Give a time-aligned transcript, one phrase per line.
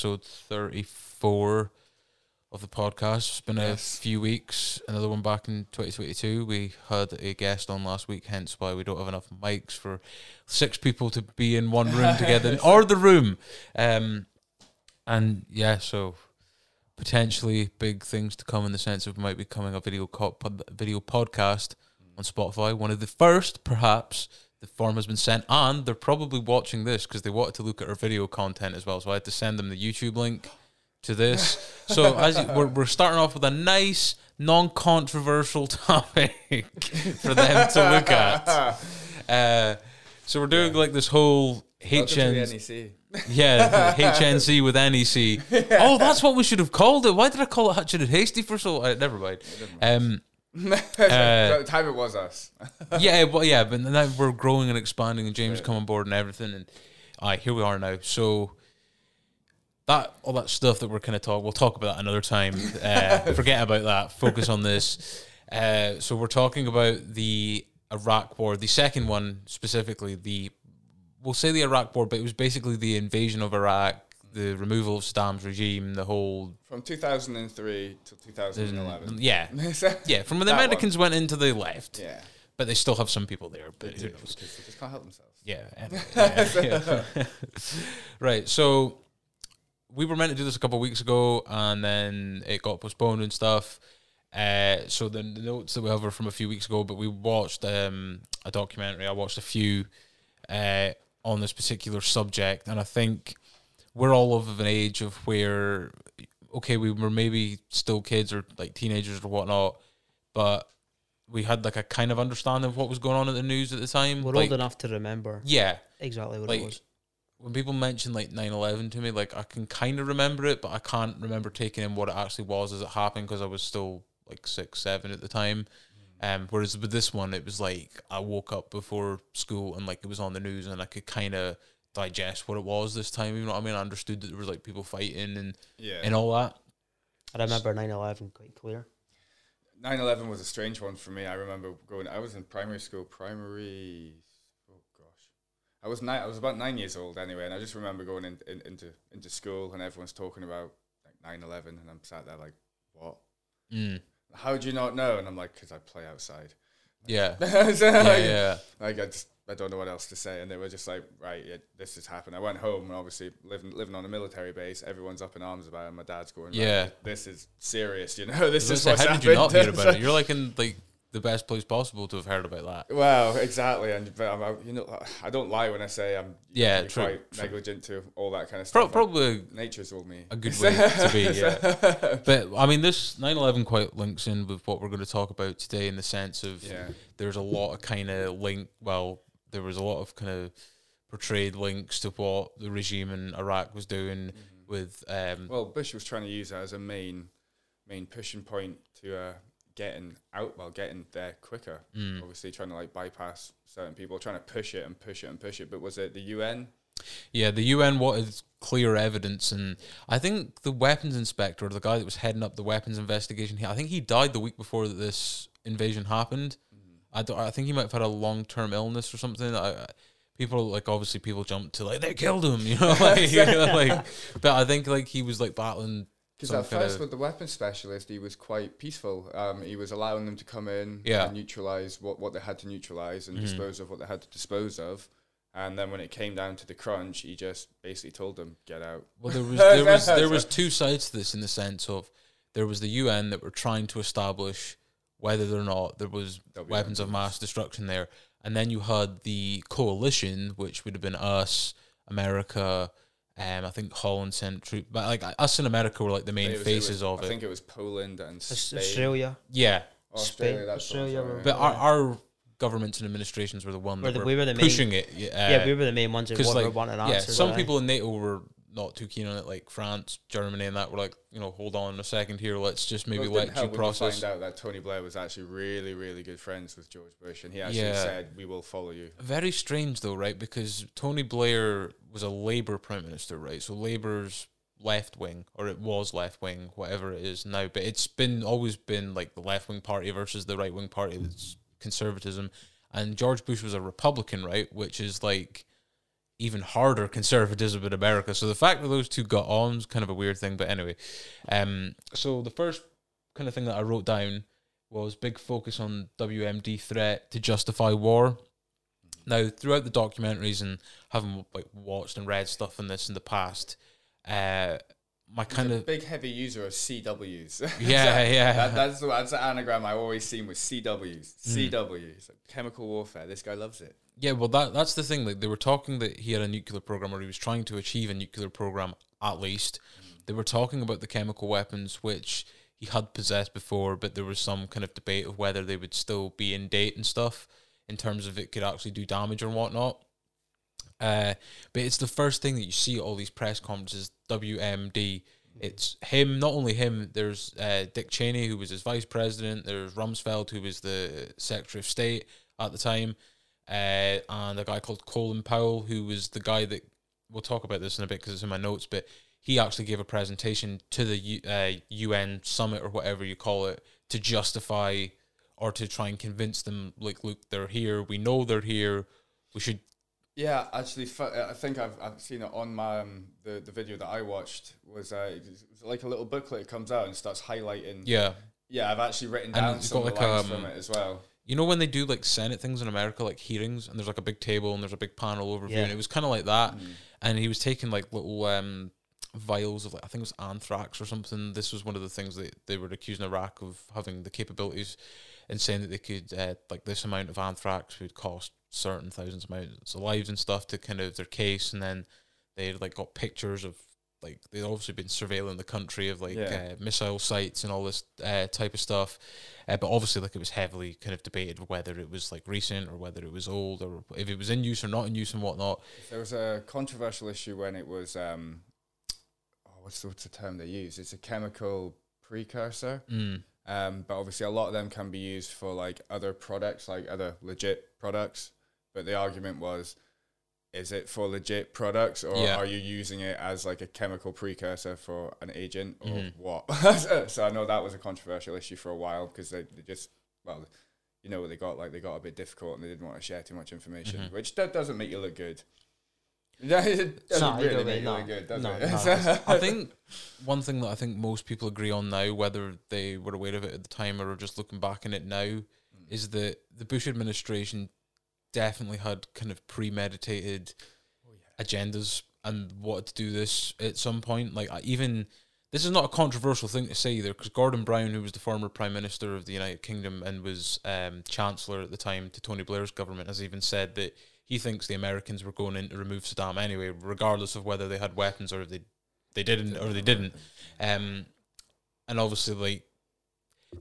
[0.00, 1.70] episode 34
[2.50, 3.28] of the podcast.
[3.28, 3.98] It's been Yes.
[3.98, 4.80] a few weeks.
[4.88, 6.46] Another one back in 2022.
[6.46, 10.00] We had a guest on last week, hence why we don't have enough mics for
[10.46, 13.36] six people to be in one room together, or the room.
[13.76, 14.24] Um,
[15.06, 16.14] and yeah, so
[16.96, 20.30] potentially big things to come in the sense of might be coming a video co-
[20.30, 21.74] pod, video podcast
[22.16, 22.72] on Spotify.
[22.72, 24.30] One of the first, perhaps.
[24.60, 27.80] The form has been sent, and they're probably watching this because they wanted to look
[27.80, 29.00] at our video content as well.
[29.00, 30.48] So I had to send them the YouTube link
[31.02, 31.76] to this.
[31.90, 36.66] So as you, we're we're starting off with a nice, non-controversial topic
[37.20, 38.78] for them to look at.
[39.28, 39.76] Uh,
[40.26, 42.90] so we're doing like this whole Welcome to the HN,
[43.28, 45.70] yeah, HNC with NEC.
[45.80, 47.12] Oh, that's what we should have called it.
[47.12, 48.82] Why did I call it Hutchin and Hasty for so?
[48.82, 49.38] Uh, never mind.
[49.80, 50.20] Um,
[50.54, 52.50] The time it was us.
[52.98, 56.14] yeah, well, yeah, but now we're growing and expanding, and James come on board and
[56.14, 56.66] everything, and
[57.20, 57.98] aye, here we are now.
[58.00, 58.52] So
[59.86, 62.54] that all that stuff that we're kind of talk, we'll talk about that another time.
[62.82, 64.12] Uh, forget about that.
[64.12, 65.26] Focus on this.
[65.50, 70.14] Uh, so we're talking about the Iraq War, the second one specifically.
[70.14, 70.50] The
[71.22, 73.96] we'll say the Iraq War, but it was basically the invasion of Iraq,
[74.32, 76.54] the removal of Saddam's regime, the whole.
[76.68, 79.18] From 2003 to 2011.
[79.20, 79.48] Yeah,
[80.06, 80.22] yeah.
[80.22, 80.64] From when the That one.
[80.66, 82.20] Americans went into the left, Yeah.
[82.56, 83.68] but they still have some people there.
[83.78, 84.36] But who knows?
[84.38, 85.32] They just can't help themselves.
[85.44, 85.62] Yeah.
[85.76, 87.24] anyway, yeah, yeah.
[88.20, 88.48] right.
[88.48, 88.98] So
[89.92, 92.80] we were meant to do this a couple of weeks ago, and then it got
[92.80, 93.80] postponed and stuff.
[94.32, 96.94] Uh, so the, the notes that we have are from a few weeks ago, but
[96.96, 99.06] we watched um, a documentary.
[99.06, 99.86] I watched a few
[100.48, 100.90] uh,
[101.24, 103.34] on this particular subject, and I think
[103.94, 105.92] we're all of an age of where,
[106.54, 109.76] okay, we were maybe still kids or like teenagers or whatnot,
[110.34, 110.68] but
[111.28, 113.72] we had like a kind of understanding of what was going on in the news
[113.72, 114.22] at the time.
[114.22, 116.80] We're like, old enough to remember Yeah, exactly what like it was.
[117.38, 120.72] when people mention like 9-11 to me like i can kind of remember it but
[120.72, 123.62] i can't remember taking in what it actually was as it happened because i was
[123.62, 125.66] still like six seven at the time
[126.22, 130.00] um whereas with this one it was like i woke up before school and like
[130.02, 131.56] it was on the news and i could kind of
[131.94, 134.36] digest what it was this time you know what i mean i understood that there
[134.36, 136.00] was like people fighting and Yeah.
[136.04, 136.56] and all that
[137.34, 138.86] I remember 9/11 quite clear.
[139.82, 141.26] 9/11 was a strange one for me.
[141.26, 142.08] I remember going.
[142.08, 143.04] I was in primary school.
[143.04, 144.14] Primary.
[144.68, 145.30] Oh gosh,
[145.82, 146.20] I was nine.
[146.22, 148.92] I was about nine years old anyway, and I just remember going in, in, into
[149.12, 150.72] into school and everyone's talking about
[151.04, 152.54] like 9/11, and I'm sat there like,
[152.94, 153.18] what?
[153.72, 154.00] mm.
[154.34, 155.18] How do you not know?
[155.18, 156.54] And I'm like, because I play outside.
[157.06, 160.40] yeah So, yeah like, yeah like I just I don't know what else to say,
[160.42, 162.36] and they were just like, right, yeah, this has happened.
[162.36, 165.66] I went home and obviously living living on a military base, everyone's up in arms
[165.66, 165.92] about it.
[165.92, 166.88] My dad's going, right, Yeah.
[167.02, 169.94] this is serious, you know, this is what's say, how did you not hear about
[169.94, 170.76] it you're like in like
[171.12, 174.72] the best place possible to have heard about that Well, exactly, and but I'm, you
[174.72, 177.42] know, I don't lie when I say I'm Yeah, true, quite true.
[177.42, 178.92] negligent to all that kind of Pro- stuff.
[178.92, 180.26] probably nature's all me.
[180.30, 184.64] a good way to be yeah But I mean, this 9/11 quite links in with
[184.68, 186.86] what we're going to talk about today, in the sense of Yeah.
[187.16, 188.68] there's a lot of kind of link.
[188.80, 190.52] Well, there was a lot of kind of
[191.08, 194.32] portrayed links to what the regime in Iraq was doing
[194.66, 195.04] with.
[195.08, 197.28] Um, Well, Bush was trying to use that as a main
[197.88, 199.32] main pushing point to uh,
[199.74, 201.80] getting out, well, getting there quicker.
[201.96, 202.20] Mm.
[202.20, 205.40] Obviously, trying to like bypass certain people, trying to push it and push it and
[205.40, 205.70] push it.
[205.70, 206.68] But was it the UN?
[207.32, 209.76] yeah, the UN wanted clear evidence, and
[210.08, 213.74] I think the weapons inspector, the guy that was heading up the weapons investigation, I
[213.74, 216.56] think he died the week before this invasion happened.
[217.12, 219.54] I, don't, I think he might have had a long term illness or something.
[219.54, 219.86] I, I-
[220.38, 223.66] people like obviously people jumped to like they killed him, you know, like, you know,
[223.74, 224.06] like
[224.40, 226.06] but I think like he was like battling
[226.38, 229.30] Because at first, with the weapons specialist, he was quite peaceful.
[229.34, 231.26] Um, he was allowing them to come in Yeah.
[231.26, 233.42] and neutralize what, what they had to neutralize and Mhm.
[233.42, 235.10] dispose of what they had to dispose of.
[235.52, 238.80] And then when it came down to the crunch, he just basically told them, "Get
[238.82, 241.90] out." Well, there was there was there was two sides to this in the sense
[241.90, 242.08] of
[242.54, 244.78] there was the UN that were trying to establish
[245.20, 248.08] whether or not there was There'll weapons of mass destruction there,
[248.42, 251.74] and then you had the coalition, which would have been us,
[252.08, 252.90] America,
[253.38, 256.50] um, I think Holland sent troops, but like us in America were like the main
[256.50, 257.26] It was- it faces was- of I it.
[257.26, 258.78] I think it was Poland and Spain.
[258.80, 259.38] Australia.
[259.50, 259.82] yeah,
[260.14, 261.42] Australia, Spain, that's what Australia sorry.
[261.42, 262.18] but our, our
[262.58, 264.92] governments and administrations were the one We're that the- were, we were the main- pushing
[264.92, 265.10] it.
[265.14, 267.36] Yeah, yeah, we were the main ones who because were like wanting yeah, answers.
[267.36, 267.56] some aye.
[267.56, 268.42] people in NATO were
[268.74, 271.74] not too keen on it, like France, Germany, and that were like, you know, hold
[271.74, 274.20] on a second here, let's just maybe Well, let you process.
[274.20, 277.52] find out that Tony Blair was actually really, really good friends with George Bush, and
[277.52, 278.02] he actually Yeah.
[278.02, 280.38] said, "We will follow you." Very strange though, right?
[280.38, 283.62] Because Tony Blair was a Labour prime minister, right?
[283.62, 284.46] So Labour's
[284.82, 287.66] left wing, or it was left wing, whatever it is now.
[287.68, 291.18] But it's been always been like the left wing party versus the right wing party.
[291.18, 292.50] That's conservatism,
[292.92, 294.72] and George Bush was a Republican, right?
[294.72, 295.64] Which is like
[296.40, 298.34] even harder conservatism in America.
[298.34, 300.56] So the fact that those two got on is kind of a weird thing.
[300.56, 300.96] But anyway,
[301.48, 302.82] um, so the first
[303.34, 304.44] kind of thing that I wrote down
[304.88, 308.38] was big focus on WMD threat to justify war.
[309.26, 310.78] Now, throughout the documentaries and
[311.10, 313.76] having like watched and read stuff on this in the past,
[314.26, 314.78] uh,
[315.32, 317.70] my kind of big heavy user of CWs.
[317.80, 318.52] Yeah, yeah.
[318.52, 321.34] That, that's that's the anagram I always seen with CWs.
[321.46, 321.70] Mm.
[321.70, 323.26] CWs, like chemical warfare.
[323.26, 323.94] This guy loves it.
[324.20, 325.24] Yeah, well, that that's the thing.
[325.24, 327.78] Like they were talking that he had a nuclear program, or he was trying to
[327.78, 329.80] achieve a nuclear program at least.
[330.26, 334.38] They were talking about the chemical weapons which he had possessed before, but there was
[334.38, 337.48] some kind of debate of whether they would still be in date and stuff
[337.88, 340.02] in terms of it could actually do damage or whatnot.
[341.00, 341.34] Uh,
[341.72, 344.10] but it's the first thing that you see at all these press conferences.
[344.28, 345.22] WMD.
[345.60, 347.10] It's him, not only him.
[347.12, 349.64] There's uh, Dick Cheney, who was his vice president.
[349.64, 352.26] There's Rumsfeld, who was the Secretary of State
[352.58, 353.16] at the time,
[353.70, 356.84] uh, and a guy called Colin Powell, who was the guy that
[357.30, 358.86] we'll talk about this in a bit because it's in my notes.
[358.86, 359.06] But
[359.38, 363.66] he actually gave a presentation to the U, uh, UN summit or whatever you call
[363.66, 365.06] it to justify
[365.56, 368.02] or to try and convince them, like, look, they're here.
[368.02, 369.06] We know they're here.
[369.54, 369.80] We should
[370.34, 374.06] Yeah, actually, I think I've, I've seen it on my um, the the video that
[374.06, 375.38] I watched was uh,
[375.82, 378.02] like a little booklet comes out and starts highlighting.
[378.06, 378.32] yeah.
[378.72, 381.22] Yeah, I've actually written down it's some got like, lines um, from it as well.
[381.50, 384.18] You know when they do like Senate things in America, like hearings, and there's like
[384.18, 385.78] a big table and there's a big panel overview, Yeah.
[385.82, 386.74] and it was kind of like that.
[387.20, 388.92] And he was taking like little um,
[389.34, 391.52] vials of like I think it was anthrax or something.
[391.52, 394.96] This was one of the things that they were accusing Iraq of having the capabilities,
[395.48, 399.42] and saying that they could uh, like this amount of anthrax would cost certain thousands
[399.44, 402.06] of amounts of lives and stuff to kind of their case, and then
[402.56, 403.74] they like got pictures of
[404.22, 406.72] like they'd obviously been surveilling the country of like Yeah.
[406.72, 409.18] uh, missile sites and all this uh, type of stuff.
[409.66, 412.88] Uh, but obviously, like it was heavily kind of debated whether it was like recent
[412.90, 415.32] or whether it was old or if it was in use or not in use
[415.32, 415.80] and whatnot.
[416.10, 418.62] There was a controversial issue when it was um,
[419.66, 420.98] oh, what's the, what's the term they use?
[420.98, 423.02] It's a chemical precursor.
[423.10, 423.42] Mm.
[423.66, 427.06] Um, but obviously, a lot of them can be used for like other products, like
[427.08, 428.50] other legit products.
[428.94, 429.94] But the argument was,
[430.72, 432.56] is it for legit products, or Yeah.
[432.56, 436.36] are you using it as like a chemical precursor for an agent, or Mhm.
[436.36, 436.64] what?
[437.30, 440.10] so I know that was a controversial issue for a while because they, they just
[440.44, 440.64] well,
[441.22, 443.16] you know what they got like they got a bit difficult and they didn't want
[443.18, 444.32] to share too much information, Mhm.
[444.32, 445.62] which that doesn't make you look good.
[446.62, 448.80] Yeah, it doesn't really make you look good, does No, it?
[448.90, 449.38] no.
[449.46, 449.92] I think
[450.44, 453.64] one thing that I think most people agree on now, whether they were aware of
[453.64, 455.62] it at the time or are just looking back on it now,
[456.10, 457.88] is that the Bush administration
[458.52, 460.74] definitely had kind of premeditated
[461.60, 464.54] agendas and wanted to do this at some point.
[464.54, 465.26] Like I even
[465.72, 468.40] this is not a controversial thing to say either, because Gordon Brown, who was the
[468.40, 472.40] former Prime Minister of the United Kingdom and was um, Chancellor at the time to
[472.40, 475.96] Tony Blair's government, has even said that he thinks the Americans were going in to
[475.96, 478.80] remove Saddam anyway, regardless of whether they had weapons or if they
[479.34, 480.34] they didn't or they didn't.
[480.80, 481.26] Um,
[482.08, 482.82] and obviously, like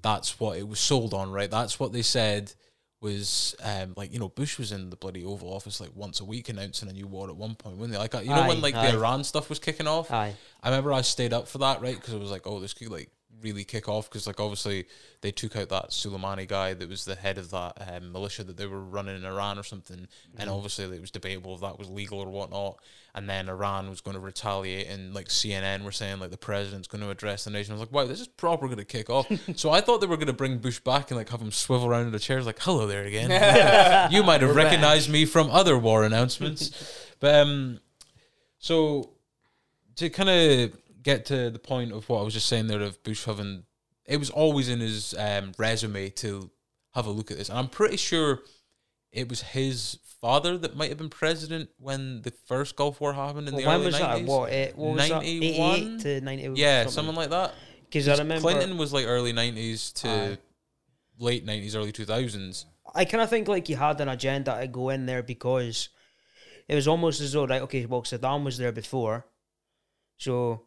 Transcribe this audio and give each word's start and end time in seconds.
that's 0.03 0.39
what 0.39 0.59
it 0.59 0.67
was 0.67 0.79
sold 0.79 1.15
on, 1.15 1.31
right? 1.31 1.49
That's 1.49 1.79
what 1.79 1.91
they 1.91 2.03
said 2.03 2.53
was 3.01 3.55
um 3.63 3.93
like 3.95 4.11
you 4.11 4.19
know 4.19 4.29
Bush 4.29 4.57
was 4.57 4.71
in 4.71 4.89
the 4.89 4.95
bloody 4.95 5.23
Oval 5.23 5.53
Office 5.53 5.79
like 5.79 5.91
once 5.95 6.19
a 6.19 6.25
week 6.25 6.49
announcing 6.49 6.89
a 6.89 6.93
new 6.93 7.07
war 7.07 7.29
at 7.29 7.35
one 7.35 7.55
point, 7.55 7.77
wasn't 7.77 7.93
they? 7.93 7.99
Like 7.99 8.15
uh, 8.15 8.19
you 8.19 8.29
know 8.29 8.47
when 8.47 8.61
like 8.61 8.75
aye. 8.75 8.91
the 8.91 8.97
Iran 8.97 9.23
stuff 9.23 9.49
was 9.49 9.59
kicking 9.59 9.87
off. 9.87 10.11
Aye. 10.11 10.35
I 10.61 10.69
remember 10.69 10.91
I 10.91 11.01
stayed 11.01 11.33
up 11.33 11.47
for 11.47 11.59
that, 11.59 11.81
right? 11.81 11.95
Because 11.95 12.13
it 12.13 12.19
was 12.19 12.31
like, 12.31 12.45
oh, 12.45 12.59
this 12.59 12.73
could 12.73 12.89
like 12.89 13.09
really 13.41 13.63
kick 13.63 13.87
off 13.87 14.09
because 14.09 14.27
like 14.27 14.39
obviously 14.39 14.85
they 15.21 15.31
took 15.31 15.55
out 15.55 15.69
that 15.69 15.89
Suleimani 15.91 16.47
guy 16.47 16.73
that 16.73 16.89
was 16.89 17.05
the 17.05 17.15
head 17.15 17.37
of 17.37 17.51
that 17.51 17.73
um, 17.87 18.11
militia 18.11 18.43
that 18.43 18.57
they 18.57 18.65
were 18.65 18.81
running 18.81 19.15
in 19.15 19.25
Iran 19.25 19.57
or 19.57 19.63
something, 19.63 20.07
and 20.37 20.49
obviously 20.49 20.85
it 20.85 21.01
was 21.01 21.11
debatable 21.11 21.55
if 21.55 21.61
that 21.61 21.79
was 21.79 21.89
legal 21.89 22.19
or 22.19 22.29
whatnot. 22.29 22.79
And 23.15 23.27
then 23.27 23.49
Iran 23.49 23.89
was 23.89 24.01
going 24.01 24.13
to 24.13 24.19
retaliate, 24.19 24.87
and 24.87 25.13
like 25.13 25.29
CNN 25.29 25.83
were 25.83 25.91
saying 25.91 26.19
like 26.19 26.31
the 26.31 26.37
president's 26.37 26.87
going 26.87 27.03
to 27.03 27.09
address 27.09 27.43
the 27.43 27.49
nation. 27.49 27.73
I 27.73 27.75
was 27.75 27.81
like, 27.81 27.91
wow, 27.91 28.05
this 28.05 28.21
is 28.21 28.27
proper 28.27 28.67
going 28.67 28.77
to 28.77 28.85
kick 28.85 29.09
off. 29.09 29.27
so 29.55 29.71
I 29.71 29.81
thought 29.81 29.99
they 29.99 30.07
were 30.07 30.17
going 30.17 30.27
to 30.27 30.33
bring 30.33 30.59
Bush 30.59 30.79
back 30.79 31.09
and 31.11 31.17
like 31.17 31.29
have 31.29 31.41
him 31.41 31.51
swivel 31.51 31.87
around 31.87 32.05
in 32.05 32.11
the 32.11 32.19
chairs, 32.19 32.45
like, 32.45 32.59
hello 32.59 32.87
there 32.87 33.03
again. 33.03 33.29
you 34.11 34.23
might 34.23 34.41
have 34.41 34.55
recognized 34.55 35.09
me 35.09 35.25
from 35.25 35.49
other 35.49 35.77
war 35.77 36.03
announcements, 36.03 37.15
but 37.19 37.35
um, 37.35 37.79
so 38.59 39.11
to 39.95 40.09
kind 40.09 40.29
of 40.29 40.78
get 41.01 41.25
to 41.25 41.49
the 41.49 41.59
point 41.59 41.91
of 41.91 42.07
what 42.09 42.19
I 42.19 42.23
was 42.23 42.33
just 42.33 42.47
saying 42.47 42.67
there 42.67 42.81
of 42.81 43.01
Bush 43.03 43.25
having, 43.25 43.63
it 44.05 44.17
was 44.17 44.29
always 44.29 44.69
in 44.69 44.79
his 44.79 45.13
um, 45.17 45.53
resume 45.57 46.09
to 46.09 46.49
have 46.93 47.05
a 47.05 47.11
look 47.11 47.31
at 47.31 47.37
this, 47.37 47.49
and 47.49 47.57
I'm 47.57 47.67
pretty 47.69 47.97
sure 47.97 48.39
it 49.11 49.29
was 49.29 49.41
his 49.41 49.99
father 50.21 50.57
that 50.57 50.75
might 50.75 50.89
have 50.89 50.97
been 50.97 51.09
president 51.09 51.69
when 51.79 52.21
the 52.23 52.31
first 52.31 52.75
Gulf 52.75 52.99
War 52.99 53.13
happened 53.13 53.47
in 53.47 53.55
Well, 53.55 53.61
the 53.63 53.67
when 53.67 53.75
early 53.77 53.85
was 53.85 53.99
that? 53.99 54.17
90s. 54.19 54.25
What, 54.25 54.51
eh, 54.51 54.71
what 54.75 54.93
was 54.95 55.07
that? 55.09 55.15
91? 55.23 55.75
88 55.79 55.99
to 56.01 56.21
90. 56.21 56.61
Yeah, 56.61 56.85
something 56.87 57.15
like 57.15 57.29
that. 57.29 57.53
Because 57.85 58.07
I 58.07 58.17
remember. 58.17 58.41
Clinton 58.41 58.77
was 58.77 58.93
like 58.93 59.05
early 59.05 59.33
90s 59.33 59.93
to 60.01 60.09
Aye. 60.09 60.37
late 61.17 61.45
90s, 61.45 61.75
early 61.75 61.91
2000s. 61.91 62.65
I 62.93 63.05
kind 63.05 63.21
of 63.23 63.29
think 63.29 63.47
like 63.47 63.67
he 63.67 63.73
had 63.73 64.01
an 64.01 64.09
agenda 64.09 64.59
to 64.59 64.67
go 64.67 64.89
in 64.89 65.05
there 65.05 65.23
because 65.23 65.89
it 66.67 66.75
was 66.75 66.87
almost 66.87 67.21
as 67.21 67.33
though, 67.33 67.47
right, 67.47 67.61
okay, 67.63 67.85
well, 67.85 68.03
Saddam 68.03 68.43
was 68.43 68.57
there 68.57 68.71
before. 68.71 69.25
So 70.17 70.63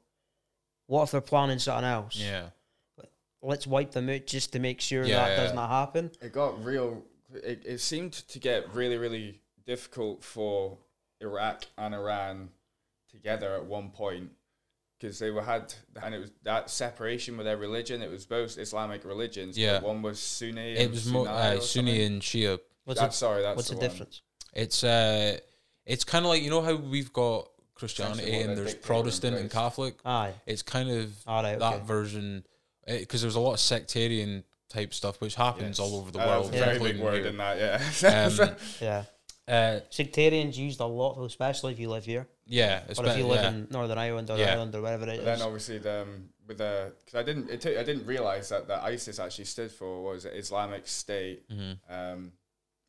what 0.86 1.04
if 1.04 1.10
they're 1.12 1.20
planning 1.20 1.58
something 1.58 1.84
else? 1.84 2.16
Yeah. 2.16 2.46
Let's 3.44 3.66
wipe 3.66 3.90
them 3.90 4.08
out 4.08 4.26
just 4.26 4.52
to 4.52 4.60
make 4.60 4.80
sure 4.80 5.04
Yeah, 5.04 5.16
that 5.16 5.30
yeah. 5.30 5.36
does 5.44 5.54
not 5.54 5.68
happen. 5.68 6.12
it 6.20 6.32
got 6.32 6.64
real. 6.64 7.02
It, 7.34 7.62
it 7.64 7.80
seemed 7.80 8.12
to 8.12 8.38
get 8.38 8.72
really, 8.72 8.96
really 8.98 9.40
difficult 9.66 10.22
for 10.22 10.78
Iraq 11.20 11.64
and 11.76 11.94
Iran 11.94 12.50
together 13.10 13.54
at 13.54 13.64
one 13.64 13.90
point 13.90 14.30
because 14.98 15.18
they 15.18 15.30
were 15.30 15.42
had 15.42 15.74
and 16.02 16.14
it 16.14 16.18
was 16.18 16.30
that 16.44 16.70
separation 16.70 17.36
with 17.36 17.46
their 17.46 17.56
religion. 17.56 18.02
It 18.02 18.10
was 18.10 18.24
both 18.26 18.58
Islamic 18.58 19.04
religions. 19.04 19.58
Yeah. 19.58 19.74
but 19.80 19.88
one 19.88 20.02
was 20.02 20.20
Sunni. 20.20 20.74
It 20.74 20.90
was 20.90 21.06
more 21.06 21.26
Sunni 21.26 21.38
uh, 21.38 21.60
Sunni 21.60 21.90
something. 21.90 22.12
and 22.12 22.22
Shia. 22.22 22.60
What's, 22.84 23.00
That's 23.00 23.16
the, 23.16 23.18
sorry. 23.18 23.42
That's 23.42 23.56
what's 23.56 23.68
the, 23.70 23.76
one. 23.76 23.88
difference? 23.88 24.22
It's 24.54 24.84
uh, 24.84 25.38
it's 25.84 26.04
kind 26.04 26.24
of 26.24 26.28
like 26.30 26.42
you 26.42 26.50
know 26.50 26.62
how 26.62 26.76
we've 26.76 27.12
got 27.12 27.48
Christianity 27.86 28.40
and 28.40 28.48
they're 28.50 28.64
there's 28.64 28.74
Protestant 28.74 29.36
and. 29.36 29.50
Catholic. 29.50 29.94
Aye. 30.04 30.32
It's 30.46 30.62
kind 30.62 30.88
of 30.90 31.12
All 31.26 31.42
right, 31.42 31.58
that 31.58 31.74
okay. 31.74 31.84
version 31.86 32.44
because 32.86 33.20
there's 33.22 33.34
a 33.34 33.40
lot 33.40 33.54
of 33.54 33.60
sectarian 33.60 34.44
type 34.68 34.94
stuff 34.94 35.20
which 35.20 35.34
happens 35.34 35.78
Yes. 35.78 35.80
all 35.80 35.98
over 35.98 36.10
the 36.10 36.20
Uh, 36.20 36.26
world. 36.26 36.44
That 36.46 36.52
was 36.52 36.60
a 36.60 36.64
very 36.78 36.92
big 36.92 37.00
word 37.02 37.14
here. 37.22 37.26
in 37.26 37.36
that. 37.38 37.54
Yeah. 38.02 38.26
Um, 38.48 38.56
Yeah. 38.80 39.04
Uh, 39.48 39.80
Sectarians 39.90 40.56
used 40.56 40.78
a 40.80 40.86
lot, 40.86 41.20
especially 41.24 41.72
if 41.72 41.78
you 41.80 41.90
live 41.90 42.04
here, 42.04 42.28
yeah, 42.46 42.84
or 42.96 43.04
if 43.06 43.18
you 43.18 43.26
live 43.26 43.42
yeah. 43.42 43.48
in 43.48 43.66
Northern 43.70 43.98
Ireland 43.98 44.30
or 44.30 44.38
Yeah. 44.38 44.52
Ireland 44.52 44.72
or 44.76 44.80
wherever 44.82 45.04
it 45.08 45.16
But 45.16 45.24
then 45.24 45.34
is. 45.38 45.42
obviously 45.42 45.78
the 45.78 46.02
um, 46.02 46.28
with 46.46 46.58
the 46.58 46.92
because 47.04 47.18
I 47.18 47.24
didn't 47.24 47.50
it 47.50 47.60
took, 47.60 47.76
I 47.76 47.82
didn't 47.82 48.06
realize 48.06 48.48
that 48.50 48.68
that 48.68 48.84
ISIS 48.84 49.18
actually 49.18 49.46
stood 49.46 49.72
for 49.72 50.02
was 50.04 50.24
Islamic 50.26 50.86
State, 50.86 51.48
Mhm, 51.50 51.78
um, 51.90 52.32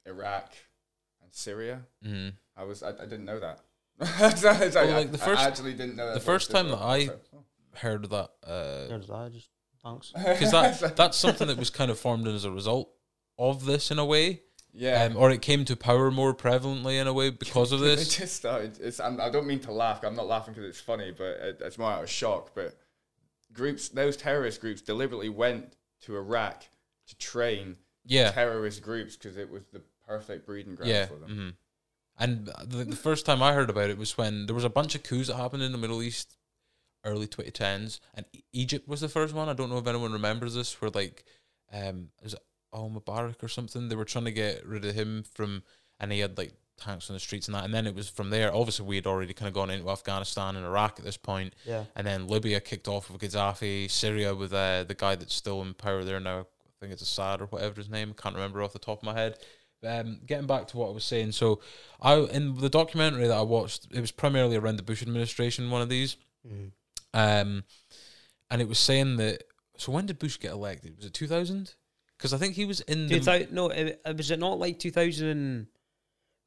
Iraq, 0.06 0.54
and 1.24 1.34
Syria. 1.34 1.82
mhm. 2.06 2.34
I 2.56 2.64
was 2.66 2.84
I, 2.84 2.90
I 2.90 3.06
didn't 3.12 3.26
know 3.26 3.40
that. 3.40 3.60
So 4.02 4.08
it's 4.52 4.76
Well, 4.76 4.90
I- 4.90 4.98
like, 4.98 5.12
the 5.12 5.22
I 5.22 5.26
first- 5.26 5.42
actually 5.42 5.74
didn't 5.74 5.96
know 5.96 6.08
that 6.08 6.14
the 6.16 6.20
first 6.20 6.52
time 6.52 6.70
that 6.70 6.78
I- 6.78 6.98
was 7.00 7.08
like. 7.08 7.20
Heard 7.76 8.10
that. 8.12 8.30
Uh, 8.44 8.88
There's 8.88 9.08
that. 9.08 9.32
Just 9.34 9.50
thanks. 9.84 10.12
because 10.14 10.52
that 10.52 10.96
that's 10.96 11.18
something 11.18 11.48
that 11.48 11.58
was 11.58 11.70
kind 11.72 11.90
of 11.90 11.98
formed 12.00 12.28
as 12.28 12.46
a 12.46 12.52
result 12.52 12.92
of 13.40 13.66
this 13.66 13.90
in 13.90 13.98
a 13.98 14.06
way, 14.06 14.44
yeah. 14.74 15.06
um, 15.06 15.18
or 15.18 15.32
it 15.32 15.42
came 15.42 15.66
to 15.66 15.76
power 15.76 16.12
more 16.12 16.36
prevalently 16.36 17.02
in 17.02 17.08
a 17.08 17.14
way 17.14 17.32
because 17.32 17.72
of 17.72 17.80
this. 17.80 17.94
It 18.02 18.06
this. 18.06 18.18
just 18.18 18.36
started. 18.36 18.78
It's, 18.80 19.00
I'm, 19.00 19.20
I 19.20 19.30
don't 19.32 19.48
mean 19.48 19.60
to 19.62 19.72
laugh. 19.72 20.04
I'm 20.04 20.16
not 20.16 20.28
laughing 20.28 20.54
because 20.54 20.70
it's 20.70 20.80
funny, 20.80 21.10
but 21.12 21.24
it, 21.26 21.58
it's 21.62 21.80
more 21.80 21.92
out 21.92 22.04
of 22.04 22.10
shock. 22.12 22.52
But 22.54 22.78
groups, 23.52 23.90
those 23.90 24.16
terrorist 24.18 24.62
groups, 24.62 24.82
deliberately 24.84 25.30
went 25.30 25.76
to 26.02 26.16
Iraq 26.16 26.66
to 27.08 27.18
train 27.18 27.78
Yeah, 28.06 28.30
terrorist 28.32 28.84
groups 28.84 29.16
because 29.18 29.36
it 29.38 29.50
was 29.50 29.64
the 29.74 29.82
perfect 30.08 30.46
breeding 30.46 30.76
ground 30.76 30.92
yeah. 30.92 31.06
for 31.08 31.16
them. 31.16 31.30
hmm 31.30 31.50
And 32.20 32.48
the, 32.63 32.84
the 32.86 32.96
first 32.96 33.25
time 33.25 33.41
I 33.41 33.53
heard 33.53 33.70
about 33.70 33.89
it 33.89 33.98
was 33.98 34.17
when 34.17 34.46
there 34.46 34.55
was 34.55 34.63
a 34.63 34.70
bunch 34.70 34.93
of 34.96 35.03
coups 35.03 35.27
that 35.27 35.36
happened 35.36 35.63
in 35.63 35.72
the 35.72 35.77
Middle 35.77 36.01
East, 36.03 36.36
early 37.03 37.27
2010s, 37.27 38.00
and 38.13 38.25
E- 38.34 38.43
Egypt 38.53 38.88
was 38.88 39.01
the 39.01 39.10
first 39.10 39.34
one. 39.34 39.50
I 39.50 39.53
don't 39.53 39.70
know 39.70 39.77
if 39.79 39.88
anyone 39.88 40.13
remembers 40.13 40.53
this, 40.55 40.79
where 40.79 40.91
like, 40.91 41.24
um, 41.72 42.10
was 42.24 42.34
it 42.34 42.39
Al 42.74 42.89
Mubarak 42.89 43.41
or 43.43 43.48
something? 43.48 43.89
They 43.89 43.96
were 43.96 44.05
trying 44.05 44.25
to 44.25 44.32
get 44.32 44.65
rid 44.65 44.86
of 44.86 44.93
him 44.96 45.24
from, 45.34 45.63
and 46.00 46.12
he 46.12 46.20
had 46.20 46.38
like 46.38 46.53
tanks 46.79 47.10
on 47.10 47.15
the 47.15 47.20
streets 47.20 47.48
and 47.48 47.55
that, 47.55 47.65
and 47.65 47.74
then 47.74 47.88
it 47.88 47.96
was 47.96 48.10
from 48.10 48.29
there. 48.29 48.53
Obviously, 48.53 48.86
we 48.86 48.96
had 48.98 49.08
already 49.08 49.34
kind 49.34 49.48
of 49.48 49.53
gone 49.55 49.70
into 49.72 49.89
Afghanistan 49.89 50.55
and 50.55 50.65
Iraq 50.65 51.00
at 51.00 51.05
this 51.05 51.17
point, 51.17 51.53
Yeah. 51.65 51.86
and 51.96 52.05
then 52.05 52.27
Libya 52.27 52.60
kicked 52.62 52.88
off 52.88 53.10
with 53.10 53.22
Gaddafi, 53.22 53.89
Syria 53.89 54.36
with 54.36 54.53
uh, 54.53 54.84
the 54.84 54.96
guy 54.96 55.15
that's 55.15 55.34
still 55.34 55.62
in 55.63 55.74
power 55.74 56.03
there 56.03 56.20
now. 56.20 56.41
I 56.41 56.72
think 56.79 56.93
it's 56.93 57.01
Assad 57.01 57.41
or 57.41 57.46
whatever 57.48 57.75
his 57.75 57.89
name. 57.89 58.13
Can't 58.13 58.36
remember 58.36 58.62
off 58.62 58.74
the 58.74 58.79
top 58.79 59.00
of 59.00 59.03
my 59.03 59.13
head. 59.13 59.38
Um, 59.86 60.22
getting 60.25 60.48
back 60.48 60.68
to 60.68 60.78
what 60.78 60.88
I 60.90 60.92
was 60.92 61.04
saying, 61.04 61.34
so 61.34 61.60
I 62.02 62.16
in 62.20 62.58
the 62.58 62.70
documentary 62.70 63.28
that 63.28 63.38
I 63.38 63.42
watched, 63.42 63.88
it 63.92 64.00
was 64.02 64.12
primarily 64.12 64.56
around 64.56 64.78
the 64.78 64.84
Bush 64.84 65.02
administration. 65.02 65.70
One 65.72 65.82
of 65.82 65.90
these, 65.90 66.16
Mhm. 66.48 66.72
um, 67.13 67.63
and 68.50 68.62
it 68.62 68.68
was 68.70 68.80
saying 68.80 69.18
that. 69.18 69.44
So 69.78 69.92
when 69.92 70.06
did 70.06 70.20
Bush 70.20 70.38
get 70.40 70.52
elected? 70.52 70.96
Was 70.96 71.06
it 71.06 71.13
two 71.13 71.28
thousand? 71.28 71.74
Because 72.18 72.34
I 72.34 72.38
think 72.38 72.54
he 72.56 72.63
was 72.66 72.80
in 72.82 73.08
the 73.08 73.16
2000, 73.20 73.52
no, 73.52 73.70
it, 73.70 74.00
was 74.16 74.32
it 74.32 74.40
not 74.40 74.58
like 74.60 74.80
2000? 74.80 75.68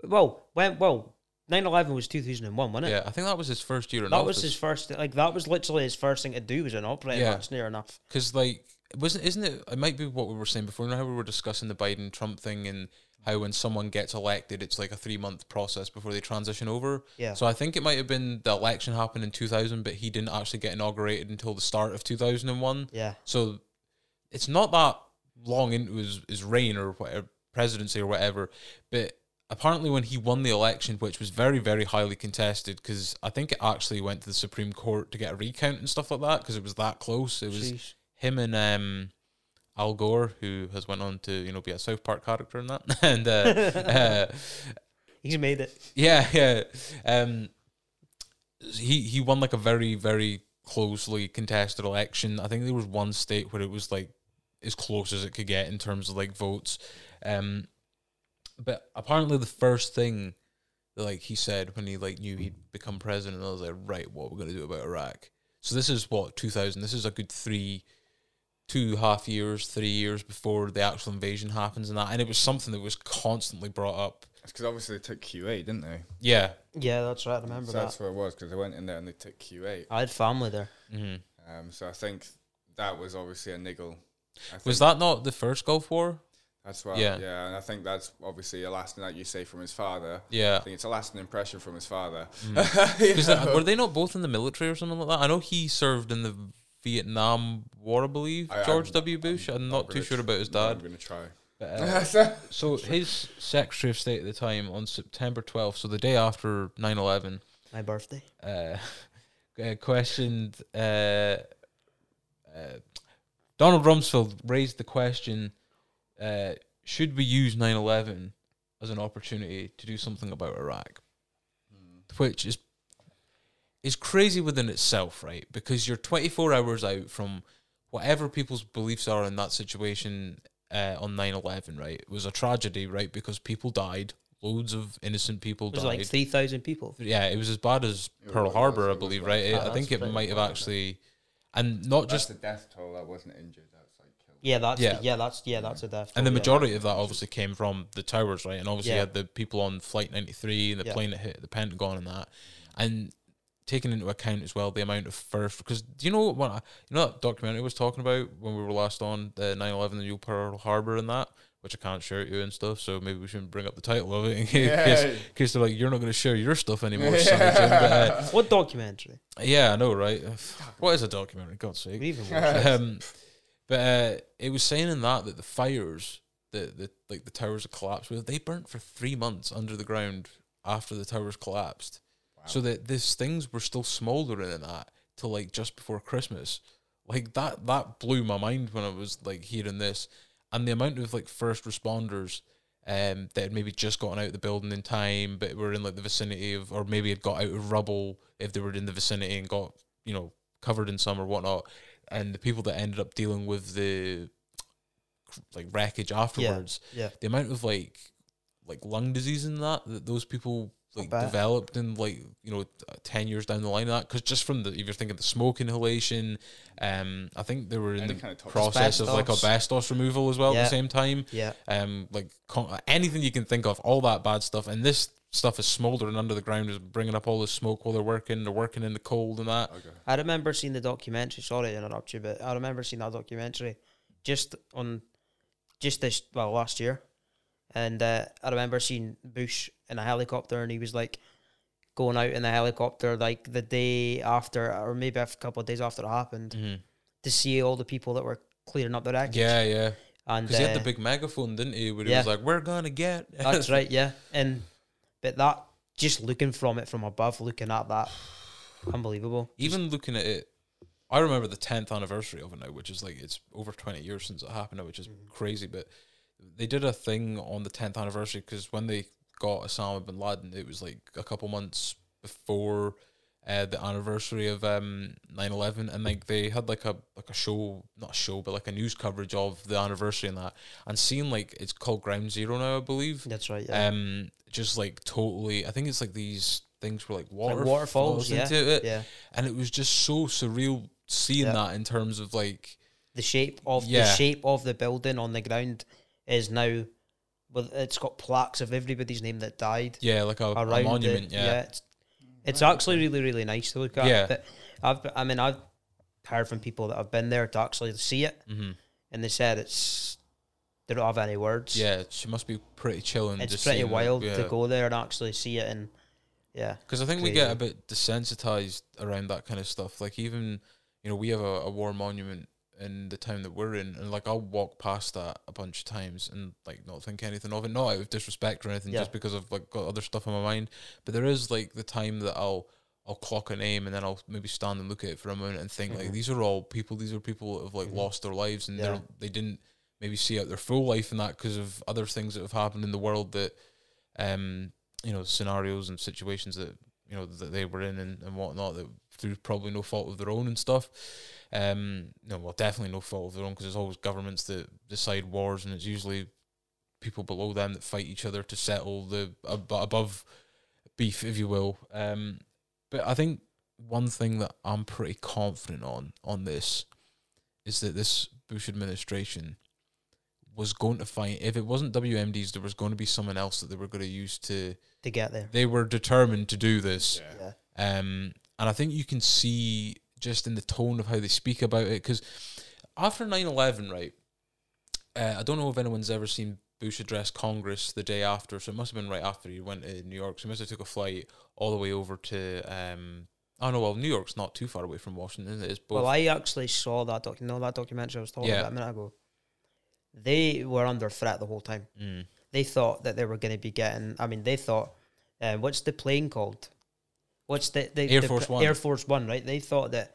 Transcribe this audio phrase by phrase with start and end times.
[0.05, 1.15] Well, when well,
[1.51, 2.91] 9/11 was 2001, wasn't it?
[2.91, 3.03] yeah.
[3.07, 4.37] I think that was his first year in That office.
[4.37, 4.91] was his first.
[4.97, 7.33] Like that was literally his first thing to do was an operating Yeah.
[7.33, 8.01] much near enough.
[8.09, 8.65] Because like
[8.97, 9.63] wasn't isn't it?
[9.71, 10.87] It might be what we were saying before.
[10.87, 12.89] You know how we were discussing the Biden Trump thing and
[13.27, 17.05] how when someone gets elected, it's like a three month process before they transition over.
[17.19, 17.35] Yeah.
[17.35, 20.09] So I think it might have been the election happened in two thousand, but he
[20.09, 22.89] didn't actually get inaugurated until the start of two thousand and one.
[22.93, 23.15] Yeah.
[23.25, 23.59] So
[24.31, 24.99] it's not that
[25.45, 28.51] long into his, his reign or whatever presidency or whatever,
[28.91, 29.19] but
[29.49, 33.53] apparently when he won the election, which was very very highly contested, because I think
[33.53, 36.41] it actually went to the Supreme Court to get a recount and stuff like that,
[36.41, 37.43] because it was that close.
[37.43, 37.95] It was Jeez.
[38.15, 39.11] him and um,
[39.79, 42.67] Al Gore, who has went on to you know be a South Park character in
[42.69, 44.33] that, and uh, uh,
[45.23, 45.93] He's made it.
[45.95, 46.63] yeah, yeah.
[47.05, 47.49] Um,
[48.61, 52.41] he he won like a very very closely contested election.
[52.41, 54.11] I think there was one state where it was like
[54.63, 56.79] as close as it could get in terms of like votes.
[57.25, 57.69] Um,
[58.59, 60.35] but apparently the first thing
[60.97, 64.11] that like he said when he like knew he'd become president, I was like, right,
[64.11, 65.31] what we're gonna do about Iraq.
[65.61, 66.83] So this is what two thousand.
[66.83, 67.85] This is a good three.
[68.69, 72.37] Two half years, three years before the actual invasion happens, and that, and it was
[72.39, 74.27] something that was constantly brought up.
[74.43, 76.03] It's because obviously they took Kuwait, didn't they?
[76.21, 77.37] Yeah, Yeah, that's right.
[77.39, 77.83] I remember So that.
[77.85, 79.87] that's where it was because they went in there and they took Kuwait.
[79.91, 80.69] I had family there.
[80.91, 81.15] hmm
[81.49, 82.27] Um, so I think
[82.77, 83.97] that was obviously a niggle.
[84.65, 86.19] Was that not the first Gulf War?
[86.65, 86.99] That's right.
[86.99, 87.19] Yeah.
[87.19, 87.47] Yeah.
[87.47, 90.21] and I think that's obviously a lasting, like you say, from his father.
[90.31, 90.57] Yeah.
[90.57, 92.27] I think it's a lasting impression from his father.
[92.45, 93.01] Mm.
[93.09, 93.55] You 'Cause that- know?
[93.55, 95.25] were they not both in the military or something like that?
[95.25, 96.35] I know he served in the
[96.87, 98.51] Vietnam War, I believe.
[98.51, 99.19] I- George I'm- W.
[99.19, 99.49] Bush.
[99.49, 100.83] I'm, not too sure about his no, I'm dad.
[100.85, 101.25] going to try.
[101.59, 101.67] But,
[102.15, 106.17] uh, so his Secretary of State at the time on September 12th, so the day
[106.17, 107.41] after 9/11,
[107.73, 108.23] My birthday.
[108.41, 108.77] uh,
[109.63, 110.59] uh, questioned.
[110.73, 111.39] Uh,
[112.55, 112.79] uh,
[113.59, 115.53] Donald Rumsfeld raised the question:
[116.21, 116.53] uh,
[116.85, 118.33] Should we use 9/11
[118.81, 121.01] as an opportunity to do something about Iraq?
[122.19, 122.59] Which is
[123.87, 125.47] is crazy within itself, right?
[125.53, 127.43] Because you're 24 hours out from
[127.91, 130.41] whatever people's beliefs are in that situation
[130.73, 132.01] uh, on 9/11, right?
[132.01, 133.13] It was a tragedy, right?
[133.13, 135.99] Because people died, loads of innocent people It was died.
[135.99, 136.97] like three thousand people.
[136.99, 139.55] Yeah, it was as bad as It Pearl was- Harbor, I believe, right?
[139.55, 140.99] I think it might have actually,
[141.55, 142.95] and not That's just, the death toll.
[142.95, 143.69] That wasn't injured.
[143.73, 144.39] That's like killed.
[144.43, 144.95] Yeah, that's Yeah.
[144.95, 146.11] yeah, yeah that's yeah, that's a death.
[146.17, 146.39] and the toll, yeah.
[146.41, 148.59] majority of that obviously came from the towers, right?
[148.59, 149.01] And obviously you Yeah.
[149.07, 150.93] had the people on Flight 93 and the Yeah.
[150.93, 152.29] plane that hit the Pentagon and that,
[152.77, 153.13] and
[153.67, 156.63] taking into account as well the amount of first, because do you know what, I-
[156.89, 159.91] you know that documentary I was talking about when we were last on the 9/11,
[159.99, 161.29] the new Pearl Harbor and that,
[161.63, 163.81] which I can't share it you and stuff, so maybe we shouldn't bring up the
[163.81, 165.07] title of it in case, Yeah.
[165.09, 167.69] in case they're like you're not going to share your stuff anymore, son Jim.
[167.71, 169.19] But, uh, What documentary?
[169.43, 170.23] yeah, I know, right?
[170.79, 171.57] What is a documentary?
[171.57, 172.01] God's sake.
[172.03, 172.25] Even
[172.67, 172.99] um,
[173.69, 176.21] but uh, it was saying in that that the fires,
[176.53, 179.83] the, the like the towers that collapsed with, they burnt for three months under the
[179.83, 180.29] ground
[180.65, 182.01] after the towers collapsed.
[182.47, 186.61] So that these things were still smoldering in that till like just before Christmas.
[187.09, 190.09] Like that that blew my mind when I was like hearing this.
[190.53, 192.41] And the amount of like first responders
[192.89, 195.83] um that had maybe just gotten out of the building in time but were in
[195.83, 198.87] like the vicinity of or maybe had got out of rubble if they were in
[198.87, 199.73] the vicinity and got,
[200.05, 201.67] you know, covered in some or whatnot.
[202.09, 204.29] And the people that ended up dealing with the
[205.55, 207.11] like wreckage afterwards Yeah.
[207.21, 207.99] the amount of like
[208.67, 212.65] like lung disease and that that those people like developed in like you know
[213.05, 213.83] ten years down the line.
[213.85, 216.39] of That because just from the if you're thinking the smoke inhalation,
[216.81, 219.45] um, I think they were in Any the kind of toxic- process of like Asbestos.
[219.45, 221.27] asbestos removal as well at the same time.
[221.31, 221.53] Yeah.
[221.69, 225.59] Um, like con- anything you can think of, all that bad stuff, and this stuff
[225.59, 228.43] is smoldering under the ground, is bringing up all the smoke while they're working.
[228.45, 229.71] They're working in the cold and that.
[229.71, 229.91] Okay.
[230.07, 231.43] I remember seeing the documentary.
[231.43, 233.77] Sorry to interrupt you, but I remember seeing that documentary
[234.25, 235.03] just on
[235.79, 237.03] just this well last year,
[237.83, 241.19] and uh, I remember seeing Bush in a helicopter, and he was like
[241.95, 245.81] going out in the helicopter like the day after, or maybe a couple of days
[245.81, 246.79] after it happened, Mhm.
[247.25, 248.41] to see all the people that were
[248.71, 249.37] clearing up the wreckage.
[249.37, 249.91] Yeah, yeah.
[250.27, 251.93] and Because he had the uh, big megaphone, didn't he?
[251.93, 252.19] Where he yeah.
[252.25, 254.11] was like, "We're gonna get." That's right, yeah.
[254.33, 254.63] And
[255.23, 255.57] but that
[255.97, 258.09] just looking from it from above, looking at that,
[258.93, 259.51] unbelievable.
[259.59, 260.49] Even looking at it,
[261.11, 264.27] I remember the tenth anniversary of it now, which is like it's over twenty years
[264.27, 265.29] since it happened, now, which is Mm-hmm.
[265.31, 265.67] crazy.
[265.67, 265.87] But
[266.57, 269.05] they did a thing on the tenth anniversary because when they
[269.39, 272.95] got Osama bin Laden, it was like a couple months before
[273.47, 277.85] uh, the anniversary of um 9-11 and like they had like a like a show
[277.97, 280.53] not a show but like a news coverage of the anniversary and that
[280.89, 283.65] and seeing like it's called ground zero now i believe That's right.
[283.69, 283.87] Yeah.
[283.87, 288.29] um just like totally i think it's like these things were like water like waterfalls,
[288.29, 289.03] yeah, into it yeah.
[289.35, 291.53] and it was just so surreal seeing Yeah.
[291.53, 292.77] that in terms of like
[293.15, 294.07] The shape of Yeah.
[294.07, 295.85] the shape of the building on the ground
[296.27, 296.85] is now,
[297.53, 301.33] well, it's got plaques of everybody's name that died yeah like a, a monument it.
[301.33, 301.83] yeah, it's,
[302.45, 304.07] it's actually really really nice to look at.
[304.07, 304.27] Yeah.
[304.27, 304.45] But
[304.83, 305.61] I've I mean I've
[306.27, 308.73] heard from people that have been there to actually see it, hmm
[309.13, 310.19] and they said it's
[310.89, 311.77] they don't have any words.
[311.79, 314.37] yeah she must be pretty chilling it's pretty wild yeah.
[314.37, 315.89] to go there and actually see it, and
[316.57, 320.01] yeah, Because I think we get a bit desensitized around that kind of stuff.
[320.01, 320.59] Like even
[321.03, 322.49] you know we have a, a war monument
[322.81, 325.85] in the town that we're in, and like I'll walk past that a bunch of
[325.87, 329.01] times and like not think anything of it, not out of disrespect or anything, Yeah.
[329.01, 330.71] just because I've like got other stuff on my mind.
[331.05, 332.69] But there is like the time that I'll
[333.09, 335.37] I'll clock a name and then I'll maybe stand and look at it for a
[335.37, 336.13] moment and think like Mhm.
[336.13, 336.97] these are all people.
[336.97, 337.95] These are people that have like Mhm.
[337.95, 338.85] lost their lives and Yeah.
[338.85, 339.61] they're they didn't
[340.01, 342.85] maybe see out their full life in that because of other things that have happened
[342.85, 343.55] in the world that
[344.19, 344.73] um
[345.05, 346.77] you know scenarios and situations that
[347.09, 350.19] you know that they were in and, and whatnot that through probably no fault of
[350.19, 350.89] their own and stuff
[351.53, 355.25] um no well definitely no fault of their own because there's always governments that decide
[355.25, 356.27] wars and it's usually
[357.01, 360.25] people below them that fight each other to settle the ab- above
[360.97, 362.39] beef if you will um
[362.91, 363.41] but i think
[363.77, 366.85] one thing that i'm pretty confident on on this
[367.65, 369.57] is that this bush administration
[370.55, 373.61] was going to find if it wasn't WMDs, there was going to be someone else
[373.61, 374.75] that they were going to use to.
[375.03, 375.51] to get there.
[375.53, 377.53] They were determined to do this, Yeah.
[377.79, 377.99] Yeah.
[377.99, 381.63] um, and I think you can see just in the tone of how they speak
[381.63, 382.03] about it.
[382.03, 382.23] Because
[382.97, 384.13] after 9-11, right,
[385.15, 388.71] uh, I don't know if anyone's ever seen Bush address Congress the day after, so
[388.73, 390.39] it must have been right after he went to New York.
[390.39, 392.63] So he must have took a flight all the way over to.
[392.65, 393.29] Um,
[393.61, 395.63] oh no, well New York's not too far away from Washington.
[395.63, 395.97] It is both.
[395.97, 397.41] Well, I actually saw that doc.
[397.41, 398.61] No, that documentary I was talking Yeah.
[398.61, 399.13] about a minute ago.
[400.15, 401.87] They were under threat the whole time.
[402.01, 402.27] Mm.
[402.53, 404.17] They thought that they were going to be getting.
[404.19, 404.95] I mean, they thought,
[405.41, 406.69] uh, what's the plane called?
[407.47, 408.65] What's the, the Air the Force One.
[408.65, 409.45] Air Force One, right?
[409.45, 410.15] They thought that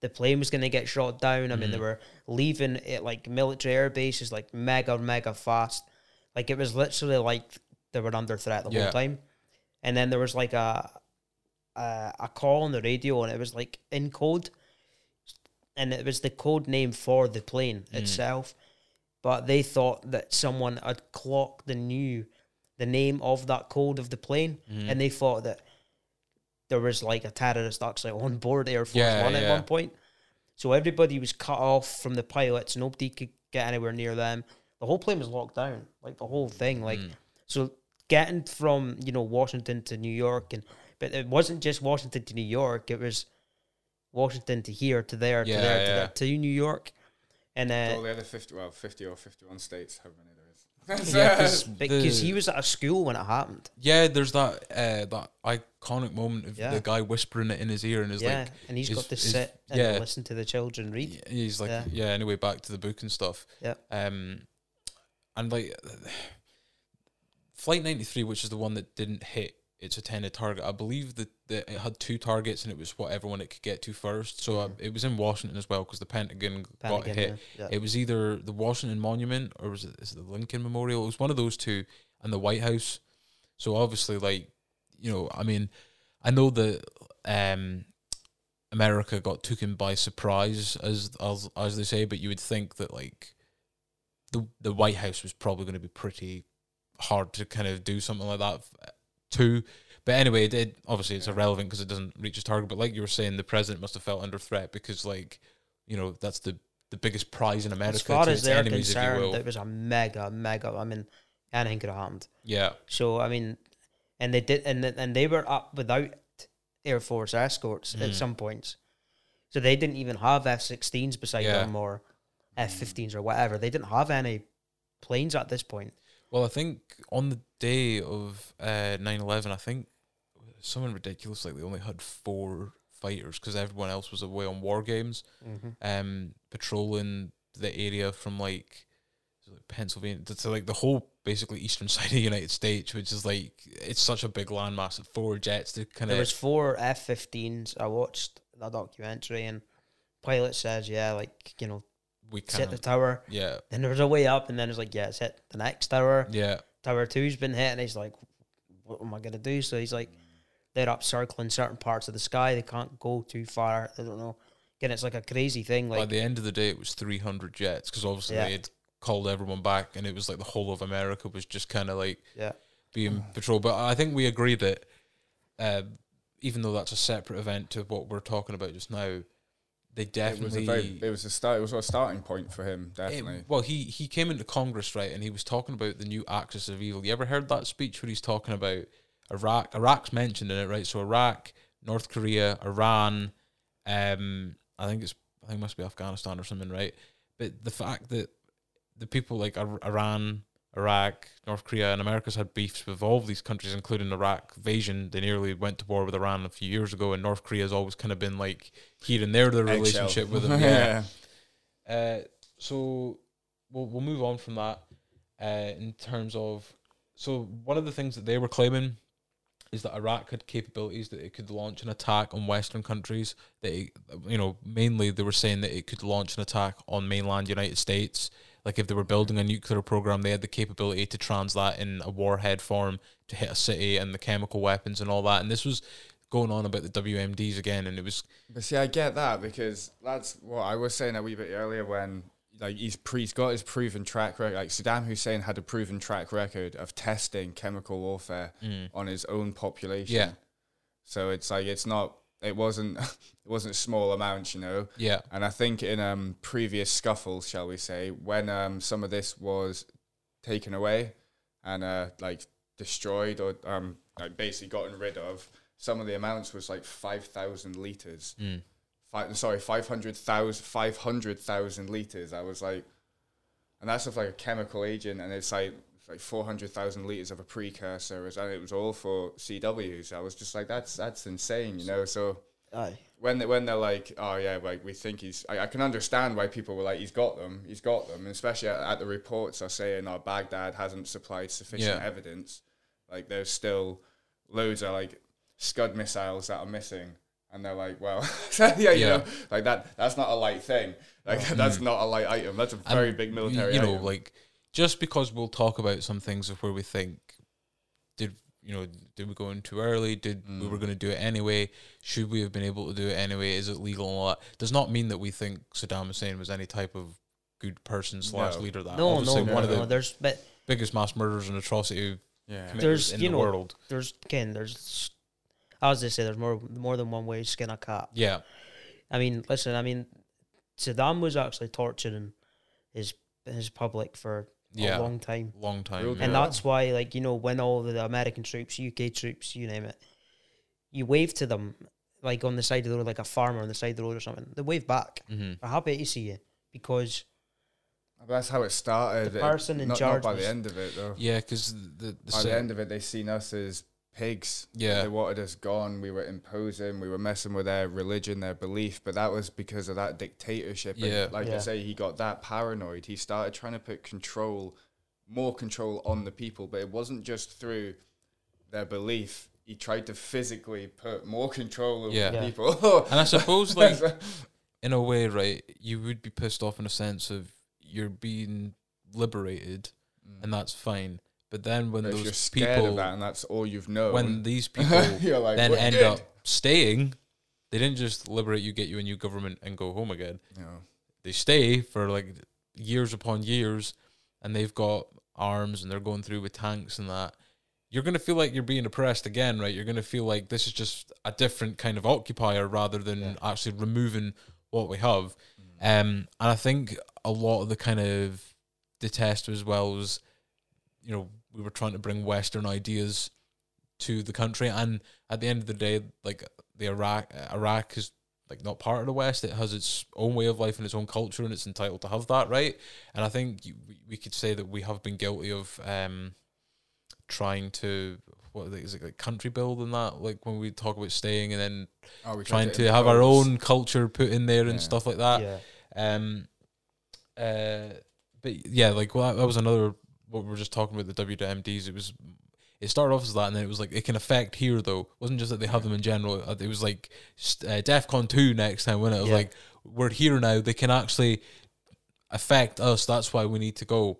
[0.00, 1.52] the plane was going to get shot down.
[1.52, 1.80] I mean, they Mhm.
[1.80, 5.84] were leaving it like military air bases, like mega mega fast.
[6.36, 7.42] Like it was literally like
[7.92, 8.84] they were under threat the Yeah.
[8.84, 9.18] whole time.
[9.82, 10.90] And then there was like a,
[11.76, 14.50] a a call on the radio, and it was like in code,
[15.76, 17.98] and it was the code name for the plane Mm.
[17.98, 18.54] itself.
[19.22, 22.26] But they thought that someone had clocked the new
[22.78, 24.88] the name of that code of the plane, Mhm.
[24.90, 25.60] and they thought that
[26.70, 29.50] there was like a terrorist actually on board Air Force Yeah, One at yeah.
[29.50, 29.92] one point.
[30.56, 32.76] So everybody was cut off from the pilots.
[32.76, 34.44] Nobody could get anywhere near them.
[34.80, 36.82] The whole plane was locked down, like the whole thing.
[36.82, 37.10] Like Mm.
[37.46, 37.72] so,
[38.08, 40.62] getting from you know Washington to New York, and
[40.98, 42.90] but it wasn't just Washington to New York.
[42.90, 43.26] It was
[44.12, 45.96] Washington to here, to there, Yeah, to there, to yeah.
[45.96, 46.92] there, to New York,
[47.56, 50.30] and uh, all the other 50, well, 50 or 51 states, have many
[51.04, 53.70] Yeah, 'cause because the- he was at a school when it happened.
[53.80, 56.72] Yeah, there's that uh, that iconic moment of Yeah.
[56.74, 59.14] the guy whispering it in his ear and is yeah, like, and he's got to
[59.14, 59.98] is- sit and yeah.
[59.98, 61.10] listen to the children read.
[61.26, 61.84] y- he's like, Yeah.
[61.92, 62.04] yeah.
[62.06, 63.46] Anyway, back to the book and stuff.
[63.62, 63.74] Yeah.
[63.90, 64.42] Um,
[65.36, 65.74] and like,
[67.54, 71.14] Flight 93, which is the one that didn't hit its a intended target, I believe
[71.14, 73.92] that, that it had two targets and it was whatever one it could get to
[73.94, 74.42] first.
[74.42, 74.76] So uh, Mhm.
[74.80, 77.38] it was in Washington as well because the Pentagon, got hit.
[77.58, 77.68] yeah.
[77.70, 81.02] It was either the Washington Monument or was it, is it the Lincoln Memorial?
[81.04, 81.84] It was one of those two,
[82.22, 83.00] and the White House.
[83.56, 84.50] So obviously, like
[84.98, 85.70] you know, I mean,
[86.22, 86.84] I know that
[87.24, 87.86] um,
[88.70, 92.92] America got taken by surprise, as as as they say, but you would think that
[92.92, 93.34] like
[94.32, 96.44] the the White House was probably going to be pretty
[97.00, 98.62] hard to kind of do something like that
[99.30, 99.62] too.
[100.04, 102.68] But anyway, it, it obviously it's irrelevant because it doesn't reach its target.
[102.68, 105.40] But like you were saying, the president must have felt under threat because, like,
[105.86, 106.56] you know, that's the
[106.90, 107.94] the biggest prize in America.
[107.96, 110.74] as far as they're enemies, concerned, it was a mega, mega.
[110.76, 111.06] I mean,
[111.52, 112.26] anything could have happened.
[112.42, 113.56] yeah, So I mean,
[114.18, 116.14] and they did, and and they were up without
[116.84, 118.08] Air Force escorts Mm.
[118.08, 118.76] at some points.
[119.50, 121.58] So they didn't even have F-16s beside Yeah.
[121.58, 122.02] them or
[122.56, 123.58] F-15s or whatever.
[123.58, 124.42] They didn't have any
[125.02, 125.92] planes at this point.
[126.30, 129.86] Well, I think on the day of uh, 9-11, I think
[130.60, 134.82] something ridiculous like they only had four fighters because everyone else was away on war
[134.82, 135.68] games, Mm-hmm.
[135.82, 138.86] um, patrolling the area from like,
[139.50, 143.10] like Pennsylvania to, to like the whole basically eastern side of the United States, which
[143.10, 144.98] is like it's such a big landmass.
[144.98, 147.76] and Four jets to kind of There was four F-15s.
[147.80, 149.62] I watched that documentary, and
[150.22, 151.82] pilot says, "Yeah, like you know,
[152.30, 154.78] we it's hit the tower." Yeah, Then there was a way up, and then it's
[154.78, 158.14] like, "Yeah, it's hit the next tower." yeah, Tower two's been hit, and he's like,
[158.84, 160.10] "What am I gonna do?" So he's like,
[160.74, 162.54] "They're up circling certain parts of the sky.
[162.54, 163.90] They can't go too far.
[163.98, 164.36] I don't know."
[164.78, 165.90] Again, it's like a crazy thing.
[165.90, 168.46] Like By the end of the day, it was 300 jets because obviously Yeah.
[168.46, 171.68] they had called everyone back, and it was like the whole of America was just
[171.68, 172.52] kind of like yeah,
[172.94, 173.62] being patrolled.
[173.62, 174.86] But I think we agree that
[175.58, 175.82] uh,
[176.40, 179.20] even though that's a separate event to what we're talking about just now,
[179.94, 181.58] they It was a very, it was a start.
[181.58, 183.44] It was a starting point for him, it- definitely.
[183.48, 186.68] well, he he came into Congress right, and he was talking about the new axis
[186.68, 187.04] of evil.
[187.04, 188.84] You ever heard that speech where he's talking about
[189.32, 189.74] Iraq?
[189.74, 190.86] Iraq's mentioned in it, right?
[190.86, 191.52] So Iraq,
[191.84, 193.32] North Korea, Iran,
[193.86, 196.94] um, I think it's I think it must be Afghanistan or something, right?
[197.38, 198.30] But the fact that
[198.98, 200.42] the people like Ir- Iran,
[200.76, 205.10] Iraq, North Korea, and America's had beefs with all of these countries, including Iraq invasion.
[205.10, 207.94] They nearly went to war with Iran a few years ago, and North Korea's always
[207.96, 208.70] kind of been like
[209.02, 209.74] here and there the Eggshell.
[209.76, 210.60] relationship with them.
[210.60, 211.02] Yeah.
[211.88, 212.18] Uh,
[212.58, 213.18] so
[213.72, 214.82] we'll we'll move on from that.
[215.42, 216.70] Uh, in terms of,
[217.16, 218.96] so one of the things that they were claiming
[219.72, 223.34] is that Iraq had capabilities that it could launch an attack on Western countries.
[223.62, 223.90] That it,
[224.26, 227.78] you know, mainly they were saying that it could launch an attack on mainland United
[227.78, 228.30] States.
[228.64, 232.02] Like if they were building a nuclear program, they had the capability to translate in
[232.04, 235.40] a warhead form to hit a city and the chemical weapons and all that.
[235.40, 235.82] And this was
[236.30, 239.90] going on about the WMDs again, and it was But see, I get that because
[240.02, 242.22] that's what I was saying a wee bit earlier when
[242.60, 244.54] like he's pre- he's got his proven track record.
[244.54, 248.88] Like Saddam Hussein had a proven track record of testing chemical warfare mm.
[248.94, 250.14] on his own population.
[250.14, 250.30] Yeah.
[251.04, 252.16] So it's like it's not.
[252.42, 252.98] It wasn't.
[253.46, 254.86] It wasn't small amounts, you know.
[254.96, 259.10] yeah, And I think in um, previous scuffles, shall we say, when um, some of
[259.10, 259.86] this was
[260.44, 261.14] taken away
[261.64, 262.46] and uh, like
[262.78, 265.48] destroyed or um, like basically gotten rid of,
[265.78, 268.36] some of the amounts was like five thousand liters.
[268.40, 268.62] Mm.
[269.10, 272.32] Five, sorry, 500,000 500,000 liters.
[272.32, 272.84] I was like,
[273.80, 275.72] and that's of like a chemical agent, and it's like
[276.10, 280.12] like four hundred thousand liters of a precursor, and it was all for CWs.
[280.12, 282.04] I was just like, that's that's insane, you know.
[282.04, 282.40] So
[282.74, 285.80] aye, when they, when they're like, oh yeah, like we think he's, I, I can
[285.80, 288.98] understand why people were like, he's got them, he's got them, and especially at, at
[288.98, 292.06] the reports are saying, oh, Baghdad hasn't supplied sufficient Yeah.
[292.06, 292.62] evidence.
[293.10, 294.00] Like there's still
[294.48, 295.20] loads of like
[295.58, 297.10] Scud missiles that are missing,
[297.52, 299.08] and they're like, well, yeah, you Yeah.
[299.18, 299.96] know, like that.
[299.96, 300.94] That's not a light thing.
[301.24, 301.82] Like that's mm.
[301.82, 302.56] not a light item.
[302.56, 303.74] That's a And very big military.
[303.74, 304.04] You know, item.
[304.04, 304.32] like
[304.72, 307.18] just because we'll talk about some things of where we think
[308.16, 310.14] did you know did we go in too early?
[310.16, 310.70] Did we Mm.
[310.70, 311.70] were going to do it anyway?
[312.02, 313.54] Should we have been able to do it anyway?
[313.54, 314.38] Is it legal and all that?
[314.58, 317.18] Does not mean that we think Saddam Hussein was any type of
[317.58, 318.60] good person slash No.
[318.60, 318.82] leader.
[318.82, 319.80] That no, obviously no, one no, of no.
[319.82, 322.72] the There's but biggest mass murders and atrocity yeah.
[322.74, 323.76] There's, in you the know, world.
[323.88, 325.10] there's again, there's
[325.80, 328.10] as they say, there's more more than one way to skin a cat.
[328.12, 328.40] Yeah,
[329.10, 330.06] I mean, listen, I mean,
[330.76, 332.32] Saddam was actually torturing
[332.92, 333.14] his
[333.46, 335.52] his public for yeah, a long time.
[335.56, 336.04] long time.
[336.04, 336.12] Real.
[336.12, 336.40] And Yeah.
[336.44, 339.96] that's why, like, you know, when all the American troops, UK troops, you name it,
[340.92, 341.74] you wave to them,
[342.22, 344.02] like on the side of the road, like a farmer on the side of the
[344.02, 344.46] road or something.
[344.54, 345.20] They wave back.
[345.28, 346.38] hmm They're happy to see you
[346.72, 347.24] because
[348.28, 349.32] That's how it started.
[349.32, 351.14] The It- person in not, charge Not by was- the end of it though.
[351.16, 353.82] Yeah, because the, the, by sa- the end of it, they seen us as
[354.20, 354.66] pigs.
[354.74, 355.02] Yeah.
[355.02, 356.00] They wanted us gone.
[356.02, 357.00] We were imposing.
[357.00, 359.00] We were messing with their religion, their belief.
[359.02, 360.96] But that was because of that dictatorship.
[360.96, 361.28] And Yeah.
[361.32, 363.06] like I say, he got that paranoid.
[363.06, 364.76] He started trying to put control,
[365.26, 366.66] more control on the people.
[366.66, 367.94] But it wasn't just through
[368.70, 369.48] their belief.
[369.64, 372.30] He tried to physically put more control over Yeah.
[372.30, 373.06] the people.
[373.10, 373.98] and I suppose like
[374.82, 378.74] in a way, right, you would be pissed off in a sense of you're being
[379.14, 379.90] liberated,
[380.28, 380.42] mm.
[380.42, 381.20] and that's fine.
[381.50, 384.12] But then when those you're scared people, of that, and that's all you've known.
[384.12, 387.14] when these people like, then end good." up staying,
[387.70, 390.38] they didn't just liberate you, get you a new government, and go home again.
[390.56, 390.82] Know,
[391.24, 392.34] They stay for like
[392.76, 393.94] years upon years,
[394.42, 397.34] and they've got arms and they're going through with tanks and that,
[397.88, 399.74] you're going to feel like you're being oppressed again, right?
[399.74, 403.20] You're going to feel like this is just a different kind of occupier rather than
[403.20, 403.34] Yeah.
[403.42, 404.34] actually removing
[404.70, 405.34] what we have.
[405.82, 406.00] Mm.
[406.00, 406.08] Um,
[406.38, 408.42] and I think a lot of the kind of
[409.00, 410.20] detest as well was,
[411.02, 413.30] you know, we were trying to bring Western ideas
[414.00, 416.44] to the country, and at the end of the day, like
[416.76, 418.12] the Iraq, Iraq is
[418.48, 419.44] like not part of the West.
[419.44, 422.08] It has its own way of life and its own culture, and it's entitled to
[422.08, 422.76] have that, right?
[423.14, 426.34] And I think you, we- we could say that we have been guilty of um,
[427.28, 428.18] trying to
[428.52, 431.60] what is it like country build and that, like when we talk about staying and
[431.60, 431.88] then
[432.24, 435.42] Oh, we trying to have our own culture put in there and stuff like that.
[435.42, 435.58] yeah,
[435.94, 436.48] Um,
[437.36, 437.94] uh,
[438.42, 439.94] but yeah, like well, that, that was another
[440.30, 441.88] what we were just talking about the WWMDs.
[441.88, 442.12] It was
[442.80, 445.00] it started off as that, and then it was like it can affect here though.
[445.00, 446.42] It wasn't just that they have them in general.
[446.46, 447.10] uh, It was like
[447.62, 449.34] uh, DefCon two next time when it was Yeah.
[449.34, 449.52] like
[449.84, 450.60] we're here now.
[450.60, 451.42] They can actually
[452.30, 453.06] affect us.
[453.06, 454.18] That's why we need to go.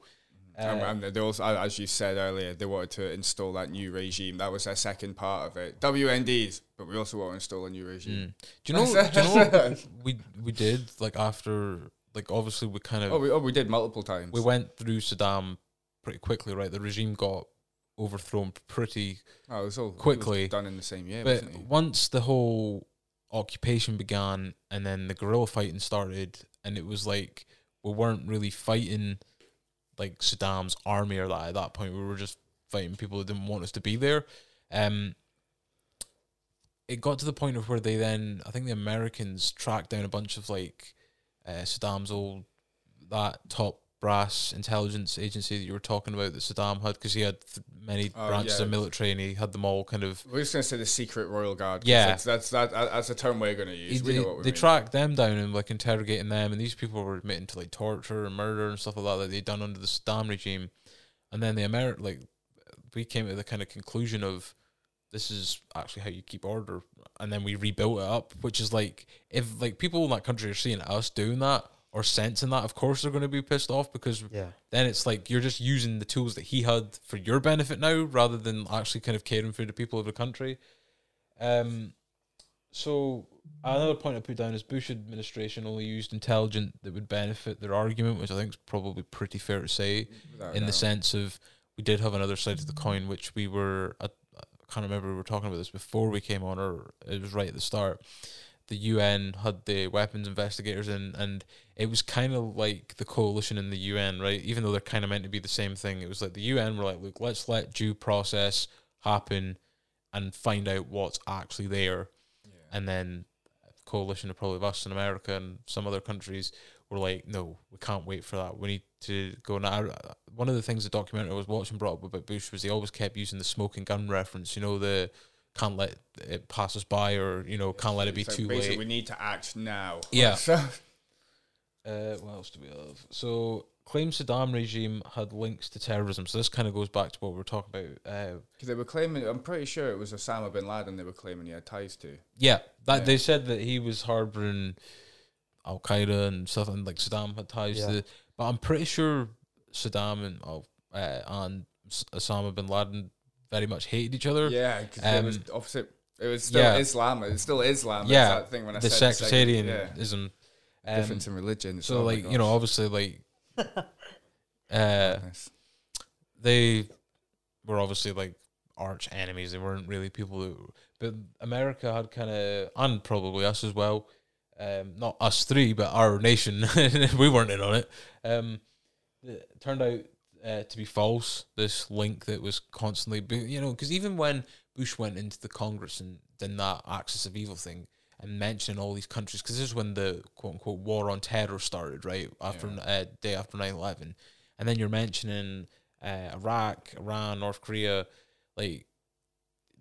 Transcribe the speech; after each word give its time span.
Uh, 0.58 0.62
And, 0.62 1.02
and 1.04 1.14
they 1.14 1.20
also, 1.20 1.42
as 1.44 1.78
you 1.78 1.86
said 1.86 2.16
earlier, 2.18 2.54
they 2.54 2.66
wanted 2.66 2.90
to 2.92 3.10
install 3.12 3.52
that 3.54 3.70
new 3.70 3.92
regime. 3.92 4.36
That 4.38 4.52
was 4.52 4.64
their 4.64 4.76
second 4.76 5.14
part 5.16 5.50
of 5.50 5.56
it. 5.56 5.80
WMDs, 5.80 6.60
but 6.76 6.86
we 6.86 6.96
also 6.98 7.18
want 7.18 7.30
to 7.30 7.34
install 7.36 7.64
a 7.66 7.70
new 7.70 7.86
regime. 7.86 8.34
mm. 8.36 8.46
Do 8.64 8.72
you 8.72 8.78
know? 8.78 8.84
do 8.84 9.20
you 9.20 9.24
know 9.28 9.34
what 9.48 9.86
we 10.04 10.18
we 10.42 10.52
did 10.52 10.90
like 11.00 11.16
after 11.18 11.90
like 12.14 12.30
obviously 12.30 12.68
we 12.68 12.80
kind 12.80 13.04
of 13.04 13.12
Oh, 13.12 13.18
we, 13.20 13.30
oh, 13.30 13.38
we 13.38 13.52
did 13.52 13.70
multiple 13.70 14.02
times. 14.02 14.32
we 14.32 14.40
went 14.40 14.76
through 14.76 14.98
Saddam 14.98 15.56
pretty 16.02 16.18
quickly, 16.18 16.54
right? 16.54 16.70
The 16.70 16.80
regime 16.80 17.14
got 17.14 17.46
overthrown 17.98 18.52
pretty 18.66 19.18
oh, 19.50 19.62
it 19.62 19.64
was 19.66 19.78
all 19.78 19.92
quickly. 19.92 20.48
done 20.48 20.66
in 20.66 20.76
the 20.76 20.82
same 20.82 21.06
year. 21.06 21.22
but 21.22 21.44
once 21.68 22.08
the 22.08 22.22
whole 22.22 22.86
occupation 23.30 23.96
began 23.96 24.54
and 24.70 24.86
then 24.86 25.06
the 25.06 25.14
guerrilla 25.14 25.46
fighting 25.46 25.78
started 25.78 26.38
and 26.64 26.78
it 26.78 26.86
was 26.86 27.06
like 27.06 27.46
we 27.82 27.92
weren't 27.92 28.26
really 28.26 28.50
fighting 28.50 29.18
like 29.98 30.18
Saddam's 30.18 30.76
army 30.86 31.18
or 31.18 31.28
that 31.28 31.48
at 31.48 31.54
that 31.54 31.74
point 31.74 31.92
we 31.92 32.02
were 32.02 32.16
just 32.16 32.38
fighting 32.70 32.96
people 32.96 33.18
that 33.18 33.26
didn't 33.26 33.46
want 33.46 33.62
us 33.62 33.72
to 33.72 33.80
be 33.80 33.96
there 33.96 34.24
um 34.72 35.14
it 36.88 37.00
got 37.00 37.18
to 37.20 37.24
the 37.24 37.32
point 37.32 37.56
of 37.56 37.68
where 37.68 37.78
they 37.80 37.96
then 37.96 38.42
I 38.46 38.50
think 38.50 38.64
the 38.64 38.72
Americans 38.72 39.52
tracked 39.52 39.90
down 39.90 40.04
a 40.04 40.08
bunch 40.08 40.36
of 40.36 40.48
like 40.48 40.94
uh, 41.46 41.62
Saddam's 41.62 42.10
old 42.10 42.44
that 43.10 43.38
top 43.48 43.79
brass 44.00 44.52
intelligence 44.54 45.18
agency 45.18 45.58
that 45.58 45.64
you 45.64 45.72
were 45.74 45.78
talking 45.78 46.14
about 46.14 46.32
that 46.32 46.38
Saddam 46.38 46.80
had 46.82 46.94
because 46.94 47.12
he 47.12 47.20
had 47.20 47.36
th- 47.42 47.64
many 47.86 48.10
Oh, 48.16 48.28
branches 48.28 48.58
yeah. 48.58 48.64
of 48.64 48.70
military 48.70 49.10
and 49.10 49.20
he 49.20 49.34
had 49.34 49.52
them 49.52 49.64
all 49.64 49.84
kind 49.84 50.02
of 50.02 50.24
We're 50.32 50.40
just 50.40 50.54
going 50.54 50.62
to 50.62 50.68
say 50.68 50.76
the 50.78 50.86
secret 50.86 51.28
royal 51.28 51.54
guard. 51.54 51.82
Yeah. 51.86 52.06
that's 52.06 52.24
that's 52.24 52.50
that, 52.50 52.70
that's 52.72 53.10
a 53.10 53.14
term 53.14 53.38
we're 53.40 53.54
going 53.54 53.68
to 53.68 53.74
use. 53.76 54.02
we 54.02 54.14
they, 54.14 54.20
what 54.20 54.38
we 54.38 54.42
they 54.44 54.50
mean. 54.52 54.54
tracked 54.58 54.92
them 54.92 55.14
down 55.14 55.32
and 55.32 55.52
like 55.52 55.70
interrogating 55.70 56.30
them, 56.30 56.50
and 56.52 56.60
these 56.60 56.74
people 56.74 57.04
were 57.04 57.16
admitting 57.16 57.46
to 57.48 57.58
like 57.58 57.70
torture 57.70 58.24
and 58.24 58.34
murder 58.34 58.70
and 58.70 58.78
stuff 58.78 58.96
like 58.96 59.04
that 59.04 59.16
that 59.24 59.30
they'd 59.30 59.44
done 59.44 59.60
under 59.62 59.78
the 59.78 59.86
Saddam 59.86 60.28
regime. 60.30 60.70
And 61.30 61.42
then 61.42 61.54
the 61.54 61.62
Ameri- 61.62 62.00
like 62.00 62.20
we 62.94 63.04
came 63.04 63.28
to 63.28 63.34
the 63.34 63.44
kind 63.44 63.60
of 63.62 63.68
conclusion 63.68 64.24
of 64.24 64.54
this 65.12 65.30
is 65.30 65.60
actually 65.74 66.02
how 66.02 66.10
you 66.10 66.22
keep 66.22 66.44
order, 66.44 66.80
and 67.18 67.30
then 67.32 67.44
we 67.44 67.54
rebuilt 67.54 67.98
it 67.98 68.04
up, 68.04 68.32
which 68.40 68.60
is 68.60 68.72
like 68.72 69.06
if 69.28 69.60
like 69.60 69.76
people 69.78 70.04
in 70.04 70.10
that 70.10 70.24
country 70.24 70.50
are 70.50 70.54
seeing 70.54 70.80
us 70.80 71.10
doing 71.10 71.38
that 71.40 71.64
or 71.92 72.02
sense 72.02 72.42
in 72.42 72.50
that, 72.50 72.64
of 72.64 72.74
course 72.74 73.02
they're 73.02 73.10
going 73.10 73.22
to 73.22 73.28
be 73.28 73.42
pissed 73.42 73.70
off 73.70 73.92
because 73.92 74.24
yeah, 74.30 74.46
then 74.70 74.86
it's 74.86 75.06
like 75.06 75.28
you're 75.28 75.40
just 75.40 75.60
using 75.60 75.98
the 75.98 76.04
tools 76.04 76.34
that 76.36 76.42
he 76.42 76.62
had 76.62 76.98
for 77.04 77.16
your 77.16 77.40
benefit 77.40 77.80
now 77.80 78.02
rather 78.02 78.36
than 78.36 78.66
actually 78.70 79.00
kind 79.00 79.16
of 79.16 79.24
caring 79.24 79.52
for 79.52 79.64
the 79.64 79.72
people 79.72 79.98
of 79.98 80.06
the 80.06 80.12
country. 80.12 80.58
Um, 81.40 81.94
so 82.70 83.26
another 83.64 83.94
point 83.94 84.16
I 84.16 84.20
put 84.20 84.36
down 84.36 84.54
is 84.54 84.62
Bush 84.62 84.90
administration 84.90 85.66
only 85.66 85.84
used 85.84 86.12
intelligence 86.12 86.72
that 86.82 86.94
would 86.94 87.08
benefit 87.08 87.60
their 87.60 87.74
argument, 87.74 88.20
which 88.20 88.30
I 88.30 88.36
think 88.36 88.50
is 88.50 88.56
probably 88.56 89.02
pretty 89.02 89.38
fair 89.38 89.60
to 89.60 89.68
say 89.68 90.08
Without 90.32 90.54
a 90.54 90.56
in 90.56 90.66
the 90.66 90.72
sense 90.72 91.14
of 91.14 91.40
we 91.76 91.82
did 91.82 92.00
have 92.00 92.14
another 92.14 92.36
side 92.36 92.58
of 92.58 92.66
the 92.66 92.72
coin, 92.72 93.08
which 93.08 93.34
we 93.34 93.48
were 93.48 93.96
I, 94.00 94.06
I 94.36 94.72
can't 94.72 94.84
remember 94.84 95.08
we 95.08 95.16
were 95.16 95.24
talking 95.24 95.48
about 95.48 95.58
this 95.58 95.70
before 95.70 96.10
we 96.10 96.20
came 96.20 96.44
on, 96.44 96.58
or 96.58 96.90
it 97.06 97.20
was 97.20 97.34
right 97.34 97.48
at 97.48 97.54
the 97.54 97.60
start. 97.60 98.00
The 98.70 98.76
UN 98.76 99.34
had 99.42 99.66
the 99.66 99.88
weapons 99.88 100.26
investigators 100.26 100.88
in, 100.88 101.14
and 101.18 101.44
it 101.76 101.90
was 101.90 102.00
kind 102.02 102.32
of 102.34 102.56
like 102.56 102.94
the 102.96 103.04
coalition 103.04 103.58
in 103.58 103.68
the 103.68 103.76
UN, 103.76 104.20
right? 104.20 104.40
Even 104.40 104.62
though 104.62 104.70
they're 104.72 104.80
kind 104.80 105.04
of 105.04 105.10
meant 105.10 105.24
to 105.24 105.28
be 105.28 105.40
the 105.40 105.48
same 105.48 105.74
thing, 105.76 106.00
it 106.00 106.08
was 106.08 106.22
like 106.22 106.32
the 106.32 106.40
UN 106.40 106.78
were 106.78 106.84
like, 106.84 107.02
look, 107.02 107.20
let's 107.20 107.48
let 107.48 107.74
due 107.74 107.94
process 107.94 108.68
happen 109.00 109.58
and 110.12 110.34
find 110.34 110.68
out 110.68 110.86
what's 110.88 111.18
actually 111.26 111.66
there, 111.66 112.08
and 112.72 112.88
then 112.88 113.24
the 113.66 113.90
coalition 113.90 114.30
of 114.30 114.36
probably 114.36 114.66
us 114.66 114.86
in 114.86 114.92
America 114.92 115.34
and 115.34 115.58
some 115.66 115.86
other 115.86 116.00
countries 116.00 116.52
were 116.90 116.98
like, 116.98 117.26
no, 117.26 117.58
we 117.70 117.78
can't 117.78 118.06
wait 118.06 118.24
for 118.24 118.36
that. 118.36 118.58
We 118.58 118.68
need 118.68 118.82
to 119.02 119.34
go 119.42 119.58
now. 119.58 119.88
One 120.34 120.48
of 120.48 120.54
the 120.54 120.62
things 120.62 120.84
the 120.84 120.90
documentary 120.90 121.32
I 121.32 121.36
was 121.36 121.48
watching 121.48 121.78
brought 121.78 121.94
up 121.94 122.04
about 122.04 122.26
Bush 122.26 122.52
was 122.52 122.62
he 122.62 122.70
always 122.70 122.90
kept 122.90 123.16
using 123.16 123.38
the 123.38 123.44
smoking 123.44 123.84
gun 123.84 124.08
reference. 124.08 124.56
You 124.56 124.62
know, 124.62 124.78
the 124.78 125.10
can't 125.56 125.76
let 125.76 125.96
it 126.22 126.48
pass 126.48 126.76
us 126.76 126.84
by, 126.84 127.14
or 127.14 127.44
you 127.46 127.58
know, 127.58 127.72
can't 127.72 127.96
let 127.96 128.08
it 128.08 128.14
be 128.14 128.22
It's 128.22 128.30
like 128.30 128.36
too 128.36 128.48
basically 128.48 128.70
late. 128.70 128.78
We 128.78 128.84
need 128.84 129.06
to 129.08 129.20
act 129.22 129.56
now. 129.56 130.00
Yeah. 130.12 130.34
So, 130.36 130.54
Uh, 131.84 132.14
what 132.20 132.32
else 132.34 132.50
do 132.50 132.60
we 132.60 132.68
have? 132.68 132.98
So, 133.10 133.66
claims 133.86 134.18
Saddam 134.20 134.52
regime 134.52 135.02
had 135.14 135.32
links 135.32 135.68
to 135.70 135.78
terrorism. 135.80 136.26
So 136.26 136.36
this 136.38 136.48
kind 136.50 136.68
of 136.68 136.74
goes 136.74 136.90
back 136.90 137.10
to 137.12 137.18
what 137.20 137.32
we 137.32 137.38
were 137.38 137.44
talking 137.44 137.70
about. 137.74 137.98
Uh, 138.14 138.36
because 138.52 138.68
they 138.68 138.74
were 138.74 138.84
claiming, 138.84 139.26
I'm 139.26 139.38
pretty 139.40 139.64
sure 139.64 139.90
it 139.90 139.98
was 139.98 140.12
Osama 140.12 140.52
bin 140.52 140.66
Laden 140.68 140.96
they 140.96 141.02
were 141.04 141.12
claiming 141.12 141.46
he 141.46 141.52
had 141.52 141.64
ties 141.66 141.96
to. 141.96 142.18
yeah, 142.36 142.58
that 142.84 142.98
Yeah. 142.98 143.04
they 143.04 143.16
said 143.16 143.46
that 143.46 143.60
he 143.62 143.78
was 143.78 144.02
harboring 144.02 144.76
Al 145.66 145.80
Qaeda 145.80 146.28
and 146.28 146.48
stuff, 146.48 146.68
and 146.68 146.84
like 146.86 146.96
Saddam 146.96 147.34
had 147.36 147.48
ties 147.48 147.78
Yeah. 147.78 147.86
to. 147.88 148.04
But 148.36 148.44
I'm 148.48 148.58
pretty 148.58 148.84
sure 148.84 149.28
Saddam 149.72 150.24
and 150.24 150.38
oh, 150.44 150.64
uh, 150.92 151.22
and 151.26 151.64
Osama 151.88 152.54
bin 152.54 152.66
Laden 152.66 153.10
very 153.50 153.66
much 153.66 153.86
hated 153.86 154.14
each 154.14 154.26
other. 154.26 154.48
Yeah, 154.48 154.82
because 154.82 155.04
it 155.04 155.24
was 155.24 155.36
Um, 155.36 155.44
opposite. 155.54 155.90
It 156.20 156.26
was 156.26 156.44
still 156.44 156.60
yeah. 156.62 156.76
Islam. 156.76 157.22
It's 157.22 157.42
still 157.42 157.62
Islam. 157.62 158.02
It's 158.02 158.12
Yeah, 158.12 158.28
that 158.36 158.50
thing 158.50 158.66
when 158.66 158.76
I 158.76 158.80
the 158.80 158.90
said 158.90 159.14
second- 159.14 159.48
yeah. 159.48 159.86
sectarianism. 159.88 160.30
Um, 160.86 160.96
difference 160.96 161.26
in 161.26 161.34
religion. 161.34 161.82
So 161.82 161.98
oh 161.98 162.04
like 162.04 162.30
you 162.30 162.38
know, 162.38 162.46
obviously 162.54 162.88
like. 162.88 163.20
uh, 163.58 163.74
Madness. 164.70 165.50
they 166.40 166.88
were 167.66 167.78
obviously 167.78 168.12
like 168.12 168.34
arch 168.76 169.08
enemies. 169.12 169.52
They 169.52 169.58
weren't 169.58 169.88
really 169.88 170.08
people 170.10 170.40
who, 170.40 170.72
but 170.98 171.14
America 171.40 171.92
had 171.92 172.10
kind 172.10 172.30
of, 172.30 172.70
and 172.76 173.02
probably 173.04 173.44
us 173.44 173.64
as 173.64 173.74
well. 173.74 174.06
Um, 174.58 174.94
not 174.98 175.16
us 175.20 175.44
three, 175.44 175.72
but 175.72 175.92
our 175.92 176.18
nation. 176.18 176.64
we 177.18 177.28
weren't 177.28 177.50
in 177.50 177.60
on 177.60 177.74
it. 177.76 177.90
Um, 178.24 178.60
it 179.22 179.48
turned 179.60 179.82
out 179.82 180.00
uh, 180.44 180.62
to 180.64 180.76
be 180.76 180.84
false. 180.84 181.44
This 181.56 181.90
link 181.90 182.24
that 182.26 182.40
was 182.42 182.58
constantly, 182.60 183.22
you 183.46 183.60
know, 183.60 183.70
because 183.70 183.92
even 183.92 184.16
when 184.16 184.44
Bush 184.76 184.98
went 184.98 185.16
into 185.18 185.38
the 185.40 185.48
Congress 185.48 186.00
and 186.00 186.18
did 186.38 186.56
that 186.58 186.82
axis 186.88 187.26
of 187.26 187.36
evil 187.36 187.56
thing 187.56 187.86
and 188.20 188.38
mentioning 188.38 188.80
all 188.80 188.94
these 188.94 189.06
countries, 189.06 189.42
because 189.42 189.56
this 189.58 189.68
is 189.68 189.74
when 189.74 189.94
the 189.94 190.22
quote 190.34 190.54
unquote 190.54 190.78
war 190.80 191.10
on 191.10 191.20
terror 191.20 191.58
started, 191.58 192.04
right 192.04 192.30
after 192.40 192.68
uh, 192.68 193.04
day 193.20 193.34
after 193.34 193.56
9-11. 193.58 194.14
and 194.58 194.68
then 194.68 194.78
you're 194.78 194.88
mentioning 194.88 195.66
uh, 196.02 196.30
Iraq, 196.34 196.90
Iran, 196.98 197.40
North 197.40 197.60
Korea, 197.60 198.06
like 198.56 198.86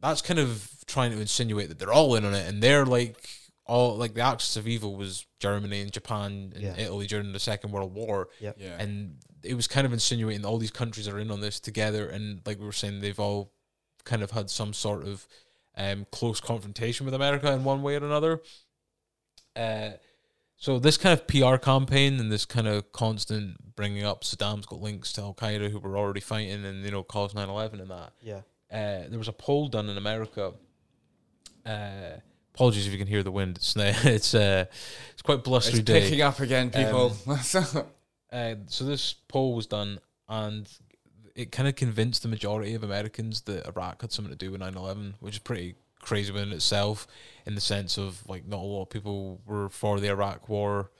that's 0.01 0.21
kind 0.21 0.39
of 0.39 0.69
trying 0.87 1.11
to 1.11 1.19
insinuate 1.19 1.67
that 1.69 1.79
they're 1.79 1.91
all 1.91 2.15
in 2.15 2.23
on 2.25 2.33
it, 2.33 2.47
and 2.47 2.61
they're 2.63 2.85
like 2.85 3.17
all 3.65 3.95
like 3.97 4.13
the 4.15 4.21
axis 4.21 4.55
of 4.57 4.67
evil 4.67 4.95
was 4.95 5.25
Germany 5.39 5.81
and 5.81 5.91
Japan 5.91 6.51
and 6.55 6.63
Yeah. 6.63 6.75
Italy 6.77 7.05
during 7.07 7.31
the 7.33 7.39
Second 7.39 7.71
World 7.71 7.93
War, 7.93 8.29
Yeah. 8.39 8.51
and 8.79 9.17
it 9.43 9.53
was 9.55 9.67
kind 9.67 9.85
of 9.85 9.93
insinuating 9.93 10.45
all 10.45 10.57
these 10.57 10.71
countries 10.71 11.07
are 11.07 11.19
in 11.19 11.31
on 11.31 11.41
this 11.41 11.59
together, 11.59 12.07
and 12.07 12.41
like 12.45 12.59
we 12.59 12.65
were 12.65 12.71
saying, 12.71 13.01
they've 13.01 13.19
all 13.19 13.51
kind 14.05 14.21
of 14.23 14.31
had 14.31 14.49
some 14.49 14.73
sort 14.73 15.03
of 15.07 15.27
um, 15.77 16.05
close 16.11 16.39
confrontation 16.39 17.05
with 17.05 17.13
America 17.13 17.51
in 17.51 17.63
one 17.63 17.81
way 17.81 17.95
or 17.95 18.05
another. 18.05 18.41
Uh, 19.55 19.91
so 20.57 20.77
this 20.79 20.97
kind 20.97 21.17
of 21.17 21.25
PR 21.27 21.55
campaign 21.55 22.19
and 22.19 22.31
this 22.31 22.45
kind 22.45 22.67
of 22.67 22.91
constant 22.91 23.75
bringing 23.75 24.03
up 24.03 24.23
Saddam's 24.23 24.65
got 24.65 24.81
links 24.81 25.13
to 25.13 25.21
Al 25.21 25.33
Qaeda 25.33 25.69
who 25.71 25.79
were 25.79 25.97
already 25.97 26.19
fighting 26.19 26.65
and 26.65 26.83
you 26.83 26.91
know 26.91 27.01
caused 27.03 27.35
9-11 27.35 27.73
and 27.81 27.89
that. 27.91 28.11
yeah, 28.21 28.41
Uh, 28.71 29.07
there 29.09 29.17
was 29.17 29.29
a 29.29 29.33
poll 29.33 29.67
done 29.69 29.87
in 29.89 29.97
America. 29.97 30.51
Uh, 31.65 32.17
apologies 32.53 32.85
if 32.87 32.91
you 32.91 32.97
can 32.97 33.07
hear 33.07 33.23
the 33.23 33.31
wind. 33.31 33.57
It's 33.57 33.73
it's 33.77 34.33
uh, 34.33 34.65
it's 35.13 35.21
quite 35.21 35.43
blustery 35.43 35.79
It's 35.79 35.85
day. 35.85 36.01
picking 36.01 36.21
up 36.21 36.39
again, 36.39 36.71
people. 36.71 37.15
Uh, 38.31 38.55
so 38.67 38.83
this 38.85 39.13
poll 39.27 39.55
was 39.55 39.65
done, 39.67 39.99
and 40.27 40.69
it 41.35 41.51
kind 41.51 41.67
of 41.67 41.75
convinced 41.75 42.21
the 42.21 42.27
majority 42.29 42.73
of 42.73 42.83
Americans 42.83 43.41
that 43.41 43.65
Iraq 43.67 44.01
had 44.01 44.11
something 44.11 44.31
to 44.31 44.37
do 44.37 44.51
with 44.51 44.61
9-11, 44.61 45.13
which 45.19 45.35
is 45.35 45.39
pretty 45.39 45.75
crazy 46.01 46.31
within 46.31 46.51
itself, 46.51 47.07
in 47.45 47.55
the 47.55 47.61
sense 47.61 47.97
of 47.97 48.25
like 48.27 48.47
not 48.47 48.59
a 48.59 48.63
lot 48.63 48.83
of 48.83 48.89
people 48.89 49.41
were 49.45 49.69
for 49.69 49.99
the 49.99 50.07
Iraq 50.09 50.47
War 50.49 50.91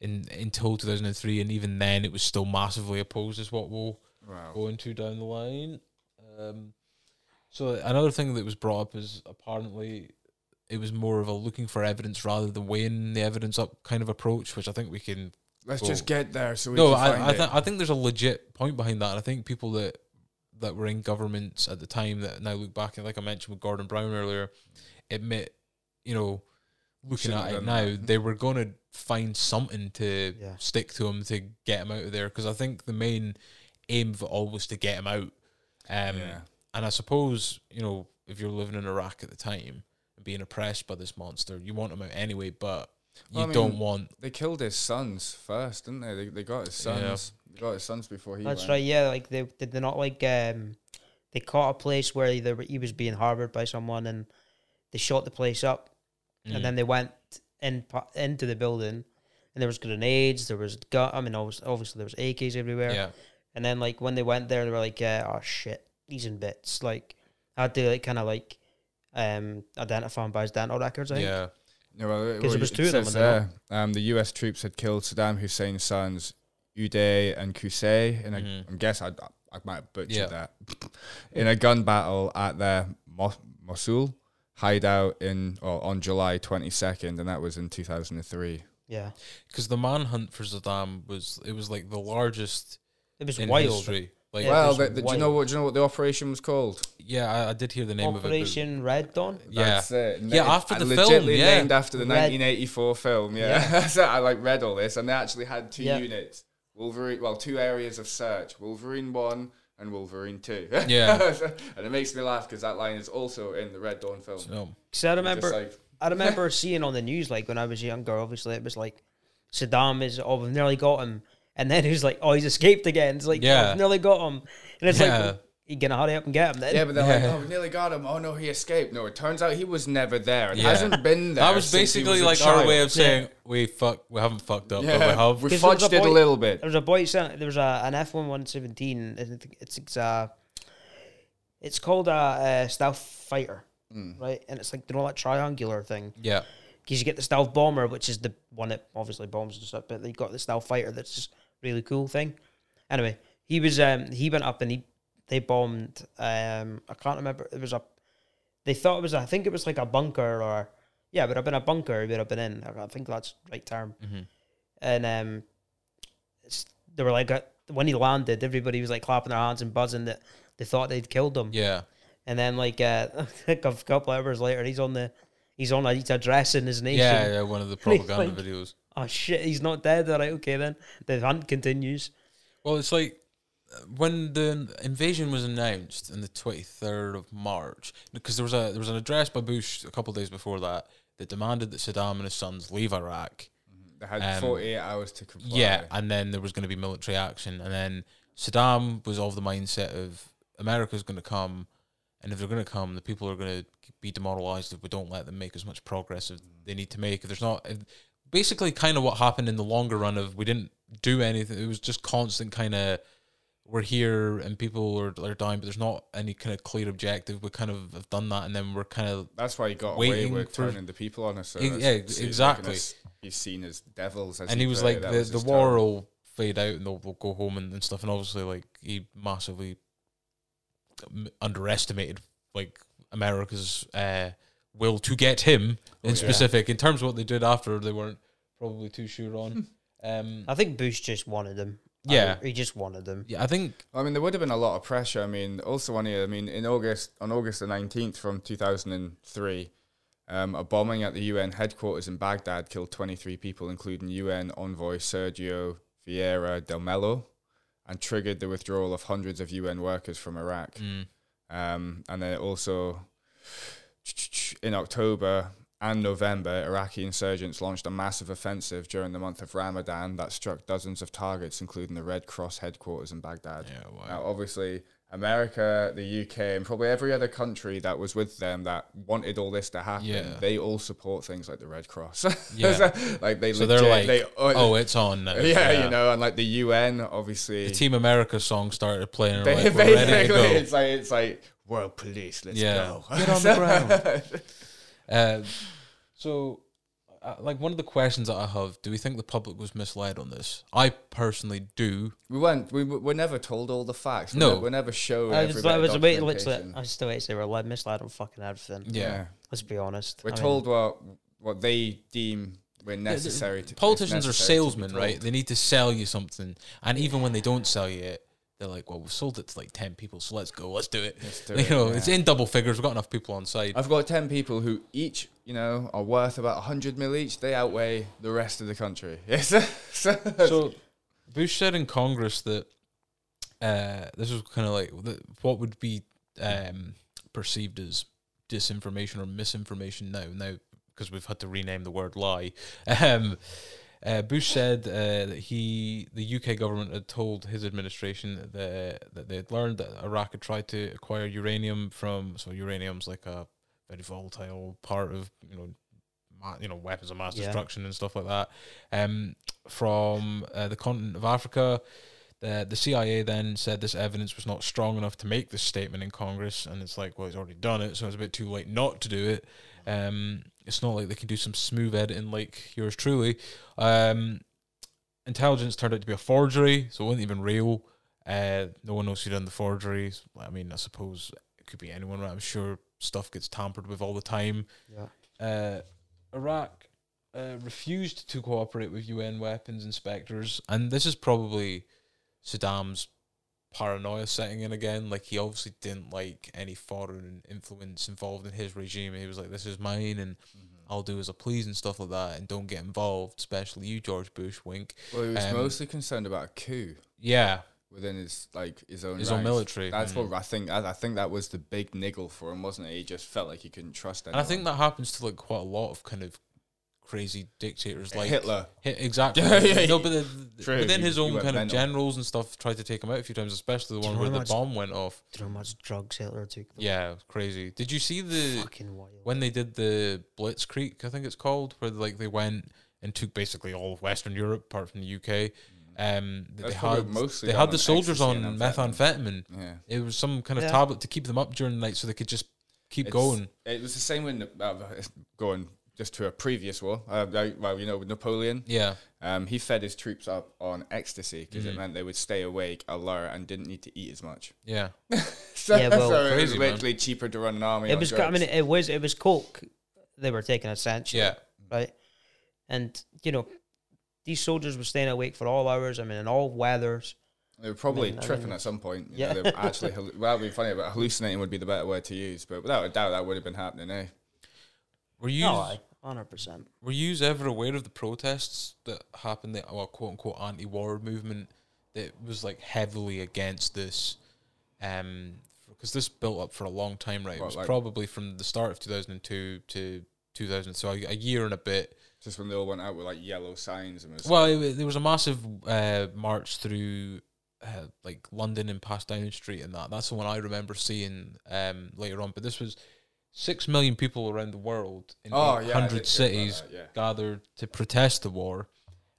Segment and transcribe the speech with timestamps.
[0.00, 3.38] in until two thousand and three, and even then it was still massively opposed.
[3.38, 4.52] Is what we'll Wow.
[4.54, 5.80] go into down the line.
[6.38, 6.72] Um,
[7.50, 10.10] so another thing that was brought up is apparently
[10.68, 14.02] it was more of a looking for evidence rather than weighing the evidence up kind
[14.02, 15.32] of approach, which I think we can
[15.66, 17.36] Let's Well, just get there so we no, can find I, I, it.
[17.36, 19.10] th- I think there's a legit point behind that.
[19.10, 19.98] And I think people that
[20.60, 23.52] that were in governments at the time that now look back and like I mentioned
[23.52, 24.50] with Gordon Brown earlier,
[25.10, 25.54] admit,
[26.04, 26.42] you know,
[27.04, 28.06] looking Shouldn't at it now, that.
[28.06, 30.54] they were going to find something to Yeah.
[30.58, 32.28] stick to him to get him out of there.
[32.28, 33.36] Because I think the main
[33.88, 35.32] aim of it all was to get him out.
[35.88, 36.40] Um, Yeah.
[36.74, 39.82] And I suppose you know if you're living in Iraq at the time
[40.16, 42.88] and being oppressed by this monster, you want him out anyway, but
[43.30, 44.10] you Well, I don't want.
[44.20, 46.14] They killed his sons first, didn't they?
[46.14, 47.14] They, they got his Yeah.
[47.14, 47.32] sons.
[47.52, 48.70] They got his sons before he That's went.
[48.70, 48.82] right.
[48.82, 50.76] Yeah, like they did they not like um
[51.32, 54.26] they caught a place where they were, he was being harbored by someone and
[54.90, 55.88] they shot the place up
[56.46, 56.56] Mm.
[56.56, 57.12] and then they went
[57.60, 57.84] in
[58.16, 59.04] into the building
[59.54, 61.10] and there was grenades, there was gun.
[61.14, 62.92] I mean, obviously, obviously there was AKs everywhere.
[62.92, 63.10] yeah,
[63.54, 66.38] And then like when they went there, they were like, uh, "Oh shit, he's in
[66.38, 67.14] bits." Like
[67.56, 68.58] I had to like kind of like
[69.14, 71.12] um identify him by his dental records.
[71.12, 71.28] I think.
[71.96, 72.02] Yeah.
[72.02, 74.00] Yeah, well, it- 'Cause well, there was it of them, says and there, um, the
[74.02, 74.32] U.S.
[74.32, 76.34] troops had killed Saddam Hussein's sons,
[76.76, 78.72] Uday and Qusay, in a, Mhm.
[78.72, 79.08] I guess I,
[79.52, 80.26] I might have butchered Yeah.
[80.26, 80.54] that,
[81.32, 84.14] in a gun battle at their Mo- Mosul
[84.56, 88.62] hideout in or on July 22nd, and that was in 2003.
[88.88, 89.10] Yeah,
[89.48, 92.78] because the manhunt for Saddam was it was like the largest
[93.18, 93.70] it was in wild.
[93.70, 94.10] history.
[94.32, 95.48] Like, Yeah, yeah, well, the, the, do you know what?
[95.48, 96.80] Do you know what the operation was called?
[97.12, 98.28] I, I did hear the name of it.
[98.28, 99.34] Operation Red Dawn.
[99.34, 99.46] of it.
[99.48, 100.20] but- Yeah, That's it.
[100.22, 101.58] Yeah, after the and film, legitimately yeah.
[101.58, 103.36] named after the Red- 1984 film.
[103.36, 105.98] Yeah, so I like read all this, and they actually had two Yeah.
[105.98, 107.20] units: Wolverine.
[107.20, 110.68] Well, two areas of search: Wolverine One and Wolverine Two.
[110.88, 111.20] Yeah.
[111.76, 114.38] and it makes me laugh because that line is also in the Red Dawn film.
[114.38, 117.82] so, Because I remember, like, I remember seeing on the news like when I was
[117.82, 118.16] younger.
[118.18, 119.02] Obviously, it was like
[119.52, 120.18] Saddam is.
[120.24, 121.22] Oh, we've nearly got him,
[121.56, 123.72] and then he was like, "Oh, he's escaped again." It's like, Yeah.
[123.72, 124.42] "Oh, nearly got him,
[124.80, 125.18] and it's Yeah.
[125.26, 126.74] like, you gonna hurry up and get him then?
[126.74, 127.26] yeah, but they're Yeah.
[127.26, 128.04] like, oh, we nearly got him.
[128.06, 128.92] Oh no, he escaped.
[128.92, 130.50] No, it turns out he was never there.
[130.50, 130.68] and Yeah.
[130.70, 131.44] hasn't been there.
[131.44, 134.20] that was since he basically was a like our way of saying we fuck we
[134.20, 135.42] haven't fucked up, but we Yeah, have.
[135.42, 136.60] we 'Cause there was a fudged it a boy- little bit.
[136.60, 137.38] There was a boy sent.
[137.38, 139.16] There was a an F one one seventeen.
[139.60, 140.28] It's it's uh,
[141.60, 144.18] it's called a, a stealth fighter, Mm.
[144.20, 144.42] right?
[144.48, 146.12] And it's like you know that triangular thing.
[146.20, 146.42] yeah,
[146.82, 149.84] Because you get the stealth bomber, which is the one that obviously bombs and stuff,
[149.88, 150.90] but you got the stealth fighter.
[150.90, 152.34] That's just really cool thing.
[152.90, 154.84] Anyway, he was um he went up and he
[155.28, 157.82] they bombed um I can't remember it was a
[158.64, 160.68] they thought it was I think it was like a bunker or
[161.10, 163.34] yeah it would have been a bunker it would have been in I think that's
[163.44, 164.26] the right term Mhm.
[164.82, 165.42] and um
[166.44, 169.72] it's, they were like uh, when he landed everybody was like clapping their hands and
[169.72, 170.20] buzzing that
[170.58, 171.82] they thought they'd killed him yeah,
[172.26, 173.08] and then like uh,
[173.48, 175.10] a couple of hours later he's on the
[175.56, 177.42] he's on a, he's addressing his nation yeah, yeah.
[177.42, 178.74] One of the propaganda like- videos.
[178.96, 180.76] Oh shit he's not dead all right okay then
[181.06, 182.10] the hunt continues
[182.64, 183.18] Well, it's like
[183.96, 188.70] when the invasion was announced on the twenty third of March, because there was a
[188.70, 190.86] there was an address by Bush a couple of days before that
[191.18, 193.48] that demanded that Saddam and his sons leave Iraq.
[193.98, 195.58] They had Um, 48 hours to comply.
[195.58, 198.04] Yeah, and then there was going to be military action, and then
[198.36, 200.28] Saddam was of the mindset of
[200.58, 201.66] America's going to come,
[202.20, 203.66] and if they're going to come, the people are going to
[204.00, 207.00] be demoralized if we don't let them make as much progress as they need to
[207.00, 207.22] make.
[207.22, 207.78] If there's not, if,
[208.32, 211.62] basically, kind of what happened in the longer run of we didn't do anything.
[211.62, 212.98] It was just constant kind of
[213.64, 217.42] we're here and people are, are dying, but there's not any kind of clear objective.
[217.42, 219.92] We kind of have done that, and then we're kind of That's why he got
[219.92, 221.48] away with for- turning the people on us.
[221.48, 222.74] So yeah, he's exactly.
[222.74, 224.40] us- He's seen as devils.
[224.40, 225.76] As and he was put like the, was the war term.
[225.76, 229.06] will fade out and they'll, they'll go home and, and stuff and obviously like he
[229.14, 229.76] massively
[231.40, 232.20] underestimated
[232.54, 232.80] like
[233.12, 234.30] america's uh
[234.74, 236.16] will to get him in yeah.
[236.16, 238.18] specific in terms of what they did after they weren't
[238.62, 239.50] probably too sure on
[240.10, 241.78] um I think Bush just wanted them.
[242.04, 242.36] Yeah.
[242.40, 243.20] I- he just wanted them.
[243.32, 245.22] yeah i think I mean, there would have been a lot of pressure.
[245.22, 249.70] I mean, also on here, I mean, in August, on August the 19th from 2003,
[250.28, 254.96] um, a bombing at the UN headquarters in Baghdad killed 23 people, including UN envoy
[254.98, 257.14] Sergio Vieira del Mello,
[257.86, 260.70] and triggered the withdrawal of hundreds of UN workers from Iraq.
[260.76, 261.06] mm,
[261.50, 263.06] Um, and then also
[264.62, 265.34] in October
[265.82, 270.64] and November, Iraqi insurgents launched a massive offensive during the month of Ramadan that struck
[270.64, 273.66] dozens of targets, including the Red Cross headquarters in Baghdad.
[273.68, 274.06] yeah wow.
[274.08, 278.86] Now, obviously, America, the UK, and probably every other country that was with them that
[279.06, 280.36] wanted all this to happen, Yeah.
[280.40, 282.24] they all support things like the Red Cross.
[282.56, 282.90] Yeah.
[283.20, 285.34] like they So legit, they're like, they, oh, it's on now.
[285.36, 289.44] yeah, you know, and like the UN, obviously, The Team America song started playing.
[289.44, 290.42] They, like, ready to basically, go.
[290.44, 292.44] it's like it's like world police.
[292.44, 292.76] Let's Yeah.
[292.76, 293.04] go.
[293.16, 294.22] Get on the ground.
[295.12, 295.42] Uh,
[296.14, 296.60] so,
[297.20, 299.74] uh, like one of the questions that I have: Do we think the public was
[299.74, 300.64] misled on this?
[300.72, 302.12] I personally do.
[302.30, 302.72] We weren't.
[302.72, 304.34] We we're never told all the facts.
[304.34, 304.54] No.
[304.54, 305.34] we're, we're never shown.
[305.34, 306.72] I every was, bit I was wait, literally.
[306.74, 308.84] I was still waiting to say we're led, misled on fucking everything.
[308.86, 309.26] Yeah.
[309.50, 310.22] Let's be honest.
[310.24, 310.96] We're I mean, told what
[311.38, 312.54] what they deem
[312.84, 313.74] were necessary to.
[313.74, 315.20] Politicians are necessary to salesmen, right?
[315.20, 318.26] They need to sell you something, and even when they don't sell you it,
[318.62, 321.02] they're like, "Well, we've sold it to like ten people, so let's go, let's do
[321.02, 321.96] it." Let's do you it, know, yeah.
[321.96, 322.76] it's in double figures.
[322.76, 323.76] We've got enough people on site.
[323.76, 327.40] I've got ten people who each, you know, are worth about hundred mil each.
[327.40, 329.18] They outweigh the rest of the country.
[329.26, 329.48] Yes.
[329.92, 330.74] so, so
[331.34, 332.66] Bush said in Congress that
[333.60, 336.02] uh, this was kind of like the, what would be
[336.40, 336.94] um,
[337.32, 338.04] perceived as
[338.48, 340.26] disinformation or misinformation now.
[340.32, 340.54] Now,
[340.94, 342.52] because we've had to rename the word lie.
[343.00, 343.38] Um,
[344.04, 349.28] uh, Bush said uh, that he, the UK government, had told his administration that, that
[349.28, 352.34] they had learned that Iraq had tried to acquire uranium from.
[352.36, 353.46] So uranium's like a
[353.88, 355.74] very volatile part of you know,
[356.40, 357.44] ma- you know, weapons of mass Yeah.
[357.44, 358.50] destruction and stuff like that.
[358.92, 359.36] Um,
[359.68, 361.80] from uh, the continent of Africa.
[362.40, 366.02] The, the CIA then said this evidence was not strong enough to make this statement
[366.02, 368.48] in Congress, and it's like, well, he's already done it, so it's a bit too
[368.50, 369.46] late not to do it.
[369.86, 373.38] Um, it's not like they can do some smooth editing like yours truly.
[373.78, 374.40] Um,
[375.26, 377.82] intelligence turned out to be a forgery, so it wasn't even real.
[378.26, 380.12] Uh, no one knows who done the forgery.
[380.38, 382.20] I mean, I suppose it could be anyone.
[382.20, 382.30] Right?
[382.30, 384.66] I'm sure stuff gets tampered with all the time.
[384.88, 385.06] Yeah.
[385.44, 385.80] Uh,
[386.34, 386.86] Iraq
[387.34, 391.84] uh, refused to cooperate with UN weapons inspectors, and this is probably
[392.44, 393.08] Saddam's
[393.72, 395.10] paranoia setting in again.
[395.10, 399.14] Like he obviously didn't like any foreign influence involved in his regime.
[399.14, 400.36] He was like, "This is mine, and
[400.90, 404.00] I'll do as I please and stuff like that, and don't get involved." Especially you,
[404.00, 404.60] George Bush.
[404.64, 404.94] Wink.
[405.12, 407.60] well, he was um, mostly concerned about a coup Yeah,
[407.90, 409.90] within his like his own his own military.
[409.90, 410.28] That's Mm.
[410.28, 410.70] what I think.
[410.70, 412.92] I, I think that was the big niggle for him, wasn't it?
[412.94, 414.44] He just felt like he couldn't trust And anyone.
[414.44, 416.38] I think that happens to like quite a lot of kind of
[417.02, 418.66] crazy dictators, like Hitler.
[418.84, 419.42] Hi- exactly.
[419.46, 420.20] Yeah, yeah, no, but the,
[420.56, 423.02] the- True, within he- his own went kind of generals and stuff tried to take
[423.04, 425.22] him out a few times, especially the one where the much- bomb went off.
[425.32, 426.66] Do you know how much drugs Hitler took?
[426.76, 427.70] Yeah, crazy.
[427.70, 429.10] Did you see the Fucking wild.
[429.24, 431.04] when they did the Blitzkrieg?
[431.04, 432.70] I think it's called, where like they went
[433.02, 435.50] and took basically all of Western Europe, apart from the UK.
[435.98, 439.44] Um, That's they had mostly they had the soldiers ecstasy on and methamphetamine.
[439.54, 439.74] Yeah.
[439.86, 440.70] It was some kind of Yeah.
[440.70, 442.46] tablet to keep them up during the night, so they could just
[442.88, 443.48] keep It's- going.
[443.66, 444.74] It was the same when uh,
[445.36, 447.02] going just to a previous war.
[447.08, 447.26] Uh,
[447.58, 451.64] well, you know, with Napoleon, Yeah, um, he fed his troops up on ecstasy because
[451.64, 451.68] Mhm.
[451.68, 454.52] it meant they would stay awake, alert, and didn't need to eat as much.
[454.64, 454.88] yeah.
[455.54, 456.70] So, Yeah, well- so it was Crazy, man.
[456.72, 457.90] literally cheaper to run an army.
[457.90, 458.12] It on was.
[458.12, 458.88] I mean, it was.
[458.88, 459.60] It was coke.
[460.18, 461.20] They were taking essentially.
[461.22, 461.34] Yeah.
[461.70, 461.92] Right.
[462.68, 463.46] And you know,
[464.24, 465.98] these soldiers were staying awake for all hours.
[465.98, 467.14] I mean, in all weathers.
[467.58, 469.10] they were probably I mean, I tripping mean- at some point.
[469.10, 469.32] You Yeah.
[469.34, 472.04] know, they were actually well, it'd be funny, but hallucinating would be the better word
[472.06, 472.44] to use.
[472.44, 473.90] But without a doubt, that would have been happening.
[473.90, 474.06] Eh?
[475.22, 475.80] Were you No, I.
[476.02, 476.66] Hundred percent.
[476.82, 481.48] Were you ever aware of the protests that happened, the well, quote unquote anti-war movement
[481.94, 484.16] that was like heavily against this?
[484.82, 485.34] Um,
[485.68, 487.38] because this built up for a long time, right?
[487.38, 490.04] it was like- probably from the start of two thousand and two to
[490.34, 491.96] two thousand, so a, a year and a bit.
[492.20, 494.86] Just when they all went out with like yellow signs and was Well, it, there
[494.86, 497.20] was a massive uh, march through
[497.62, 499.90] uh, like London and past Downing Street and that.
[499.90, 502.32] That's the one I remember seeing um, later on.
[502.32, 502.76] But this was
[503.32, 506.82] six million people around the world in Oh, yeah, hundred cities that, yeah.
[506.94, 508.68] gathered to protest the war,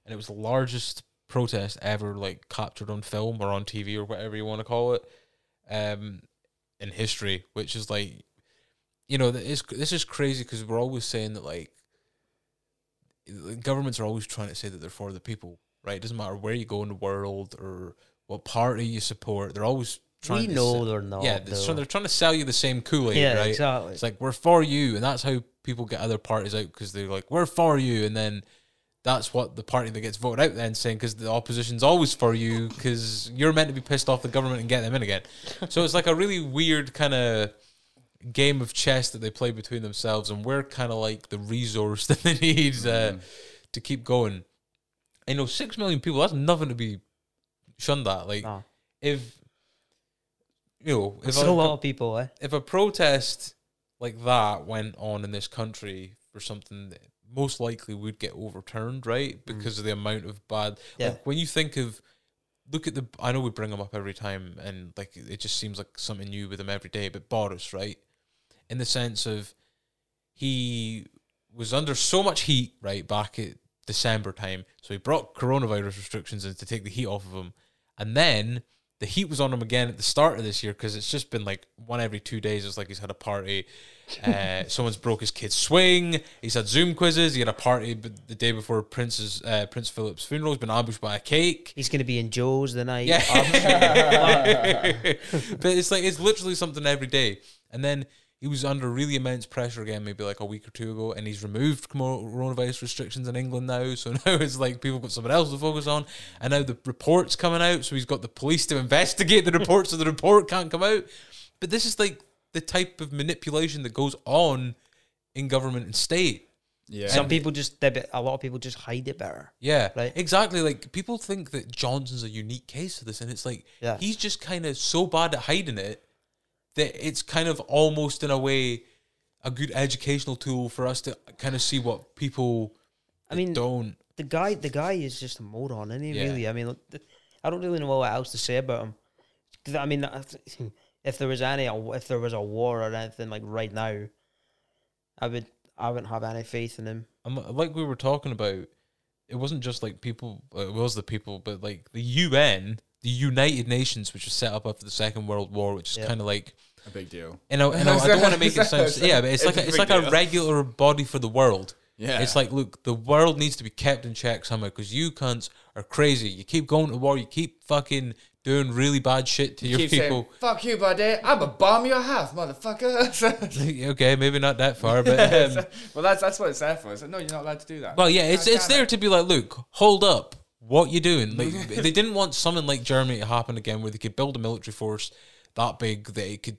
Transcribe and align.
and 0.04 0.12
it 0.12 0.16
was 0.16 0.26
the 0.26 0.32
largest 0.32 1.02
protest 1.28 1.78
ever 1.82 2.14
like 2.14 2.48
captured 2.48 2.88
on 2.90 3.02
film 3.02 3.38
or 3.40 3.48
on 3.48 3.64
TV 3.64 3.96
or 3.96 4.04
whatever 4.04 4.36
you 4.36 4.44
want 4.44 4.60
to 4.60 4.64
call 4.64 4.94
it, 4.94 5.02
um, 5.68 6.22
in 6.80 6.90
history. 6.90 7.44
Which 7.54 7.74
is 7.74 7.90
like, 7.90 8.12
you 9.08 9.18
know, 9.18 9.32
th- 9.32 9.44
it's, 9.48 9.62
this 9.62 9.92
is 9.92 10.04
crazy 10.04 10.44
because 10.44 10.64
we're 10.64 10.80
always 10.80 11.04
saying 11.04 11.34
that 11.34 11.44
like 11.44 11.70
governments 13.60 13.98
are 13.98 14.04
always 14.04 14.26
trying 14.26 14.48
to 14.48 14.54
say 14.54 14.68
that 14.68 14.80
they're 14.80 14.90
for 14.90 15.12
the 15.12 15.20
people, 15.20 15.58
right? 15.84 15.96
It 15.96 16.02
doesn't 16.02 16.16
matter 16.16 16.36
where 16.36 16.54
you 16.54 16.64
go 16.64 16.82
in 16.82 16.88
the 16.88 16.94
world 16.94 17.54
or 17.58 17.96
what 18.26 18.44
party 18.44 18.86
you 18.86 19.00
support. 19.00 19.54
They're 19.54 19.64
always. 19.64 20.00
We 20.30 20.46
know 20.46 20.84
se- 20.84 20.90
they're 20.90 21.02
not. 21.02 21.22
yeah, 21.22 21.38
they're, 21.38 21.62
trying, 21.64 21.76
they're 21.76 21.84
trying 21.84 22.04
to 22.04 22.08
sell 22.10 22.34
you 22.34 22.44
the 22.44 22.52
same 22.52 22.80
Kool 22.82 23.10
Aid, 23.10 23.16
yeah, 23.18 23.34
right? 23.38 23.50
exactly. 23.50 23.92
It's 23.92 24.02
like 24.02 24.20
we're 24.20 24.32
for 24.32 24.62
you, 24.62 24.94
and 24.94 25.04
that's 25.04 25.22
how 25.22 25.42
people 25.62 25.84
get 25.86 26.00
other 26.00 26.18
parties 26.18 26.54
out 26.54 26.66
because 26.66 26.92
they're 26.92 27.06
like 27.08 27.30
we're 27.30 27.46
for 27.46 27.78
you, 27.78 28.04
and 28.04 28.16
then 28.16 28.42
that's 29.02 29.34
what 29.34 29.54
the 29.56 29.62
party 29.62 29.90
that 29.90 30.00
gets 30.00 30.16
voted 30.16 30.42
out 30.42 30.54
then 30.54 30.74
saying 30.74 30.96
because 30.96 31.14
the 31.16 31.30
opposition's 31.30 31.82
always 31.82 32.14
for 32.14 32.32
you 32.32 32.68
because 32.68 33.30
you're 33.34 33.52
meant 33.52 33.68
to 33.68 33.74
be 33.74 33.80
pissed 33.82 34.08
off 34.08 34.22
the 34.22 34.28
government 34.28 34.60
and 34.60 34.68
get 34.68 34.80
them 34.80 34.94
in 34.94 35.02
again. 35.02 35.20
so 35.68 35.84
it's 35.84 35.92
like 35.94 36.06
a 36.06 36.14
really 36.14 36.40
weird 36.40 36.94
kind 36.94 37.12
of 37.12 37.50
game 38.32 38.62
of 38.62 38.72
chess 38.72 39.10
that 39.10 39.20
they 39.20 39.28
play 39.30 39.50
between 39.50 39.82
themselves, 39.82 40.30
and 40.30 40.44
we're 40.44 40.62
kind 40.62 40.90
of 40.90 40.98
like 40.98 41.28
the 41.28 41.38
resource 41.38 42.06
that 42.08 42.22
they 42.22 42.34
need 42.34 42.74
uh, 42.86 43.12
Mhm. 43.12 43.20
to 43.72 43.80
keep 43.80 44.04
going. 44.04 44.44
You 45.28 45.34
know, 45.34 45.46
six 45.46 45.76
million 45.78 46.00
people—that's 46.00 46.32
nothing 46.32 46.68
to 46.68 46.74
be 46.74 47.00
shunned 47.78 48.06
at. 48.08 48.26
Like 48.28 48.44
Nah. 48.44 48.62
if 49.02 49.36
you 50.84 50.98
know, 50.98 51.18
if 51.22 51.28
It's 51.28 51.42
a- 51.42 51.48
a 51.48 51.50
lot 51.50 51.72
of 51.74 51.80
people, 51.80 52.18
eh? 52.18 52.28
if 52.40 52.52
a 52.52 52.60
protest 52.60 53.54
like 54.00 54.22
that 54.24 54.66
went 54.66 54.94
on 54.98 55.24
in 55.24 55.30
this 55.32 55.46
country 55.48 56.14
for 56.32 56.40
something 56.40 56.90
that 56.90 57.00
most 57.28 57.58
likely 57.60 57.94
would 57.94 58.18
get 58.18 58.32
overturned, 58.32 59.06
right? 59.06 59.44
Because 59.46 59.78
of 59.78 59.84
the 59.84 59.92
amount 59.92 60.24
of 60.26 60.46
bad. 60.48 60.78
Yeah. 60.98 61.10
Like 61.10 61.26
when 61.26 61.38
you 61.38 61.46
think 61.46 61.76
of 61.76 62.00
look 62.70 62.86
at 62.86 62.94
the. 62.94 63.06
I 63.18 63.32
know 63.32 63.40
we 63.40 63.50
bring 63.50 63.70
them 63.70 63.80
up 63.80 63.94
every 63.94 64.14
time, 64.14 64.58
and 64.62 64.92
like 64.96 65.16
it 65.16 65.40
just 65.40 65.56
seems 65.56 65.78
like 65.78 65.98
something 65.98 66.28
new 66.28 66.48
with 66.48 66.58
them 66.58 66.70
every 66.70 66.90
day. 66.90 67.08
But 67.08 67.28
Boris, 67.28 67.72
right, 67.72 67.98
in 68.70 68.78
the 68.78 68.84
sense 68.84 69.26
of 69.26 69.54
he 70.32 71.06
was 71.52 71.72
under 71.72 71.94
so 71.94 72.22
much 72.22 72.42
heat, 72.42 72.74
right, 72.80 73.06
back 73.06 73.38
at 73.38 73.58
December 73.86 74.32
time. 74.32 74.64
So 74.82 74.94
he 74.94 74.98
brought 74.98 75.34
coronavirus 75.34 75.96
restrictions 75.98 76.44
in 76.44 76.54
to 76.54 76.66
take 76.66 76.84
the 76.84 76.90
heat 76.90 77.06
off 77.06 77.24
of 77.26 77.32
him, 77.32 77.52
and 77.98 78.16
then 78.16 78.62
the 79.00 79.06
heat 79.06 79.28
was 79.28 79.40
on 79.40 79.52
him 79.52 79.60
again 79.60 79.88
at 79.88 79.96
the 79.96 80.02
start 80.02 80.38
of 80.38 80.44
this 80.44 80.62
year 80.62 80.72
because 80.72 80.94
it's 80.96 81.10
just 81.10 81.30
been 81.30 81.44
like 81.44 81.66
one 81.76 82.00
every 82.00 82.20
two 82.20 82.40
days. 82.40 82.64
It's 82.64 82.78
like 82.78 82.88
he's 82.88 83.00
had 83.00 83.10
a 83.10 83.14
party. 83.14 83.66
Uh, 84.24 84.64
someone's 84.68 84.96
broke 84.96 85.20
his 85.20 85.30
kid's 85.30 85.54
swing. 85.54 86.20
He's 86.40 86.54
had 86.54 86.68
Zoom 86.68 86.94
quizzes. 86.94 87.34
He 87.34 87.40
had 87.40 87.48
a 87.48 87.52
party 87.52 87.94
the 87.94 88.34
day 88.34 88.52
before 88.52 88.82
Prince's 88.82 89.42
uh, 89.42 89.66
Prince 89.66 89.88
Philip's 89.88 90.24
funeral. 90.24 90.52
He's 90.52 90.58
been 90.58 90.70
ambushed 90.70 91.00
by 91.00 91.16
a 91.16 91.20
cake. 91.20 91.72
He's 91.74 91.88
going 91.88 91.98
to 91.98 92.04
be 92.04 92.18
in 92.18 92.30
Joe's 92.30 92.72
the 92.72 92.84
night. 92.84 93.08
Yeah. 93.08 93.18
but 95.60 95.66
it's 95.66 95.90
like 95.90 96.04
it's 96.04 96.20
literally 96.20 96.54
something 96.54 96.86
every 96.86 97.08
day. 97.08 97.40
And 97.70 97.84
then 97.84 98.06
he 98.44 98.48
was 98.48 98.62
under 98.62 98.90
really 98.90 99.16
immense 99.16 99.46
pressure 99.46 99.80
again, 99.80 100.04
maybe 100.04 100.22
like 100.22 100.40
a 100.40 100.44
week 100.44 100.68
or 100.68 100.70
two 100.72 100.92
ago, 100.92 101.12
and 101.12 101.26
he's 101.26 101.42
removed 101.42 101.88
coronavirus 101.88 102.82
restrictions 102.82 103.26
in 103.26 103.36
England 103.36 103.66
now. 103.66 103.94
So 103.94 104.10
now 104.26 104.34
it's 104.34 104.58
like 104.58 104.82
people 104.82 104.98
got 104.98 105.12
something 105.12 105.32
else 105.32 105.50
to 105.50 105.56
focus 105.56 105.86
on, 105.86 106.04
and 106.42 106.50
now 106.50 106.62
the 106.62 106.76
report's 106.84 107.36
coming 107.36 107.62
out. 107.62 107.86
So 107.86 107.94
he's 107.94 108.04
got 108.04 108.20
the 108.20 108.28
police 108.28 108.66
to 108.66 108.76
investigate 108.86 109.46
the 109.46 109.50
report, 109.50 109.86
so 109.86 109.96
the 109.96 110.04
report 110.04 110.46
can't 110.50 110.70
come 110.70 110.82
out. 110.82 111.04
But 111.58 111.70
this 111.70 111.86
is 111.86 111.98
like 111.98 112.20
the 112.52 112.60
type 112.60 113.00
of 113.00 113.14
manipulation 113.14 113.82
that 113.84 113.94
goes 113.94 114.14
on 114.26 114.74
in 115.34 115.48
government 115.48 115.86
and 115.86 115.96
state. 115.96 116.50
Yeah. 116.86 117.08
Some 117.08 117.28
people 117.28 117.50
just, 117.50 117.80
they 117.80 117.88
be- 117.88 118.02
a 118.12 118.20
lot 118.20 118.34
of 118.34 118.40
people 118.42 118.58
just 118.58 118.76
hide 118.76 119.08
it 119.08 119.16
better. 119.16 119.54
Yeah, 119.58 119.88
Right. 119.96 120.12
exactly. 120.14 120.60
Like 120.60 120.92
people 120.92 121.16
think 121.16 121.50
that 121.52 121.72
Johnson's 121.74 122.24
a 122.24 122.28
unique 122.28 122.66
case 122.66 123.00
of 123.00 123.06
this, 123.06 123.22
and 123.22 123.30
it's 123.30 123.46
like 123.46 123.64
Yeah. 123.80 123.96
he's 123.98 124.16
just 124.16 124.42
kind 124.42 124.66
of 124.66 124.76
so 124.76 125.06
bad 125.06 125.32
at 125.34 125.40
hiding 125.40 125.78
it 125.78 126.03
that 126.76 127.06
it's 127.06 127.22
kind 127.22 127.48
of 127.48 127.60
almost 127.60 128.22
in 128.22 128.30
a 128.30 128.38
way 128.38 128.82
a 129.42 129.50
good 129.50 129.70
educational 129.74 130.36
tool 130.36 130.68
for 130.68 130.86
us 130.86 131.00
to 131.02 131.16
kind 131.38 131.54
of 131.54 131.62
see 131.62 131.78
what 131.78 132.16
people 132.16 132.74
I 133.30 133.34
mean, 133.34 133.52
don't. 133.52 133.96
the 134.16 134.22
guy, 134.22 134.54
the 134.54 134.70
guy 134.70 134.92
is 134.92 135.20
just 135.20 135.40
a 135.40 135.42
moron, 135.42 135.90
isn't 135.90 136.02
he? 136.02 136.12
Yeah. 136.12 136.24
Really? 136.24 136.48
I 136.48 136.52
mean, 136.52 136.74
I 137.42 137.50
don't 137.50 137.60
really 137.60 137.78
know 137.78 137.98
what 137.98 138.12
else 138.12 138.32
to 138.32 138.38
say 138.38 138.56
about 138.56 138.84
him 138.84 138.94
I 139.76 139.86
mean, 139.86 140.08
if 141.04 141.18
there 141.18 141.28
was 141.28 141.42
any, 141.42 141.66
if 141.66 142.08
there 142.08 142.18
was 142.18 142.32
a 142.32 142.40
war 142.40 142.82
or 142.82 142.94
anything 142.94 143.30
like 143.30 143.42
right 143.44 143.72
now, 143.72 144.06
I 145.18 145.26
would, 145.28 145.46
I 145.78 145.90
wouldn't 145.90 146.08
have 146.08 146.24
any 146.24 146.42
faith 146.42 146.78
in 146.78 146.86
him. 146.86 147.06
I'm, 147.24 147.36
like 147.56 147.74
we 147.74 147.84
were 147.84 147.96
talking 147.96 148.32
about, 148.32 148.66
it 149.28 149.36
wasn't 149.36 149.62
just 149.62 149.82
like 149.82 150.00
people. 150.00 150.44
uh, 150.54 150.68
It 150.68 150.74
was 150.74 150.94
the 150.94 151.02
people, 151.02 151.38
but 151.38 151.62
like 151.62 151.90
the 151.92 152.02
UN, 152.02 152.78
the 153.04 153.10
United 153.10 153.68
Nations, 153.68 154.12
which 154.14 154.24
was 154.24 154.32
set 154.34 154.52
up 154.52 154.66
after 154.66 154.84
the 154.84 154.90
Second 154.90 155.26
World 155.26 155.52
War, 155.52 155.74
which 155.74 155.90
is 155.92 155.98
Yeah. 155.98 156.06
kind 156.06 156.20
of 156.20 156.26
like 156.26 156.54
a 156.86 156.90
big 156.90 157.10
deal. 157.10 157.38
you 157.50 157.58
know, 157.58 157.74
you 157.74 157.84
know 157.84 157.98
I 157.98 158.06
don't 158.08 158.20
want 158.22 158.32
to 158.34 158.40
make 158.40 158.56
it 158.56 158.64
sound 158.64 158.96
yeah, 159.00 159.20
but 159.20 159.30
it's 159.30 159.44
like 159.44 159.56
a, 159.58 159.66
it's 159.68 159.78
like 159.78 159.90
a 159.90 160.10
regular 160.10 160.62
body 160.62 161.04
for 161.04 161.18
the 161.18 161.28
world. 161.28 161.74
Yeah. 161.96 162.20
It's 162.20 162.34
like, 162.34 162.50
look, 162.50 162.82
the 162.82 162.94
world 162.94 163.38
needs 163.38 163.56
to 163.56 163.64
be 163.64 163.70
kept 163.70 164.04
in 164.04 164.14
check 164.14 164.44
somehow 164.44 164.66
because 164.66 164.92
you 164.92 165.10
cunts 165.12 165.48
are 165.76 165.82
crazy. 165.84 166.28
You 166.28 166.42
keep 166.44 166.66
going 166.66 166.88
to 166.88 166.96
war. 166.96 167.16
You 167.16 167.26
keep 167.26 167.62
fucking 167.64 168.14
doing 168.42 168.72
really 168.72 169.00
bad 169.00 169.28
shit 169.28 169.56
to 169.58 169.68
your 169.68 169.78
Keep 169.78 169.90
people. 169.90 170.22
saying, 170.24 170.26
"Fuck 170.40 170.64
you, 170.64 170.76
buddy! 170.76 171.16
I'm 171.22 171.40
a 171.40 171.46
bomb 171.46 171.86
your 171.86 172.00
house, 172.02 172.32
motherfucker." 172.32 173.88
okay, 173.90 174.16
maybe 174.16 174.38
not 174.38 174.58
that 174.58 174.76
far, 174.76 175.02
but 175.02 175.18
um, 175.58 175.64
well, 175.94 176.02
that's 176.02 176.20
that's 176.20 176.38
what 176.40 176.50
it's 176.50 176.58
there 176.58 176.76
for. 176.76 176.92
It's 176.92 177.02
like, 177.02 177.10
no, 177.10 177.18
you're 177.18 177.30
not 177.30 177.42
allowed 177.42 177.60
to 177.60 177.66
do 177.66 177.80
that. 177.80 177.96
well, 177.96 178.10
yeah, 178.10 178.22
it's 178.24 178.46
God 178.46 178.54
it's 178.54 178.68
damn 178.68 178.78
there 178.78 178.86
to 178.86 178.96
be 178.96 179.08
like, 179.08 179.26
look, 179.26 179.64
hold 179.70 180.04
up, 180.04 180.34
what 180.66 180.90
you 180.90 181.00
doing? 181.00 181.36
Like, 181.36 181.52
they 181.68 181.90
didn't 181.90 182.14
want 182.14 182.34
something 182.34 182.66
like 182.66 182.82
Germany 182.82 183.20
to 183.20 183.26
happen 183.26 183.56
again, 183.56 183.82
where 183.82 183.90
they 183.90 183.98
could 183.98 184.16
build 184.16 184.36
a 184.36 184.38
military 184.38 184.72
force 184.72 185.10
that 185.54 185.78
big 185.78 186.06
that 186.14 186.26
it 186.26 186.42
could 186.42 186.58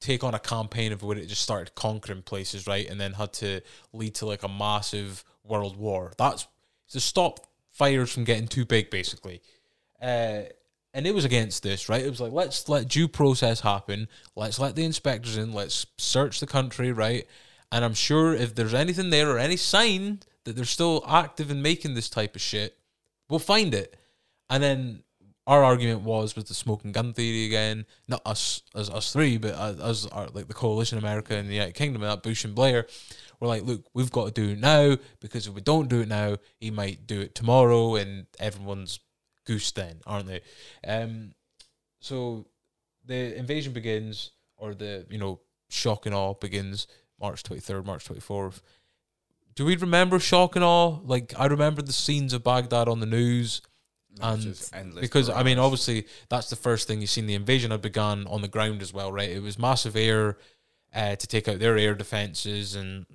take 0.00 0.22
on 0.22 0.34
a 0.34 0.38
campaign 0.38 0.92
of 0.92 1.02
where 1.02 1.16
it 1.16 1.26
just 1.26 1.40
started 1.40 1.74
conquering 1.74 2.22
places, 2.22 2.66
right, 2.66 2.88
and 2.88 3.00
then 3.00 3.14
had 3.14 3.32
to 3.32 3.60
lead 3.92 4.14
to 4.16 4.26
like 4.26 4.42
a 4.42 4.48
massive 4.48 5.24
world 5.42 5.76
war. 5.76 6.12
That's 6.18 6.46
to 6.90 7.00
stop 7.00 7.46
fires 7.72 8.12
from 8.12 8.24
getting 8.24 8.48
too 8.48 8.64
big, 8.64 8.90
basically. 8.90 9.42
Uh, 10.00 10.42
and 10.94 11.06
it 11.06 11.14
was 11.14 11.24
against 11.24 11.62
this, 11.62 11.88
right? 11.88 12.04
It 12.04 12.10
was 12.10 12.20
like, 12.20 12.32
let's 12.32 12.68
let 12.68 12.88
due 12.88 13.08
process 13.08 13.60
happen. 13.60 14.08
Let's 14.34 14.58
let 14.58 14.76
the 14.76 14.84
inspectors 14.84 15.36
in. 15.36 15.52
Let's 15.52 15.86
search 15.98 16.40
the 16.40 16.46
country, 16.46 16.92
right? 16.92 17.26
And 17.70 17.84
I'm 17.84 17.94
sure 17.94 18.32
if 18.32 18.54
there's 18.54 18.74
anything 18.74 19.10
there 19.10 19.30
or 19.30 19.38
any 19.38 19.56
sign 19.56 20.20
that 20.44 20.56
they're 20.56 20.64
still 20.64 21.04
active 21.06 21.50
in 21.50 21.60
making 21.60 21.94
this 21.94 22.08
type 22.08 22.34
of 22.34 22.40
shit, 22.40 22.75
we'll 23.28 23.38
find 23.38 23.74
it. 23.74 23.96
And 24.48 24.62
then 24.62 25.02
our 25.46 25.62
argument 25.62 26.00
was 26.00 26.34
with 26.34 26.48
the 26.48 26.54
smoking 26.54 26.92
gun 26.92 27.12
theory 27.12 27.46
again. 27.46 27.86
Not 28.08 28.22
us 28.26 28.62
as 28.74 28.90
us 28.90 29.12
three, 29.12 29.38
but 29.38 29.54
as 29.80 30.06
our, 30.06 30.26
like 30.28 30.48
the 30.48 30.54
coalition 30.54 30.98
America 30.98 31.36
and 31.36 31.48
the 31.48 31.54
United 31.54 31.74
Kingdom 31.74 32.02
and 32.02 32.10
that 32.10 32.22
Bush 32.22 32.44
and 32.44 32.54
Blair. 32.54 32.86
We're 33.38 33.48
like, 33.48 33.62
look, 33.62 33.84
we've 33.94 34.10
got 34.10 34.26
to 34.26 34.30
do 34.32 34.52
it 34.52 34.58
now 34.58 34.96
because 35.20 35.46
if 35.46 35.54
we 35.54 35.60
don't 35.60 35.88
do 35.88 36.00
it 36.00 36.08
now, 36.08 36.36
he 36.58 36.70
might 36.70 37.06
do 37.06 37.20
it 37.20 37.34
tomorrow, 37.34 37.96
and 37.96 38.26
everyone's 38.40 38.98
goose 39.46 39.70
then, 39.72 40.00
aren't 40.06 40.26
they? 40.26 40.40
Um, 40.86 41.34
so 42.00 42.46
the 43.04 43.36
invasion 43.36 43.72
begins, 43.72 44.32
or 44.56 44.74
the 44.74 45.06
you 45.10 45.18
know 45.18 45.40
shock 45.68 46.06
and 46.06 46.14
awe 46.14 46.34
begins 46.34 46.86
March 47.20 47.42
twenty 47.42 47.60
third, 47.60 47.86
March 47.86 48.04
twenty 48.04 48.20
fourth. 48.20 48.62
Do 49.56 49.64
we 49.64 49.74
remember 49.76 50.18
shock 50.20 50.54
and 50.54 50.64
awe? 50.64 50.98
Like 51.02 51.32
I 51.36 51.46
remember 51.46 51.82
the 51.82 51.92
scenes 51.92 52.32
of 52.32 52.44
Baghdad 52.44 52.88
on 52.88 53.00
the 53.00 53.06
news, 53.06 53.62
and 54.20 54.54
because 55.00 55.30
I 55.30 55.42
mean, 55.42 55.58
obviously 55.58 56.06
that's 56.28 56.50
the 56.50 56.56
first 56.56 56.86
thing 56.86 57.00
you 57.00 57.06
seen. 57.06 57.26
The 57.26 57.34
invasion 57.34 57.70
had 57.70 57.80
begun 57.80 58.26
on 58.26 58.42
the 58.42 58.48
ground 58.48 58.82
as 58.82 58.92
well, 58.92 59.10
right? 59.10 59.30
It 59.30 59.42
was 59.42 59.58
massive 59.58 59.96
air 59.96 60.36
uh, 60.94 61.16
to 61.16 61.26
take 61.26 61.48
out 61.48 61.58
their 61.58 61.78
air 61.78 61.94
defenses 61.94 62.74
and 62.74 63.06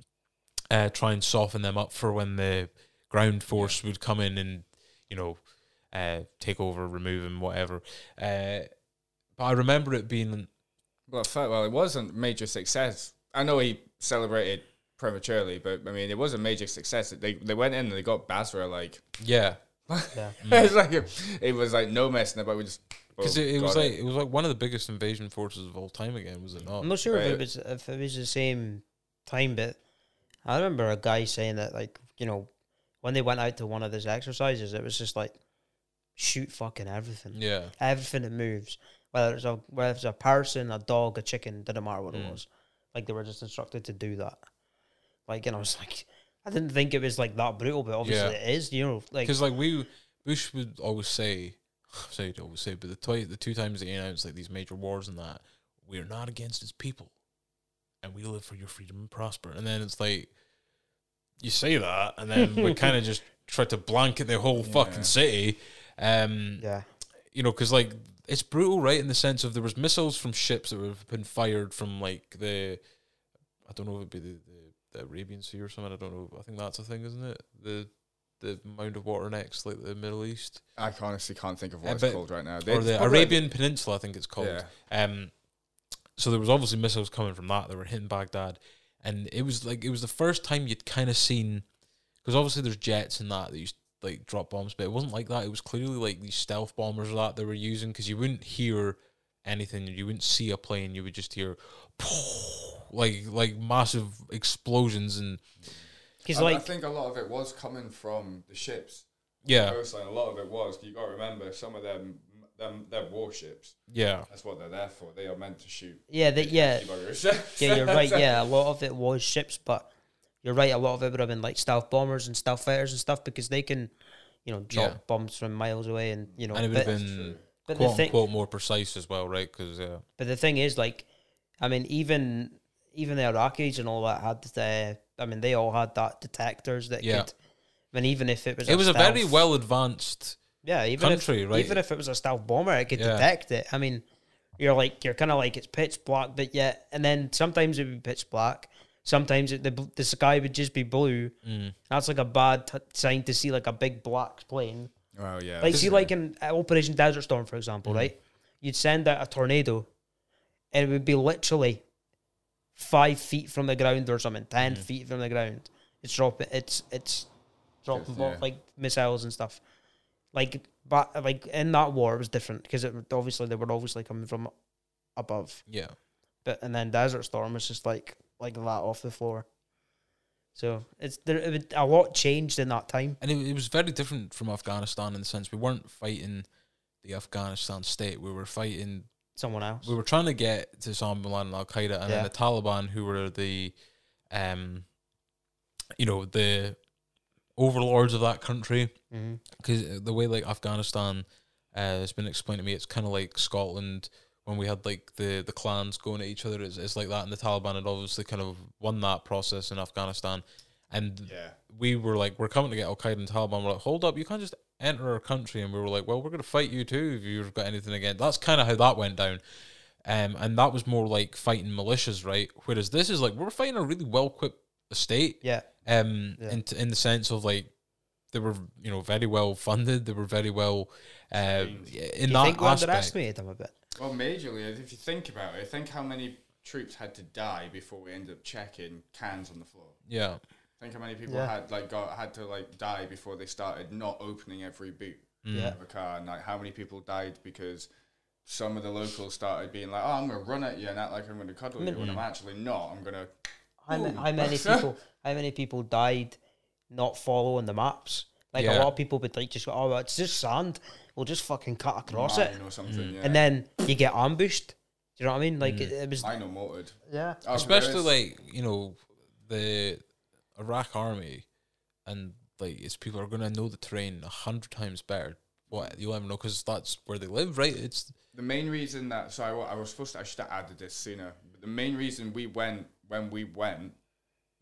uh, 0.72 0.90
try 0.90 1.14
and 1.14 1.24
soften 1.24 1.62
them 1.62 1.78
up 1.78 1.94
for 1.94 2.12
when 2.12 2.38
the 2.38 2.70
ground 3.10 3.44
force 3.44 3.84
would 3.84 4.00
come 4.00 4.20
in 4.20 4.38
and 4.40 4.64
you 5.12 5.16
know 5.16 5.38
uh, 5.94 6.22
take 6.40 6.60
over, 6.60 6.88
remove 6.88 7.24
them, 7.24 7.40
whatever. 7.40 7.84
Uh, 8.20 8.62
but 9.38 9.44
I 9.44 9.52
remember 9.52 9.94
it 9.94 10.08
being 10.08 10.48
Well, 11.08 11.24
well, 11.36 11.66
it 11.66 11.72
wasn't 11.72 12.16
major 12.16 12.48
success. 12.48 13.14
I 13.32 13.44
know 13.44 13.60
he 13.60 13.80
celebrated 14.00 14.62
prematurely, 15.02 15.58
but 15.58 15.82
I 15.88 15.92
mean, 15.92 16.10
it 16.10 16.18
was 16.18 16.34
a 16.34 16.38
major 16.38 16.68
success. 16.68 17.10
They 17.10 17.34
they 17.34 17.54
went 17.56 17.74
in 17.74 17.88
and 17.88 17.92
they 17.92 18.04
got 18.04 18.28
Basra 18.28 18.68
like. 18.68 19.02
yeah, 19.24 19.56
Yeah. 20.16 20.32
it's 20.46 20.74
like 20.76 20.94
it 21.42 21.54
was 21.54 21.74
like 21.74 21.90
no 21.90 22.10
messing 22.10 22.42
about. 22.42 22.56
We 22.58 22.64
just 22.64 22.82
because 23.18 23.36
it, 23.38 23.56
it 23.56 23.62
was 23.62 23.74
got 23.74 23.82
like 23.82 23.94
it 23.94 24.06
was 24.06 24.16
like 24.16 24.30
one 24.30 24.46
of 24.46 24.50
the 24.50 24.56
biggest 24.56 24.88
invasion 24.88 25.30
forces 25.30 25.66
of 25.68 25.76
all 25.76 25.90
time 25.90 26.16
again, 26.16 26.42
was 26.42 26.54
it 26.56 26.66
not? 26.66 26.80
I'm 26.82 26.88
not 26.88 27.00
sure 27.00 27.18
if 27.18 27.34
it 27.34 27.40
was 27.40 27.56
if 27.58 27.90
it 27.90 28.00
was 28.00 28.16
the 28.16 28.26
same 28.26 28.84
time, 29.26 29.56
but 29.56 29.76
I 30.46 30.56
remember 30.58 30.90
a 30.90 30.96
guy 30.98 31.26
saying 31.26 31.58
that 31.58 31.74
like 31.74 32.00
you 32.18 32.26
know 32.28 32.48
when 33.02 33.14
they 33.16 33.22
went 33.24 33.40
out 33.40 33.58
to 33.58 33.66
one 33.66 33.82
of 33.84 33.92
those 33.92 34.06
exercises, 34.06 34.74
it 34.76 34.84
was 34.84 34.98
just 34.98 35.16
like 35.16 35.34
shoot 36.16 36.52
fucking 36.52 36.88
everything, 36.88 37.34
Yeah, 37.36 37.64
everything 37.80 38.22
that 38.22 38.32
moves, 38.32 38.78
whether 39.12 39.36
it's 39.36 39.46
a 39.46 39.56
whether 39.68 39.92
it's 39.96 40.04
a 40.04 40.14
person, 40.14 40.72
a 40.72 40.78
dog, 40.80 41.18
a 41.18 41.22
chicken, 41.24 41.64
didn't 41.64 41.84
matter 41.84 42.02
what 42.04 42.14
Mm. 42.14 42.28
it 42.28 42.32
was. 42.32 42.48
Like 42.94 43.08
they 43.08 43.14
were 43.14 43.24
just 43.24 43.42
instructed 43.42 43.86
to 43.86 43.94
do 43.94 44.18
that. 44.18 44.38
Like 45.28 45.46
and 45.46 45.56
I 45.56 45.60
was 45.60 45.78
like, 45.80 46.06
I 46.46 46.50
didn't 46.50 46.72
think 46.72 46.94
it 46.94 47.02
was 47.02 47.18
like 47.20 47.36
that 47.38 47.58
brutal, 47.60 47.84
but 47.84 47.96
obviously 47.98 48.32
Yeah. 48.34 48.38
it 48.40 48.50
is. 48.56 48.74
You 48.74 48.86
know, 48.86 49.04
like 49.12 49.28
because 49.28 49.42
like 49.42 49.54
we 49.54 49.86
Bush 50.26 50.54
would 50.54 50.80
always 50.80 51.08
say, 51.08 51.56
say 52.10 52.32
to 52.34 52.42
always 52.44 52.62
say, 52.62 52.74
but 52.76 52.90
the 52.90 52.96
twi- 52.96 53.26
the 53.26 53.38
two 53.38 53.54
times 53.54 53.80
that 53.80 53.88
he 53.88 53.94
announced 53.94 54.26
like 54.26 54.36
these 54.36 54.50
major 54.50 54.76
wars 54.76 55.08
and 55.08 55.18
that 55.20 55.42
we're 55.88 56.06
not 56.06 56.30
against 56.30 56.62
his 56.62 56.72
people, 56.72 57.12
and 58.04 58.14
we 58.16 58.24
live 58.24 58.44
for 58.46 58.56
your 58.56 58.68
freedom 58.68 58.98
and 58.98 59.10
prosper. 59.12 59.52
And 59.52 59.66
then 59.68 59.82
it's 59.82 60.00
like 60.00 60.30
you 61.42 61.50
say 61.50 61.78
that, 61.78 62.14
and 62.18 62.30
then 62.30 62.56
we 62.56 62.74
kind 62.76 62.96
of 62.96 63.04
just 63.04 63.24
try 63.48 63.66
to 63.66 63.78
blanket 63.78 64.28
the 64.28 64.40
whole 64.40 64.64
Yeah. 64.66 64.72
fucking 64.74 65.04
city. 65.04 65.58
Um, 65.98 66.60
yeah, 66.62 66.82
you 67.34 67.44
know, 67.44 67.52
because 67.52 67.72
like 67.72 67.92
it's 68.28 68.44
brutal, 68.44 68.80
right? 68.80 69.00
In 69.00 69.08
the 69.08 69.14
sense 69.16 69.44
of 69.44 69.54
there 69.54 69.64
was 69.64 69.76
missiles 69.78 70.18
from 70.18 70.32
ships 70.32 70.70
that 70.70 70.80
have 70.80 71.06
been 71.08 71.24
fired 71.24 71.74
from 71.74 72.00
like 72.00 72.38
the, 72.40 72.80
I 73.70 73.74
don't 73.74 73.86
know 73.88 73.96
if 73.98 74.08
it'd 74.08 74.10
be 74.12 74.20
the, 74.20 74.36
the, 74.36 74.71
the 74.92 75.04
Arabian 75.04 75.42
Sea 75.42 75.62
or 75.62 75.70
something. 75.70 75.94
I 75.94 75.96
don't 75.96 76.12
know. 76.14 76.30
I 76.40 76.44
think 76.44 76.58
that's 76.58 76.80
a 76.80 76.84
thing, 76.84 77.04
isn't 77.06 77.24
it? 77.24 77.42
The 77.64 77.88
the 78.42 78.60
mound 78.66 78.96
of 78.98 79.06
water 79.06 79.30
next, 79.30 79.66
like 79.68 79.82
the 79.84 79.94
Middle 79.94 80.26
East, 80.26 80.62
I 80.78 80.92
honestly 81.00 81.36
can't 81.36 81.60
think 81.60 81.74
of 81.74 81.84
what 81.84 81.92
Uh, 81.92 81.94
it's 82.06 82.14
called 82.14 82.32
right 82.32 82.44
now. 82.44 82.58
or 82.58 82.82
the 82.82 83.02
Arabian 83.02 83.50
Peninsula, 83.50 83.98
I 83.98 84.00
think 84.00 84.16
it's 84.16 84.26
called. 84.26 84.48
Yeah. 84.48 84.64
Um, 84.92 85.32
so 86.18 86.32
there 86.32 86.40
was 86.40 86.50
obviously 86.50 86.80
missiles 86.80 87.10
coming 87.10 87.36
from 87.36 87.48
that 87.50 87.68
that 87.70 87.78
were 87.78 87.84
hitting 87.86 88.08
Baghdad, 88.08 88.58
and 89.04 89.30
it 89.32 89.44
was 89.44 89.64
like 89.64 89.86
it 89.86 89.90
was 89.92 90.02
the 90.02 90.08
first 90.08 90.44
time 90.44 90.68
you'd 90.68 90.86
kind 90.86 91.10
of 91.10 91.18
seen, 91.18 91.64
because 92.22 92.36
obviously 92.36 92.64
there's 92.64 92.78
jets 92.78 93.20
and 93.20 93.32
that 93.32 93.52
that 93.52 93.60
used 93.60 93.76
like 94.02 94.26
drop 94.26 94.50
bombs, 94.50 94.74
but 94.74 94.86
it 94.86 94.92
wasn't 94.92 95.14
like 95.14 95.30
that. 95.30 95.46
It 95.46 95.52
was 95.52 95.62
clearly 95.62 95.96
like 95.98 96.20
these 96.20 96.34
stealth 96.36 96.76
bombers 96.76 97.12
that 97.14 97.36
they 97.36 97.46
were 97.46 97.54
using 97.54 97.90
because 97.90 98.10
you 98.10 98.18
wouldn't 98.18 98.44
hear 98.44 98.98
anything, 99.46 99.86
you 99.88 100.08
wouldn't 100.08 100.24
see 100.24 100.50
a 100.50 100.58
plane, 100.58 100.96
you 100.96 101.04
would 101.04 101.14
just 101.14 101.36
hear 101.36 101.58
like 102.92 103.24
like 103.30 103.58
massive 103.58 104.08
explosions 104.32 105.18
and 105.18 105.40
because 106.20 106.42
I, 106.42 106.54
I 106.54 106.60
think 106.60 106.84
a 106.84 106.90
lot 106.90 107.10
of 107.12 107.18
it 107.18 107.30
was 107.30 107.52
coming 107.54 107.90
from 107.90 108.44
the 108.48 108.56
ships. 108.56 109.06
Yeah, 109.44 109.72
coastline. 109.72 110.06
A 110.06 110.12
lot 110.12 110.32
of 110.32 110.38
it 110.38 110.48
was. 110.50 110.78
You 110.84 110.94
got 110.94 111.06
to 111.08 111.12
remember 111.14 111.52
some 111.52 111.76
of 111.76 111.82
them, 111.82 112.20
them, 112.60 112.86
them 112.92 113.12
warships. 113.12 113.74
yeah, 113.92 114.24
That's 114.30 114.46
what 114.46 114.60
they're 114.60 114.70
there 114.70 114.90
for. 114.90 115.12
They 115.16 115.26
are 115.26 115.36
meant 115.36 115.60
to 115.62 115.68
shoot. 115.68 116.00
Yeah, 116.08 116.30
that 116.30 116.50
yeah, 116.50 116.82
yeah. 117.58 117.76
You're 117.76 117.88
right. 117.88 118.12
Yeah, 118.18 118.44
a 118.44 118.46
lot 118.46 118.68
of 118.68 118.84
it 118.84 118.96
was 118.96 119.24
ships, 119.24 119.58
but 119.58 119.92
you're 120.44 120.54
right. 120.54 120.72
A 120.72 120.78
lot 120.78 120.94
of 120.94 121.02
it 121.02 121.10
would 121.10 121.20
have 121.20 121.30
been 121.30 121.42
like 121.42 121.58
stealth 121.58 121.90
bombers 121.90 122.28
and 122.28 122.38
stealth 122.38 122.64
fighters 122.64 122.92
and 122.92 123.00
stuff 123.00 123.24
because 123.24 123.50
they 123.50 123.64
can, 123.64 123.90
you 124.46 124.54
know, 124.54 124.60
drop 124.60 124.92
Yeah. 124.92 124.98
bombs 125.08 125.36
from 125.36 125.54
miles 125.54 125.88
away 125.88 126.12
and 126.12 126.28
you 126.38 126.48
know. 126.48 126.54
and 126.54 126.66
it 126.66 126.68
would 126.68 126.78
have 126.78 126.86
been 126.86 127.38
but 127.66 127.80
the 127.80 127.86
quote 127.86 127.98
thing, 127.98 128.06
unquote 128.10 128.30
more 128.30 128.46
precise 128.46 128.96
as 128.96 129.10
well, 129.10 129.28
right? 129.28 129.52
Because 129.52 129.80
yeah, 129.80 129.98
but 130.18 130.28
the 130.28 130.36
thing 130.36 130.58
is, 130.58 130.78
like, 130.78 131.06
I 131.62 131.68
mean, 131.68 131.86
even 131.88 132.52
even 132.94 133.16
the 133.18 133.24
Iraqis 133.24 133.80
and 133.80 133.88
all 133.88 134.04
that 134.06 134.22
had 134.22 134.42
the. 134.42 134.98
I 135.18 135.26
mean, 135.26 135.40
they 135.42 135.54
all 135.54 135.72
had 135.72 135.96
that 135.96 136.20
detectors 136.20 136.90
that 136.90 137.04
Yeah. 137.04 137.22
could. 137.22 137.34
I 137.94 137.98
mean, 137.98 138.06
even 138.06 138.30
if 138.30 138.48
it 138.48 138.58
was, 138.58 138.68
it 138.70 138.76
was 138.78 138.88
a 138.88 138.94
very 138.94 139.24
well 139.24 139.54
advanced. 139.54 140.38
yeah, 140.64 140.86
even 140.86 141.10
country, 141.10 141.44
if, 141.44 141.50
right? 141.50 141.64
Even 141.64 141.78
if 141.78 141.92
it 141.92 141.98
was 141.98 142.08
a 142.08 142.16
stealth 142.16 142.46
bomber, 142.48 142.74
it 142.74 142.86
could 142.86 143.00
Yeah. 143.00 143.14
detect 143.14 143.52
it. 143.52 143.68
I 143.72 143.78
mean, 143.78 144.04
you're 144.60 144.74
like 144.74 145.04
you're 145.04 145.14
kind 145.14 145.32
of 145.32 145.38
like 145.38 145.58
it's 145.58 145.68
pitch 145.68 146.04
black, 146.06 146.36
but 146.36 146.54
yet, 146.56 146.88
and 146.92 147.04
then 147.06 147.32
sometimes 147.34 147.80
it 147.80 147.86
would 147.86 148.04
be 148.04 148.10
pitch 148.12 148.30
black. 148.30 148.70
Sometimes 149.04 149.52
it, 149.52 149.64
the 149.64 149.72
the 149.96 150.04
sky 150.04 150.40
would 150.40 150.54
just 150.54 150.74
be 150.74 150.84
blue. 150.84 151.32
Mm. 151.48 151.74
That's 151.90 152.08
like 152.08 152.20
a 152.20 152.26
bad 152.26 152.68
t- 152.68 152.78
sign 152.94 153.24
to 153.24 153.34
see 153.34 153.52
like 153.52 153.68
a 153.68 153.74
big 153.74 154.04
black 154.04 154.48
plane. 154.48 154.90
Oh 155.20 155.40
yeah. 155.42 155.62
Like 155.62 155.76
see, 155.76 155.90
like 155.90 156.12
in 156.12 156.36
uh, 156.42 156.56
Operation 156.58 156.96
Desert 156.96 157.24
Storm, 157.24 157.46
for 157.46 157.56
example, 157.58 157.94
right? 157.94 158.20
You'd 158.60 158.76
send 158.76 159.08
out 159.08 159.22
a 159.22 159.26
tornado, 159.28 159.88
and 160.74 160.90
it 160.90 160.92
would 160.92 161.06
be 161.06 161.16
literally 161.16 161.82
five 162.74 163.20
feet 163.20 163.50
from 163.50 163.68
the 163.68 163.76
ground 163.76 164.10
or 164.10 164.20
something, 164.20 164.46
10 164.50 164.76
mm. 164.76 164.78
feet 164.78 165.08
from 165.08 165.20
the 165.20 165.30
ground. 165.30 165.70
It's 166.04 166.16
dropping. 166.16 166.48
It's 166.52 166.84
it's 166.92 167.28
dropping 167.86 168.16
yeah. 168.18 168.38
like 168.42 168.56
missiles 168.78 169.24
and 169.24 169.32
stuff. 169.32 169.62
Like, 170.34 170.64
but 170.88 171.24
like 171.24 171.46
in 171.48 171.72
that 171.74 171.94
war, 171.94 172.16
it 172.16 172.20
was 172.20 172.30
different 172.30 172.64
because 172.64 172.84
it 172.84 172.94
obviously 173.12 173.48
they 173.48 173.56
were 173.56 173.72
obviously 173.72 174.04
coming 174.04 174.26
from 174.26 174.50
above. 175.16 175.64
Yeah, 175.70 175.88
But 176.44 176.64
and 176.64 176.74
then 176.74 176.90
Desert 176.90 177.24
Storm 177.24 177.54
was 177.54 177.68
just 177.68 177.86
like 177.86 178.16
like 178.40 178.56
that 178.56 178.66
off 178.66 179.02
the 179.02 179.12
floor. 179.12 179.46
So 180.54 180.86
it's 181.00 181.18
there. 181.26 181.38
It, 181.38 181.74
a 181.76 181.86
lot 181.86 182.14
changed 182.14 182.60
in 182.60 182.70
that 182.70 182.90
time. 182.90 183.18
and 183.22 183.32
it, 183.32 183.38
it 183.48 183.54
was 183.54 183.68
very 183.68 183.92
different 183.92 184.34
from 184.34 184.50
Afghanistan 184.50 185.14
in 185.14 185.22
the 185.22 185.26
sense 185.26 185.52
we 185.52 185.58
weren't 185.58 185.90
fighting 185.90 186.46
the 187.04 187.14
Afghanistan 187.14 187.84
state. 187.84 188.20
We 188.20 188.32
were 188.32 188.46
fighting. 188.46 189.04
Someone 189.36 189.64
else. 189.64 189.88
We 189.88 189.96
were 189.96 190.04
trying 190.04 190.26
to 190.26 190.34
get 190.34 190.80
to 190.82 190.90
Osama 190.92 191.22
bin 191.24 191.32
Laden 191.32 191.48
and 191.48 191.56
Al 191.56 191.66
Qaeda, 191.66 192.00
and 192.02 192.10
Yeah. 192.10 192.22
then 192.22 192.24
the 192.24 192.30
Taliban, 192.30 192.90
who 192.90 193.06
were 193.06 193.30
the, 193.30 193.74
um, 194.32 194.86
you 195.98 196.06
know, 196.06 196.26
the 196.26 196.76
overlords 197.58 198.14
of 198.14 198.22
that 198.22 198.42
country. 198.42 198.90
because 199.58 200.02
the 200.02 200.14
way 200.14 200.26
like 200.28 200.46
Afghanistan 200.48 201.26
uh, 201.76 201.80
has 201.80 202.14
been 202.14 202.28
explained 202.28 202.60
to 202.60 202.66
me, 202.66 202.74
it's 202.74 202.86
kind 202.86 203.06
of 203.06 203.12
like 203.12 203.38
Scotland 203.38 204.10
when 204.46 204.58
we 204.58 204.68
had 204.68 204.86
like 204.86 205.12
the 205.18 205.42
the 205.46 205.52
clans 205.52 205.98
going 205.98 206.22
at 206.22 206.28
each 206.28 206.46
other. 206.46 206.62
It's, 206.62 206.78
it's 206.78 206.96
like 206.96 207.10
that, 207.10 207.24
and 207.24 207.32
the 207.32 207.38
Taliban 207.38 207.76
had 207.76 207.86
obviously 207.86 208.24
kind 208.24 208.42
of 208.42 208.58
won 208.80 209.00
that 209.02 209.26
process 209.26 209.72
in 209.72 209.80
Afghanistan, 209.80 210.44
and 210.92 211.20
Yeah. 211.32 211.52
we 211.78 211.96
were 211.96 212.16
like, 212.18 212.38
we're 212.40 212.48
coming 212.48 212.72
to 212.72 212.78
get 212.78 212.86
Al 212.86 212.96
Qaeda 212.96 213.14
and 213.14 213.28
Taliban. 213.28 213.64
We're 213.64 213.72
like, 213.74 213.82
hold 213.82 214.04
up, 214.06 214.18
you 214.18 214.26
can't 214.26 214.42
just 214.42 214.56
enter 214.82 215.12
our 215.14 215.20
country, 215.20 215.62
and 215.62 215.72
we 215.74 215.80
were 215.80 215.88
like, 215.90 216.08
well, 216.08 216.22
we're 216.22 216.30
gonna 216.30 216.44
fight 216.44 216.70
you 216.72 216.84
too 216.84 217.18
if 217.20 217.24
you've 217.24 217.54
got 217.54 217.66
anything 217.68 217.94
against. 217.94 218.20
That's 218.20 218.38
kind 218.38 218.60
of 218.60 218.68
how 218.68 218.76
that 218.76 218.98
went 218.98 219.16
down. 219.16 219.40
Um, 220.06 220.36
and 220.40 220.58
that 220.58 220.74
was 220.74 220.88
more 220.88 221.08
like 221.08 221.36
fighting 221.36 221.68
militias, 221.72 222.26
right? 222.26 222.50
Whereas 222.66 222.90
this 222.90 223.10
is 223.10 223.22
like 223.22 223.34
we're 223.34 223.50
fighting 223.52 223.78
a 223.78 223.84
really 223.84 224.06
well 224.06 224.28
equipped 224.28 224.60
state 224.94 225.40
Yeah. 225.44 225.62
um 225.88 226.36
Yeah. 226.40 226.50
in 226.52 226.64
in 226.76 226.90
the 226.90 226.96
sense 226.96 227.32
of 227.32 227.46
like 227.46 227.68
they 228.34 228.40
were 228.40 228.56
you 228.82 228.92
know 228.92 229.00
very 229.02 229.26
well 229.26 229.56
funded 229.56 230.06
they 230.06 230.12
were 230.14 230.26
very 230.26 230.50
well 230.50 230.90
uh, 231.34 231.66
in 231.68 231.84
Do 231.86 231.92
you 231.92 232.02
that 232.02 232.44
think 232.46 232.62
aspect 232.62 232.62
underestimated 232.62 233.36
them 233.38 233.48
a 233.50 233.54
bit? 233.56 233.72
Well, 234.00 234.14
majorly, 234.14 234.70
if 234.80 234.92
you 234.92 234.98
think 234.98 235.30
about 235.30 235.56
it, 235.56 235.68
think 235.68 235.88
how 235.90 236.02
many 236.04 236.38
troops 236.66 236.96
had 236.96 237.14
to 237.16 237.24
die 237.24 237.70
before 237.72 238.02
we 238.02 238.12
ended 238.12 238.32
up 238.36 238.44
checking 238.44 239.04
cans 239.14 239.50
on 239.50 239.60
the 239.60 239.66
floor. 239.66 239.88
yeah 240.10 240.38
Think 240.82 240.94
how 240.94 241.00
many 241.00 241.14
people 241.14 241.36
Yeah. 241.36 241.46
had 241.48 241.70
like 241.70 241.90
got 241.90 242.18
had 242.18 242.34
to 242.34 242.46
like 242.46 242.78
die 242.78 243.06
before 243.06 243.36
they 243.36 243.46
started 243.46 243.92
not 243.92 244.18
opening 244.20 244.64
every 244.64 244.90
boot 244.92 245.18
Mm. 245.46 245.56
Yeah. 245.58 245.68
of 245.70 245.82
a 245.82 245.86
car, 245.86 246.18
and 246.18 246.28
like 246.28 246.44
how 246.44 246.58
many 246.58 246.72
people 246.72 247.00
died 247.02 247.40
because 247.44 247.90
some 248.46 248.78
of 248.78 248.84
the 248.84 248.90
locals 248.90 249.34
started 249.34 249.72
being 249.72 249.90
like, 249.90 250.04
"Oh, 250.04 250.12
I'm 250.12 250.28
gonna 250.28 250.40
run 250.42 250.64
at 250.64 250.78
you 250.78 250.88
and 250.88 251.00
act 251.00 251.12
like 251.12 251.30
I'm 251.30 251.38
gonna 251.38 251.54
cuddle 251.54 251.82
you," 251.82 251.86
when 251.88 252.10
I'm 252.10 252.10
mm-hmm. 252.10 252.20
actually 252.20 252.56
not. 252.56 252.92
I'm 252.92 253.04
gonna. 253.04 253.28
How, 253.88 253.98
ma- 253.98 254.22
how 254.22 254.32
many 254.32 254.58
people? 254.58 254.98
How 255.24 255.34
many 255.34 255.52
people 255.52 255.84
died 255.84 256.38
not 256.90 257.18
following 257.18 257.66
the 257.66 257.74
maps? 257.74 258.26
Like 258.54 258.66
Yeah. 258.66 258.78
a 258.78 258.80
lot 258.80 258.88
of 258.88 258.96
people 258.96 259.20
would 259.20 259.36
like 259.36 259.50
just 259.50 259.66
go, 259.66 259.72
"Oh, 259.72 259.90
well, 259.90 260.00
it's 260.00 260.16
just 260.16 260.40
sand. 260.40 260.80
We'll 261.16 261.26
just 261.26 261.44
fucking 261.44 261.78
cut 261.78 261.98
across 261.98 262.38
it," 262.38 262.60
or 262.64 262.72
something. 262.72 262.98
Mm. 262.98 263.14
Yeah. 263.14 263.22
and 263.24 263.36
then 263.36 263.68
you 263.88 263.96
get 263.96 264.14
ambushed. 264.14 264.70
Do 265.18 265.24
you 265.24 265.26
know 265.26 265.32
what 265.34 265.38
I 265.38 265.42
mean? 265.42 265.60
Like 265.60 265.76
mm. 265.76 265.82
it, 265.82 265.92
it 265.92 266.10
was. 266.10 266.24
I 266.24 266.38
know 266.38 266.48
motored. 266.48 266.92
Yeah. 267.12 267.36
Oh, 267.48 267.56
especially 267.56 268.02
like 268.02 268.40
you 268.54 268.62
know 268.62 268.96
the 269.48 270.00
Iraq 270.62 270.96
army 270.96 271.46
and 272.06 272.34
like 272.60 272.80
its 272.80 272.96
people 272.96 273.20
are 273.20 273.28
gonna 273.28 273.50
know 273.50 273.68
the 273.68 273.78
terrain 273.78 274.22
a 274.24 274.30
hundred 274.30 274.72
times 274.72 275.02
better 275.02 275.38
what 275.70 275.98
you'll 275.98 276.14
ever 276.14 276.26
know 276.26 276.38
because 276.38 276.64
that's 276.64 276.98
where 277.06 277.18
they 277.18 277.28
live 277.28 277.58
right 277.58 277.76
it's 277.76 278.12
the 278.34 278.42
main 278.42 278.70
reason 278.70 279.10
that 279.10 279.32
so 279.32 279.44
I, 279.44 279.72
I 279.72 279.76
was 279.76 279.90
supposed 279.90 280.14
to 280.14 280.20
I 280.20 280.24
should 280.24 280.40
have 280.40 280.52
added 280.52 280.78
this 280.78 280.94
sooner. 280.94 281.34
But 281.52 281.62
the 281.62 281.68
main 281.68 281.98
reason 281.98 282.34
we 282.34 282.48
went 282.48 282.88
when 283.08 283.30
we 283.30 283.44
went 283.44 283.94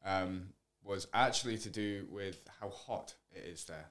um, 0.06 0.50
was 0.84 1.08
actually 1.14 1.58
to 1.60 1.70
do 1.70 2.08
with 2.10 2.42
how 2.60 2.70
hot 2.70 3.14
it 3.32 3.44
is 3.46 3.66
there. 3.66 3.86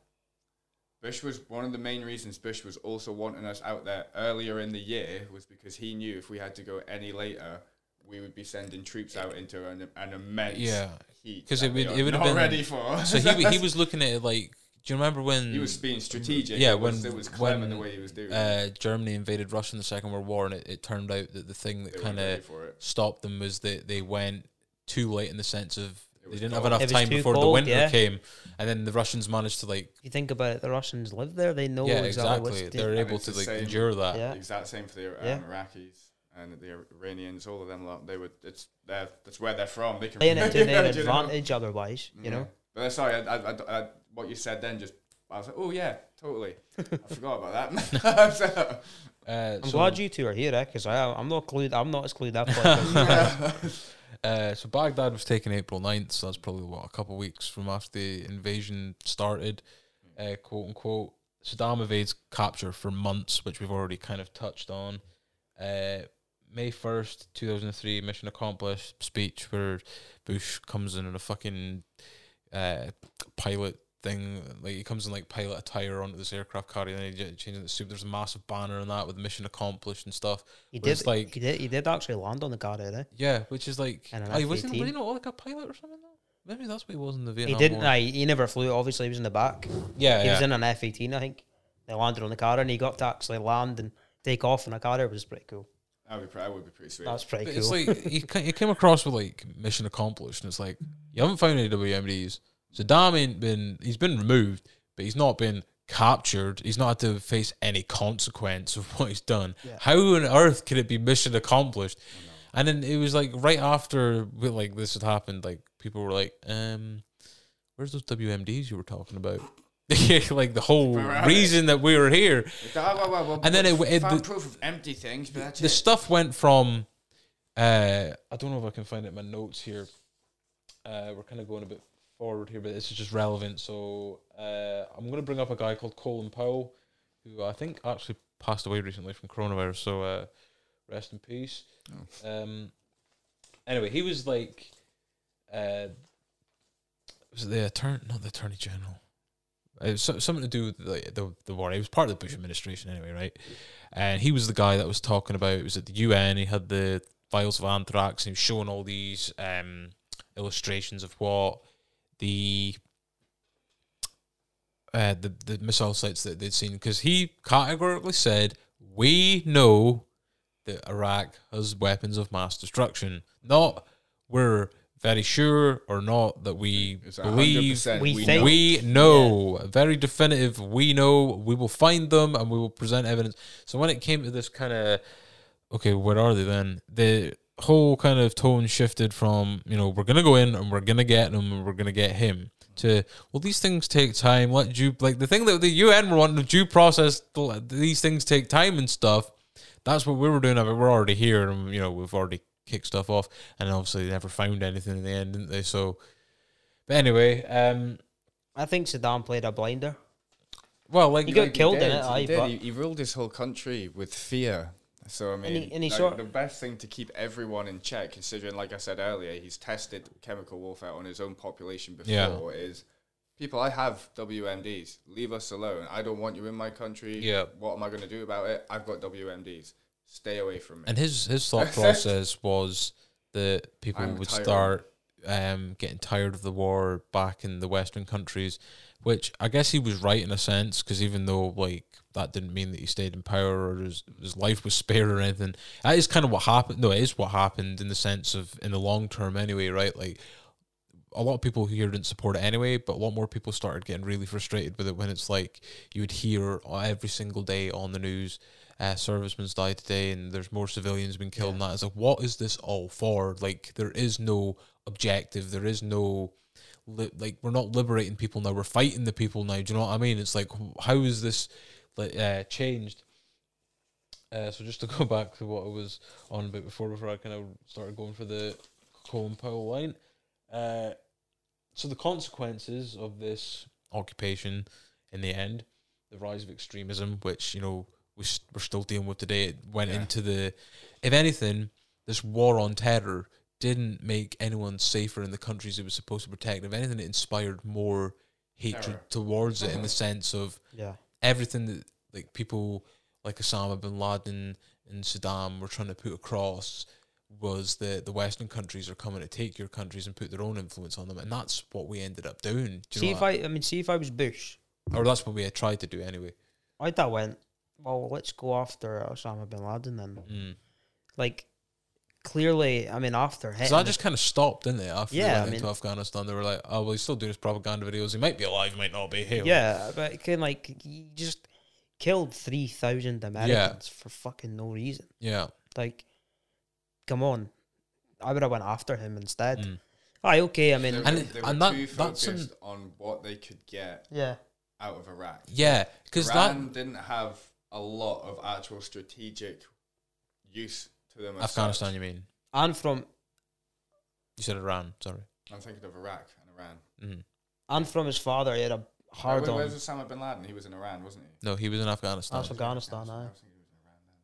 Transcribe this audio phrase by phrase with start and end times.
[1.00, 4.58] Bush was one of the main reasons Bush was also wanting us out there earlier
[4.58, 7.60] in the year was because he knew if we had to go any later,
[8.04, 10.88] we would be sending troops out into an, an immense Yeah.
[11.22, 13.04] Heat 'Cause that it would- it would have been- ready for.
[13.04, 14.52] so he he was looking at it like
[14.84, 16.58] do you remember when he was being strategic.
[16.58, 18.32] Yeah, it was, when- it was clever when, the way he was doing.
[18.32, 21.46] uh, Germany invaded Russia in the Second World War, and it, it turned out that
[21.46, 22.48] the thing that kind of
[22.78, 24.48] stopped them was that they went
[24.86, 26.00] too late in the sense of
[26.30, 27.90] they didn't have enough It time too before the winter yeah.
[27.90, 28.20] came,
[28.58, 31.52] and then the Russians managed to like you think about it, the Russians live there.
[31.52, 34.16] They know yeah exactly, exactly what's they're able it's to the like same- endure that.
[34.16, 34.32] Yeah.
[34.34, 35.38] Exact same for the um, Yeah.
[35.40, 35.96] Iraqis
[36.42, 37.46] and the Iranians.
[37.46, 38.32] All of them, lot, they would.
[38.42, 40.00] It's they're, that's where they're from.
[40.00, 41.20] They can playing it to their do you know?
[41.20, 42.10] advantage otherwise.
[42.16, 42.30] You Yeah.
[42.30, 42.48] know.
[42.74, 44.94] But uh, sorry, I, I, I, I, what you said then just.
[45.30, 46.54] I was like, oh yeah, totally.
[46.78, 46.82] I
[47.14, 48.32] forgot about that.
[48.36, 48.78] So-
[49.28, 51.74] Uh, I'm so, glad you two are here, because I I'm not clued.
[51.74, 52.48] I'm not as clued up.
[52.48, 53.92] Like as you guys.
[54.24, 57.46] uh, so Baghdad was taken April 9th, so that's probably what a couple of weeks
[57.46, 59.60] from after the invasion started,
[60.18, 61.12] uh, quote unquote.
[61.44, 65.00] Saddam evades capture for months, which we've already kind of touched on.
[65.60, 65.98] Uh,
[66.54, 69.80] May 1st, 2003, mission accomplished speech where
[70.24, 71.82] Bush comes in in a fucking
[72.52, 72.86] uh,
[73.36, 74.42] pilot thing.
[74.62, 77.62] Like, he comes in like pilot attire onto this aircraft carrier and then he changes
[77.62, 77.88] the suit.
[77.88, 80.44] There's a massive banner and that with mission accomplished and stuff.
[80.70, 81.04] He did.
[81.06, 81.60] like- he did.
[81.60, 83.04] He did actually land on the carrier, eh?
[83.16, 84.86] Yeah, which is like, And an oh, he wasn't, was F-18.
[84.86, 86.08] he not like a pilot or something though?
[86.46, 87.58] Maybe that's what he was in the Vietnam.
[87.58, 87.82] He didn't.
[87.82, 87.92] War.
[87.94, 88.72] He, he never flew.
[88.72, 89.68] Obviously, he was in the back.
[89.98, 90.32] yeah, He yeah.
[90.32, 91.44] was in an F eighteen, I think.
[91.86, 93.92] They landed on the car, and he got to actually land and
[94.24, 94.98] take off in a car.
[95.00, 95.68] It was pretty cool.
[96.08, 97.04] That'd be, pre- that would be pretty sweet.
[97.04, 97.58] That's pretty But cool.
[97.58, 100.78] it's like he ca- he came across with like mission accomplished, and it's like
[101.12, 102.40] you haven't found any WMDs.
[102.74, 106.60] Saddam ain't been he's been removed, but he's not been captured.
[106.64, 109.54] He's not had to face any consequence of what he's done.
[109.64, 109.76] Yeah.
[109.80, 111.98] How on earth could it be mission accomplished?
[112.54, 116.12] And then it was like right after we- like this had happened, like people were
[116.12, 117.02] like, um,
[117.76, 119.40] "Where's those WMDs you were talking about?"
[120.30, 122.44] like the whole reason that we were here.
[122.76, 125.40] Ah, well, well, well, And then it- it- found the- proof of empty things, but
[125.40, 125.70] that's the it.
[125.70, 126.86] stuff went from
[127.56, 129.88] uh I don't know if I can find it in my notes here.
[130.84, 131.80] Uh we're kind of going a bit
[132.18, 133.60] forward here, but this is just relevant.
[133.60, 136.74] So uh I'm gonna bring up a guy called Colin Powell,
[137.24, 140.26] who I think actually passed away recently from coronavirus, so uh
[140.90, 141.62] rest in peace.
[142.24, 142.72] Um
[143.66, 144.70] anyway, he was like
[145.50, 145.86] uh
[147.32, 149.00] was it the attorney not the attorney general.
[149.82, 151.70] It was something to do with the, the the war.
[151.70, 153.38] He was part of the Bush administration anyway, right?
[153.92, 155.58] And he was the guy that was talking about.
[155.58, 156.36] It was at the UN.
[156.36, 157.00] He had the
[157.30, 159.90] vials of anthrax, and he was showing all these um,
[160.36, 161.60] illustrations of what
[162.18, 162.76] the
[164.92, 166.72] uh, the the missile sites that they'd seen.
[166.72, 170.04] Because he categorically said, "We know
[170.66, 173.22] that Iraq has weapons of mass destruction.
[173.42, 173.86] Not
[174.28, 174.70] we're
[175.00, 178.44] very sure or not that we It's believe." We we think- know.
[178.44, 180.58] We know, very definitive.
[180.58, 181.24] We know.
[181.44, 183.36] We will find them and we will present evidence.
[183.64, 185.00] So when it came to this kind of,
[185.72, 186.80] okay, where are they then?
[186.92, 190.80] The whole kind of tone shifted from you know we're gonna go in and we're
[190.80, 194.52] gonna get them and we're gonna get him to well these things take time.
[194.52, 197.20] Let due like the thing that the UN were wanting the due process.
[197.66, 199.30] These things take time and stuff.
[199.84, 200.56] That's what we were doing.
[200.58, 204.04] I mean, we're already here and you know we've already kicked stuff off and obviously
[204.04, 205.62] they never found anything in the end, didn't they?
[205.62, 205.98] So.
[206.86, 207.98] But anyway, um,
[208.56, 209.96] I think Saddam played a blinder.
[210.90, 212.38] well, like He got Like, killed in did, it, aye, He, did.
[212.38, 214.70] but- He, he ruled his whole country with fear.
[215.06, 217.80] So I mean, he- and he like, sort- the best thing to keep everyone in
[217.80, 222.12] check, considering, like I said earlier, he's tested chemical warfare on his own population before.
[222.12, 222.58] Yeah.
[222.58, 222.84] Is
[223.38, 224.98] people, I have WMDs.
[225.08, 225.86] Leave us alone.
[225.90, 227.18] I don't want you in my country.
[227.18, 227.44] Yeah.
[227.58, 228.66] What am I going to do about it?
[228.68, 229.72] I've got WMDs.
[230.08, 230.84] Stay away from me.
[230.88, 232.92] And his his thought process was
[233.34, 234.44] that people I'm would tired.
[234.44, 234.92] start
[235.26, 238.58] um, getting tired of the war back in the Western countries,
[239.02, 241.84] which I guess he was right in a sense because even though like
[242.14, 245.20] that didn't mean that he stayed in power or his his life was spared or
[245.20, 246.80] anything, that is kind of what happened.
[246.80, 249.94] No, it is what happened in the sense of in the long term anyway, right?
[249.96, 250.18] Like
[251.12, 253.84] a lot of people here didn't support it anyway, but a lot more people started
[253.84, 255.60] getting really frustrated with it when it's like
[255.94, 258.38] you would hear every single day on the news,
[258.80, 261.54] uh, servicemen's died today, and there's more civilians being killed.
[261.54, 263.36] And that is like, what is this all for?
[263.40, 264.56] Like, there is no
[264.86, 265.50] objective.
[265.50, 266.32] There is no
[266.88, 268.52] li- like we're not liberating people now.
[268.52, 269.60] We're fighting the people now.
[269.60, 270.18] Do you know what I mean?
[270.18, 270.50] It's like
[270.80, 271.48] how is this
[271.96, 273.02] like uh, changed?
[274.32, 276.00] Uh, so just to go back to what I was
[276.30, 278.56] on about before, before I kind of started going for the
[279.06, 279.94] Colin Powell line.
[280.52, 280.90] Uh,
[281.74, 284.66] so the consequences of this occupation,
[285.12, 285.64] in the end,
[286.10, 287.86] the rise of extremism, which you know
[288.18, 290.00] we're still dealing with today, it went Yeah.
[290.00, 290.54] into the.
[291.02, 291.70] If anything,
[292.06, 293.28] this war on terror
[293.60, 296.64] didn't make anyone safer in the countries it was supposed to protect.
[296.64, 298.14] If anything, it inspired more
[298.56, 299.00] hatred Terror.
[299.10, 299.86] towards it in the mm-hmm.
[299.88, 300.94] sense of Yeah.
[301.22, 302.84] everything that like people
[303.24, 304.56] like Osama bin Laden
[304.88, 306.86] and Saddam were trying to put across
[307.40, 310.56] was that the Western countries are coming to take your countries and put their own
[310.56, 312.82] influence on them, and that's what we ended up doing.
[312.90, 314.56] Do See if I, I mean, see if I was Bush,
[314.94, 316.32] or that's what we had tried to do anyway.
[316.80, 317.38] I'd that went.
[317.78, 320.18] Well, let's go after Osama bin Laden then.
[320.30, 320.54] Mm.
[321.16, 321.46] Like,
[322.24, 324.88] clearly, I mean, after him, So that just kind of stopped, didn't it?
[324.88, 327.16] After Yeah, they I went mean- into Afghanistan, they were like, "Oh, well, he's still
[327.16, 328.12] doing his propaganda videos.
[328.12, 331.06] He might be alive, he might not be." Hey, yeah, but it can like he
[331.14, 331.46] just
[331.98, 335.06] killed three thousand Americans for fucking no reason.
[335.20, 336.04] yeah, Like,
[337.06, 337.48] come on,
[338.20, 339.58] I would have went after him instead.
[339.60, 339.80] Mm.
[340.24, 340.74] Aye, okay.
[340.74, 343.22] I mean, They were, And- they were and that- too that's an- focused on what
[343.22, 344.36] they could get yeah,
[344.80, 345.44] out of Iraq.
[345.48, 347.38] yeah, because that Iran didn't have
[347.72, 349.62] a lot of actual strategic
[350.50, 351.36] use to them.
[351.36, 351.94] as Afghanistan, such.
[351.94, 352.22] you mean?
[352.54, 353.04] and from
[354.36, 354.94] You said Iran.
[355.00, 355.18] Sorry.
[355.52, 356.76] I'm thinking of Iraq and Iran.
[357.18, 357.24] Mm.
[357.68, 359.56] and from his father, he had a hard Where, on.
[359.56, 360.44] where's Osama bin Laden?
[360.44, 361.46] He was in Iran, wasn't he?
[361.48, 362.38] No, he was in Afghanistan.
[362.40, 363.24] That's Afghanistan, I aye.
[363.24, 364.20] was thinking he was in Iran then.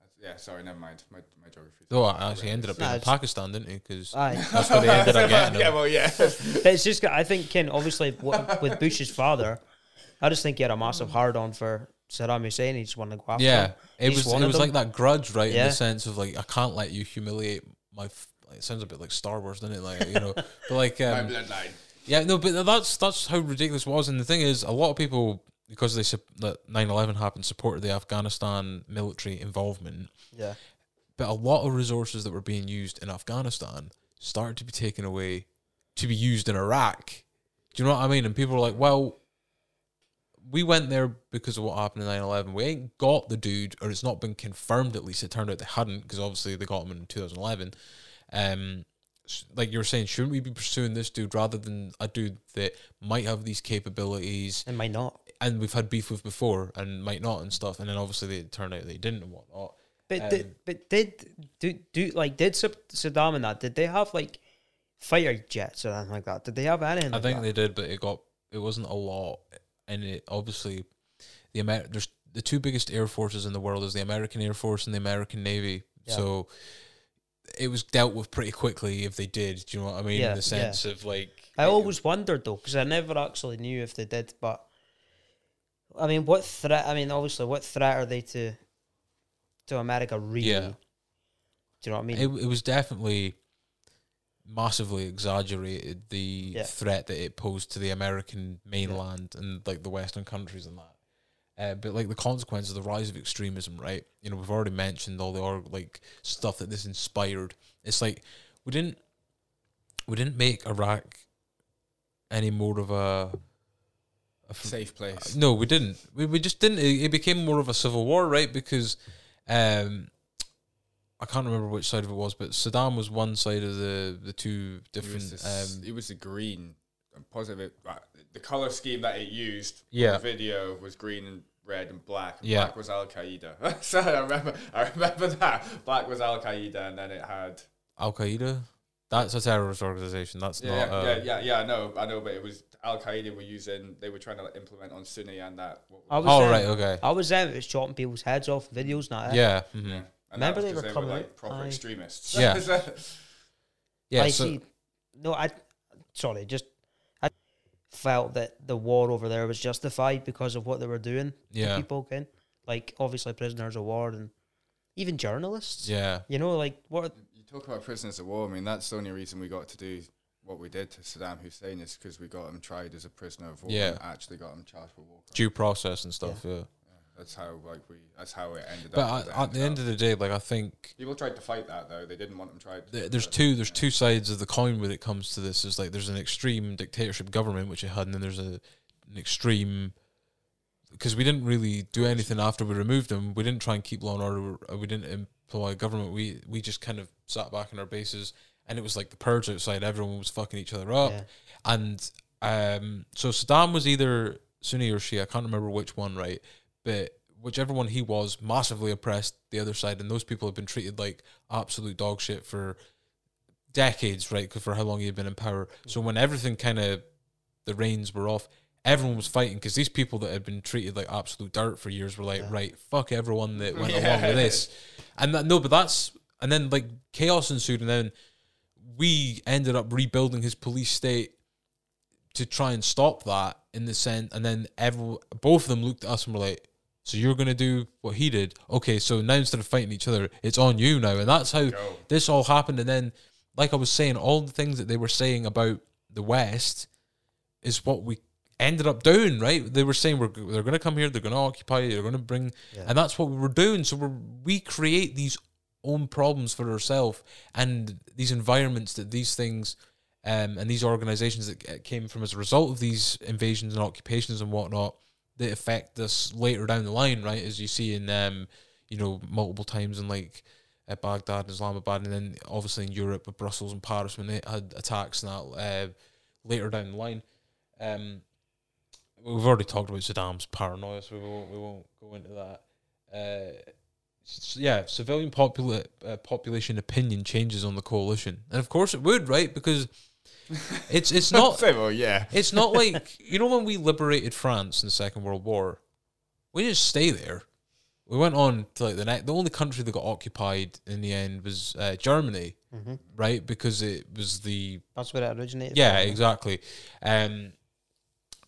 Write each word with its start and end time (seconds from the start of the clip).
That's, 0.00 0.12
yeah, 0.20 0.36
sorry, 0.36 0.62
never 0.64 0.78
mind. 0.78 1.02
My, 1.12 1.18
my 1.42 1.48
geography. 1.48 1.84
Though 1.88 2.04
I 2.04 2.30
actually 2.30 2.50
ended 2.50 2.70
up 2.70 2.78
Nah, 2.78 2.94
in 2.94 3.00
Pakistan, 3.00 3.52
didn't 3.52 3.68
he? 3.68 3.74
Because 3.78 4.14
Aye, 4.14 4.34
that's 4.52 4.70
where 4.70 4.80
they 4.80 4.88
ended 4.90 5.16
up 5.16 5.28
getting 5.30 5.60
yeah, 5.60 5.68
well, 5.70 5.86
yeah. 5.88 6.10
but 6.18 6.40
it's 6.66 6.84
just 6.84 7.04
I 7.04 7.22
think 7.24 7.50
Ken 7.50 7.68
obviously 7.68 8.10
w- 8.12 8.44
with 8.60 8.78
Bush's 8.80 9.10
father, 9.10 9.60
I 10.20 10.28
just 10.28 10.42
think 10.42 10.56
he 10.58 10.62
had 10.62 10.70
a 10.70 10.76
massive 10.76 11.10
hard 11.10 11.36
on 11.36 11.52
for 11.52 11.88
Saddam 12.12 12.42
Hussein. 12.42 12.74
He 12.76 12.82
just 12.82 12.96
wanted 12.96 13.12
to 13.12 13.22
go 13.26 13.32
after 13.32 13.44
Yeah, 13.44 13.66
him. 13.68 13.72
it 13.98 14.08
He's 14.12 14.24
was 14.24 14.32
it 14.34 14.42
of 14.42 14.46
was 14.46 14.58
like 14.58 14.72
that 14.72 14.92
grudge, 14.92 15.30
right? 15.32 15.50
In 15.52 15.64
the 15.64 15.72
sense 15.72 16.06
of 16.06 16.18
like 16.18 16.36
I 16.38 16.42
can't 16.42 16.74
let 16.74 16.90
you 16.92 17.04
humiliate 17.04 17.62
my. 17.96 18.04
F- 18.06 18.28
it 18.54 18.62
sounds 18.62 18.82
a 18.82 18.86
bit 18.86 19.00
like 19.00 19.10
Star 19.10 19.40
Wars, 19.40 19.60
doesn't 19.60 19.74
it? 19.76 19.82
Like 19.82 20.06
you 20.08 20.14
know, 20.20 20.34
but 20.68 20.74
like 20.74 21.00
my 21.00 21.06
um, 21.20 21.28
bloodline. 21.28 21.70
yeah, 22.06 22.22
no, 22.22 22.36
but 22.36 22.64
that's 22.66 22.98
that's 22.98 23.26
how 23.26 23.38
ridiculous 23.38 23.86
it 23.86 23.90
was. 23.90 24.08
And 24.10 24.20
the 24.20 24.24
thing 24.24 24.42
is, 24.42 24.62
a 24.62 24.70
lot 24.70 24.90
of 24.90 24.96
people 24.96 25.42
because 25.70 25.94
they 25.96 26.02
sup- 26.02 26.20
that 26.36 26.58
9-11 26.70 27.16
happened 27.16 27.46
supported 27.46 27.80
the 27.82 27.90
Afghanistan 27.92 28.84
military 28.88 29.40
involvement, 29.40 30.10
Yeah, 30.36 30.52
but 31.16 31.28
a 31.28 31.32
lot 31.32 31.66
of 31.66 31.74
resources 31.74 32.24
that 32.24 32.32
were 32.32 32.42
being 32.42 32.68
used 32.68 33.02
in 33.02 33.08
Afghanistan 33.08 33.90
started 34.20 34.58
to 34.58 34.64
be 34.64 34.72
taken 34.72 35.06
away 35.06 35.46
to 35.96 36.06
be 36.06 36.14
used 36.14 36.50
in 36.50 36.56
Iraq. 36.56 37.10
Do 37.72 37.82
you 37.82 37.88
know 37.88 37.94
what 37.94 38.02
I 38.04 38.08
mean? 38.08 38.26
And 38.26 38.36
people 38.36 38.54
were 38.54 38.60
like, 38.60 38.78
well, 38.78 39.16
we 40.50 40.62
went 40.62 40.90
there 40.90 41.08
because 41.30 41.56
of 41.58 41.64
what 41.64 41.78
happened 41.78 42.02
in 42.02 42.08
9 42.08 42.20
11. 42.20 42.52
We 42.54 42.64
ain't 42.64 42.98
got 42.98 43.28
the 43.28 43.36
dude, 43.36 43.76
or 43.80 43.90
it's 43.90 44.02
not 44.02 44.20
been 44.20 44.34
confirmed 44.34 44.96
at 44.96 45.04
least. 45.04 45.22
It 45.22 45.30
turned 45.30 45.50
out 45.50 45.58
they 45.58 45.64
hadn't 45.64 46.02
because 46.02 46.18
obviously 46.18 46.56
they 46.56 46.64
got 46.64 46.84
him 46.84 46.92
in 46.92 47.06
2011. 47.06 47.74
Um, 48.32 48.84
like 49.54 49.72
you 49.72 49.78
were 49.78 49.84
saying, 49.84 50.06
shouldn't 50.06 50.32
we 50.32 50.40
be 50.40 50.50
pursuing 50.50 50.94
this 50.94 51.08
dude 51.10 51.34
rather 51.34 51.56
than 51.56 51.92
a 52.00 52.08
dude 52.08 52.38
that 52.54 52.72
might 53.00 53.24
have 53.24 53.44
these 53.44 53.60
capabilities 53.60 54.64
and 54.66 54.76
might 54.76 54.90
not. 54.90 55.20
and 55.40 55.60
we've 55.60 55.72
had 55.72 55.88
beef 55.88 56.10
with 56.10 56.22
before 56.22 56.72
and 56.76 57.04
might 57.04 57.22
not 57.22 57.40
and 57.40 57.52
stuff, 57.52 57.78
and 57.80 57.88
then 57.88 57.96
obviously 57.96 58.28
they 58.28 58.42
turn 58.42 58.72
out 58.72 58.82
they 58.82 58.98
didn't 58.98 59.22
and 59.22 59.32
whatnot. 59.32 59.74
But 60.08 60.22
Um, 60.22 60.28
did, 60.28 60.54
but 60.66 60.90
did 60.90 61.30
do 61.60 61.78
do 61.92 62.10
like 62.14 62.36
did 62.36 62.54
Saddam 62.54 63.36
and 63.36 63.44
that? 63.44 63.60
Did 63.60 63.74
they 63.74 63.86
have 63.86 64.12
like 64.12 64.38
fighter 65.00 65.34
jets 65.48 65.84
or 65.86 65.90
anything 65.90 66.12
like 66.12 66.24
that? 66.24 66.44
Did 66.44 66.56
they 66.56 66.64
have 66.64 66.82
anything? 66.82 67.12
I 67.12 67.16
like 67.16 67.22
think 67.22 67.36
that? 67.38 67.42
they 67.42 67.52
did, 67.52 67.74
but 67.74 67.84
it 67.84 68.00
got 68.00 68.20
it 68.50 68.58
wasn't 68.58 68.88
a 68.88 68.94
lot, 68.94 69.38
and 69.92 70.04
it 70.04 70.24
obviously 70.28 70.84
the 71.52 71.60
Amer- 71.60 71.86
there's 71.90 72.08
the 72.32 72.42
two 72.42 72.60
biggest 72.60 72.90
air 72.90 73.06
forces 73.06 73.46
in 73.46 73.52
the 73.52 73.60
world 73.60 73.84
is 73.84 73.92
the 73.92 74.00
American 74.00 74.40
Air 74.40 74.54
Force 74.54 74.86
and 74.86 74.94
the 74.94 74.98
American 74.98 75.42
Navy. 75.42 75.82
Yeah. 76.06 76.14
So 76.14 76.48
it 77.58 77.68
was 77.68 77.82
dealt 77.82 78.14
with 78.14 78.30
pretty 78.30 78.52
quickly 78.52 79.04
if 79.04 79.16
they 79.16 79.26
did. 79.26 79.64
Do 79.66 79.76
you 79.76 79.84
know 79.84 79.90
what 79.90 80.02
I 80.02 80.06
mean? 80.06 80.20
Yeah, 80.20 80.30
In 80.30 80.36
the 80.36 80.42
sense 80.42 80.84
of 80.84 81.04
like, 81.04 81.30
I 81.58 81.64
always 81.64 82.02
wondered 82.02 82.44
though, 82.44 82.56
because 82.56 82.76
I 82.76 82.84
never 82.84 83.18
actually 83.18 83.58
knew 83.58 83.82
if 83.82 83.94
they 83.94 84.06
did. 84.06 84.32
But 84.40 84.64
I 85.98 86.06
mean, 86.06 86.24
what 86.24 86.44
threat? 86.44 86.86
I 86.86 86.94
mean, 86.94 87.10
obviously, 87.10 87.46
what 87.46 87.64
threat 87.64 87.98
are 87.98 88.06
they 88.06 88.22
to 88.22 88.52
to 89.66 89.78
America? 89.78 90.18
Really? 90.18 90.50
Yeah. 90.50 90.70
Do 90.70 91.90
you 91.90 91.92
know 91.92 91.98
what 91.98 92.04
I 92.04 92.06
mean? 92.06 92.18
it, 92.18 92.42
it 92.44 92.46
was 92.46 92.62
definitely 92.62 93.36
massively 94.54 95.06
exaggerated 95.06 96.02
the 96.10 96.52
Yeah. 96.56 96.62
threat 96.64 97.06
that 97.06 97.22
it 97.22 97.36
posed 97.36 97.72
to 97.72 97.78
the 97.78 97.90
American 97.90 98.60
mainland 98.64 99.34
and 99.36 99.66
like 99.66 99.82
the 99.82 99.90
Western 99.90 100.24
countries 100.24 100.66
and 100.66 100.78
that. 100.78 100.94
Uh, 101.58 101.74
but 101.74 101.94
like 101.94 102.08
the 102.08 102.14
consequence 102.14 102.68
of 102.68 102.74
the 102.74 102.82
rise 102.82 103.08
of 103.10 103.16
extremism, 103.16 103.76
right? 103.76 104.04
You 104.22 104.30
know, 104.30 104.36
we've 104.36 104.50
already 104.50 104.70
mentioned 104.70 105.20
all 105.20 105.32
the 105.32 105.40
or 105.40 105.62
like 105.70 106.00
stuff 106.22 106.58
that 106.58 106.70
this 106.70 106.86
inspired. 106.86 107.54
It's 107.84 108.00
like 108.02 108.22
we 108.64 108.72
didn't 108.72 108.98
we 110.06 110.16
didn't 110.16 110.36
make 110.36 110.66
Iraq 110.66 111.04
any 112.30 112.50
more 112.50 112.80
of 112.80 112.90
a, 112.90 113.30
a 114.48 114.50
f- 114.50 114.64
Safe 114.64 114.94
place. 114.94 115.36
no, 115.36 115.52
we 115.52 115.66
didn't. 115.66 115.98
We, 116.14 116.26
we 116.26 116.38
just 116.40 116.58
didn't. 116.60 116.78
It, 116.78 117.04
it 117.04 117.12
became 117.12 117.44
more 117.44 117.58
of 117.58 117.68
a 117.68 117.74
civil 117.74 118.06
war, 118.06 118.26
right? 118.28 118.52
Because 118.52 118.96
um, 119.48 120.08
I 121.22 121.26
can't 121.26 121.46
remember 121.46 121.68
which 121.68 121.88
side 121.88 122.04
of 122.04 122.10
it 122.10 122.14
was, 122.14 122.34
but 122.34 122.50
Saddam 122.50 122.96
was 122.96 123.08
one 123.10 123.36
side 123.36 123.62
of 123.62 123.76
the 123.76 124.18
the 124.22 124.32
two 124.32 124.80
It 124.94 125.02
was, 125.02 125.04
different. 125.04 125.30
this, 125.30 125.78
Um, 125.78 125.84
it 125.86 125.92
was 125.92 126.08
the 126.08 126.14
green. 126.14 126.74
I'm 127.16 127.24
positive. 127.30 127.70
uh, 127.86 127.94
The 128.32 128.40
color 128.40 128.70
scheme 128.70 129.02
that 129.02 129.18
it 129.20 129.28
used. 129.28 129.82
Yeah. 129.90 130.12
The 130.12 130.18
video 130.18 130.74
was 130.76 130.96
green 130.96 131.24
and 131.26 131.42
red 131.64 131.88
and 131.88 132.04
black. 132.04 132.40
And 132.40 132.48
Yeah. 132.48 132.64
Black 132.64 132.76
was 132.76 132.90
Al 132.90 133.06
Qaeda. 133.06 133.82
so 133.90 134.00
I 134.00 134.18
remember. 134.20 134.54
I 134.74 134.88
remember 134.90 135.28
that. 135.28 135.64
Black 135.84 136.08
was 136.08 136.20
Al 136.20 136.40
Qaeda, 136.42 136.88
and 136.88 136.98
then 136.98 137.10
it 137.10 137.24
had. 137.24 137.62
Al 137.98 138.12
Qaeda. 138.12 138.60
That's 139.10 139.34
a 139.34 139.40
terrorist 139.42 139.82
organization. 139.82 140.40
That's 140.40 140.62
Yeah, 140.62 140.86
not. 140.86 140.88
Uh, 140.88 141.02
yeah, 141.06 141.18
yeah, 141.22 141.40
yeah. 141.40 141.60
I 141.60 141.66
know, 141.66 141.92
I 141.98 142.06
know, 142.06 142.20
but 142.22 142.32
it 142.32 142.42
was 142.42 142.64
Al 142.82 142.98
Qaeda 142.98 143.36
were 143.36 143.42
using. 143.42 143.94
They 144.00 144.08
were 144.08 144.18
trying 144.18 144.38
to 144.38 144.50
implement 144.56 144.92
on 144.92 145.04
Sunni 145.04 145.38
and 145.38 145.58
that. 145.58 145.84
What 145.88 146.02
I 146.10 146.18
was 146.18 146.26
Oh 146.28 146.44
um, 146.44 146.50
right, 146.50 146.64
okay. 146.64 146.98
I 147.02 147.10
was 147.10 147.28
them. 147.28 147.48
It 147.50 147.56
was 147.56 147.66
chopping 147.66 147.94
people's 147.94 148.22
heads 148.22 148.48
off 148.48 148.70
videos. 148.70 149.10
Not 149.10 149.34
Yeah, 149.34 149.62
mhm. 149.76 149.88
yeah. 149.90 150.00
And 150.32 150.40
Remember 150.40 150.62
that 150.62 150.74
was 150.74 150.82
they 150.82 150.88
'cause 150.88 150.94
were 150.94 150.94
coming 150.94 151.10
like 151.10 151.24
out? 151.26 151.36
proper 151.36 151.54
Aye. 151.62 151.66
extremists. 151.66 152.34
Yeah. 152.34 152.58
Yeah. 154.10 154.24
I 154.24 154.28
so, 154.30 154.44
see. 154.44 154.60
No, 155.14 155.32
I. 155.34 155.48
Sorry, 156.12 156.44
just 156.44 156.64
I 157.22 157.30
felt 157.90 158.34
that 158.34 158.66
the 158.66 158.76
war 158.76 159.10
over 159.10 159.28
there 159.28 159.46
was 159.46 159.58
justified 159.58 160.24
because 160.24 160.54
of 160.56 160.66
what 160.66 160.80
they 160.80 160.86
were 160.86 160.98
doing. 160.98 161.30
to 161.30 161.36
Yeah. 161.58 161.76
people 161.76 162.02
can 162.04 162.26
like 162.66 162.94
obviously 162.98 163.32
prisoners 163.32 163.76
of 163.76 163.84
war 163.84 164.10
and 164.10 164.28
even 164.96 165.16
journalists. 165.16 165.88
yeah, 165.88 166.20
You 166.28 166.38
know, 166.38 166.56
like 166.58 166.76
what? 166.88 167.16
you 167.34 167.42
talk 167.44 167.66
about 167.66 167.82
prisoners 167.82 168.18
of 168.18 168.26
war. 168.26 168.46
I 168.46 168.52
mean, 168.52 168.64
that's 168.64 168.90
the 168.90 168.96
only 168.96 169.10
reason 169.10 169.40
we 169.40 169.48
got 169.48 169.68
to 169.68 169.76
do 169.78 170.02
what 170.44 170.58
we 170.58 170.68
did 170.68 170.90
to 170.90 171.00
Saddam 171.00 171.40
Hussein 171.40 171.80
is 171.80 171.96
because 171.96 172.20
we 172.20 172.28
got 172.28 172.48
him 172.50 172.60
tried 172.60 172.94
as 172.94 173.04
a 173.06 173.10
prisoner 173.10 173.50
of 173.50 173.62
war. 173.62 173.72
Yeah. 173.72 173.92
and 173.92 174.02
actually 174.02 174.36
got 174.36 174.52
him 174.52 174.64
charged 174.64 174.92
with 174.98 175.06
war. 175.06 175.20
crimes. 175.24 175.34
due 175.34 175.48
process 175.50 176.04
and 176.04 176.12
stuff. 176.12 176.44
Yeah. 176.44 176.64
That's 177.16 177.34
how 177.34 177.52
like 177.64 177.80
we. 177.88 177.96
That's 178.16 178.32
how 178.32 178.54
it 178.54 178.64
ended 178.72 178.90
But 178.92 179.00
up. 179.00 179.26
at, 179.28 179.38
at 179.38 179.52
the 179.52 179.60
end 179.60 179.78
of 179.78 179.84
the 179.86 179.94
day, 179.94 180.14
like 180.14 180.30
I 180.30 180.38
think 180.38 180.94
people 180.96 181.14
tried 181.14 181.36
to 181.36 181.42
fight 181.42 181.66
that 181.68 181.88
though. 181.88 182.06
They 182.06 182.16
didn't 182.16 182.38
want 182.38 182.50
them 182.50 182.58
tried. 182.58 182.90
th- 182.90 183.10
there's 183.10 183.26
two 183.26 183.54
there's 183.54 183.70
two 183.70 183.90
sides 183.90 184.30
of 184.30 184.38
the 184.38 184.46
coin 184.46 184.80
when 184.80 184.90
it 184.90 185.00
comes 185.00 185.34
to 185.34 185.40
this. 185.40 185.64
Is 185.64 185.78
like 185.78 185.92
there's 185.92 186.08
an 186.08 186.16
extreme 186.16 186.74
dictatorship 186.74 187.30
government 187.30 187.68
which 187.68 187.84
it 187.84 187.88
had, 187.88 188.06
and 188.06 188.14
then 188.14 188.20
there's 188.22 188.38
a 188.38 188.60
an 189.10 189.18
extreme 189.18 189.92
because 190.90 191.14
we 191.16 191.24
didn't 191.24 191.44
really 191.44 191.82
do 191.92 192.04
anything 192.06 192.40
after 192.40 192.64
we 192.64 192.74
removed 192.74 193.08
them. 193.10 193.34
We 193.34 193.42
didn't 193.42 193.62
try 193.62 193.74
and 193.74 193.84
keep 193.84 194.02
law 194.02 194.14
and 194.14 194.22
order. 194.22 194.56
uh, 194.72 194.76
We 194.78 194.86
didn't 194.86 195.26
employ 195.50 195.74
government. 195.74 196.12
We 196.12 196.40
we 196.46 196.60
just 196.62 196.80
kind 196.80 196.98
of 196.98 197.08
sat 197.26 197.52
back 197.52 197.72
in 197.72 197.78
our 197.78 197.86
bases, 197.86 198.32
and 198.66 198.78
it 198.78 198.82
was 198.82 198.96
like 198.96 199.10
the 199.10 199.16
purge 199.16 199.48
outside. 199.50 199.84
Everyone 199.84 200.18
was 200.18 200.28
fucking 200.30 200.58
each 200.58 200.72
other 200.72 200.92
up, 200.92 201.12
Yeah. 201.12 201.22
and 201.66 202.10
um, 202.40 203.04
so 203.14 203.28
Saddam 203.28 203.72
was 203.72 203.86
either 203.86 204.38
Sunni 204.62 204.90
or 204.90 204.98
Shia. 204.98 205.22
I 205.22 205.24
can't 205.26 205.44
remember 205.44 205.70
which 205.70 205.96
one, 205.96 206.16
right? 206.16 206.40
But 206.84 207.10
whichever 207.40 207.72
one 207.72 207.88
he 207.88 208.02
was, 208.02 208.40
massively 208.40 208.90
oppressed 208.90 209.34
the 209.50 209.58
other 209.60 209.74
side, 209.74 210.00
and 210.00 210.10
those 210.10 210.24
people 210.24 210.48
have 210.48 210.54
been 210.54 210.66
treated 210.66 210.98
like 210.98 211.22
absolute 211.50 211.96
dog 211.96 212.20
shit 212.20 212.44
for 212.46 212.76
decades, 213.72 214.30
right? 214.30 214.48
'Cause 214.48 214.62
for 214.62 214.74
how 214.74 214.82
long 214.82 215.00
he 215.00 215.06
had 215.06 215.14
been 215.14 215.26
in 215.26 215.34
power. 215.34 215.68
So 215.86 216.00
when 216.00 216.16
everything 216.16 216.56
kind 216.56 216.78
of 216.78 217.02
the 217.64 217.74
reins 217.74 218.12
were 218.12 218.28
off, 218.28 218.48
everyone 218.84 219.16
was 219.16 219.26
fighting 219.26 219.54
because 219.54 219.74
these 219.74 219.88
people 219.88 220.18
that 220.20 220.32
had 220.32 220.44
been 220.44 220.60
treated 220.60 220.96
like 220.96 221.06
absolute 221.10 221.52
dirt 221.52 221.78
for 221.78 221.88
years 221.90 222.18
were 222.18 222.24
like, 222.24 222.40
Yeah. 222.40 222.48
right, 222.50 222.78
fuck 222.78 223.12
everyone 223.12 223.58
that 223.58 223.76
went 223.76 223.92
along 223.94 224.22
with 224.22 224.36
this, 224.36 224.68
and 225.18 225.34
that, 225.34 225.46
no, 225.46 225.58
but 225.60 225.70
that's 225.70 226.10
and 226.40 226.50
then 226.50 226.68
like 226.70 226.86
chaos 227.12 227.50
ensued, 227.50 227.80
and 227.80 227.88
then 227.88 228.12
we 228.96 229.40
ended 229.46 229.76
up 229.76 229.92
rebuilding 229.92 230.42
his 230.42 230.54
police 230.56 230.90
state 230.90 231.36
to 232.34 232.44
try 232.44 232.72
and 232.72 232.82
stop 232.84 233.22
that 233.24 233.58
in 233.72 233.84
the 233.84 233.94
sense, 233.94 234.32
and 234.34 234.44
then 234.44 234.66
every 234.76 235.16
both 235.40 235.62
of 235.64 235.68
them 235.68 235.84
looked 235.84 236.04
at 236.04 236.10
us 236.10 236.26
and 236.26 236.34
were 236.34 236.40
like. 236.40 236.68
So 237.04 237.16
you're 237.16 237.34
gonna 237.34 237.54
do 237.54 237.86
what 238.00 238.14
he 238.16 238.30
did? 238.30 238.54
Okay, 238.70 238.98
so 238.98 239.20
now 239.20 239.34
instead 239.34 239.60
of 239.60 239.66
fighting 239.66 239.92
each 239.92 240.06
other, 240.08 240.30
it's 240.42 240.58
on 240.58 240.78
you 240.78 241.00
now, 241.00 241.16
and 241.18 241.28
that's 241.28 241.52
how 241.52 241.68
Go. 241.70 241.96
this 242.08 242.28
all 242.28 242.44
happened. 242.44 242.78
And 242.78 242.88
then, 242.88 243.12
like 243.56 243.72
I 243.72 243.76
was 243.76 243.90
saying, 243.90 244.16
all 244.16 244.40
the 244.42 244.52
things 244.52 244.78
that 244.78 244.88
they 244.88 244.96
were 244.96 245.08
saying 245.08 245.44
about 245.46 245.80
the 246.12 246.22
West 246.22 246.86
is 247.62 247.84
what 247.84 248.02
we 248.04 248.18
ended 248.60 248.86
up 248.86 249.02
doing. 249.02 249.40
Right? 249.40 249.72
They 249.72 249.82
were 249.84 249.94
saying 249.94 250.18
we're 250.18 250.28
they're 250.28 250.62
gonna 250.62 250.78
come 250.78 250.96
here, 250.96 251.08
they're 251.10 251.20
gonna 251.20 251.44
occupy, 251.44 251.88
they're 251.88 252.02
gonna 252.02 252.18
bring, 252.18 252.52
Yeah. 252.74 252.84
and 252.86 252.96
that's 252.96 253.18
what 253.18 253.28
we 253.30 253.36
were 253.36 253.48
doing. 253.48 253.82
So 253.84 253.96
we 253.96 254.08
we 254.44 254.60
create 254.60 255.16
these 255.16 255.36
own 255.84 256.06
problems 256.06 256.54
for 256.54 256.70
ourselves 256.70 257.20
and 257.56 257.98
these 258.14 258.30
environments 258.30 258.92
that 258.94 259.10
these 259.10 259.34
things. 259.34 259.76
Um, 260.24 260.56
and 260.56 260.70
these 260.70 260.84
organizations 260.84 261.48
that 261.48 261.82
came 261.82 262.06
from 262.06 262.22
as 262.22 262.32
a 262.32 262.36
result 262.36 262.70
of 262.70 262.78
these 262.78 263.18
invasions 263.22 263.74
and 263.74 263.82
occupations 263.82 264.40
and 264.40 264.52
whatnot 264.52 264.94
that 265.38 265.52
affect 265.52 265.98
us 265.98 266.32
later 266.34 266.66
down 266.66 266.84
the 266.84 266.92
line, 266.92 267.22
right? 267.22 267.42
As 267.42 267.60
you 267.60 267.68
see 267.68 267.94
in, 267.94 268.08
um, 268.10 268.46
you 268.88 268.96
know, 268.96 269.20
multiple 269.28 269.64
times 269.64 269.98
in 269.98 270.08
like 270.08 270.42
uh, 270.88 270.96
Baghdad 270.96 271.44
and 271.44 271.50
Islamabad, 271.50 272.04
and 272.04 272.12
then 272.12 272.36
obviously 272.48 272.84
in 272.84 272.92
Europe 272.92 273.26
with 273.26 273.38
Brussels 273.38 273.72
and 273.72 273.82
Paris 273.82 274.18
when 274.18 274.26
they 274.26 274.40
had 274.46 274.74
attacks 274.76 275.22
and 275.22 275.32
that 275.32 275.58
uh, 275.58 275.88
later 276.44 276.70
down 276.70 276.92
the 276.92 276.96
line. 276.96 277.22
Um, 277.80 278.22
we've 279.24 279.46
already 279.46 279.64
talked 279.64 279.90
about 279.90 280.00
Saddam's 280.00 280.46
paranoia, 280.46 281.02
so 281.02 281.16
we 281.16 281.22
won't 281.28 281.50
we 281.50 281.58
won't 281.58 281.86
go 282.00 282.14
into 282.14 282.30
that. 282.30 282.62
Uh, 283.12 283.72
yeah, 284.54 284.84
civilian 284.86 285.30
popula- 285.30 285.86
uh, 286.06 286.16
population 286.16 286.78
opinion 286.78 287.24
changes 287.24 287.64
on 287.64 287.74
the 287.74 287.82
coalition, 287.82 288.44
and 288.50 288.60
of 288.60 288.68
course 288.68 288.94
it 288.94 289.02
would, 289.02 289.28
right? 289.28 289.52
Because 289.52 289.88
it's 290.90 291.10
it's 291.12 291.32
not 291.32 291.60
well, 291.60 291.90
yeah. 291.90 292.26
it's 292.32 292.52
not 292.52 292.72
like 292.72 293.16
you 293.18 293.38
know 293.38 293.46
when 293.46 293.64
we 293.64 293.76
liberated 293.76 294.34
France 294.34 294.82
in 294.82 294.86
the 294.88 294.90
Second 294.90 295.22
World 295.24 295.44
War, 295.44 295.80
we 296.52 296.62
didn't 296.64 296.76
stay 296.76 297.10
there. 297.10 297.42
We 298.06 298.18
went 298.18 298.34
on 298.34 298.66
to 298.74 298.84
like 298.84 298.96
the 298.96 299.04
next. 299.04 299.26
The 299.26 299.32
only 299.34 299.50
country 299.50 299.82
that 299.84 299.92
got 299.92 300.04
occupied 300.04 300.78
in 300.86 301.00
the 301.00 301.12
end 301.12 301.44
was 301.44 301.74
uh, 301.78 301.96
Germany, 301.96 302.56
Mhm. 302.74 302.98
right? 303.16 303.44
Because 303.46 303.80
it 303.80 304.06
was 304.14 304.40
the 304.40 304.80
That's 304.94 305.14
where 305.14 305.22
it 305.22 305.38
originated. 305.38 305.78
yeah, 305.78 306.00
from. 306.00 306.10
exactly. 306.10 306.60
Um, 307.02 307.52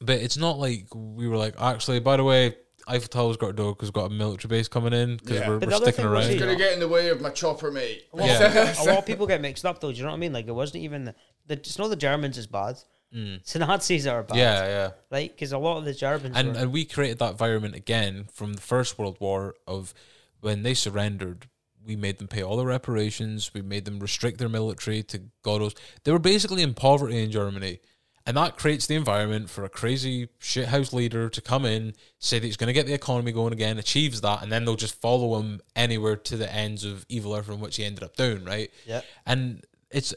but 0.01 0.19
it's 0.21 0.37
not 0.37 0.59
like 0.59 0.87
we 0.95 1.29
were 1.29 1.37
like 1.39 1.55
actually. 1.59 2.01
By 2.01 2.17
the 2.19 2.25
way, 2.25 2.57
Eiffel 2.87 3.09
Tower's 3.09 3.37
got 3.37 3.49
to 3.49 3.53
go 3.55 3.73
because 3.73 3.89
we've 3.89 3.95
got 3.95 4.07
a 4.11 4.15
military 4.15 4.49
base 4.51 4.69
coming 4.69 4.93
in 4.93 5.17
because 5.17 5.39
Yeah. 5.39 5.49
we're, 5.49 5.59
But 5.59 5.67
we're 5.69 5.71
the 5.71 5.77
other 5.77 5.85
sticking 5.87 6.05
thing 6.05 6.11
was 6.13 6.25
around. 6.27 6.33
he- 6.33 6.39
Gonna 6.39 6.57
get 6.57 6.73
in 6.75 6.81
the 6.81 6.89
way 6.89 7.09
of 7.09 7.21
my 7.21 7.31
chopper, 7.31 7.71
mate. 7.71 8.05
A 8.13 8.17
lot, 8.17 8.27
Yeah. 8.27 8.71
of, 8.71 8.79
a 8.81 8.85
lot 8.85 8.99
of 8.99 9.07
people 9.07 9.27
get 9.27 9.41
mixed 9.41 9.65
up 9.65 9.81
though. 9.81 9.91
Do 9.91 9.97
you 9.97 10.03
know 10.05 10.11
what 10.11 10.17
I 10.17 10.19
mean? 10.21 10.33
Like 10.33 10.47
it 10.47 10.53
wasn't 10.55 10.83
even 10.85 11.05
the, 11.07 11.15
the 11.47 11.55
it's 11.55 11.79
not 11.79 11.89
the 11.89 11.97
Germans 11.97 12.37
is 12.39 12.47
bad. 12.47 12.77
Mm. 13.15 13.37
It's 13.37 13.53
the 13.53 13.61
Nazis 13.61 14.05
that 14.05 14.15
are 14.15 14.23
bad. 14.23 14.37
Yeah, 14.37 14.67
yeah. 14.67 14.91
Right? 15.11 15.31
Because 15.35 15.53
a 15.53 15.59
lot 15.59 15.79
of 15.79 15.85
the 15.85 15.95
Germans 15.95 16.37
and 16.37 16.53
were, 16.55 16.59
and 16.59 16.73
we 16.73 16.85
created 16.85 17.19
that 17.21 17.31
environment 17.33 17.75
again 17.75 18.27
from 18.33 18.55
the 18.55 18.61
First 18.61 18.99
World 18.99 19.17
War 19.21 19.55
of 19.67 19.95
when 20.41 20.63
they 20.63 20.75
surrendered. 20.75 21.49
We 21.87 21.97
made 21.97 22.19
them 22.19 22.29
pay 22.29 22.43
all 22.43 22.57
the 22.57 22.65
reparations. 22.67 23.53
We 23.55 23.61
made 23.63 23.85
them 23.85 23.99
restrict 24.01 24.39
their 24.39 24.49
military 24.49 25.03
to 25.05 25.21
God 25.43 25.61
knows. 25.61 25.75
They 26.05 26.13
were 26.13 26.19
basically 26.19 26.63
in 26.63 26.73
poverty 26.75 27.23
in 27.23 27.31
Germany, 27.31 27.79
and 28.27 28.37
that 28.37 28.57
creates 28.57 28.87
the 28.87 28.95
environment 28.95 29.51
for 29.51 29.65
a 29.65 29.69
crazy 29.69 30.29
shithouse 30.41 30.93
leader 30.93 31.29
to 31.29 31.41
come 31.41 31.65
in, 31.67 31.95
say 32.19 32.39
that 32.39 32.47
he's 32.47 32.57
going 32.57 32.69
to 32.69 32.73
get 32.73 32.87
the 32.87 32.95
economy 32.95 33.33
going 33.33 33.53
again, 33.53 33.79
achieves 33.79 34.21
that, 34.23 34.43
and 34.43 34.51
then 34.51 34.65
they'll 34.65 34.77
just 34.77 35.01
follow 35.01 35.39
him 35.39 35.61
anywhere 35.77 36.17
to 36.17 36.37
the 36.37 36.53
ends 36.53 36.85
of 36.85 37.05
evil 37.09 37.35
earth, 37.35 37.47
from 37.47 37.61
which 37.61 37.77
he 37.77 37.85
ended 37.85 38.03
up 38.03 38.17
down, 38.17 38.45
Right? 38.45 38.71
yeah. 38.87 39.03
and 39.27 39.65
it's 39.91 40.15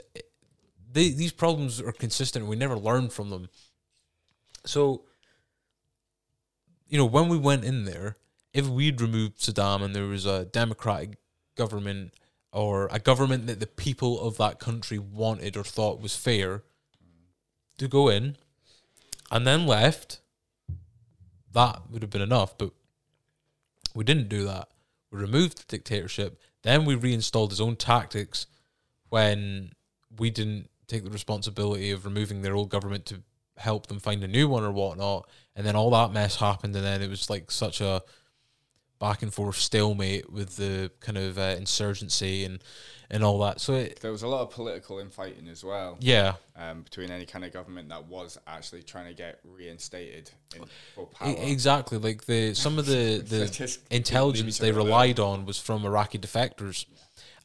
they, 0.91 1.09
these 1.09 1.33
problems 1.33 1.81
are 1.81 1.91
consistent. 1.91 2.47
We 2.47 2.55
never 2.55 2.77
learn 2.77 3.09
from 3.09 3.29
them. 3.29 3.49
So, 4.65 5.03
you 6.87 6.97
know, 6.97 7.05
when 7.05 7.27
we 7.27 7.37
went 7.37 7.65
in 7.65 7.85
there, 7.85 8.15
if 8.53 8.67
we'd 8.67 9.01
removed 9.01 9.37
Saddam 9.39 9.83
and 9.83 9.93
there 9.95 10.05
was 10.05 10.25
a 10.25 10.45
democratic 10.45 11.17
government 11.55 12.13
or 12.53 12.87
a 12.91 12.99
government 12.99 13.47
that 13.47 13.59
the 13.59 13.67
people 13.67 14.19
of 14.21 14.37
that 14.37 14.59
country 14.59 14.97
wanted 14.97 15.57
or 15.57 15.63
thought 15.63 16.01
was 16.01 16.15
fair 16.15 16.63
to 17.77 17.87
go 17.87 18.09
in 18.09 18.37
and 19.31 19.45
then 19.45 19.67
left, 19.67 20.19
that 21.53 21.81
would 21.89 22.01
have 22.01 22.11
been 22.11 22.21
enough. 22.21 22.57
But 22.57 22.71
we 23.93 24.03
didn't 24.03 24.29
do 24.29 24.45
that. 24.45 24.69
We 25.11 25.19
removed 25.19 25.57
the 25.57 25.65
dictatorship. 25.67 26.39
Then 26.63 26.85
we 26.85 26.95
reinstalled 26.95 27.51
his 27.51 27.61
own 27.61 27.75
tactics 27.75 28.47
when 29.09 29.71
we 30.17 30.29
didn't 30.29 30.69
take 30.87 31.03
the 31.03 31.09
responsibility 31.09 31.91
of 31.91 32.05
removing 32.05 32.41
their 32.41 32.55
old 32.55 32.69
government 32.69 33.05
to 33.07 33.21
help 33.57 33.87
them 33.87 33.99
find 33.99 34.23
a 34.23 34.27
new 34.27 34.47
one 34.47 34.63
or 34.63 34.71
whatnot. 34.71 35.29
And 35.55 35.65
then 35.65 35.75
all 35.75 35.91
that 35.91 36.13
mess 36.13 36.37
happened, 36.37 36.75
and 36.75 36.85
then 36.85 37.01
it 37.01 37.09
was 37.09 37.29
like 37.29 37.49
such 37.51 37.81
a 37.81 38.03
back 38.99 39.21
and 39.21 39.33
forth 39.33 39.57
stalemate 39.57 40.31
with 40.31 40.55
the 40.57 40.91
kind 40.99 41.17
of 41.17 41.37
uh, 41.37 41.55
insurgency 41.57 42.43
and 42.43 42.63
and 43.09 43.23
all 43.23 43.39
that. 43.39 43.61
So 43.61 43.73
it, 43.73 43.99
There 44.01 44.11
was 44.11 44.23
a 44.23 44.27
lot 44.27 44.41
of 44.41 44.51
political 44.51 44.99
infighting 44.99 45.47
as 45.47 45.63
well 45.63 45.97
yeah, 46.01 46.33
um, 46.55 46.81
between 46.81 47.09
any 47.09 47.25
kind 47.25 47.45
of 47.45 47.53
government 47.53 47.89
that 47.89 48.05
was 48.05 48.37
actually 48.47 48.83
trying 48.83 49.07
to 49.07 49.13
get 49.13 49.39
reinstated 49.45 50.29
in 50.55 50.63
full 50.93 51.05
power. 51.05 51.35
exactly. 51.37 51.97
Like 51.97 52.25
the 52.25 52.53
some 52.53 52.77
of 52.77 52.85
the 52.85 53.19
the 53.27 53.77
intelligence 53.91 54.57
they 54.57 54.67
each 54.67 54.71
other 54.71 54.79
alone. 54.79 54.87
relied 54.87 55.19
on 55.19 55.45
was 55.45 55.59
from 55.59 55.85
Iraqi 55.85 56.17
defectors, 56.17 56.85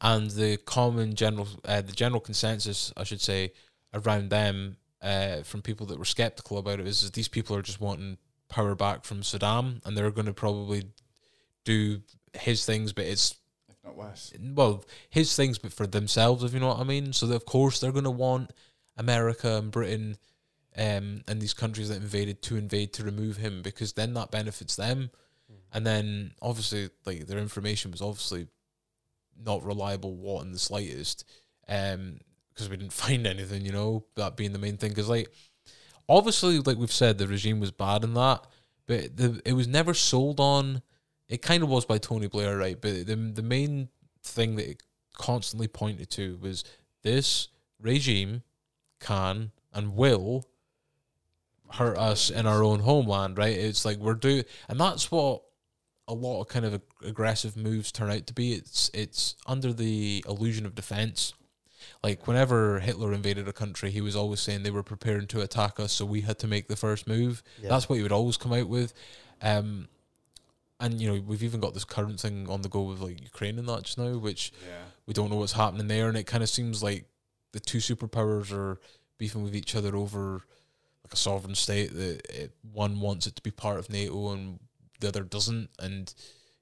and 0.00 0.30
the 0.30 0.56
common 0.58 1.14
general 1.14 1.48
uh, 1.64 1.80
the 1.80 1.92
general 1.92 2.20
consensus, 2.20 2.92
I 2.96 3.04
should 3.04 3.20
say, 3.20 3.52
around 3.94 4.30
them 4.30 4.76
uh, 5.00 5.42
from 5.42 5.62
people 5.62 5.86
that 5.86 5.98
were 5.98 6.04
skeptical 6.04 6.58
about 6.58 6.80
it 6.80 6.86
is, 6.86 7.02
is 7.02 7.10
these 7.12 7.28
people 7.28 7.56
are 7.56 7.62
just 7.62 7.80
wanting 7.80 8.18
power 8.48 8.74
back 8.74 9.04
from 9.04 9.22
Saddam, 9.22 9.84
and 9.84 9.96
they're 9.96 10.10
going 10.10 10.26
to 10.26 10.32
probably 10.32 10.84
do 11.64 12.02
his 12.34 12.64
things, 12.64 12.92
but 12.92 13.04
it's 13.04 13.36
if 13.68 13.76
not 13.84 13.96
worse. 13.96 14.32
well 14.40 14.84
his 15.10 15.34
things, 15.36 15.58
but 15.58 15.72
for 15.72 15.86
themselves, 15.86 16.44
if 16.44 16.52
you 16.52 16.60
know 16.60 16.68
what 16.68 16.80
I 16.80 16.84
mean. 16.84 17.12
So 17.12 17.26
that 17.26 17.36
of 17.36 17.46
course 17.46 17.80
they're 17.80 17.92
going 17.92 18.04
to 18.04 18.10
want 18.10 18.52
America 18.96 19.56
and 19.56 19.70
Britain. 19.70 20.16
Um, 20.74 21.22
and 21.28 21.38
these 21.38 21.52
countries 21.52 21.90
that 21.90 21.96
invaded 21.96 22.40
to 22.44 22.56
invade 22.56 22.94
to 22.94 23.04
remove 23.04 23.36
him 23.36 23.60
because 23.60 23.92
then 23.92 24.14
that 24.14 24.30
benefits 24.30 24.74
them 24.74 25.10
and 25.72 25.86
then 25.86 26.32
obviously 26.40 26.90
like 27.04 27.26
their 27.26 27.38
information 27.38 27.90
was 27.90 28.02
obviously 28.02 28.46
not 29.42 29.64
reliable 29.64 30.14
what 30.14 30.44
in 30.44 30.52
the 30.52 30.58
slightest 30.58 31.24
um 31.68 32.18
because 32.52 32.68
we 32.68 32.76
didn't 32.76 32.92
find 32.92 33.26
anything 33.26 33.64
you 33.64 33.72
know 33.72 34.04
that 34.16 34.36
being 34.36 34.52
the 34.52 34.58
main 34.58 34.76
thing 34.76 34.90
because 34.90 35.08
like 35.08 35.28
obviously 36.08 36.58
like 36.60 36.76
we've 36.76 36.92
said 36.92 37.18
the 37.18 37.26
regime 37.26 37.60
was 37.60 37.70
bad 37.70 38.04
in 38.04 38.14
that 38.14 38.46
but 38.86 39.16
the 39.16 39.40
it 39.44 39.54
was 39.54 39.66
never 39.66 39.94
sold 39.94 40.38
on 40.38 40.82
it 41.32 41.42
kind 41.42 41.62
of 41.62 41.68
was 41.68 41.84
by 41.84 41.98
Tony 41.98 42.26
Blair 42.26 42.56
right 42.56 42.80
but 42.80 43.06
the 43.06 43.14
the 43.14 43.42
main 43.42 43.88
thing 44.22 44.56
that 44.56 44.70
it 44.70 44.82
constantly 45.14 45.68
pointed 45.68 46.10
to 46.10 46.38
was 46.40 46.64
this 47.02 47.48
regime 47.80 48.42
can 49.00 49.50
and 49.74 49.96
will 49.96 50.44
hurt 51.72 51.96
us 51.98 52.30
in 52.30 52.46
our 52.46 52.62
own 52.62 52.80
homeland 52.80 53.38
right 53.38 53.56
it's 53.56 53.84
like 53.84 53.96
we're 53.96 54.14
doing 54.14 54.44
and 54.68 54.78
that's 54.78 55.10
what 55.10 55.42
a 56.08 56.14
lot 56.14 56.40
of 56.40 56.48
kind 56.48 56.64
of 56.64 56.74
ag- 56.74 56.80
aggressive 57.04 57.56
moves 57.56 57.92
turn 57.92 58.10
out 58.10 58.26
to 58.26 58.34
be. 58.34 58.52
It's 58.52 58.90
it's 58.92 59.36
under 59.46 59.72
the 59.72 60.24
illusion 60.28 60.66
of 60.66 60.74
defense. 60.74 61.32
Like 62.02 62.26
whenever 62.26 62.80
Hitler 62.80 63.12
invaded 63.12 63.48
a 63.48 63.52
country, 63.52 63.90
he 63.90 64.00
was 64.00 64.16
always 64.16 64.40
saying 64.40 64.62
they 64.62 64.70
were 64.70 64.82
preparing 64.82 65.26
to 65.28 65.40
attack 65.40 65.78
us, 65.80 65.92
so 65.92 66.04
we 66.04 66.22
had 66.22 66.38
to 66.40 66.46
make 66.46 66.68
the 66.68 66.76
first 66.76 67.06
move. 67.06 67.42
Yeah. 67.60 67.70
That's 67.70 67.88
what 67.88 67.96
he 67.96 68.02
would 68.02 68.12
always 68.12 68.36
come 68.36 68.52
out 68.52 68.68
with. 68.68 68.92
Um, 69.40 69.88
and 70.82 71.00
you 71.00 71.06
know 71.10 71.20
we've 71.26 71.42
even 71.42 71.60
got 71.60 71.72
this 71.74 71.84
current 71.84 72.20
thing 72.20 72.48
on 72.50 72.60
the 72.62 72.68
go 72.68 72.82
with 72.82 73.00
like 73.00 73.20
Ukraine 73.22 73.58
and 73.58 73.68
that 73.68 73.84
just 73.84 73.96
now, 73.98 74.18
which 74.18 74.52
Yeah. 74.68 74.84
we 75.06 75.14
don't 75.14 75.30
know 75.30 75.36
what's 75.36 75.52
happening 75.52 75.88
there, 75.88 76.08
and 76.08 76.16
it 76.18 76.24
kind 76.26 76.42
of 76.42 76.50
seems 76.50 76.82
like 76.82 77.06
the 77.52 77.60
two 77.60 77.78
superpowers 77.78 78.52
are 78.52 78.80
beefing 79.18 79.42
with 79.44 79.54
each 79.56 79.74
other 79.74 79.94
over 79.96 80.40
like 81.04 81.12
a 81.12 81.16
sovereign 81.16 81.54
state 81.54 81.92
that 81.94 82.16
it, 82.42 82.52
one 82.72 83.00
wants 83.00 83.26
it 83.26 83.34
to 83.36 83.42
be 83.42 83.50
part 83.50 83.78
of 83.78 83.88
NATO 83.90 84.30
and 84.32 84.58
the 85.00 85.08
other 85.08 85.22
doesn't, 85.22 85.68
and 85.78 86.12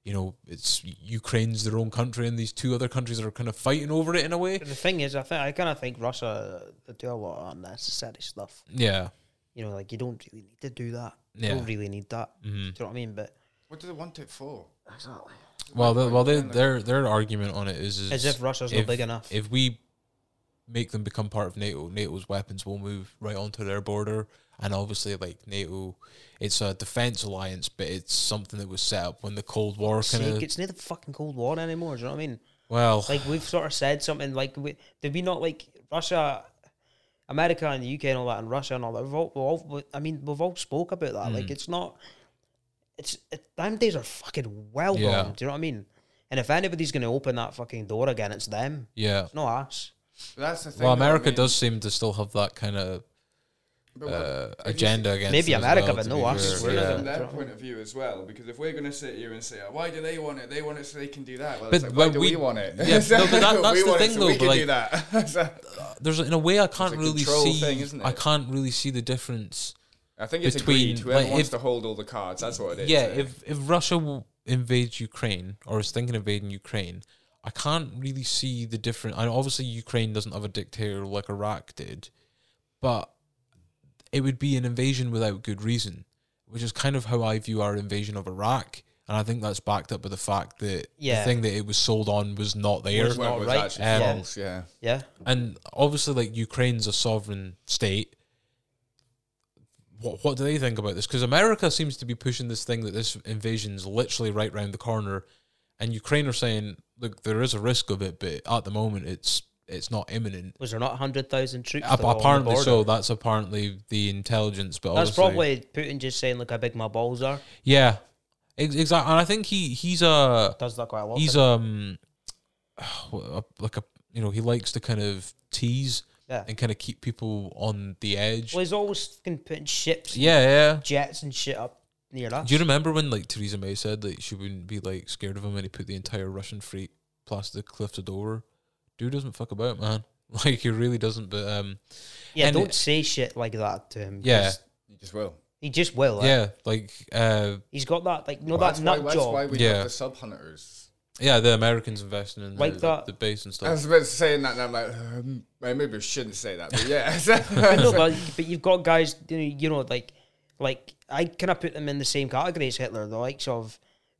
you 0.03 0.13
know 0.13 0.35
it's 0.47 0.83
Ukraine's 0.83 1.63
their 1.63 1.77
own 1.77 1.91
country, 1.91 2.27
and 2.27 2.37
these 2.37 2.53
two 2.53 2.73
other 2.75 2.87
countries 2.87 3.19
are 3.19 3.31
kind 3.31 3.49
of 3.49 3.55
fighting 3.55 3.91
over 3.91 4.15
it 4.15 4.25
in 4.25 4.33
a 4.33 4.37
way. 4.37 4.57
But 4.57 4.67
the 4.67 4.75
thing 4.75 5.01
is, 5.01 5.15
I 5.15 5.21
think 5.23 5.41
I 5.41 5.51
kind 5.51 5.69
of 5.69 5.79
think 5.79 5.97
Russia 5.99 6.63
they 6.87 6.93
do 6.93 7.09
a 7.11 7.13
lot 7.25 7.35
of 7.41 7.53
unnecessary 7.53 8.21
stuff. 8.21 8.63
Yeah, 8.69 9.09
You 9.53 9.63
know, 9.65 9.71
like 9.79 9.91
you 9.91 9.97
don't 9.97 10.19
really 10.31 10.43
need 10.49 10.61
to 10.61 10.69
do 10.69 10.91
that. 10.93 11.13
You 11.35 11.49
don't 11.49 11.65
really 11.65 11.87
need 11.89 12.09
that. 12.09 12.31
hmm 12.43 12.49
Do 12.49 12.57
you 12.57 12.73
know 12.79 12.85
what 12.87 12.91
I 12.91 12.93
mean? 12.93 13.13
But 13.13 13.29
What 13.71 13.79
do 13.79 13.87
they 13.87 13.93
want 13.93 14.19
it 14.19 14.29
for? 14.29 14.65
exactly. 14.93 15.31
Well, 15.73 15.93
the, 15.93 16.09
well, 16.09 16.25
they, 16.25 16.39
Kinda- 16.41 16.53
their 16.53 16.81
their 16.81 17.07
argument 17.07 17.53
on 17.55 17.69
it 17.69 17.77
is, 17.77 17.99
is 17.99 18.11
As 18.11 18.25
if 18.25 18.41
Russia's 18.41 18.73
if- 18.73 18.79
not 18.79 18.87
big 18.87 18.99
enough. 18.99 19.31
if 19.31 19.49
we 19.49 19.79
make 20.67 20.91
them 20.91 21.03
become 21.03 21.29
part 21.29 21.47
of 21.47 21.55
NATO, 21.55 21.87
NATO's 21.87 22.27
weapons 22.27 22.65
will 22.65 22.79
move 22.79 23.15
right 23.21 23.37
onto 23.37 23.63
their 23.63 23.79
border. 23.79 24.27
And 24.59 24.73
obviously, 24.73 25.15
like 25.15 25.47
NATO, 25.47 25.95
it's 26.41 26.59
a 26.59 26.73
defense 26.73 27.23
alliance, 27.23 27.69
but 27.69 27.87
it's 27.87 28.13
something 28.13 28.59
that 28.59 28.67
was 28.67 28.81
set 28.81 29.05
up 29.05 29.23
when 29.23 29.35
the 29.35 29.41
Cold 29.43 29.77
War 29.77 29.95
kind 29.95 30.03
Sake, 30.05 30.35
of. 30.35 30.43
it's 30.43 30.57
not 30.57 30.67
the 30.67 30.73
fucking 30.73 31.13
Cold 31.13 31.37
War 31.37 31.57
anymore. 31.57 31.95
Do 31.95 32.01
you 32.01 32.07
know 32.09 32.15
what 32.15 32.21
I 32.23 32.27
mean? 32.27 32.39
Well, 32.67 33.05
Like 33.07 33.25
we've 33.25 33.41
sort 33.43 33.65
of 33.65 33.73
said 33.73 34.03
something 34.03 34.33
like, 34.33 34.57
we, 34.57 34.75
did 35.01 35.13
we 35.13 35.21
not 35.21 35.41
like 35.41 35.65
Russia, 35.89 36.43
America 37.29 37.67
and 37.69 37.81
the 37.83 37.95
UK 37.95 38.05
and 38.05 38.17
all 38.17 38.27
that, 38.27 38.39
and 38.39 38.49
Russia 38.49 38.75
and 38.75 38.83
all 38.83 38.91
that? 38.93 39.03
We've 39.03 39.13
all, 39.13 39.31
we've 39.33 39.71
all 39.73 39.83
I 39.93 39.99
mean, 39.99 40.19
we've 40.23 40.41
all 40.41 40.55
spoke 40.57 40.91
about 40.91 41.13
that. 41.13 41.31
Like 41.33 41.45
Mm. 41.47 41.51
it's 41.51 41.67
not, 41.69 41.95
it's 43.01 43.17
it, 43.31 43.41
them 43.57 43.77
days 43.77 43.95
are 43.95 44.03
fucking 44.21 44.49
well 44.71 44.95
Yeah. 44.97 45.11
gone. 45.23 45.33
Do 45.35 45.43
you 45.43 45.47
know 45.47 45.53
what 45.53 45.57
I 45.57 45.67
mean? 45.69 45.85
And 46.29 46.39
if 46.39 46.49
anybody's 46.49 46.91
going 46.95 47.01
to 47.09 47.13
open 47.17 47.35
that 47.35 47.53
fucking 47.59 47.87
door 47.87 48.07
again, 48.15 48.31
it's 48.31 48.47
them. 48.57 48.87
yeah. 48.95 49.23
It's 49.25 49.33
not 49.33 49.49
us. 49.63 49.91
But 50.35 50.41
that's 50.47 50.63
the 50.65 50.71
thing. 50.71 50.85
Well, 50.85 50.95
though, 50.95 51.03
I 51.03 51.07
America 51.07 51.25
mean, 51.31 51.35
does 51.35 51.53
seem 51.55 51.79
to 51.81 51.89
still 51.91 52.13
have 52.13 52.31
that 52.33 52.53
kind 52.55 52.77
of 52.77 53.03
uh, 54.01 54.05
if 54.05 54.65
you 54.67 54.71
agenda 54.71 55.11
against 55.11 55.31
Maybe 55.33 55.51
it 55.51 55.55
as 55.57 55.63
America, 55.63 55.87
well, 55.87 55.95
but 55.97 56.03
to 56.03 56.09
no 56.09 56.17
be 56.19 56.23
us. 56.23 56.63
We're 56.63 56.73
yeah. 56.75 56.95
from 56.95 57.03
their 57.05 57.27
point 57.27 57.49
of 57.49 57.59
view 57.59 57.79
as 57.79 57.93
well, 57.93 58.23
because 58.25 58.47
if 58.47 58.57
we're 58.57 58.71
going 58.71 58.85
to 58.85 58.91
sit 58.93 59.15
here 59.17 59.33
and 59.33 59.43
say, 59.43 59.59
"Oh, 59.67 59.71
"Why 59.73 59.89
do 59.89 59.99
they 60.01 60.17
want 60.17 60.39
it? 60.39 60.49
They 60.49 60.61
want 60.61 60.77
it 60.79 60.85
so 60.85 60.97
they 60.99 61.07
can 61.07 61.23
do 61.25 61.37
that," 61.39 61.59
well, 61.59 61.69
But 61.71 61.75
it's 61.75 61.83
like, 61.83 61.93
why 61.93 62.05
when 62.05 62.13
do 62.13 62.19
we- 62.21 62.29
we, 62.29 62.35
want 62.37 62.57
it? 62.57 62.75
yeah, 62.77 62.99
no, 63.17 63.25
but 63.31 63.41
that- 63.41 63.61
that's 63.67 63.83
the 63.83 63.97
thing 63.97 64.11
so 64.11 64.19
though, 64.21 64.25
We 64.27 64.33
but 64.33 64.39
can 64.39 64.47
like- 64.47 64.59
do 64.59 64.65
that. 64.67 65.97
There's 66.01 66.19
in 66.21 66.31
a 66.33 66.37
way 66.37 66.59
I 66.61 66.67
can't 66.67 66.93
a 66.93 66.97
really 66.97 67.23
see. 67.23 67.53
thing, 67.59 67.79
isn't 67.79 68.01
I 68.01 68.13
can't 68.13 68.47
really 68.49 68.71
see 68.71 68.91
the 68.91 69.01
difference. 69.01 69.73
I 70.21 70.27
think 70.27 70.43
it's 70.43 70.55
Between, 70.55 70.75
agreed. 70.91 70.99
Whoever 70.99 71.21
like, 71.23 71.31
wants 71.31 71.47
if- 71.47 71.51
to 71.51 71.57
hold 71.59 71.85
all 71.85 71.95
the 71.95 72.03
cards, 72.05 72.41
that's 72.41 72.59
what 72.59 72.73
it 72.77 72.83
is. 72.83 72.89
yeah, 72.89 73.05
if 73.05 73.43
if 73.45 73.57
Russia 73.69 73.95
w- 73.95 74.23
invades 74.45 74.99
Ukraine 74.99 75.57
or 75.65 75.79
is 75.79 75.91
thinking 75.91 76.15
of 76.15 76.21
invading 76.21 76.51
Ukraine, 76.51 77.01
I 77.43 77.49
can't 77.49 77.89
really 77.97 78.23
see 78.23 78.65
the 78.65 78.77
difference. 78.77 79.17
And 79.17 79.29
obviously, 79.29 79.65
Ukraine 79.65 80.13
doesn't 80.13 80.31
have 80.33 80.45
a 80.45 80.47
dictator 80.47 81.05
like 81.05 81.27
Iraq 81.29 81.75
did, 81.75 82.09
but 82.81 83.11
it 84.11 84.21
would 84.21 84.39
be 84.39 84.55
an 84.57 84.65
invasion 84.65 85.09
without 85.11 85.41
good 85.43 85.61
reason, 85.63 86.05
which 86.47 86.61
is 86.63 86.71
kind 86.71 86.95
of 86.95 87.05
how 87.05 87.23
I 87.23 87.39
view 87.39 87.61
our 87.61 87.75
invasion 87.75 88.15
of 88.17 88.27
Iraq. 88.27 88.83
And 89.07 89.17
I 89.17 89.23
think 89.23 89.41
that's 89.41 89.59
backed 89.59 89.91
up 89.91 90.03
by 90.03 90.09
the 90.09 90.17
fact 90.17 90.59
that 90.59 90.87
Yeah. 90.97 91.19
the 91.19 91.25
thing 91.25 91.41
that 91.41 91.53
it 91.53 91.65
was 91.65 91.77
sold 91.77 92.07
on 92.07 92.35
was 92.35 92.55
not 92.55 92.83
there. 92.83 93.05
Was 93.05 93.17
not 93.17 93.39
was 93.39 93.47
right. 93.47 93.79
Um, 93.81 94.01
false. 94.17 94.37
Yeah. 94.37 94.63
Yeah. 94.81 95.01
and 95.25 95.57
obviously 95.73 96.13
like 96.13 96.35
Ukraine's 96.35 96.87
a 96.87 96.93
sovereign 96.93 97.55
state. 97.65 98.15
What 100.01 100.23
what 100.23 100.37
do 100.37 100.43
they 100.43 100.57
think 100.57 100.77
about 100.79 100.95
this? 100.95 101.07
Because 101.07 101.21
America 101.23 101.69
seems 101.71 101.97
to 101.97 102.05
be 102.05 102.15
pushing 102.15 102.47
this 102.47 102.63
thing 102.63 102.81
that 102.85 102.93
this 102.93 103.15
invasion's 103.25 103.85
literally 103.85 104.31
right 104.31 104.51
round 104.53 104.73
the 104.73 104.77
corner, 104.77 105.25
and 105.79 105.93
Ukraine 105.93 106.27
are 106.27 106.33
saying, 106.33 106.77
look, 106.99 107.23
there 107.23 107.41
is 107.41 107.53
a 107.53 107.59
risk 107.59 107.89
of 107.89 108.01
it, 108.01 108.19
but 108.19 108.41
at 108.51 108.63
the 108.65 108.71
moment 108.71 109.07
it's 109.07 109.43
it's 109.67 109.89
not 109.89 110.11
imminent. 110.11 110.55
Was 110.59 110.71
there 110.71 110.79
not 110.79 110.97
hundred 110.97 111.29
thousand 111.29 111.63
troops? 111.63 111.87
Ap- 111.87 111.99
that 111.99 112.05
on 112.05 112.13
the 112.13 112.19
apparently 112.19 112.55
so. 112.57 112.83
That's 112.83 113.09
apparently 113.09 113.77
the 113.89 114.09
intelligence, 114.09 114.79
but 114.79 114.95
That's 114.95 115.11
probably 115.11 115.63
Putin 115.73 115.97
just 115.97 116.19
saying, 116.19 116.37
"Look 116.37 116.51
how 116.51 116.57
big 116.57 116.75
my 116.75 116.87
balls 116.87 117.21
are." 117.21 117.39
yeah, 117.63 117.97
exactly. 118.57 119.11
And 119.11 119.19
I 119.19 119.25
think 119.25 119.45
he 119.45 119.69
he's 119.69 120.01
a 120.01 120.55
Does 120.59 120.75
that 120.75 120.87
quite 120.87 121.01
a 121.01 121.05
lot. 121.05 121.19
he's 121.19 121.37
um 121.37 121.97
a- 122.77 123.43
like 123.59 123.77
a 123.77 123.83
you 124.11 124.21
know 124.21 124.31
he 124.31 124.41
likes 124.41 124.71
to 124.73 124.79
kind 124.79 125.01
of 125.01 125.33
tease? 125.51 126.03
Yeah. 126.31 126.43
and 126.47 126.57
kind 126.57 126.71
of 126.71 126.77
keep 126.77 127.01
people 127.01 127.53
on 127.55 127.95
the 127.99 128.17
edge. 128.17 128.53
Well, 128.53 128.59
he's 128.61 128.73
always 128.73 129.05
fucking 129.05 129.39
putting 129.39 129.65
ships, 129.65 130.15
Yeah, 130.17 130.41
yeah. 130.41 130.79
jets, 130.81 131.23
and 131.23 131.33
shit 131.35 131.57
up 131.57 131.81
near 132.11 132.33
us. 132.33 132.47
Do 132.47 132.53
you 132.55 132.59
remember 132.59 132.91
when 132.91 133.09
like 133.09 133.27
Theresa 133.27 133.57
May 133.57 133.75
said 133.75 134.01
that 134.01 134.21
she 134.21 134.35
wouldn't 134.35 134.67
be 134.67 134.79
like 134.79 135.09
scared 135.09 135.37
of 135.37 135.43
him 135.45 135.55
and 135.55 135.63
he 135.63 135.69
put 135.69 135.87
the 135.87 135.95
entire 135.95 136.29
Russian 136.29 136.61
fleet 136.61 136.91
past 137.29 137.53
the 137.53 137.61
cliffs 137.63 137.97
of 137.97 138.05
Dover? 138.05 138.43
Dude 138.97 139.11
doesn't 139.13 139.33
fuck 139.33 139.51
about, 139.51 139.79
man. 139.79 140.03
Like 140.45 140.59
he 140.59 140.69
really 140.69 140.97
doesn't. 140.97 141.29
But 141.29 141.45
um, 141.49 141.77
yeah, 142.33 142.47
and 142.47 142.55
don't 142.55 142.67
it- 142.69 142.73
say 142.73 143.01
shit 143.01 143.35
like 143.35 143.51
that 143.51 143.91
to 143.91 143.99
him. 143.99 144.21
yeah, 144.23 144.51
You 144.87 144.95
just 144.97 145.13
will. 145.13 145.33
he 145.59 145.69
just 145.69 145.93
will. 145.93 146.15
like, 146.15 146.25
yeah, 146.25 146.47
like 146.63 146.91
uh, 147.11 147.55
he's 147.69 147.83
got 147.83 148.05
that 148.05 148.29
like 148.29 148.41
no 148.41 148.51
Well, 148.55 148.59
that 148.59 148.67
that's 148.67 148.79
why, 148.79 148.95
nut 148.95 149.03
that's 149.03 149.15
job. 149.15 149.33
why 149.33 149.45
we 149.47 149.57
Yeah. 149.57 149.73
have 149.73 149.83
the 149.83 149.89
sub 149.89 150.15
hunters. 150.15 150.90
Yeah, 151.19 151.39
the 151.39 151.53
Americans 151.53 152.01
investing 152.01 152.43
in 152.43 152.55
Like 152.55 152.75
the, 152.75 152.79
that- 152.79 153.05
the 153.05 153.13
base 153.13 153.45
and 153.45 153.53
stuff. 153.53 153.69
I 153.69 153.71
was 153.73 153.85
about 153.85 153.99
to 153.99 154.05
say 154.05 154.37
that, 154.37 154.51
and 154.53 154.61
I'm 154.61 154.71
like, 154.71 154.87
um, 154.87 155.43
maybe 155.59 155.97
I 155.97 155.99
shouldn't 155.99 156.35
say 156.35 156.55
that, 156.57 156.71
but 156.71 156.87
yeah. 156.87 157.19
but 157.25 157.79
no, 157.79 157.91
but, 157.95 158.13
but 158.35 158.47
you've 158.47 158.61
got 158.61 158.77
guys, 158.83 159.15
you 159.29 159.37
know, 159.37 159.43
you 159.43 159.69
know, 159.69 159.81
like, 159.81 160.13
like 160.59 160.93
I 161.09 161.25
kind 161.25 161.51
of 161.51 161.59
put 161.59 161.73
them 161.73 161.89
in 161.89 161.97
the 161.99 162.05
same 162.05 162.29
category 162.29 162.67
as 162.67 162.77
Hitler, 162.77 163.07
the 163.07 163.17
likes 163.17 163.47
of 163.47 163.77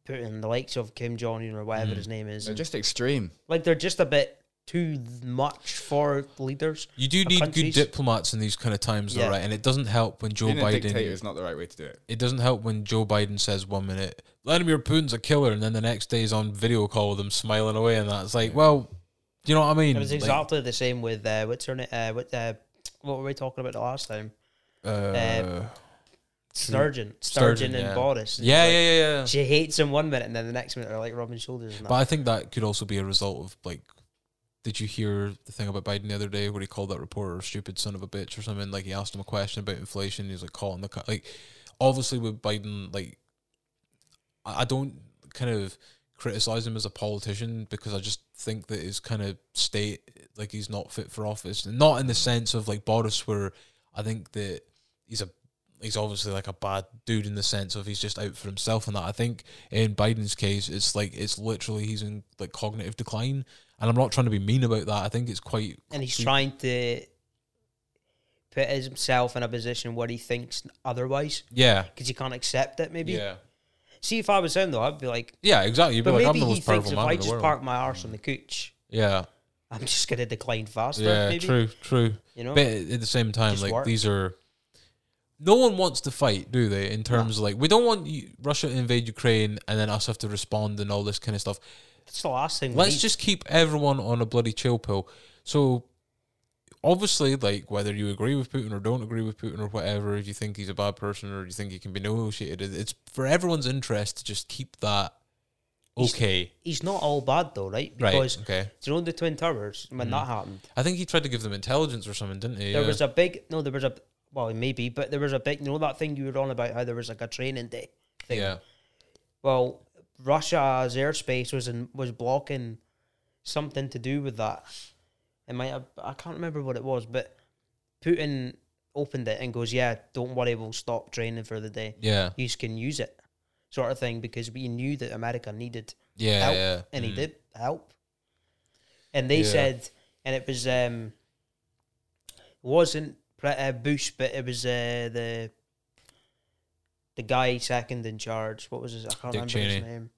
Putin, 0.08 0.42
the 0.42 0.48
likes 0.48 0.76
of 0.76 0.94
Kim 0.96 1.18
Jong 1.18 1.48
Un 1.48 1.56
or 1.56 1.64
whatever 1.64 1.94
his 1.96 2.08
name 2.08 2.28
is. 2.28 2.46
They're 2.46 2.56
just 2.56 2.76
extreme. 2.76 3.32
like 3.48 3.64
they're 3.64 3.76
just 3.76 4.00
a 4.00 4.06
bit 4.06 4.41
too 4.68 5.00
much 5.24 5.74
for 5.76 6.26
leaders. 6.40 6.88
You 6.96 7.08
do 7.08 7.26
need 7.26 7.40
countries. 7.40 7.76
good 7.76 7.86
diplomats 7.86 8.34
in 8.34 8.40
these 8.40 8.56
kind 8.56 8.74
of 8.74 8.80
times, 8.80 9.16
though, 9.16 9.22
Yeah. 9.22 9.30
right? 9.30 9.42
And 9.42 9.52
it 9.52 9.62
doesn't 9.62 9.88
help 9.88 10.22
when 10.24 10.32
Joe 10.34 10.48
Being 10.48 10.60
Biden. 10.60 10.96
is 10.96 11.24
not 11.24 11.36
the 11.36 11.44
right 11.44 11.58
way 11.58 11.66
to 11.66 11.78
do 11.78 11.84
it. 11.86 12.00
It 12.08 12.20
doesn't 12.20 12.38
help 12.40 12.62
when 12.62 12.86
Joe 12.86 13.06
Biden 13.06 13.40
says 13.40 13.68
one 13.68 13.86
minute 13.88 14.22
Vladimir 14.46 14.80
Putin's 14.80 15.14
a 15.14 15.20
killer, 15.20 15.52
and 15.52 15.62
then 15.62 15.74
the 15.74 15.82
next 15.82 16.10
day 16.10 16.22
he's 16.22 16.32
on 16.34 16.54
video 16.54 16.88
call 16.88 17.12
with 17.12 17.20
him 17.20 17.30
smiling 17.32 17.76
away, 17.76 17.98
and 17.98 18.10
that's 18.10 18.34
like, 18.34 18.56
well, 18.56 18.90
do 19.44 19.52
you 19.52 19.56
know 19.56 19.62
what 19.62 19.76
I 19.76 19.80
mean? 19.80 19.96
It 19.98 20.00
was 20.00 20.12
Like, 20.12 20.20
exactly 20.22 20.62
the 20.62 20.72
same 20.74 21.02
with 21.02 21.26
uh, 21.26 21.46
what's 21.46 21.66
her 21.66 21.76
name? 21.76 21.88
Uh, 21.92 22.12
what, 22.14 22.34
uh, 22.34 22.54
what 23.02 23.18
were 23.18 23.24
we 23.24 23.34
talking 23.34 23.62
about 23.62 23.74
the 23.74 23.80
last 23.82 24.08
time? 24.08 24.32
uh, 24.84 25.64
Sturgeon, 26.54 26.54
Sturgeon, 26.54 27.16
Sturgeon, 27.22 27.76
and 27.76 27.84
yeah. 27.90 27.96
Boris. 27.96 28.38
And 28.40 28.48
yeah, 28.48 28.64
like, 28.64 28.72
yeah, 28.74 28.80
yeah, 28.80 29.00
yeah. 29.20 29.26
She 29.26 29.44
hates 29.46 29.80
him 29.80 29.92
one 29.92 30.10
minute, 30.10 30.26
and 30.26 30.36
then 30.36 30.48
the 30.48 30.54
next 30.54 30.76
minute 30.76 30.90
they're 30.90 31.00
like 31.00 31.16
rubbing 31.16 31.38
shoulders. 31.38 31.76
And 31.78 31.84
But 31.88 31.96
that. 31.96 32.02
I 32.02 32.06
think 32.06 32.26
that 32.26 32.52
could 32.52 32.64
also 32.64 32.86
be 32.86 32.98
a 32.98 33.06
result 33.06 33.46
of 33.46 33.58
like. 33.64 33.82
Did 34.64 34.80
you 34.80 34.88
hear 34.88 35.34
the 35.46 35.52
thing 35.52 35.68
about 35.68 35.86
Biden 35.86 36.08
the 36.08 36.16
other 36.16 36.28
day 36.28 36.50
where 36.50 36.62
he 36.62 36.68
called 36.68 36.90
that 36.90 37.00
reporter 37.00 37.38
a 37.38 37.44
stupid 37.44 37.80
son 37.80 37.96
of 37.96 38.04
a 38.04 38.08
bitch 38.08 38.38
or 38.38 38.42
something? 38.42 38.70
Like 38.70 38.86
he 38.86 38.94
asked 38.94 39.16
him 39.16 39.22
a 39.22 39.26
question 39.26 39.62
about 39.62 39.78
inflation. 39.78 40.28
He 40.28 40.32
was 40.32 40.44
like 40.44 40.54
calling 40.54 40.82
the 40.82 40.90
co- 40.90 41.04
like, 41.08 41.26
obviously 41.80 42.20
with 42.20 42.42
Biden, 42.42 42.94
like, 42.94 43.18
I 44.46 44.66
don't 44.66 44.96
kind 45.34 45.52
of 45.52 45.78
criticize 46.18 46.68
him 46.68 46.76
as 46.76 46.86
a 46.86 46.92
politician 46.92 47.68
because 47.70 47.94
I 47.94 48.00
just 48.00 48.22
think 48.36 48.68
that 48.68 48.82
his 48.82 49.00
kind 49.00 49.22
of 49.22 49.38
state, 49.54 50.02
like, 50.38 50.52
he's 50.52 50.70
not 50.70 50.92
fit 50.92 51.12
for 51.12 51.26
office. 51.26 51.66
And 51.66 51.80
not 51.80 52.00
in 52.00 52.08
the 52.08 52.14
sense 52.14 52.54
of 52.54 52.68
like 52.68 52.86
Boris, 52.86 53.26
where 53.28 53.54
I 53.96 54.04
think 54.04 54.32
that 54.34 54.62
he's 55.08 55.22
a 55.22 55.30
he's 55.82 55.98
obviously 55.98 56.32
like 56.32 56.48
a 56.48 56.54
bad 56.54 56.86
dude 57.06 57.26
in 57.26 57.36
the 57.36 57.44
sense 57.44 57.76
of 57.76 57.86
he's 57.86 58.00
just 58.00 58.20
out 58.20 58.38
for 58.38 58.48
himself 58.48 58.88
and 58.88 58.96
that. 58.96 59.04
I 59.04 59.12
think 59.12 59.44
in 59.72 59.96
Biden's 59.96 60.36
case, 60.36 60.70
it's 60.70 60.96
like 60.96 61.14
it's 61.14 61.38
literally 61.38 61.86
he's 61.86 62.04
in 62.04 62.24
like 62.40 62.52
cognitive 62.52 62.96
decline, 62.96 63.46
and 63.82 63.90
I'm 63.90 63.96
not 63.96 64.12
trying 64.12 64.26
to 64.26 64.32
be 64.32 64.40
mean 64.40 64.64
about 64.64 64.86
that. 64.86 65.04
I 65.04 65.10
think 65.10 65.28
it's 65.28 65.40
quite 65.40 65.80
and 65.92 66.02
he's 66.02 66.18
trying 66.18 66.56
to 66.60 67.02
put 68.52 68.68
himself 68.70 69.36
in 69.36 69.44
a 69.44 69.48
position 69.48 69.96
where 69.96 70.08
he 70.08 70.18
thinks 70.18 70.64
otherwise 70.86 71.44
yeah, 71.52 71.84
because 71.84 72.08
he 72.08 72.14
can't 72.14 72.34
accept 72.34 72.80
it. 72.80 72.92
Maybe. 72.92 73.14
yeah, 73.14 73.36
See, 74.02 74.20
if 74.20 74.30
I 74.30 74.40
was 74.40 74.56
him 74.56 74.72
though, 74.72 74.82
I'd 74.82 75.00
be 75.00 75.08
like, 75.08 75.34
yeah, 75.42 75.62
exactly. 75.64 75.96
You'd 75.96 76.06
be 76.06 76.12
but 76.12 76.18
like, 76.18 76.28
I'm 76.28 76.34
maybe 76.34 76.40
the 76.40 76.46
he 76.46 76.52
most 76.54 76.64
thinks 76.64 76.92
if 76.92 76.98
I 76.98 77.16
just 77.16 77.30
world. 77.30 77.42
park 77.42 77.64
my 77.64 77.76
arse 77.76 78.06
on 78.06 78.12
the 78.12 78.18
couch. 78.18 78.74
yeah, 78.90 79.26
I'm 79.70 79.80
just 79.82 80.08
gonna 80.08 80.26
decline 80.26 80.66
faster. 80.66 81.04
yeah, 81.04 81.30
maybe. 81.30 81.46
true, 81.46 81.68
true. 81.82 82.14
You 82.36 82.44
know. 82.44 82.54
But 82.56 82.68
at 82.68 83.00
the 83.00 83.06
same 83.06 83.32
time, 83.32 83.52
Just 83.54 83.64
like 83.64 83.74
work. 83.74 83.86
these 83.86 84.06
are. 84.06 84.36
No 85.44 85.56
one 85.56 85.76
wants 85.76 86.02
to 86.02 86.12
fight, 86.12 86.52
do 86.52 86.70
they? 86.70 86.92
In 86.92 87.04
terms 87.04 87.38
of 87.38 87.44
like, 87.44 87.58
we 87.58 87.68
don't 87.68 87.84
want 87.84 88.08
Russia 88.44 88.68
to 88.70 88.78
invade 88.78 89.08
Ukraine 89.08 89.58
and 89.68 89.80
then 89.80 89.90
us 89.90 90.06
have 90.06 90.20
to 90.20 90.28
respond 90.28 90.80
and 90.80 90.92
all 90.92 91.04
this 91.04 91.18
kind 91.18 91.34
of 91.34 91.42
stuff. 91.42 91.60
That's 92.12 92.22
the 92.24 92.30
last 92.30 92.60
thing. 92.60 92.76
Let's 92.76 92.92
need. 92.92 93.00
just 93.00 93.20
keep 93.20 93.44
everyone 93.48 94.00
on 94.02 94.22
a 94.22 94.26
bloody 94.26 94.52
chill 94.52 94.78
pill. 94.78 95.08
So, 95.46 95.86
obviously, 96.84 97.36
like 97.38 97.72
whether 97.72 97.94
you 97.94 98.10
agree 98.10 98.36
with 98.36 98.52
Putin 98.52 98.74
or 98.74 98.80
don't 98.80 99.02
agree 99.02 99.22
with 99.22 99.38
Putin 99.38 99.60
or 99.60 99.68
whatever, 99.68 100.18
if 100.18 100.28
you 100.28 100.34
think 100.34 100.58
he's 100.58 100.68
a 100.70 100.74
bad 100.74 100.98
person 100.98 101.32
or 101.34 101.46
you 101.46 101.52
think 101.52 101.72
he 101.72 101.80
can 101.80 101.94
be 101.94 102.02
negotiated, 102.02 102.76
it's 102.76 102.94
for 103.14 103.26
everyone's 103.26 103.66
interest 103.66 104.18
to 104.18 104.24
just 104.26 104.50
keep 104.50 104.76
that 104.82 105.14
okay. 105.98 106.52
He's 106.62 106.84
not 106.84 107.02
all 107.02 107.22
bad 107.22 107.52
though, 107.56 107.70
right? 107.70 107.94
Right. 108.00 108.38
Okay. 108.42 108.70
do 108.82 108.92
you 108.92 108.98
know 108.98 109.02
the 109.02 109.14
Twin 109.14 109.36
Towers 109.38 109.88
when 109.90 110.08
Mhm. 110.08 110.12
that 110.12 110.28
happened? 110.28 110.60
I 110.76 110.84
think 110.84 110.98
he 110.98 111.06
tried 111.06 111.24
to 111.24 111.30
give 111.30 111.44
them 111.44 111.54
intelligence 111.54 112.08
or 112.08 112.14
something, 112.14 112.40
didn't 112.40 112.58
he? 112.58 112.74
There 112.74 112.82
Yeah. 112.82 112.88
was 112.88 113.00
a 113.02 113.08
big 113.08 113.44
no. 113.50 113.62
There 113.62 113.72
was 113.72 113.84
a 113.86 113.94
well, 114.34 114.54
maybe, 114.54 114.90
but 114.90 115.12
there 115.12 115.20
was 115.20 115.34
a 115.34 115.40
big. 115.40 115.60
You 115.60 115.68
know 115.68 115.78
that 115.78 115.98
thing 115.98 116.16
you 116.18 116.26
were 116.32 116.38
on 116.40 116.52
about 116.52 116.72
how 116.74 116.84
there 116.84 116.96
was 116.96 117.10
like 117.10 117.22
a 117.22 117.28
training 117.28 117.68
day 117.68 117.90
thing. 118.28 118.40
yeah. 118.40 118.58
Well, 119.44 119.82
Russia's 120.24 120.96
airspace 120.96 121.52
was 121.54 121.68
in, 121.68 121.90
was 121.94 122.12
blocking 122.12 122.78
something 123.44 123.90
to 123.90 124.00
do 124.00 124.22
with 124.22 124.38
that. 124.38 124.64
It 125.48 125.54
might 125.54 125.68
have, 125.68 125.86
I 125.98 126.14
can't 126.14 126.36
remember 126.36 126.62
what 126.62 126.76
it 126.76 126.84
was, 126.84 127.06
but 127.06 127.36
Putin 128.04 128.56
opened 128.96 129.28
it 129.28 129.40
and 129.42 129.54
goes, 129.54 129.72
"Yeah, 129.74 129.96
don't 130.14 130.36
worry, 130.36 130.56
we'll 130.56 130.74
stop 130.74 131.12
training 131.12 131.44
for 131.44 131.60
the 131.60 131.70
day. 131.70 131.96
Yeah. 132.00 132.32
You 132.38 132.48
can 132.50 132.78
use 132.78 133.00
it." 133.00 133.20
Sort 133.70 133.92
of 133.92 134.00
thing 134.00 134.20
because 134.22 134.52
we 134.52 134.68
knew 134.68 134.98
that 134.98 135.12
America 135.14 135.52
needed 135.52 135.94
Yeah. 136.18 136.40
help, 136.44 136.56
yeah. 136.56 136.82
and 136.92 137.06
he 137.06 137.12
Mm. 137.12 137.16
did 137.16 137.36
help. 137.56 137.94
And 139.14 139.30
they 139.30 139.40
Yeah. 139.40 139.52
said, 139.52 139.90
and 140.26 140.36
it 140.36 140.46
was 140.48 140.68
um, 140.68 141.14
wasn't 142.62 143.18
uh, 143.44 143.72
Bush, 143.72 144.12
but 144.18 144.34
it 144.34 144.46
was 144.46 144.66
uh, 144.66 145.10
the 145.12 145.52
the 147.22 147.28
guy 147.28 147.58
second 147.58 148.06
in 148.06 148.18
charge. 148.18 148.68
What 148.68 148.82
was 148.82 148.94
his? 148.94 149.06
I 149.06 149.10
can't 149.10 149.22
Dick 149.34 149.42
remember 149.42 149.50
Cheney. 149.52 149.74
his 149.76 149.84
name. 149.84 150.10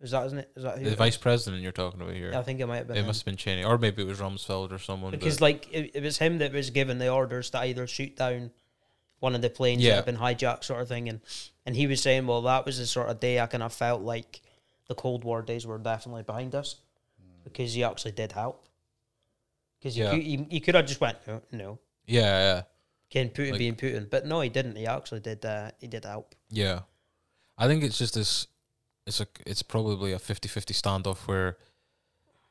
Is 0.00 0.10
that 0.10 0.26
isn't 0.26 0.38
it? 0.38 0.50
Is 0.56 0.62
that 0.64 0.78
who? 0.78 0.84
The 0.84 0.92
it 0.92 0.98
vice 0.98 1.16
president 1.16 1.62
you're 1.62 1.72
talking 1.72 2.00
about 2.00 2.14
here. 2.14 2.32
I 2.34 2.42
think 2.42 2.60
it 2.60 2.66
might 2.66 2.78
have 2.78 2.88
been 2.88 2.96
it 2.96 3.00
him. 3.00 3.06
must 3.06 3.20
have 3.20 3.26
been 3.26 3.36
Cheney, 3.36 3.64
or 3.64 3.78
maybe 3.78 4.02
it 4.02 4.06
was 4.06 4.18
Rumsfeld 4.20 4.72
or 4.72 4.78
someone. 4.78 5.12
because 5.12 5.36
but 5.36 5.42
like 5.42 5.68
it, 5.72 5.92
it 5.94 6.02
was 6.02 6.18
him 6.18 6.38
that 6.38 6.52
was 6.52 6.70
given 6.70 6.98
the 6.98 7.08
orders 7.08 7.50
to 7.50 7.58
either 7.64 7.86
shoot 7.86 8.16
down 8.16 8.50
one 9.20 9.34
of 9.34 9.40
the 9.42 9.48
planes 9.48 9.82
Yeah. 9.82 9.90
that 9.90 9.96
had 9.96 10.04
been 10.06 10.16
hijacked, 10.18 10.64
sort 10.64 10.82
of 10.82 10.88
thing, 10.88 11.08
and 11.08 11.20
and 11.64 11.74
he 11.76 11.86
was 11.86 12.02
saying, 12.02 12.26
well, 12.26 12.42
that 12.42 12.66
was 12.66 12.78
the 12.78 12.86
sort 12.86 13.08
of 13.08 13.20
day 13.20 13.40
I 13.40 13.46
kind 13.46 13.62
of 13.62 13.72
felt 13.72 14.02
like 14.02 14.42
the 14.88 14.94
Cold 14.94 15.24
War 15.24 15.40
days 15.40 15.66
were 15.66 15.78
definitely 15.78 16.22
behind 16.24 16.54
us 16.54 16.76
because 17.44 17.72
he 17.72 17.82
actually 17.84 18.12
did 18.12 18.32
help. 18.32 18.66
Because 19.78 19.96
Yeah. 19.96 20.12
you, 20.12 20.18
could- 20.18 20.26
you, 20.26 20.46
you 20.50 20.60
could 20.60 20.74
have 20.74 20.86
just 20.86 21.00
went 21.00 21.16
no, 21.26 21.40
no, 21.52 21.78
yeah, 22.06 22.20
yeah. 22.56 22.62
Ken 23.14 23.30
Putin 23.30 23.52
Like- 23.52 23.58
being 23.60 23.76
Putin, 23.76 24.10
but 24.10 24.26
no, 24.26 24.40
he 24.40 24.48
didn't. 24.48 24.74
He 24.74 24.86
actually 24.86 25.20
did. 25.20 25.44
Uh, 25.44 25.70
he 25.78 25.86
did 25.86 26.04
help. 26.04 26.34
Yeah. 26.50 26.80
I 27.56 27.68
think 27.68 27.84
it's 27.84 27.96
just 27.96 28.14
this 28.14 28.48
it's 29.06 29.20
a 29.20 29.28
it's 29.46 29.62
probably 29.62 30.12
a 30.12 30.18
50-50 30.18 30.72
standoff 30.74 31.28
where 31.28 31.56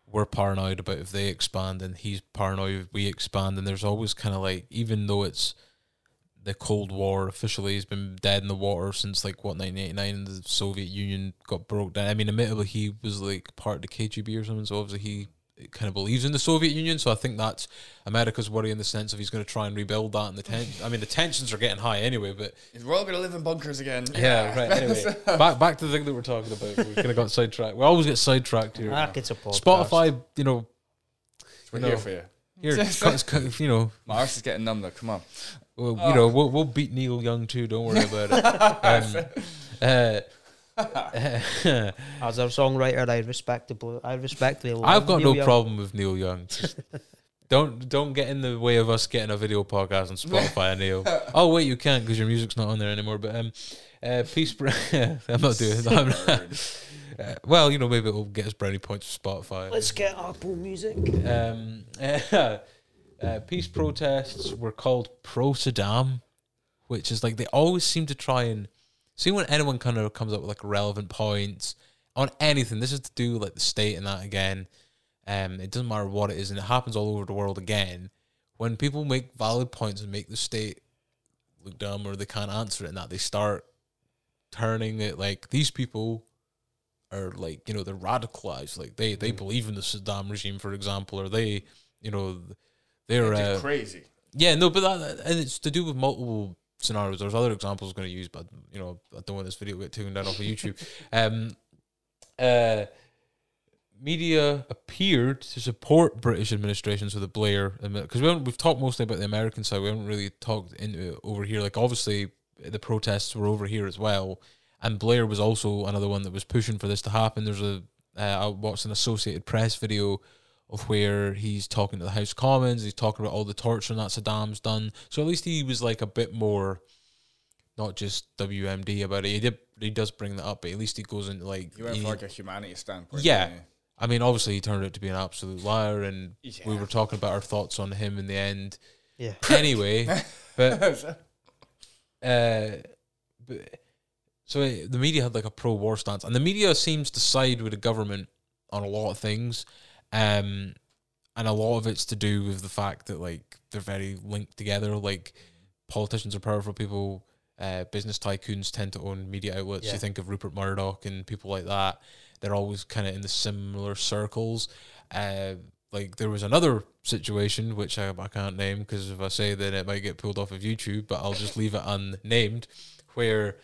we're 0.07 0.25
paranoid 0.25 0.79
about 0.79 0.99
if 0.99 1.11
they 1.11 1.27
expand 1.27 1.81
and 1.81 1.97
he's 1.97 2.21
paranoid 2.21 2.87
we 2.93 3.07
expand 3.07 3.57
and 3.57 3.67
there's 3.67 3.83
always 3.83 4.13
kind 4.13 4.33
of 4.33 4.41
like 4.41 4.65
even 4.69 5.07
though 5.07 5.23
it's 5.23 5.53
the 6.41 6.53
Cold 6.53 6.91
War 6.91 7.27
officially 7.27 7.75
has 7.75 7.83
been 7.85 8.15
dead 8.21 8.41
in 8.43 8.47
the 8.47 8.55
water 8.55 8.93
since 8.93 9.25
like 9.25 9.43
what 9.43 9.57
1989 9.57 10.15
and 10.15 10.27
the 10.27 10.47
Soviet 10.47 10.87
Union 10.87 11.33
got 11.47 11.67
broke 11.67 11.93
down. 11.93 12.07
I 12.07 12.13
mean, 12.13 12.29
admittedly 12.29 12.65
he 12.65 12.95
was 13.01 13.21
like 13.21 13.53
part 13.57 13.77
of 13.77 13.81
the 13.81 13.87
KGB 13.89 14.39
or 14.39 14.43
something, 14.45 14.65
so 14.65 14.79
obviously 14.79 14.99
he 15.09 15.27
kind 15.71 15.87
of 15.87 15.93
believes 15.93 16.25
in 16.25 16.31
the 16.31 16.39
Soviet 16.39 16.73
Union. 16.73 16.99
So 16.99 17.11
I 17.11 17.15
think 17.15 17.37
that's 17.37 17.67
America's 18.05 18.49
worry 18.49 18.71
in 18.71 18.77
the 18.77 18.83
sense 18.83 19.13
of 19.13 19.19
he's 19.19 19.29
going 19.29 19.43
to 19.43 19.49
try 19.49 19.67
and 19.67 19.75
rebuild 19.75 20.11
that. 20.13 20.29
And 20.29 20.37
the 20.37 20.43
ten- 20.43 20.67
I 20.83 20.89
mean, 20.89 20.99
the 20.99 21.05
tensions 21.05 21.53
are 21.53 21.57
getting 21.57 21.77
high 21.79 21.99
anyway, 21.99 22.33
but 22.33 22.53
We're 22.85 22.95
all 22.95 23.03
going 23.03 23.15
to 23.15 23.19
live 23.21 23.33
in 23.33 23.41
bunkers 23.43 23.79
again. 23.79 24.05
yeah, 24.15 24.57
right. 24.57 24.71
Anyway, 24.71 25.03
back 25.25 25.59
back 25.59 25.77
to 25.79 25.85
the 25.87 25.91
thing 25.91 26.05
that 26.05 26.13
we're 26.13 26.21
talking 26.21 26.51
about. 26.51 26.77
We 26.87 26.95
kind 26.95 27.09
of 27.09 27.15
got 27.15 27.31
sidetracked. 27.31 27.75
We 27.77 27.83
always 27.83 28.05
get 28.05 28.17
sidetracked 28.17 28.77
here. 28.77 28.91
Ah, 28.93 29.11
it's 29.15 29.31
a 29.31 29.35
podcast. 29.35 29.61
Spotify, 29.61 30.21
you 30.35 30.43
know, 30.43 30.65
We're 31.71 31.79
No. 31.79 31.87
here 31.87 31.97
for 31.97 32.09
you. 32.09 32.21
here, 32.61 32.77
cut- 32.99 33.23
cut- 33.25 33.59
you 33.59 33.67
know, 33.67 33.91
My 34.05 34.19
arse 34.19 34.35
is 34.37 34.41
getting 34.41 34.63
numb 34.63 34.81
though. 34.81 34.91
Come 34.91 35.09
on. 35.09 35.21
we'll, 35.75 35.93
you 35.97 36.13
know, 36.15 36.27
we'll, 36.27 36.49
we'll 36.51 36.65
beat 36.65 36.91
Neil 36.93 37.21
Young 37.23 37.47
too. 37.47 37.67
Don't 37.67 37.85
worry 37.85 38.03
about 38.03 38.29
it. 38.31 39.43
Um, 39.83 39.89
uh, 39.89 40.21
As 40.77 42.39
a 42.39 42.45
songwriter, 42.47 43.07
I 43.07 43.19
respectably, 43.19 43.99
I 44.03 44.15
respectfully. 44.15 44.73
love 44.73 44.85
I've 44.85 45.05
got 45.05 45.19
Neil 45.19 45.29
no 45.29 45.35
Young. 45.35 45.45
problem 45.45 45.77
with 45.77 45.93
Neil 45.93 46.17
Young. 46.17 46.45
Just 46.47 46.79
don't 47.49 47.87
don't 47.87 48.13
get 48.13 48.29
in 48.29 48.41
the 48.41 48.57
way 48.57 48.77
of 48.77 48.89
us 48.89 49.05
getting 49.05 49.29
a 49.29 49.37
video 49.37 49.63
podcast 49.63 50.09
on 50.09 50.15
Spotify, 50.15 50.77
Neil. 50.79 51.03
Oh 51.33 51.53
wait, 51.53 51.67
you 51.67 51.77
can't 51.77 52.03
because 52.03 52.17
your 52.17 52.27
music's 52.27 52.57
not 52.57 52.69
on 52.69 52.79
there 52.79 52.89
anymore. 52.89 53.19
But 53.19 53.35
um, 53.35 53.51
uh, 54.01 54.23
peace. 54.33 54.53
Br- 54.53 54.69
I'm 54.93 55.41
not 55.41 55.57
doing 55.57 55.81
that. 55.83 55.93
I'm 55.95 56.09
not. 56.09 56.79
Uh, 57.19 57.35
well, 57.45 57.69
you 57.71 57.77
know, 57.77 57.87
maybe 57.87 58.09
it'll 58.09 58.25
get 58.25 58.47
us 58.47 58.53
brownie 58.53 58.79
points 58.79 59.15
for 59.15 59.19
Spotify. 59.43 59.69
Let's 59.69 59.91
get 59.91 60.17
Apple 60.17 60.55
Music. 60.55 60.97
um, 61.27 61.83
uh, 62.31 63.39
peace 63.45 63.67
protests 63.67 64.51
were 64.53 64.71
called 64.71 65.09
pro 65.21 65.51
Saddam, 65.51 66.21
which 66.87 67.11
is 67.11 67.23
like 67.23 67.37
they 67.37 67.45
always 67.47 67.83
seem 67.83 68.07
to 68.07 68.15
try 68.15 68.43
and 68.45 68.67
see 69.15 69.31
when 69.31 69.45
anyone 69.47 69.79
kind 69.79 69.97
of 69.97 70.13
comes 70.13 70.33
up 70.33 70.41
with 70.41 70.49
like 70.49 70.63
relevant 70.63 71.09
points 71.09 71.75
on 72.15 72.29
anything. 72.39 72.79
This 72.79 72.91
is 72.91 72.99
to 73.01 73.11
do 73.15 73.37
like 73.37 73.53
the 73.53 73.59
state 73.59 73.95
and 73.95 74.05
that 74.05 74.23
again. 74.23 74.67
Um, 75.25 75.59
it 75.59 75.71
doesn't 75.71 75.87
matter 75.87 76.05
what 76.07 76.31
it 76.31 76.37
is, 76.37 76.49
and 76.51 76.59
it 76.59 76.63
happens 76.63 76.95
all 76.95 77.15
over 77.15 77.25
the 77.25 77.33
world 77.33 77.57
again. 77.57 78.09
When 78.57 78.75
people 78.77 79.05
make 79.05 79.33
valid 79.37 79.71
points 79.71 80.01
and 80.01 80.11
make 80.11 80.29
the 80.29 80.37
state 80.37 80.81
look 81.63 81.77
dumb 81.77 82.05
or 82.05 82.15
they 82.15 82.25
can't 82.25 82.51
answer 82.51 82.85
it, 82.85 82.89
and 82.89 82.97
that 82.97 83.09
they 83.09 83.17
start 83.17 83.65
turning 84.51 84.99
it 85.01 85.17
like 85.17 85.49
these 85.49 85.71
people 85.71 86.25
are 87.11 87.31
like 87.31 87.67
you 87.67 87.73
know 87.73 87.83
they're 87.83 87.95
radicalized, 87.95 88.77
like 88.77 88.95
they 88.97 89.15
they 89.15 89.31
believe 89.31 89.67
in 89.67 89.75
the 89.75 89.81
Saddam 89.81 90.29
regime, 90.29 90.59
for 90.59 90.73
example, 90.73 91.19
or 91.19 91.29
they 91.29 91.63
you 92.01 92.11
know 92.11 92.41
they're 93.07 93.29
They're 93.29 93.55
uh, 93.55 93.59
crazy. 93.59 94.03
yeah, 94.33 94.55
no, 94.55 94.69
but 94.69 94.81
that, 94.81 95.19
and 95.25 95.39
it's 95.39 95.59
to 95.59 95.71
do 95.71 95.85
with 95.85 95.95
multiple 95.95 96.57
scenarios. 96.83 97.19
There's 97.19 97.35
other 97.35 97.51
examples 97.51 97.91
I'm 97.91 97.95
going 97.95 98.09
to 98.09 98.13
use, 98.13 98.27
but 98.27 98.47
you 98.71 98.79
know, 98.79 98.99
I 99.15 99.21
don't 99.25 99.35
want 99.35 99.45
this 99.45 99.55
video 99.55 99.75
to 99.75 99.81
get 99.83 99.91
taken 99.91 100.13
down 100.13 100.27
off 100.27 100.39
of 100.39 100.45
YouTube. 100.45 100.81
Um, 101.13 101.55
uh, 102.39 102.85
media 104.01 104.65
appeared 104.69 105.41
to 105.41 105.59
support 105.59 106.19
British 106.19 106.51
administrations 106.51 107.13
with 107.13 107.21
the 107.21 107.27
Blair 107.27 107.77
because 107.81 108.21
we 108.21 108.35
we've 108.35 108.57
talked 108.57 108.81
mostly 108.81 109.03
about 109.03 109.19
the 109.19 109.25
American 109.25 109.63
side. 109.63 109.81
We 109.81 109.87
haven't 109.87 110.07
really 110.07 110.29
talked 110.29 110.73
into 110.73 111.13
it 111.13 111.19
over 111.23 111.43
here. 111.43 111.61
Like 111.61 111.77
obviously 111.77 112.31
the 112.59 112.79
protests 112.79 113.35
were 113.35 113.47
over 113.47 113.65
here 113.65 113.85
as 113.85 113.97
well, 113.97 114.41
and 114.81 114.99
Blair 114.99 115.25
was 115.25 115.39
also 115.39 115.85
another 115.85 116.07
one 116.07 116.23
that 116.23 116.33
was 116.33 116.43
pushing 116.43 116.77
for 116.77 116.87
this 116.87 117.01
to 117.03 117.11
happen. 117.11 117.45
There's 117.45 117.61
a 117.61 117.83
uh, 118.17 118.21
I 118.21 118.47
watched 118.47 118.85
an 118.85 118.91
Associated 118.91 119.45
Press 119.45 119.75
video 119.75 120.21
of 120.73 120.89
where 120.89 121.33
he's 121.33 121.67
talking 121.67 121.99
to 121.99 122.05
the 122.05 122.11
House 122.11 122.33
Commons. 122.33 122.83
He's 122.83 122.93
talking 122.95 123.23
about 123.23 123.33
all 123.33 123.45
the 123.45 123.53
torture 123.53 123.93
that 123.93 124.09
Saddam's 124.09 124.59
done. 124.59 124.91
So 125.09 125.21
at 125.21 125.27
least 125.27 125.45
he 125.45 125.61
was 125.63 125.81
like 125.83 126.01
a 126.01 126.07
bit 126.07 126.33
more, 126.33 126.81
not 127.77 127.95
just 127.95 128.35
WMD 128.37 129.03
about 129.03 129.23
it. 129.23 129.29
He 129.29 129.39
did 129.39 129.57
he 129.79 129.89
does 129.91 130.11
bring 130.11 130.35
that 130.37 130.45
up, 130.45 130.63
but 130.63 130.71
at 130.71 130.77
least 130.79 130.97
he 130.97 131.03
goes 131.03 131.29
into 131.29 131.47
like 131.47 131.77
You 131.77 131.85
went 131.85 131.97
he- 131.97 132.03
like 132.03 132.23
a 132.23 132.27
humanity 132.27 132.75
standpoint. 132.75 133.23
Yeah. 133.23 133.51
I 133.99 134.07
mean, 134.07 134.23
obviously, 134.23 134.55
he 134.55 134.61
turned 134.61 134.83
out 134.83 134.93
to 134.93 134.99
be 134.99 135.07
an 135.07 135.15
absolute 135.15 135.63
liar, 135.63 136.01
and 136.01 136.33
we 136.65 136.75
were 136.75 136.87
talking 136.87 137.17
about 137.19 137.31
our 137.31 137.41
thoughts 137.41 137.77
on 137.79 137.91
him 137.91 138.17
in 138.17 138.25
the 138.27 138.35
end. 138.35 138.79
Yeah. 139.17 139.33
Anyway, 139.51 140.07
but 140.57 141.19
uh, 142.23 142.69
but 143.47 143.79
so 144.45 144.67
the 144.67 144.97
media 144.97 145.21
had 145.23 145.35
like 145.35 145.45
a 145.45 145.51
pro-war 145.51 145.97
stance, 145.97 146.23
and 146.23 146.35
the 146.35 146.39
media 146.39 146.73
seems 146.73 147.11
to 147.11 147.19
side 147.19 147.61
with 147.61 147.71
the 147.71 147.77
government 147.77 148.27
on 148.71 148.83
a 148.83 148.87
lot 148.87 149.11
of 149.11 149.19
things, 149.19 149.65
um, 150.13 150.75
and 151.35 151.47
a 151.47 151.51
lot 151.51 151.79
of 151.79 151.87
it's 151.87 152.05
to 152.05 152.15
do 152.15 152.43
with 152.43 152.61
the 152.61 152.69
fact 152.69 153.07
that 153.07 153.19
like 153.19 153.57
they're 153.71 153.81
very 153.81 154.17
linked 154.23 154.55
together. 154.55 154.95
Like 154.95 155.33
politicians 155.89 156.35
are 156.35 156.39
powerful 156.39 156.73
people. 156.73 157.25
Uh, 157.59 157.83
business 157.85 158.19
tycoons 158.19 158.71
tend 158.71 158.93
to 158.93 158.99
own 158.99 159.29
media 159.29 159.59
outlets. 159.59 159.87
Yeah. 159.87 159.93
You 159.93 159.99
think 159.99 160.17
of 160.17 160.29
Rupert 160.29 160.55
Murdoch 160.55 161.05
and 161.05 161.25
people 161.25 161.49
like 161.49 161.65
that. 161.65 161.99
They're 162.39 162.55
always 162.55 162.83
kind 162.83 163.07
of 163.07 163.15
in 163.15 163.21
the 163.21 163.27
similar 163.27 163.95
circles. 163.95 164.69
Uh, 165.11 165.55
like 165.91 166.15
there 166.17 166.29
was 166.29 166.43
another 166.43 166.83
situation 167.03 167.75
which 167.75 167.97
I, 167.97 168.13
I 168.17 168.27
can't 168.27 168.57
name 168.57 168.79
because 168.79 169.11
if 169.11 169.21
I 169.21 169.27
say 169.27 169.53
then 169.53 169.73
it 169.73 169.85
might 169.85 169.99
get 169.99 170.17
pulled 170.17 170.37
off 170.37 170.51
of 170.51 170.61
YouTube, 170.61 171.07
but 171.07 171.21
I'll 171.21 171.33
just 171.33 171.57
leave 171.57 171.73
it 171.73 171.81
unnamed, 171.85 172.67
where 173.13 173.57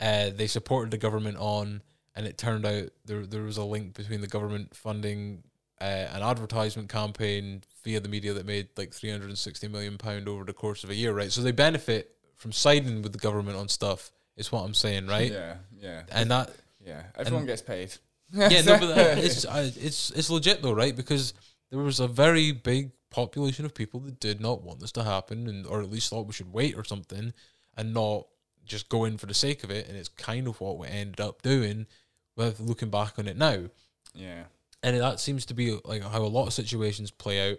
uh, 0.00 0.30
they 0.34 0.46
supported 0.48 0.90
the 0.90 0.98
government 0.98 1.36
on, 1.38 1.82
and 2.16 2.26
it 2.26 2.38
turned 2.38 2.66
out 2.66 2.90
there 3.04 3.26
there 3.26 3.42
was 3.42 3.58
a 3.58 3.64
link 3.64 3.94
between 3.94 4.20
the 4.20 4.26
government 4.26 4.74
funding 4.74 5.42
uh, 5.80 5.84
an 5.84 6.22
advertisement 6.22 6.88
campaign 6.88 7.62
via 7.82 8.00
the 8.00 8.08
media 8.08 8.32
that 8.32 8.46
made 8.46 8.68
like 8.76 8.92
three 8.92 9.10
hundred 9.10 9.28
and 9.28 9.38
sixty 9.38 9.68
million 9.68 9.98
pound 9.98 10.28
over 10.28 10.44
the 10.44 10.52
course 10.52 10.84
of 10.84 10.90
a 10.90 10.94
year, 10.94 11.12
right? 11.12 11.30
So 11.32 11.42
they 11.42 11.52
benefit 11.52 12.16
from 12.36 12.52
siding 12.52 13.02
with 13.02 13.12
the 13.12 13.18
government 13.18 13.56
on 13.56 13.68
stuff. 13.68 14.10
Is 14.36 14.50
what 14.50 14.62
I'm 14.62 14.74
saying, 14.74 15.06
right? 15.06 15.30
Yeah, 15.30 15.56
yeah, 15.80 16.02
And 16.10 16.30
that 16.30 16.50
yeah. 16.84 17.04
Everyone 17.16 17.46
gets 17.46 17.62
paid. 17.62 17.94
yeah, 18.32 18.62
no, 18.62 18.78
but 18.78 18.94
that, 18.94 19.18
it's 19.24 19.44
uh, 19.44 19.70
it's 19.76 20.10
it's 20.10 20.30
legit 20.30 20.62
though, 20.62 20.72
right? 20.72 20.94
Because 20.94 21.34
there 21.70 21.78
was 21.78 22.00
a 22.00 22.08
very 22.08 22.52
big 22.52 22.90
population 23.10 23.64
of 23.64 23.74
people 23.74 24.00
that 24.00 24.18
did 24.18 24.40
not 24.40 24.62
want 24.62 24.80
this 24.80 24.92
to 24.92 25.04
happen, 25.04 25.46
and 25.48 25.66
or 25.66 25.80
at 25.80 25.90
least 25.90 26.10
thought 26.10 26.26
we 26.26 26.32
should 26.32 26.52
wait 26.52 26.76
or 26.76 26.84
something, 26.84 27.32
and 27.76 27.94
not 27.94 28.26
just 28.64 28.88
go 28.88 29.04
in 29.04 29.18
for 29.18 29.26
the 29.26 29.34
sake 29.34 29.62
of 29.62 29.70
it. 29.70 29.88
And 29.88 29.96
it's 29.96 30.08
kind 30.08 30.48
of 30.48 30.60
what 30.60 30.78
we 30.78 30.88
ended 30.88 31.20
up 31.20 31.42
doing, 31.42 31.86
with 32.36 32.58
looking 32.60 32.90
back 32.90 33.18
on 33.18 33.28
it 33.28 33.36
now. 33.36 33.64
yeah, 34.14 34.44
And 34.84 35.00
that 35.00 35.18
seems 35.18 35.46
to 35.46 35.54
be 35.54 35.78
like 35.86 36.02
how 36.02 36.20
a 36.20 36.26
lot 36.28 36.46
of 36.46 36.52
situations 36.52 37.10
play 37.10 37.50
out. 37.50 37.58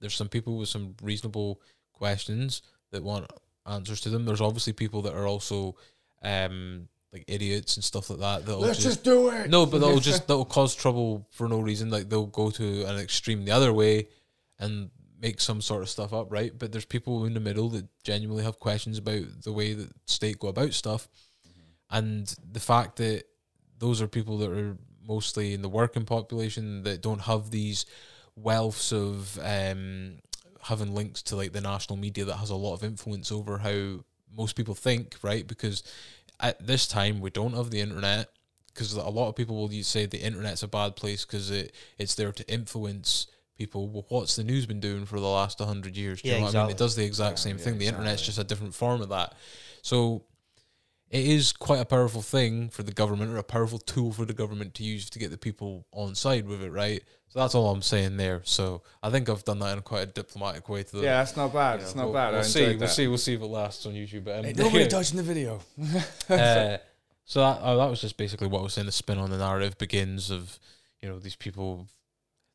There's 0.00 0.14
some 0.14 0.28
people 0.28 0.58
with 0.58 0.68
some 0.68 0.94
reasonable 1.02 1.62
questions 1.94 2.60
that 2.90 3.02
want 3.02 3.26
answers 3.66 4.02
to 4.02 4.10
them. 4.10 4.26
There's 4.26 4.42
obviously 4.42 4.74
people 4.74 5.02
that 5.02 5.14
are 5.14 5.26
also 5.26 5.76
um 6.22 6.88
like 7.10 7.24
idiots 7.26 7.76
and 7.76 7.84
stuff 7.84 8.10
like 8.10 8.18
that. 8.18 8.44
That'll 8.44 8.60
let's 8.60 8.76
just 8.76 8.88
just 8.88 9.04
do 9.04 9.30
it. 9.30 9.48
no, 9.48 9.64
but 9.64 9.80
that'll 9.80 9.98
just 9.98 10.26
that'll 10.28 10.44
cause 10.44 10.74
trouble 10.74 11.26
for 11.30 11.48
no 11.48 11.58
reason. 11.58 11.88
Like 11.88 12.10
they'll 12.10 12.26
go 12.26 12.50
to 12.50 12.84
an 12.84 12.98
extreme 12.98 13.46
the 13.46 13.52
other 13.52 13.72
way 13.72 14.08
and 14.58 14.90
make 15.18 15.40
some 15.40 15.62
sort 15.62 15.82
of 15.82 15.88
stuff 15.88 16.12
up, 16.12 16.30
right? 16.30 16.52
But 16.56 16.70
there's 16.70 16.84
people 16.84 17.24
in 17.24 17.32
the 17.32 17.40
middle 17.40 17.70
that 17.70 17.86
genuinely 18.04 18.44
have 18.44 18.58
questions 18.58 18.98
about 18.98 19.22
the 19.42 19.52
way 19.52 19.72
that 19.72 19.88
state 20.04 20.38
go 20.38 20.48
about 20.48 20.74
stuff, 20.74 21.08
and 21.90 22.32
the 22.52 22.60
fact 22.60 22.96
that 22.96 23.24
those 23.78 24.02
are 24.02 24.08
people 24.08 24.36
that 24.38 24.50
are 24.50 24.76
mostly 25.08 25.54
in 25.54 25.62
the 25.62 25.68
working 25.68 26.04
population 26.04 26.84
that 26.84 27.02
don't 27.02 27.22
have 27.22 27.50
these 27.50 27.86
wealths 28.40 28.92
of 28.92 29.38
um, 29.42 30.18
having 30.62 30.94
links 30.94 31.22
to 31.22 31.36
like 31.36 31.52
the 31.52 31.60
national 31.60 31.96
media 31.96 32.24
that 32.24 32.36
has 32.36 32.50
a 32.50 32.56
lot 32.56 32.74
of 32.74 32.84
influence 32.84 33.32
over 33.32 33.58
how 33.58 34.00
most 34.36 34.54
people 34.56 34.74
think, 34.74 35.16
right? 35.22 35.46
Because 35.46 35.82
at 36.40 36.64
this 36.64 36.86
time 36.86 37.20
we 37.20 37.30
don't 37.30 37.54
have 37.54 37.70
the 37.70 37.80
internet 37.80 38.28
because 38.72 38.92
a 38.92 39.08
lot 39.08 39.28
of 39.28 39.36
people 39.36 39.56
will 39.56 39.82
say 39.82 40.06
the 40.06 40.20
internet's 40.22 40.62
a 40.62 40.68
bad 40.68 40.94
place 40.94 41.24
because 41.24 41.50
it 41.50 41.74
it's 41.98 42.14
there 42.14 42.32
to 42.32 42.52
influence 42.52 43.26
people. 43.56 43.88
Well, 43.88 44.06
what's 44.08 44.36
the 44.36 44.44
news 44.44 44.66
been 44.66 44.80
doing 44.80 45.04
for 45.04 45.18
the 45.18 45.26
last 45.26 45.58
hundred 45.60 45.96
years? 45.96 46.22
Do 46.22 46.28
you 46.28 46.34
Yeah, 46.34 46.38
know 46.38 46.46
what 46.46 46.54
I 46.54 46.58
mean? 46.60 46.70
It 46.70 46.76
does 46.76 46.94
the 46.94 47.04
exact 47.04 47.38
Yeah, 47.38 47.42
same 47.42 47.56
yeah, 47.56 47.64
thing. 47.64 47.78
The 47.78 47.86
internet's 47.86 48.22
just 48.22 48.38
a 48.38 48.44
different 48.44 48.74
form 48.74 49.00
of 49.02 49.08
that. 49.08 49.34
So 49.82 50.24
it 51.10 51.24
is 51.26 51.52
quite 51.52 51.80
a 51.80 51.84
powerful 51.84 52.22
thing 52.22 52.68
for 52.68 52.82
the 52.82 52.92
government 52.92 53.30
or 53.30 53.38
a 53.38 53.42
powerful 53.42 53.78
tool 53.78 54.12
for 54.12 54.24
the 54.24 54.34
government 54.34 54.74
to 54.74 54.82
use 54.84 55.08
to 55.10 55.18
get 55.18 55.30
the 55.30 55.38
people 55.38 55.86
on 55.92 56.14
side 56.14 56.46
with 56.46 56.62
it, 56.62 56.70
right? 56.70 57.02
So 57.28 57.38
that's 57.40 57.54
all 57.54 57.70
I'm 57.70 57.82
saying 57.82 58.16
there. 58.16 58.40
So 58.44 58.82
I 59.02 59.10
think 59.10 59.28
I've 59.28 59.44
done 59.44 59.58
that 59.60 59.76
in 59.76 59.82
quite 59.82 60.02
a 60.02 60.06
diplomatic 60.06 60.68
way 60.68 60.82
to 60.82 60.96
the 60.96 61.02
Yeah, 61.02 61.18
that's 61.18 61.36
not 61.36 61.52
bad. 61.52 61.80
you 61.80 61.86
It's 61.86 61.94
know, 61.94 62.02
not 62.02 62.06
we'll, 62.06 62.14
bad. 62.14 62.30
We'll 62.32 62.40
I 62.40 62.42
see. 62.42 62.60
enjoyed 62.60 62.78
We'll 62.80 62.88
that. 62.88 62.94
see. 62.94 63.06
We'll 63.06 63.18
see 63.18 63.34
if 63.34 63.40
it 63.42 63.46
lasts 63.46 63.86
on 63.86 63.92
YouTube. 63.92 64.24
But 64.24 64.38
um, 64.38 64.44
Ain't 64.46 64.58
nobody 64.58 64.86
touching 64.88 65.16
the 65.18 65.22
video. 65.22 65.60
uh, 66.30 66.78
so 67.24 67.40
that 67.40 67.58
oh, 67.62 67.76
that 67.76 67.90
was 67.90 68.00
just 68.00 68.16
basically 68.16 68.46
what 68.48 68.60
I 68.60 68.62
was 68.62 68.72
saying. 68.74 68.86
The 68.86 68.92
spin 68.92 69.18
on 69.18 69.30
the 69.30 69.36
narrative 69.38 69.76
begins 69.76 70.30
of 70.30 70.58
you 71.02 71.08
know 71.08 71.18
these 71.18 71.36
people. 71.36 71.86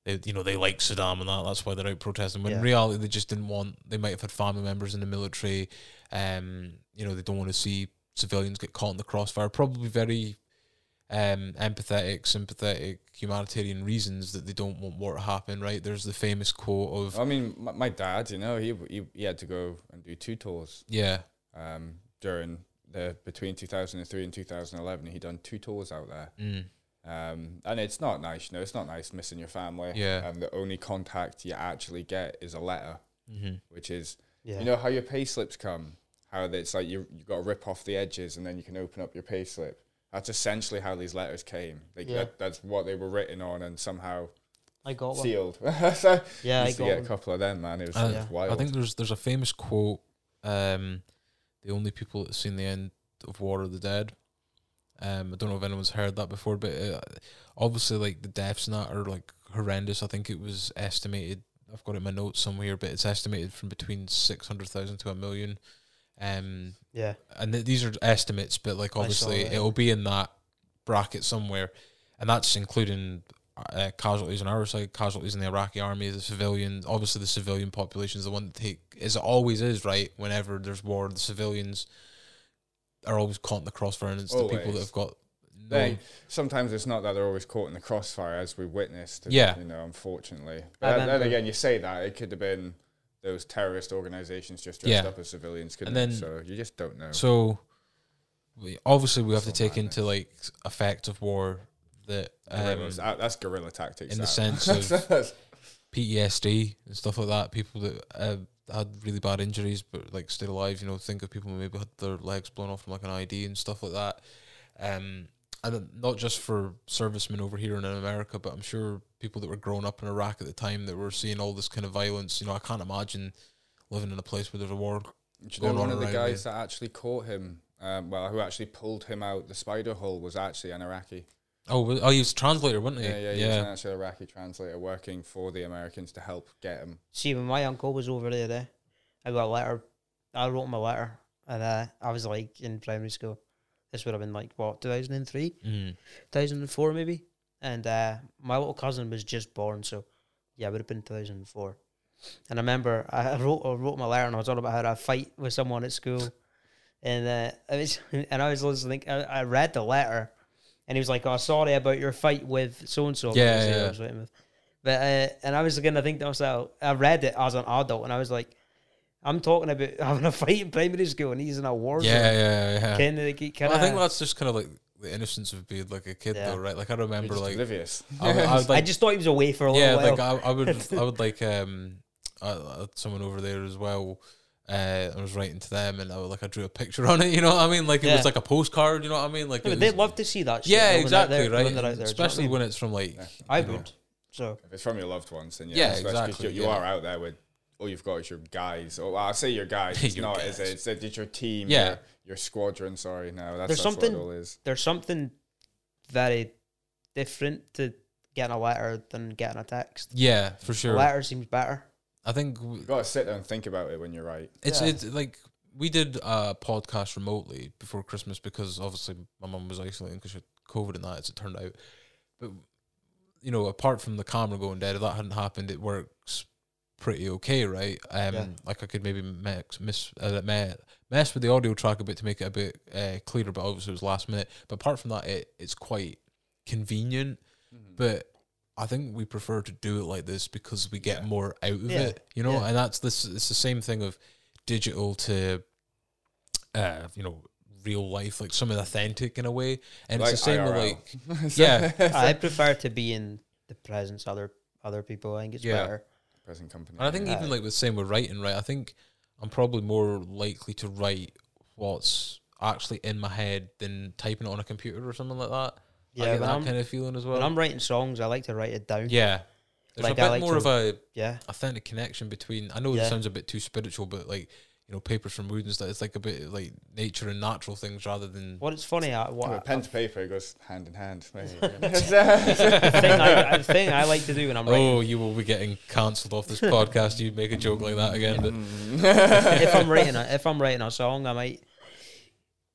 They, 0.05 0.19
you 0.25 0.33
know 0.33 0.43
they 0.43 0.57
like 0.57 0.79
Saddam 0.79 1.19
and 1.21 1.29
that 1.29 1.43
that's 1.45 1.65
why 1.65 1.75
they're 1.75 1.87
out 1.87 1.99
protesting. 1.99 2.41
When 2.43 2.53
in 2.53 2.61
reality 2.61 2.99
they 2.99 3.07
just 3.07 3.29
didn't 3.29 3.47
want. 3.47 3.77
They 3.87 3.97
might 3.97 4.09
have 4.09 4.21
had 4.21 4.31
family 4.31 4.63
members 4.63 4.95
in 4.95 4.99
the 4.99 5.05
military. 5.05 5.69
Um, 6.11 6.73
you 6.95 7.05
know 7.05 7.13
they 7.15 7.21
don't 7.21 7.37
want 7.37 7.49
to 7.49 7.53
see 7.53 7.87
civilians 8.15 8.57
get 8.57 8.73
caught 8.73 8.91
in 8.91 8.97
the 8.97 9.03
crossfire. 9.03 9.49
Probably 9.49 9.89
very 9.89 10.37
um 11.09 11.53
empathetic, 11.59 12.25
sympathetic, 12.25 12.99
humanitarian 13.11 13.83
reasons 13.85 14.31
that 14.33 14.45
they 14.45 14.53
don't 14.53 14.79
want 14.79 14.97
war 14.97 15.15
to 15.15 15.21
happen. 15.21 15.59
Right? 15.61 15.83
There's 15.83 16.03
the 16.03 16.13
famous 16.13 16.51
quote 16.51 16.93
of 16.93 17.19
I 17.19 17.25
mean, 17.25 17.53
my, 17.57 17.71
my 17.71 17.89
dad, 17.89 18.31
you 18.31 18.37
know, 18.39 18.57
he, 18.57 18.73
he 18.89 19.05
he 19.13 19.23
had 19.23 19.37
to 19.39 19.45
go 19.45 19.77
and 19.91 20.03
do 20.03 20.15
two 20.15 20.35
tours 20.35 20.83
yeah, 20.87 21.19
um, 21.55 21.95
during 22.21 22.59
the 22.89 23.15
between 23.25 23.55
2003 23.55 24.23
and 24.23 24.33
2011. 24.33 25.05
He 25.07 25.19
done 25.19 25.39
two 25.43 25.57
tours 25.59 25.91
out 25.91 26.07
there, 26.09 26.31
mm, 26.39 26.63
um, 27.05 27.61
and 27.65 27.79
it's 27.79 27.99
not 27.99 28.21
nice. 28.21 28.49
You 28.51 28.57
know, 28.57 28.61
it's 28.61 28.73
not 28.73 28.87
nice 28.87 29.13
missing 29.13 29.39
your 29.39 29.47
family. 29.49 29.91
Yeah. 29.95 30.27
and 30.27 30.41
the 30.41 30.53
only 30.55 30.77
contact 30.77 31.43
you 31.45 31.53
actually 31.53 32.03
get 32.03 32.37
is 32.41 32.53
a 32.53 32.59
letter, 32.59 32.99
hmm 33.29 33.55
which 33.69 33.91
is 33.91 34.17
Yeah. 34.43 34.59
you 34.59 34.65
know 34.65 34.77
how 34.77 34.87
your 34.89 35.01
pay 35.01 35.25
slips 35.25 35.57
come. 35.57 35.97
How 36.33 36.45
it's 36.45 36.73
like 36.73 36.87
you 36.87 37.05
you 37.17 37.23
got 37.25 37.35
to 37.35 37.41
rip 37.43 37.67
off 37.67 37.83
the 37.85 37.95
edges 37.95 38.37
and 38.37 38.45
then 38.45 38.57
you 38.57 38.63
can 38.63 38.75
open 38.75 39.01
up 39.03 39.13
your 39.13 39.23
pay 39.23 39.43
slip. 39.45 39.79
That's 40.11 40.29
essentially 40.29 40.79
how 40.79 40.95
these 40.95 41.13
letters 41.13 41.43
came. 41.43 41.81
Like 41.95 42.09
Yeah. 42.09 42.15
that, 42.17 42.39
that's 42.39 42.63
what 42.63 42.85
they 42.87 42.95
were 42.95 43.09
written 43.09 43.41
on 43.41 43.61
and 43.61 43.79
somehow 43.79 44.29
I 44.83 44.93
got 44.93 45.15
one. 45.15 45.23
sealed. 45.23 45.57
so 45.95 46.21
Yeah, 46.43 46.63
I 46.63 46.65
used 46.65 46.77
to 46.77 46.83
got 46.83 46.87
get 46.89 46.95
one. 46.97 47.05
a 47.05 47.07
couple 47.07 47.33
of 47.33 47.39
them, 47.39 47.61
man. 47.61 47.81
It 47.81 47.87
was, 47.87 47.95
Uh, 47.95 48.11
it 48.13 48.17
was 48.17 48.29
wild. 48.31 48.51
I 48.51 48.55
think 48.55 48.73
there's 48.73 48.95
there's 48.95 49.11
a 49.11 49.15
famous 49.15 49.51
quote. 49.51 50.01
Um, 50.43 51.03
the 51.63 51.71
only 51.71 51.91
people 51.91 52.25
that 52.25 52.33
seen 52.33 52.55
the 52.57 52.65
end 52.65 52.91
of 53.27 53.39
war 53.39 53.61
are 53.61 53.67
the 53.67 53.79
dead. 53.79 54.13
Um, 55.01 55.33
I 55.33 55.35
don't 55.37 55.49
know 55.49 55.57
if 55.57 55.63
anyone's 55.63 55.91
heard 55.91 56.15
that 56.15 56.29
before, 56.29 56.57
but 56.57 56.71
uh, 56.73 56.99
obviously, 57.57 57.97
like 57.97 58.21
the 58.21 58.27
deaths 58.27 58.67
and 58.67 58.75
that 58.75 58.91
are 58.91 59.05
like 59.05 59.31
horrendous. 59.51 60.01
I 60.03 60.07
think 60.07 60.29
it 60.29 60.39
was 60.39 60.71
estimated. 60.75 61.43
I've 61.71 61.83
got 61.83 61.93
it 61.95 61.97
in 61.97 62.03
my 62.03 62.11
notes 62.11 62.39
somewhere, 62.39 62.77
but 62.77 62.89
it's 62.89 63.05
estimated 63.05 63.53
from 63.53 63.69
between 63.69 64.07
six 64.07 64.47
hundred 64.47 64.67
thousand 64.69 64.97
to 64.97 65.09
a 65.09 65.15
million. 65.15 65.57
Um, 66.23 66.75
Yeah. 66.93 67.15
and 67.35 67.51
th- 67.53 67.65
these 67.65 67.83
are 67.83 67.91
estimates, 68.01 68.57
but 68.57 68.77
like 68.77 68.95
obviously 68.95 69.41
it'll 69.41 69.71
be 69.71 69.89
in 69.89 70.03
that 70.05 70.31
bracket 70.85 71.23
somewhere, 71.23 71.71
and 72.19 72.29
that's 72.29 72.55
including 72.55 73.23
uh, 73.57 73.91
casualties 73.97 74.41
on 74.41 74.47
our 74.47 74.65
side, 74.65 74.93
casualties 74.93 75.35
in 75.35 75.41
the 75.41 75.47
Iraqi 75.47 75.79
army, 75.79 76.09
the 76.09 76.21
civilians. 76.21 76.85
Obviously, 76.87 77.19
the 77.19 77.27
civilian 77.27 77.71
population 77.71 78.19
is 78.19 78.25
the 78.25 78.31
one 78.31 78.45
that 78.45 78.53
take, 78.55 78.79
as 79.01 79.15
it 79.15 79.21
always 79.21 79.61
is, 79.61 79.85
right? 79.85 80.11
Whenever 80.17 80.57
there's 80.57 80.83
war, 80.83 81.07
the 81.09 81.19
civilians 81.19 81.85
are 83.05 83.19
always 83.19 83.37
caught 83.37 83.59
in 83.59 83.65
the 83.65 83.71
crossfire, 83.71 84.09
and 84.09 84.21
it's 84.21 84.33
the 84.33 84.47
people 84.47 84.71
that 84.71 84.79
have 84.79 84.91
got 84.91 85.15
no. 85.69 85.77
They- 85.77 85.99
sometimes 86.27 86.73
it's 86.73 86.85
not 86.87 87.03
that 87.03 87.13
they're 87.13 87.25
always 87.25 87.45
caught 87.45 87.67
in 87.67 87.73
the 87.73 87.79
crossfire, 87.79 88.35
as 88.35 88.57
we 88.57 88.65
witnessed. 88.65 89.27
Yeah. 89.29 89.57
you 89.57 89.65
know, 89.65 89.83
unfortunately. 89.83 90.63
But 90.79 90.97
then, 90.97 91.07
then 91.07 91.21
again, 91.21 91.45
you 91.45 91.53
say 91.53 91.77
that 91.79 92.03
it 92.03 92.15
could 92.15 92.31
have 92.31 92.39
been 92.39 92.73
those 93.23 93.45
terrorist 93.45 93.91
organizations 93.93 94.61
just 94.61 94.81
dressed 94.81 95.03
Yeah. 95.03 95.09
up 95.09 95.17
as 95.17 95.29
civilians, 95.29 95.75
couldn't 95.75 95.95
And 95.97 96.11
then- 96.11 96.19
So 96.19 96.41
you 96.45 96.55
just 96.55 96.75
don't 96.77 96.97
know. 96.97 97.11
So, 97.13 97.57
we, 98.61 98.77
obviously, 98.85 99.23
we 99.23 99.33
have 99.33 99.45
to 99.45 99.51
take 99.51 99.77
into 99.77 100.03
like 100.03 100.29
effects 100.65 101.07
of 101.07 101.19
war 101.21 101.61
that 102.07 102.29
um, 102.51 102.91
that- 102.91 103.17
that's 103.17 103.35
guerrilla 103.37 103.71
tactics. 103.71 104.13
in 104.13 104.19
the 104.21 104.27
sense 104.27 104.67
of 104.91 105.33
PTSD 105.91 106.75
and 106.85 106.97
stuff 106.97 107.17
like 107.17 107.27
that. 107.27 107.51
People 107.51 107.81
that 107.81 108.03
uh, 108.13 108.37
had 108.73 108.87
really 109.05 109.19
bad 109.19 109.39
injuries 109.39 109.81
but 109.81 110.13
like 110.13 110.29
stayed 110.29 110.49
alive. 110.49 110.81
You 110.81 110.87
know, 110.87 110.97
think 110.97 111.23
of 111.23 111.29
people 111.29 111.49
who 111.51 111.57
maybe 111.57 111.77
had 111.77 111.87
their 111.97 112.17
legs 112.17 112.49
blown 112.49 112.69
off 112.69 112.83
from 112.83 112.93
like 112.93 113.03
an 113.03 113.09
ID 113.09 113.45
and 113.45 113.57
stuff 113.57 113.83
like 113.83 113.93
that. 113.93 114.19
Um, 114.79 115.27
and 115.63 115.87
not 115.95 116.17
just 116.17 116.39
for 116.39 116.73
servicemen 116.87 117.39
over 117.39 117.55
here 117.55 117.77
in 117.77 117.85
America, 117.85 118.37
but 118.37 118.51
I'm 118.53 118.61
sure 118.61 119.01
people 119.23 119.39
that 119.41 119.49
were 119.49 119.55
growing 119.55 119.85
up 119.85 120.03
in 120.03 120.09
Iraq 120.09 120.41
at 120.41 120.47
the 120.47 120.53
time 120.53 120.85
that 120.85 120.97
were 120.97 121.09
seeing 121.09 121.39
all 121.39 121.53
this 121.53 121.69
kind 121.69 121.85
of 121.85 121.91
violence. 121.91 122.41
You 122.41 122.47
know, 122.47 122.53
I 122.53 122.59
can't 122.59 122.81
imagine 122.81 123.31
living 123.89 124.11
in 124.11 124.19
a 124.19 124.23
place 124.23 124.51
where 124.51 124.59
there's 124.59 124.69
a 124.69 124.75
war. 124.75 124.99
Do 124.99 125.07
you 125.49 125.61
going 125.61 125.75
know 125.75 125.81
one 125.81 125.89
on 125.91 125.93
of 125.95 125.99
the 126.01 126.07
around 126.07 126.13
guys 126.13 126.43
that 126.43 126.55
actually 126.55 126.89
caught 126.89 127.25
him? 127.25 127.61
Um, 127.79 128.09
well, 128.09 128.27
who 128.29 128.41
actually 128.41 128.65
pulled 128.67 129.05
him 129.05 129.23
out 129.23 129.47
the 129.47 129.55
spider 129.55 129.93
hole 129.93 130.19
was 130.19 130.35
actually 130.35 130.71
an 130.71 130.81
Iraqi. 130.81 131.25
Oh, 131.69 131.89
oh, 132.01 132.09
he 132.09 132.19
was 132.19 132.33
a 132.33 132.35
translator, 132.35 132.81
wasn't 132.81 133.03
he? 133.03 133.07
Yeah, 133.07 133.19
yeah, 133.19 133.33
he 133.33 133.45
was 133.45 133.55
an 133.55 133.65
actual 133.65 133.91
Iraqi 133.93 134.25
translator 134.25 134.77
working 134.77 135.23
for 135.23 135.51
the 135.53 135.63
Americans 135.63 136.11
to 136.13 136.19
help 136.19 136.49
get 136.61 136.79
him. 136.79 136.99
See, 137.13 137.33
when 137.33 137.45
my 137.45 137.63
uncle 137.63 137.93
was 137.93 138.09
over 138.09 138.29
there, 138.29 138.51
eh, 138.51 138.65
I 139.23 139.31
got 139.31 139.45
a 139.45 139.47
letter. 139.47 139.83
I 140.33 140.49
wrote 140.49 140.65
him 140.65 140.73
a 140.73 140.81
letter, 140.81 141.17
and 141.47 141.63
uh, 141.63 141.85
I 142.01 142.11
was 142.11 142.25
like 142.25 142.59
in 142.59 142.81
primary 142.81 143.09
school. 143.09 143.39
This 143.93 144.03
would 144.03 144.13
have 144.13 144.21
been 144.21 144.33
like 144.33 144.51
what 144.57 144.81
2003, 144.81 145.55
Mm. 145.65 145.95
2004 146.31 146.93
maybe. 146.93 147.23
And 147.63 147.87
uh, 147.87 148.15
my 148.41 148.57
little 148.57 148.73
cousin 148.73 149.09
was 149.09 149.23
just 149.23 149.53
born, 149.53 149.83
so 149.83 150.03
yeah, 150.57 150.67
it 150.67 150.71
would 150.71 150.81
have 150.81 150.87
been 150.87 151.01
2004. 151.01 151.77
And 152.49 152.59
I 152.59 152.61
remember 152.61 153.05
I 153.09 153.37
wrote 153.37 153.61
I 153.65 153.73
wrote 153.73 153.97
my 153.97 154.05
letter, 154.05 154.27
and 154.27 154.35
I 154.35 154.39
was 154.39 154.49
all 154.49 154.59
about 154.59 154.73
how 154.73 154.91
I 154.91 154.95
fight 154.95 155.31
with 155.37 155.53
someone 155.53 155.83
at 155.85 155.93
school, 155.93 156.29
and 157.01 157.27
uh, 157.27 157.51
I 157.69 157.77
was 157.77 157.99
and 158.11 158.41
I 158.41 158.49
was 158.49 158.63
listening. 158.63 159.03
I, 159.07 159.23
I 159.23 159.43
read 159.43 159.73
the 159.73 159.81
letter, 159.81 160.29
and 160.87 160.95
he 160.95 160.99
was 160.99 161.09
like, 161.09 161.25
"Oh, 161.25 161.37
sorry 161.37 161.73
about 161.73 161.99
your 161.99 162.11
fight 162.11 162.45
with 162.45 162.87
so 162.87 163.07
and 163.07 163.17
so." 163.17 163.33
Yeah, 163.33 163.91
yeah. 163.97 164.11
But 164.83 165.01
uh, 165.01 165.33
and 165.43 165.55
I 165.55 165.61
was 165.61 165.79
gonna 165.79 166.01
think 166.01 166.19
to 166.19 166.25
myself, 166.25 166.71
I 166.81 166.93
read 166.93 167.23
it 167.23 167.33
as 167.37 167.55
an 167.55 167.63
adult, 167.65 168.03
and 168.03 168.11
I 168.11 168.19
was 168.19 168.29
like, 168.29 168.49
I'm 169.23 169.39
talking 169.39 169.69
about 169.69 169.89
having 169.99 170.25
a 170.25 170.31
fight 170.31 170.61
in 170.61 170.71
primary 170.71 171.05
school, 171.05 171.31
and 171.31 171.39
he's 171.39 171.57
in 171.57 171.65
a 171.65 171.73
war 171.73 172.01
Yeah, 172.03 172.11
zone. 172.11 172.21
yeah, 172.21 172.79
yeah. 172.79 172.91
Of, 172.91 172.97
kind 173.51 173.71
Well, 173.71 173.79
I 173.79 173.81
think 173.81 173.95
that's 173.95 174.19
just 174.19 174.35
kind 174.35 174.49
of 174.49 174.55
like 174.55 174.67
the 175.03 175.13
innocence 175.13 175.53
of 175.53 175.67
being 175.67 175.87
like 175.89 176.07
a 176.07 176.15
kid, 176.15 176.35
Yeah. 176.35 176.47
though, 176.51 176.57
right? 176.57 176.75
Like 176.75 176.89
I 176.89 176.95
remember, 176.95 177.29
just 177.35 177.41
like 177.41 177.53
oblivious. 177.53 178.03
I, 178.21 178.27
would- 178.27 178.37
I 178.37 178.55
would 178.57 178.65
I 178.65 178.73
like, 178.73 178.85
just 178.85 178.99
thought 178.99 179.11
he 179.11 179.17
was 179.17 179.27
away 179.27 179.51
for 179.53 179.67
a 179.67 179.73
yeah, 179.73 179.95
little 179.95 180.11
like. 180.17 180.19
I, 180.19 180.47
I 180.47 180.51
would, 180.51 180.69
I 180.69 181.03
would 181.03 181.19
like 181.19 181.41
um, 181.41 181.97
I, 182.41 182.51
I 182.53 182.79
had 182.81 182.89
someone 182.95 183.21
over 183.21 183.39
there 183.41 183.63
as 183.63 183.77
well. 183.77 184.19
Uh, 184.67 185.11
I 185.17 185.21
was 185.21 185.35
writing 185.35 185.59
to 185.59 185.69
them, 185.69 185.99
and 185.99 186.11
I 186.11 186.17
would, 186.17 186.27
like 186.29 186.41
I 186.41 186.47
drew 186.47 186.63
a 186.63 186.69
picture 186.69 187.05
on 187.05 187.21
it. 187.21 187.33
You 187.33 187.41
know 187.41 187.53
what 187.53 187.67
I 187.67 187.69
mean? 187.69 187.85
Like 187.85 188.03
it 188.03 188.07
Yeah. 188.07 188.15
was 188.15 188.25
like 188.25 188.37
a 188.37 188.41
postcard. 188.41 189.03
You 189.03 189.09
know 189.09 189.15
what 189.21 189.29
I 189.29 189.33
mean? 189.33 189.49
Like 189.49 189.63
Yeah, 189.65 189.71
it 189.71 189.73
but 189.75 189.79
they'd 189.81 189.87
was- 189.91 189.97
love 189.97 190.15
to 190.15 190.25
see 190.25 190.43
that. 190.43 190.63
Shit 190.63 190.71
yeah, 190.71 190.79
when 190.85 190.91
they're 190.93 191.01
exactly, 191.01 191.37
there- 191.37 191.51
right. 191.51 191.65
when 191.65 191.75
they're 191.75 191.85
out 191.85 191.95
there, 191.97 192.05
do 192.05 192.11
you 192.11 192.15
know 192.17 192.17
what 192.17 192.21
I 192.21 192.25
Especially 192.25 192.43
mean? 192.43 192.51
when 192.51 192.61
it's 192.63 192.77
from 192.77 192.93
like 192.93 193.19
I 193.49 193.59
you 193.59 193.65
know, 193.67 193.71
would. 193.73 193.91
So 194.31 194.57
If 194.65 194.73
it's 194.73 194.81
from 194.83 194.97
your 194.97 195.05
loved 195.07 195.29
ones, 195.31 195.57
then 195.59 195.69
yeah, 195.69 195.75
Yeah, 195.75 195.83
especially 195.91 196.03
'cause 196.13 196.27
exactly, 196.29 196.49
You, 196.49 196.55
you 196.55 196.63
yeah. 196.63 196.75
are 196.77 196.85
out 196.85 197.03
there 197.03 197.19
with 197.19 197.35
all 197.83 197.89
you've 197.89 198.03
got 198.03 198.15
is 198.17 198.29
your 198.29 198.39
guys. 198.51 198.97
Or 198.97 199.11
well, 199.11 199.23
I 199.25 199.33
say 199.33 199.49
your 199.49 199.65
guys. 199.65 200.01
It's 200.03 200.15
Your 200.15 200.23
not. 200.25 200.41
Is 200.43 200.57
it? 200.59 200.63
guys. 200.63 200.87
It's, 200.87 201.03
it's 201.03 201.17
your 201.17 201.25
team. 201.25 201.67
Yeah. 201.69 201.87
Your, 201.89 201.99
your 202.25 202.37
squadron. 202.37 202.95
Sorry, 202.97 203.31
no, 203.31 203.57
that's, 203.57 203.67
There's 203.67 203.69
that's 203.69 203.81
something- 203.81 204.13
what 204.13 204.19
it 204.19 204.23
all 204.23 204.31
is. 204.31 204.57
there's 204.63 204.81
something 204.81 205.31
very 206.11 206.51
different 207.15 207.73
to 207.75 207.93
getting 208.35 208.55
a 208.55 208.59
letter 208.59 209.03
than 209.11 209.29
getting 209.31 209.59
a 209.59 209.63
text. 209.63 210.11
yeah, 210.13 210.51
for 210.61 210.71
A 210.71 210.75
sure. 210.75 210.93
letter 210.95 211.21
seems 211.21 211.45
better. 211.45 211.83
I 212.25 212.31
think 212.31 212.55
w- 212.59 212.79
You 212.79 212.85
got 212.87 212.97
to 212.99 213.03
sit 213.03 213.25
there 213.25 213.35
and 213.35 213.45
think 213.45 213.65
about 213.65 213.91
it 213.91 213.99
when 213.99 214.13
you're 214.13 214.23
right. 214.23 214.49
It's 214.63 214.81
Yeah. 214.81 214.87
it's 214.87 215.03
like 215.05 215.37
we 215.77 215.89
did 215.89 216.15
a 216.23 216.55
podcast 216.55 217.15
remotely 217.15 217.71
before 217.79 218.01
Christmas 218.03 218.39
because 218.39 218.79
obviously 218.79 219.15
my 219.41 219.47
mum 219.47 219.67
was 219.67 219.79
isolating 219.79 220.17
because 220.19 220.31
she 220.31 220.37
had 220.37 220.43
COVID 220.69 220.95
and 220.95 221.03
that 221.03 221.19
as 221.19 221.29
it 221.29 221.35
turned 221.35 221.57
out. 221.57 221.73
But 222.39 222.51
you 223.41 223.51
know, 223.51 223.65
apart 223.65 224.01
from 224.01 224.15
the 224.17 224.23
camera 224.23 224.57
going 224.57 224.79
dead, 224.79 224.95
if 224.95 225.01
that 225.01 225.15
hadn't 225.15 225.31
happened, 225.31 225.69
it 225.69 225.81
works 225.81 226.45
pretty 227.03 227.29
okay, 227.29 227.65
right? 227.65 227.99
Um, 228.09 228.33
Yeah. 228.33 228.45
like 228.65 228.81
I 228.81 228.85
could 228.85 229.03
maybe 229.03 229.21
mix, 229.21 229.79
miss, 229.81 230.11
uh, 230.21 230.41
mess 231.11 231.33
with 231.33 231.43
the 231.43 231.49
audio 231.49 231.73
track 231.73 231.99
a 231.99 232.03
bit 232.05 232.15
to 232.17 232.25
make 232.25 232.39
it 232.39 232.45
a 232.45 232.49
bit 232.49 232.79
uh, 232.95 233.19
clearer, 233.25 233.51
but 233.51 233.61
obviously 233.67 233.91
it 233.91 233.95
was 233.95 234.03
last 234.03 234.29
minute. 234.29 234.49
But 234.69 234.75
apart 234.75 234.99
from 234.99 235.09
that, 235.09 235.25
it 235.27 235.49
it's 235.59 235.75
quite 235.75 236.19
convenient. 236.65 237.39
But 237.95 238.31
I 238.77 238.85
think 238.85 239.15
we 239.15 239.25
prefer 239.25 239.61
to 239.63 239.71
do 239.71 239.99
it 239.99 240.05
like 240.05 240.25
this 240.25 240.47
because 240.47 240.89
we 240.91 240.99
get 240.99 241.21
Yeah. 241.23 241.27
more 241.27 241.55
out 241.61 241.71
of 241.73 241.91
Yeah. 241.91 242.01
it, 242.03 242.25
you 242.35 242.41
know. 242.43 242.53
Yeah. 242.53 242.67
And 242.67 242.75
that's 242.77 242.99
this. 242.99 243.25
It's 243.25 243.49
the 243.49 243.53
same 243.53 243.81
thing 243.81 244.01
of 244.01 244.17
digital 244.65 245.13
to, 245.15 245.61
uh, 246.73 247.07
you 247.15 247.23
know, 247.23 247.43
real 247.83 248.09
life, 248.09 248.39
like 248.39 248.53
something 248.53 248.77
authentic 248.77 249.37
in 249.37 249.45
a 249.45 249.51
way. 249.51 249.79
And 250.07 250.21
Like 250.21 250.33
it's 250.33 250.45
the 250.45 250.51
same 250.55 250.63
with 250.63 250.77
like, 250.77 251.57
yeah. 251.57 251.91
I 252.15 252.31
prefer 252.33 252.73
to 252.75 252.89
be 252.89 253.11
in 253.13 253.39
the 253.67 253.75
presence 253.75 254.23
of 254.23 254.29
other 254.29 254.51
other 254.83 255.03
people. 255.03 255.35
I 255.35 255.43
think 255.43 255.55
it's 255.55 255.63
Yeah. 255.63 255.81
better. 255.83 256.03
Present 256.45 256.69
company. 256.71 256.97
And 256.99 257.07
I 257.07 257.11
think 257.11 257.27
Yeah. 257.27 257.37
even 257.37 257.49
like 257.49 257.61
with 257.63 257.73
same 257.73 257.95
with 257.95 258.09
writing, 258.09 258.41
right? 258.41 258.55
I 258.55 258.61
think 258.61 258.95
I'm 259.41 259.49
probably 259.49 259.81
more 259.81 260.19
likely 260.19 260.73
to 260.75 260.87
write 260.87 261.35
what's 261.75 262.39
actually 262.61 262.99
in 263.03 263.19
my 263.19 263.29
head 263.29 263.69
than 263.79 264.13
typing 264.17 264.47
it 264.47 264.49
on 264.49 264.59
a 264.59 264.63
computer 264.63 265.07
or 265.07 265.13
something 265.13 265.37
like 265.37 265.49
that. 265.49 265.75
Yeah, 266.13 266.23
I 266.25 266.27
get 266.33 266.39
that 266.41 266.49
I'm, 266.49 266.63
kind 266.63 266.77
of 266.77 266.87
feeling 266.87 267.15
as 267.15 267.25
well. 267.25 267.35
when 267.35 267.43
I'm 267.43 267.57
writing 267.57 267.79
songs, 267.79 268.19
I 268.19 268.27
like 268.27 268.43
to 268.43 268.55
write 268.55 268.73
it 268.73 268.87
down. 268.87 269.09
yeah, 269.09 269.41
there's 269.95 270.03
Like, 270.03 270.17
a 270.17 270.21
I 270.21 270.25
bit 270.25 270.31
like 270.31 270.41
more 270.41 270.51
to- 270.53 270.57
of 270.57 270.65
a 270.65 270.99
Yeah, 271.13 271.39
authentic 271.47 271.85
connection 271.85 272.29
between. 272.29 272.71
I 272.73 272.79
know 272.79 272.93
Yeah. 272.93 273.01
this 273.01 273.09
sounds 273.09 273.25
a 273.25 273.29
bit 273.31 273.47
too 273.47 273.59
spiritual, 273.59 274.05
but 274.05 274.27
like 274.27 274.49
you 274.93 274.97
know, 274.97 275.01
papers 275.01 275.33
from 275.33 275.47
wood 275.47 275.65
and 275.65 275.73
stuff. 275.73 275.89
It's 275.89 276.01
like 276.01 276.15
a 276.15 276.19
bit 276.19 276.53
like 276.53 276.71
nature 276.95 277.27
and 277.27 277.41
natural 277.41 277.75
things 277.75 278.05
rather 278.05 278.27
than. 278.27 278.57
what 278.59 278.73
it's 278.73 278.83
funny. 278.83 279.11
I, 279.11 279.31
what 279.31 279.49
Well, 279.49 279.57
I- 279.57 279.59
pen 279.59 279.81
to 279.81 279.89
paper 279.89 280.19
it 280.19 280.27
goes 280.27 280.55
hand 280.67 280.87
in 280.87 280.93
hand. 280.93 281.27
Uh, 281.33 282.37
the 282.45 282.91
thing 283.01 283.19
I, 283.19 283.57
the 283.57 283.63
thing 283.63 283.89
I 283.91 284.03
like 284.03 284.25
to 284.25 284.33
do 284.33 284.47
when 284.47 284.57
I'm 284.57 284.67
writing 284.67 284.87
Oh, 284.87 284.99
you 285.01 285.17
will 285.17 285.33
be 285.33 285.43
getting 285.43 285.77
cancelled 285.89 286.33
off 286.33 286.47
this 286.47 286.61
podcast. 286.61 287.19
You 287.19 287.31
make 287.31 287.51
a 287.51 287.57
joke 287.57 287.81
like 287.81 287.95
that 287.95 288.13
again. 288.13 288.37
Mm. 288.41 289.01
But 289.01 289.61
if 289.61 289.75
I'm 289.75 289.89
writing 289.89 290.15
a 290.15 290.21
if 290.29 290.45
I'm 290.45 290.61
writing 290.61 290.81
a 290.81 290.91
song, 290.91 291.25
I 291.25 291.33
might 291.33 291.63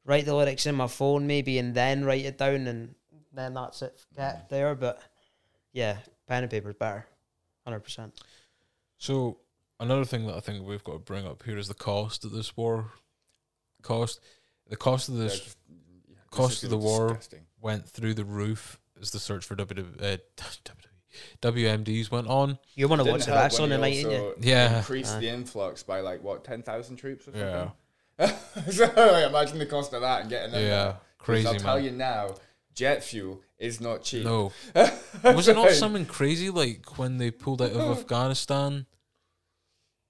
write 0.04 0.24
the 0.24 0.34
lyrics 0.34 0.66
in 0.66 0.74
my 0.74 0.88
phone 0.88 1.26
maybe 1.26 1.58
and 1.58 1.74
then 1.74 2.04
write 2.04 2.24
it 2.24 2.38
down 2.38 2.66
and 2.66 2.94
then 3.32 3.54
that's 3.54 3.82
it 3.82 4.04
get 4.16 4.46
mm. 4.46 4.48
there. 4.48 4.74
But 4.74 5.00
yeah, 5.72 5.98
pen 6.26 6.42
and 6.42 6.50
paper 6.50 6.70
is 6.70 6.76
better, 6.76 7.06
hundred 7.64 7.80
percent. 7.80 8.20
So 8.98 9.38
another 9.80 10.04
thing 10.04 10.26
that 10.26 10.34
I 10.36 10.40
think 10.40 10.66
we've 10.66 10.84
got 10.84 10.92
to 10.92 10.98
bring 10.98 11.26
up 11.26 11.42
here 11.44 11.58
is 11.58 11.68
the 11.68 11.74
cost 11.74 12.24
of 12.24 12.30
this 12.32 12.56
war. 12.56 12.92
Cost, 13.82 14.20
the 14.68 14.76
cost 14.76 15.08
of 15.08 15.16
this 15.16 15.54
Cost 16.30 16.62
of 16.64 16.70
the 16.70 16.76
war. 16.76 17.18
went 17.60 17.88
through 17.88 18.14
the 18.14 18.24
roof 18.24 18.78
as 19.00 19.10
the 19.12 19.18
search 19.18 19.44
for 19.44 19.54
W 19.54 19.86
uh, 20.00 20.16
WMDs 21.42 22.10
went 22.10 22.26
on. 22.28 22.58
You 22.74 22.88
want 22.88 23.02
to 23.02 23.10
watch 23.10 23.24
the 23.24 23.32
wrestling 23.32 23.70
tonight, 23.70 23.94
didn't 23.94 24.10
you? 24.12 24.34
Yeah. 24.40 24.78
Increased 24.78 25.16
Aye. 25.16 25.20
the 25.20 25.28
influx 25.28 25.82
by 25.82 26.00
like 26.00 26.22
what 26.22 26.44
ten 26.44 26.62
thousand 26.62 26.96
troops 26.96 27.26
or 27.28 27.32
Yeah, 27.34 27.70
something. 28.18 28.36
so 28.72 29.26
imagine 29.28 29.58
the 29.58 29.66
cost 29.66 29.92
of 29.94 30.02
that 30.02 30.22
and 30.22 30.30
getting 30.30 30.52
them. 30.52 30.62
yeah, 30.62 30.68
there. 30.68 30.92
'Cause 30.92 31.00
crazy 31.18 31.48
I'll 31.48 31.54
tell 31.54 31.80
you 31.80 31.90
now, 31.92 32.34
jet 32.74 33.02
fuel 33.02 33.40
is 33.58 33.80
not 33.80 34.02
cheap. 34.02 34.24
No, 34.24 34.52
was 35.24 35.48
it 35.48 35.54
not 35.56 35.70
something 35.72 36.04
crazy 36.06 36.50
like 36.50 36.98
when 36.98 37.16
they 37.18 37.30
pulled 37.30 37.62
out 37.62 37.72
of 37.72 37.98
Afghanistan? 37.98 38.86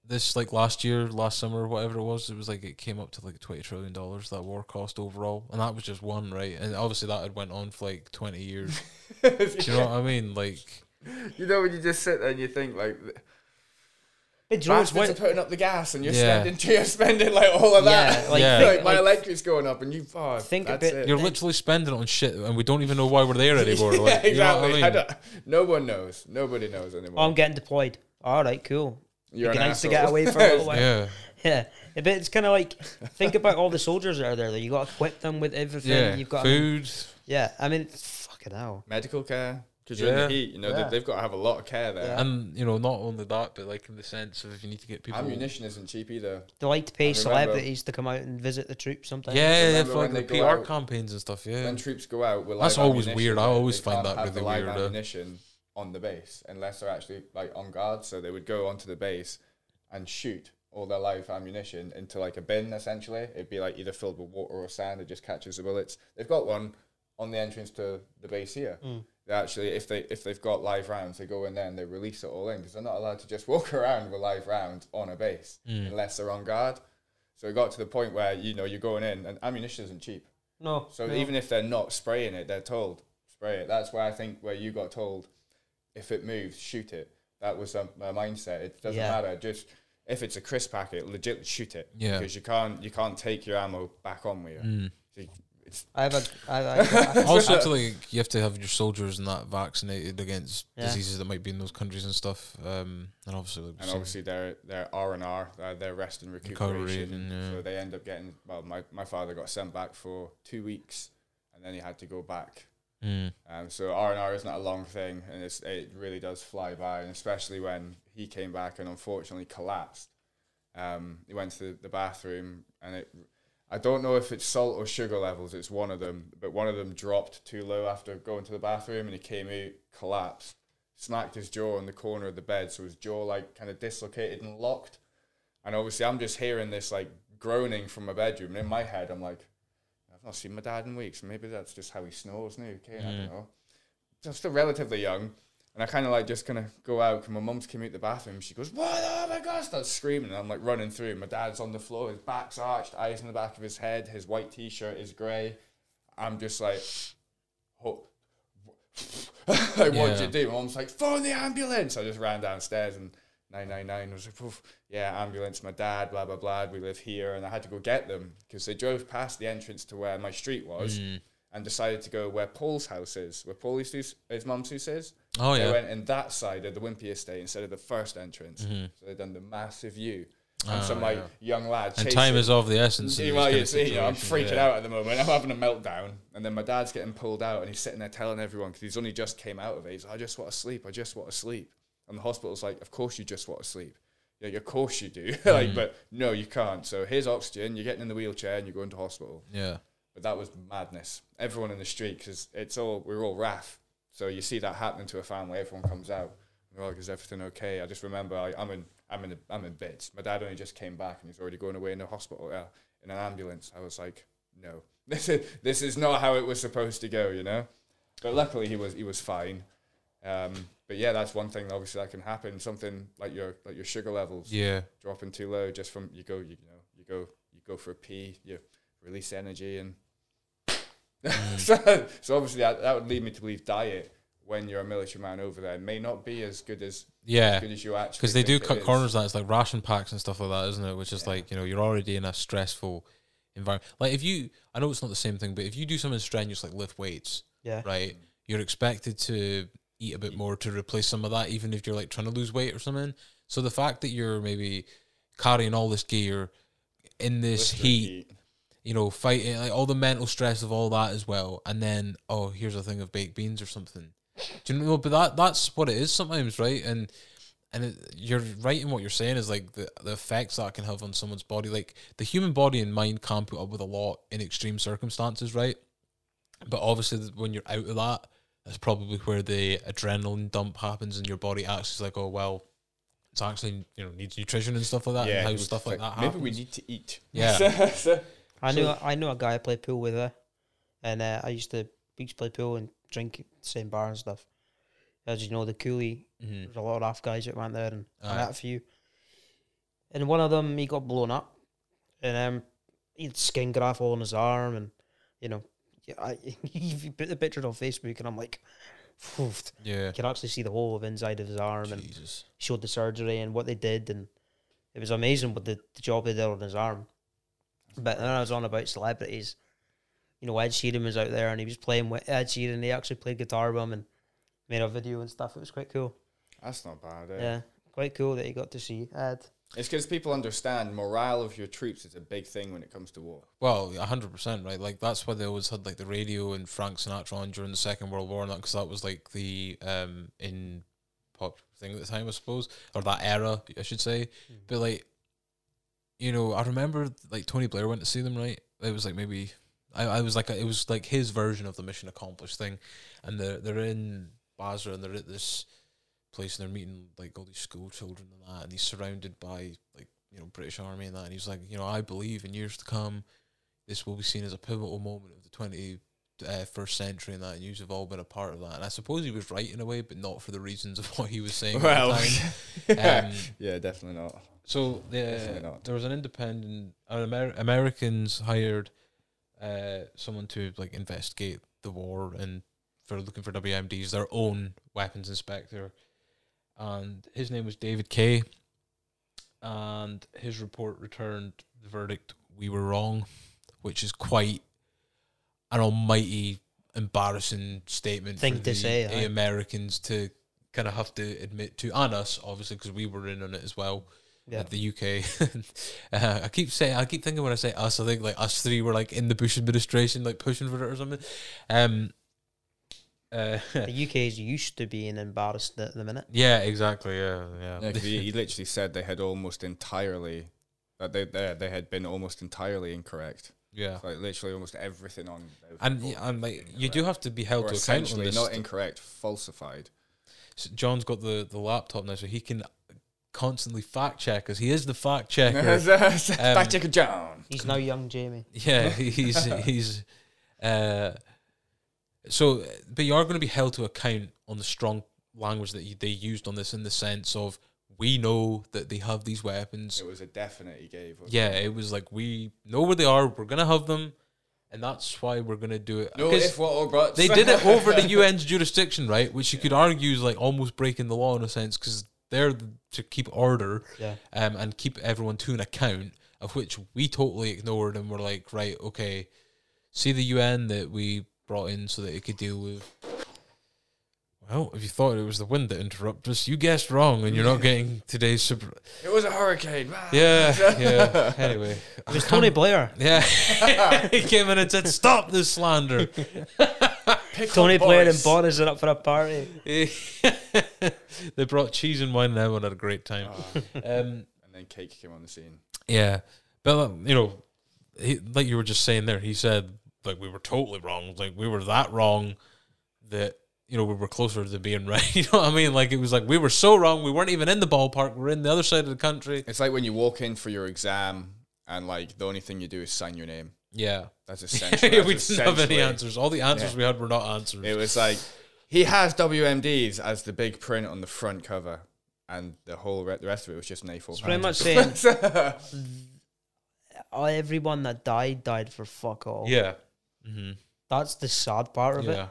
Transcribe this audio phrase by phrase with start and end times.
[0.09, 3.11] This like last year, last summer, whatever it was, it was like it came up
[3.11, 6.57] to like twenty trillion dollars that war cost overall, and that was just one, right?
[6.59, 8.81] And obviously that had went on for like twenty years.
[9.21, 9.29] Do
[9.59, 10.33] you know what I mean?
[10.33, 10.57] Like,
[11.37, 12.97] You know when you just sit there and you think like,
[14.49, 16.41] But Joe's bastards are putting up the gas and you're Yeah.
[16.41, 18.23] spending, you're spending like all of that.
[18.25, 18.57] Yeah, like, Yeah.
[18.59, 21.07] think, like my like, electric's going up and you oh, Think a bit- it.
[21.07, 23.93] you're literally spending it on shit, and we don't even know why we're there anymore.
[23.95, 24.83] Like, yeah, you know exactly.
[24.83, 24.93] I I mean?
[24.93, 25.09] don't-
[25.45, 26.25] no one knows.
[26.27, 27.19] Nobody knows anymore.
[27.23, 27.99] oh, I'm getting deployed.
[28.23, 28.97] All right, cool.
[29.31, 30.77] You're It'd an nice to get away for a little while.
[30.79, 31.07] Yeah,
[31.43, 31.65] Yeah,
[31.95, 34.51] but it's kind of like think about all the soldiers that are there.
[34.51, 35.91] That you got to equip them with everything.
[35.91, 36.15] yeah.
[36.15, 36.89] You've got Food.
[37.25, 37.51] yeah.
[37.59, 38.83] I mean, it's fucking hell.
[38.87, 40.51] medical care because you're in the heat.
[40.53, 40.83] You know Yeah.
[40.83, 42.03] they, they've got to have a lot of care there.
[42.05, 42.21] Yeah.
[42.21, 44.81] And you know, not only that, but like in the sense of if you need
[44.81, 45.19] to get people.
[45.19, 46.43] Ammunition isn't cheap either.
[46.59, 49.35] They like to pay celebrities to come out and visit the troops sometimes.
[49.37, 51.45] Yeah, Remember for like when the PR out- campaigns and stuff.
[51.45, 53.37] Yeah, When troops go out with That's always weird.
[53.37, 54.85] I always find that really live weird, uh.
[54.85, 55.39] ammunition
[55.79, 58.03] on the base unless they're actually like on guard.
[58.05, 59.39] So they would go onto the base
[59.91, 62.73] and shoot all their live ammunition into like a bin.
[62.73, 65.01] Essentially, it'd be like either filled with water or sand.
[65.01, 65.97] It just catches the bullets.
[66.15, 66.75] They've got one
[67.17, 68.77] on the entrance to the base here.
[68.85, 69.03] Mm.
[69.25, 71.85] They actually, if they if they've got live rounds, they go in there and they
[71.85, 74.87] release it all in because they're not allowed to just walk around with live rounds
[74.91, 75.87] on a base Mm.
[75.87, 76.79] unless they're on guard.
[77.37, 80.01] So it got to the point where you know you're going in and ammunition isn't
[80.01, 80.27] cheap.
[80.59, 80.87] No.
[80.91, 81.13] So no.
[81.13, 83.67] even if they're not spraying it, they're told spray it.
[83.69, 85.27] That's where I think where you got told,
[85.99, 87.11] if it moves, shoot it.
[87.41, 88.61] That was um, my mindset.
[88.61, 89.11] It doesn't Yeah.
[89.11, 89.35] matter.
[89.37, 89.67] Just
[90.07, 91.89] if it's a crisp packet, legit shoot it.
[91.95, 92.17] Yeah.
[92.19, 94.59] Because you can't you can't take your ammo back on with you.
[94.69, 94.91] Mm.
[95.15, 95.29] So you-
[95.93, 96.23] I have a.
[96.51, 100.19] I, I, I, also, to like, you have to have your soldiers and that vaccinated
[100.19, 100.85] against Yeah.
[100.87, 102.55] diseases that might be in those countries and stuff.
[102.65, 106.33] Um, and obviously, like, and obviously they're they're R and R, uh, they're rest and
[106.33, 107.29] Recovery, recuperation.
[107.31, 107.51] yeah.
[107.51, 108.63] So they end up getting well.
[108.63, 111.11] My my father got sent back for two weeks,
[111.53, 112.65] and then he had to go back
[113.03, 113.31] Mm.
[113.49, 116.75] Um, so R and R is not a long thing, and it really does fly
[116.75, 120.09] by, and especially when he came back and unfortunately collapsed.
[120.75, 123.09] Um, he went to the bathroom, and it.
[123.71, 125.53] I don't know if it's salt or sugar levels.
[125.53, 128.59] It's one of them, but one of them dropped too low after going to the
[128.59, 130.55] bathroom, and he came out, collapsed,
[130.95, 133.79] smacked his jaw on the corner of the bed, so his jaw like kind of
[133.79, 134.97] dislocated and locked.
[135.63, 139.11] And obviously, I'm just hearing this like groaning from my bedroom, and in my head,
[139.11, 139.45] I'm like,
[140.19, 141.23] I've not seen my dad in weeks.
[141.23, 142.65] Maybe that's just how he snores now.
[142.65, 143.47] Okay, I don't know.
[144.21, 145.31] So I'm still relatively young,
[145.75, 147.21] and I kind of like just kind of go out.
[147.21, 148.41] Cause my mum's came out the bathroom.
[148.41, 148.89] She goes, "What?
[149.01, 151.15] Oh my god!" Starts screaming, and I'm like running through.
[151.15, 152.09] My dad's on the floor.
[152.09, 154.07] His back's arched, eyes in the back of his head.
[154.09, 155.57] His white t-shirt is grey.
[156.17, 156.81] I'm just like,
[157.77, 158.03] ho-
[159.47, 160.21] like what did Yeah.
[160.23, 160.47] you do?
[160.47, 163.11] My mum's like, "Phone the ambulance." I just ran downstairs and.
[163.51, 164.53] 999 was like,
[164.89, 166.65] yeah, ambulance, my dad, blah, blah, blah.
[166.71, 167.33] We live here.
[167.35, 170.17] And I had to go get them because they drove past the entrance to where
[170.19, 171.21] my street was Mm.
[171.53, 174.87] and decided to go where Paul's house is, where Paul used to, his mum's house
[174.87, 175.13] is.
[175.39, 175.65] Oh They yeah.
[175.67, 178.63] They went in that side of the Wimpey estate instead of the first entrance.
[178.65, 178.89] Mhm.
[178.99, 180.25] So they'd done the massive view.
[180.67, 181.55] And some like yeah.
[181.55, 183.17] young lad And time is of the essence.
[183.17, 184.65] in You know, you see, I'm freaking yeah.
[184.65, 185.17] out at the moment.
[185.17, 188.09] I'm having a meltdown, and then my dad's getting pulled out, and he's sitting there
[188.09, 189.93] telling everyone because he's only just came out of it.
[189.93, 190.85] He's, like, I just want to sleep.
[190.85, 191.71] I just want to sleep.
[192.09, 193.95] And the hospital's like, of course you just want to sleep.
[194.41, 195.27] Yeah, of course you do.
[195.45, 195.75] like, Mm.
[195.75, 196.85] but no, you can't.
[196.85, 197.75] So here's oxygen.
[197.75, 199.43] You're getting in the wheelchair, and you're going to hospital.
[199.53, 199.77] Yeah.
[200.13, 201.21] But that was madness.
[201.37, 203.79] Everyone in the street, because it's all we're all RAF.
[204.11, 206.33] So you see that happening to a family, everyone comes out.
[206.73, 209.73] They're like, "Is everything okay?" I just remember I, I'm in, I'm in, I'm in
[209.73, 210.11] bits.
[210.15, 212.63] My dad only just came back, and he's already going away in a hospital, uh,
[213.03, 213.71] in an ambulance.
[213.75, 214.25] I was like,
[214.61, 217.67] "No, this is this is not how it was supposed to go," you know.
[218.21, 219.63] But luckily, he was he was fine.
[220.23, 220.53] Um,
[220.87, 221.71] but yeah, that's one thing.
[221.71, 222.59] Obviously, that can happen.
[222.59, 224.81] Something like your like your sugar levels Yeah.
[225.01, 227.95] dropping too low just from you go you know you go you go for a
[227.95, 228.59] pee you
[229.03, 229.95] release energy and
[231.57, 231.75] so,
[232.21, 234.13] so obviously that, that would lead me to believe diet
[234.45, 237.55] when you're a military man over there may not be as good as Yeah.
[237.55, 239.13] as good as you actually Because they do cut corners.
[239.13, 240.95] That it's like ration packs and stuff like that, isn't it?
[240.95, 241.29] Which is Yeah.
[241.29, 243.05] like you know you're already in a stressful
[243.55, 243.83] environment.
[243.99, 246.19] Like if you, I know it's not the same thing, but if you do something
[246.19, 247.81] strenuous like lift weights, yeah.
[247.85, 248.15] right,
[248.47, 249.67] you're expected to
[249.99, 252.33] eat a bit more to replace some of that, even if you're like trying to
[252.33, 253.13] lose weight or something.
[253.47, 254.85] So the fact that you're maybe
[255.37, 256.51] carrying all this gear
[257.19, 258.31] in this Blistering heat,
[258.83, 262.15] you know, fighting like all the mental stress of all that as well, and then
[262.29, 264.09] oh, here's a thing of baked beans or something.
[264.63, 264.97] Do you know?
[264.97, 266.83] But that that's what it is sometimes, right?
[266.83, 267.11] And
[267.73, 270.85] and it, you're right in what you're saying is like the the effects that can
[270.85, 271.69] have on someone's body.
[271.69, 275.53] Like the human body and mind can't put up with a lot in extreme circumstances,
[275.53, 275.75] right?
[276.67, 278.27] But obviously, when you're out of that,
[278.69, 282.65] that's probably where the adrenaline dump happens, and your body acts is like, oh well,
[283.31, 286.19] it's actually you know needs nutrition and stuff like that, and how stuff like that
[286.19, 287.57] maybe we need to eat Yeah.
[287.93, 288.21] So-
[288.61, 290.33] I So- knew I knew a guy I played pool with there,
[291.03, 291.87] and uh, I used to
[292.17, 294.45] we used to play pool and drink at the same bar and stuff.
[295.25, 296.65] As you know, the coolie, Mhm.
[296.65, 298.35] there's a lot of AF guys that went there, and I Aye.
[298.35, 298.81] met a few.
[300.11, 301.55] And one of them, he got blown up,
[302.21, 302.63] and um,
[303.13, 304.91] he had skin graft all on his arm, and
[305.39, 305.63] you know,
[306.09, 308.59] yeah, I, if you put the picture on Facebook, and I'm like,
[309.17, 309.51] phew,
[309.83, 312.45] Yeah, you can actually see the whole of inside of his arm, and Jesus.
[312.57, 314.27] showed the surgery and what they did, and
[314.93, 317.07] it was amazing what the, the job they did on his arm.
[317.97, 319.55] But then I was on about celebrities.
[320.41, 322.83] You know, Ed Sheeran was out there and he was playing with Ed Sheeran.
[322.83, 324.05] He actually played guitar with him and
[324.69, 325.55] made a video and stuff.
[325.55, 326.15] It was quite cool.
[326.63, 327.41] that's not bad eh?
[327.41, 327.61] Yeah,
[327.91, 329.45] quite cool that he got to see Ed.
[329.77, 333.11] It's because people understand morale of your troops is a big thing when it comes
[333.11, 334.79] to war Well, a hundred percent, right?
[334.79, 337.77] Like that's why they always had like the radio and Frank Sinatra on during the
[337.77, 340.83] Second World War, and that because that was like the um in
[341.37, 344.29] pop thing at the time, I suppose, or that era, I should say.
[344.67, 345.05] But like,
[346.17, 348.59] you know, I remember like Tony Blair went to see them, right?
[348.81, 349.51] It was like maybe
[349.95, 352.79] I, I was like it was like his version of the mission accomplished thing,
[353.23, 355.65] and they're they're in Basra and they're at this
[356.31, 359.73] place and they're meeting like all these school children and that, and he's surrounded by
[359.95, 362.53] like you know British Army and that, and he's like, you know, I believe in
[362.53, 363.23] years to come,
[363.87, 365.99] this will be seen as a pivotal moment of the twenty
[366.47, 368.75] uh, first century and that, and you've all been a part of that.
[368.75, 371.05] And I suppose he was right in a way, but not for the reasons of
[371.17, 371.75] what he was saying.
[371.77, 372.51] at the well time.
[373.29, 375.83] Um, yeah definitely not so Definitely not.
[375.83, 378.91] there was an independent uh, Amer- Americans hired
[379.59, 382.61] uh, someone to like investigate the war and
[383.07, 385.91] for looking for WMDs, their own weapons inspector,
[386.79, 388.41] and his name was David Kay,
[389.61, 391.53] and his report returned
[391.83, 393.25] the verdict: we were wrong,
[393.81, 394.61] which is quite
[395.71, 396.61] an almighty
[396.95, 399.21] embarrassing statement Thing for to the, say, the aye.
[399.21, 400.29] Americans to
[400.73, 403.63] kind of have to admit to, and us obviously because we were in on it
[403.63, 404.05] as well
[404.47, 404.59] Yeah.
[404.61, 405.51] at the UK.
[406.13, 408.61] uh, I keep saying, I keep thinking when I say us, I think like us
[408.63, 411.19] three were like in the Bush administration, like pushing for it or something.
[411.69, 412.11] Um,
[413.31, 416.25] uh, The UK is used to being embarrassed at the minute.
[416.31, 417.17] yeah, exactly.
[417.17, 417.79] Yeah, yeah.
[417.81, 420.47] Yeah, 'cause he, he literally said they had almost entirely
[420.99, 423.51] that they, they they had been almost entirely incorrect.
[423.71, 423.99] yeah.
[424.03, 425.41] Like literally almost everything on
[425.79, 428.25] And and was like you do have to be held or to account on essentially
[428.25, 428.35] this.
[428.35, 429.89] not incorrect, falsified.
[430.57, 432.63] S- John's got the the laptop now, so he can
[433.31, 434.57] constantly fact check us.
[434.57, 435.79] He is the fact checker.
[435.79, 437.45] Fact checker John.
[437.47, 438.45] He's now young Jamie.
[438.53, 438.89] Yeah,
[439.19, 440.03] he's he's
[440.61, 441.11] uh
[442.27, 442.63] so
[442.93, 445.03] but you are going to be held to account on the strong
[445.35, 447.57] language that you, they used on this in the sense of
[447.97, 449.99] we know that they have these weapons.
[449.99, 451.19] It was a definite he gave.
[451.19, 451.65] wasn't Yeah, it?
[451.65, 454.13] it was like we know where they are, we're going to have them
[454.71, 456.11] and that's why we're going to do it.
[456.17, 457.17] No 'Cause if, what, or buts.
[457.17, 459.33] they did it over the UN's jurisdiction, right?
[459.33, 462.53] Which you could argue is like almost breaking the law in a sense because they're
[462.91, 464.15] to keep order Yeah.
[464.33, 468.53] um, and keep everyone to an account of which we totally ignored and were like,
[468.53, 469.27] right, okay,
[469.91, 472.95] see the UN that we brought in so that it could deal with.
[474.49, 477.35] Well, if you thought it was the wind that interrupted us, you guessed wrong, and
[477.35, 478.71] you're not getting today's super.
[479.03, 479.91] It was a hurricane.
[480.11, 481.33] Yeah, yeah.
[481.37, 481.77] Anyway,
[482.07, 482.91] It was Tony Blair.
[482.97, 483.21] yeah,
[484.11, 486.05] he came in and said, "Stop this slander."
[487.33, 488.23] Pick Tony Blair and boys.
[488.23, 489.47] Boris are up for a party.
[491.35, 493.29] they brought cheese and wine, and everyone had a great time.
[493.31, 495.59] Oh, Um, and then cake came on the scene.
[495.87, 496.19] Yeah,
[496.63, 497.43] but you know,
[497.99, 501.15] he, like you were just saying there, he said like we were totally wrong.
[501.17, 502.35] Like we were that wrong
[503.09, 503.35] that
[503.67, 505.15] you know we were closer to being right.
[505.15, 505.73] You know what I mean?
[505.73, 507.03] Like it was like we were so wrong.
[507.03, 508.15] We weren't even in the ballpark.
[508.15, 509.43] We're in the other side of the country.
[509.47, 511.33] It's like when you walk in for your exam
[511.67, 513.51] and like the only thing you do is sign your name.
[513.71, 515.01] Yeah, That's essentially.
[515.01, 516.17] we that's didn't have any answers.
[516.17, 516.77] All the answers Yeah.
[516.77, 517.63] we had were not answers.
[517.63, 518.17] It was like
[518.67, 521.81] he has WMDs as the big print on the front cover,
[522.27, 524.09] and the whole re- the rest of it was just an A4.
[524.09, 524.95] It's pretty much page.
[524.95, 525.53] saying
[527.13, 529.45] everyone that died died for fuck all.
[529.47, 529.73] yeah.
[530.27, 530.51] Mm-hmm.
[530.89, 532.23] That's the sad part of Yeah.
[532.25, 532.29] it.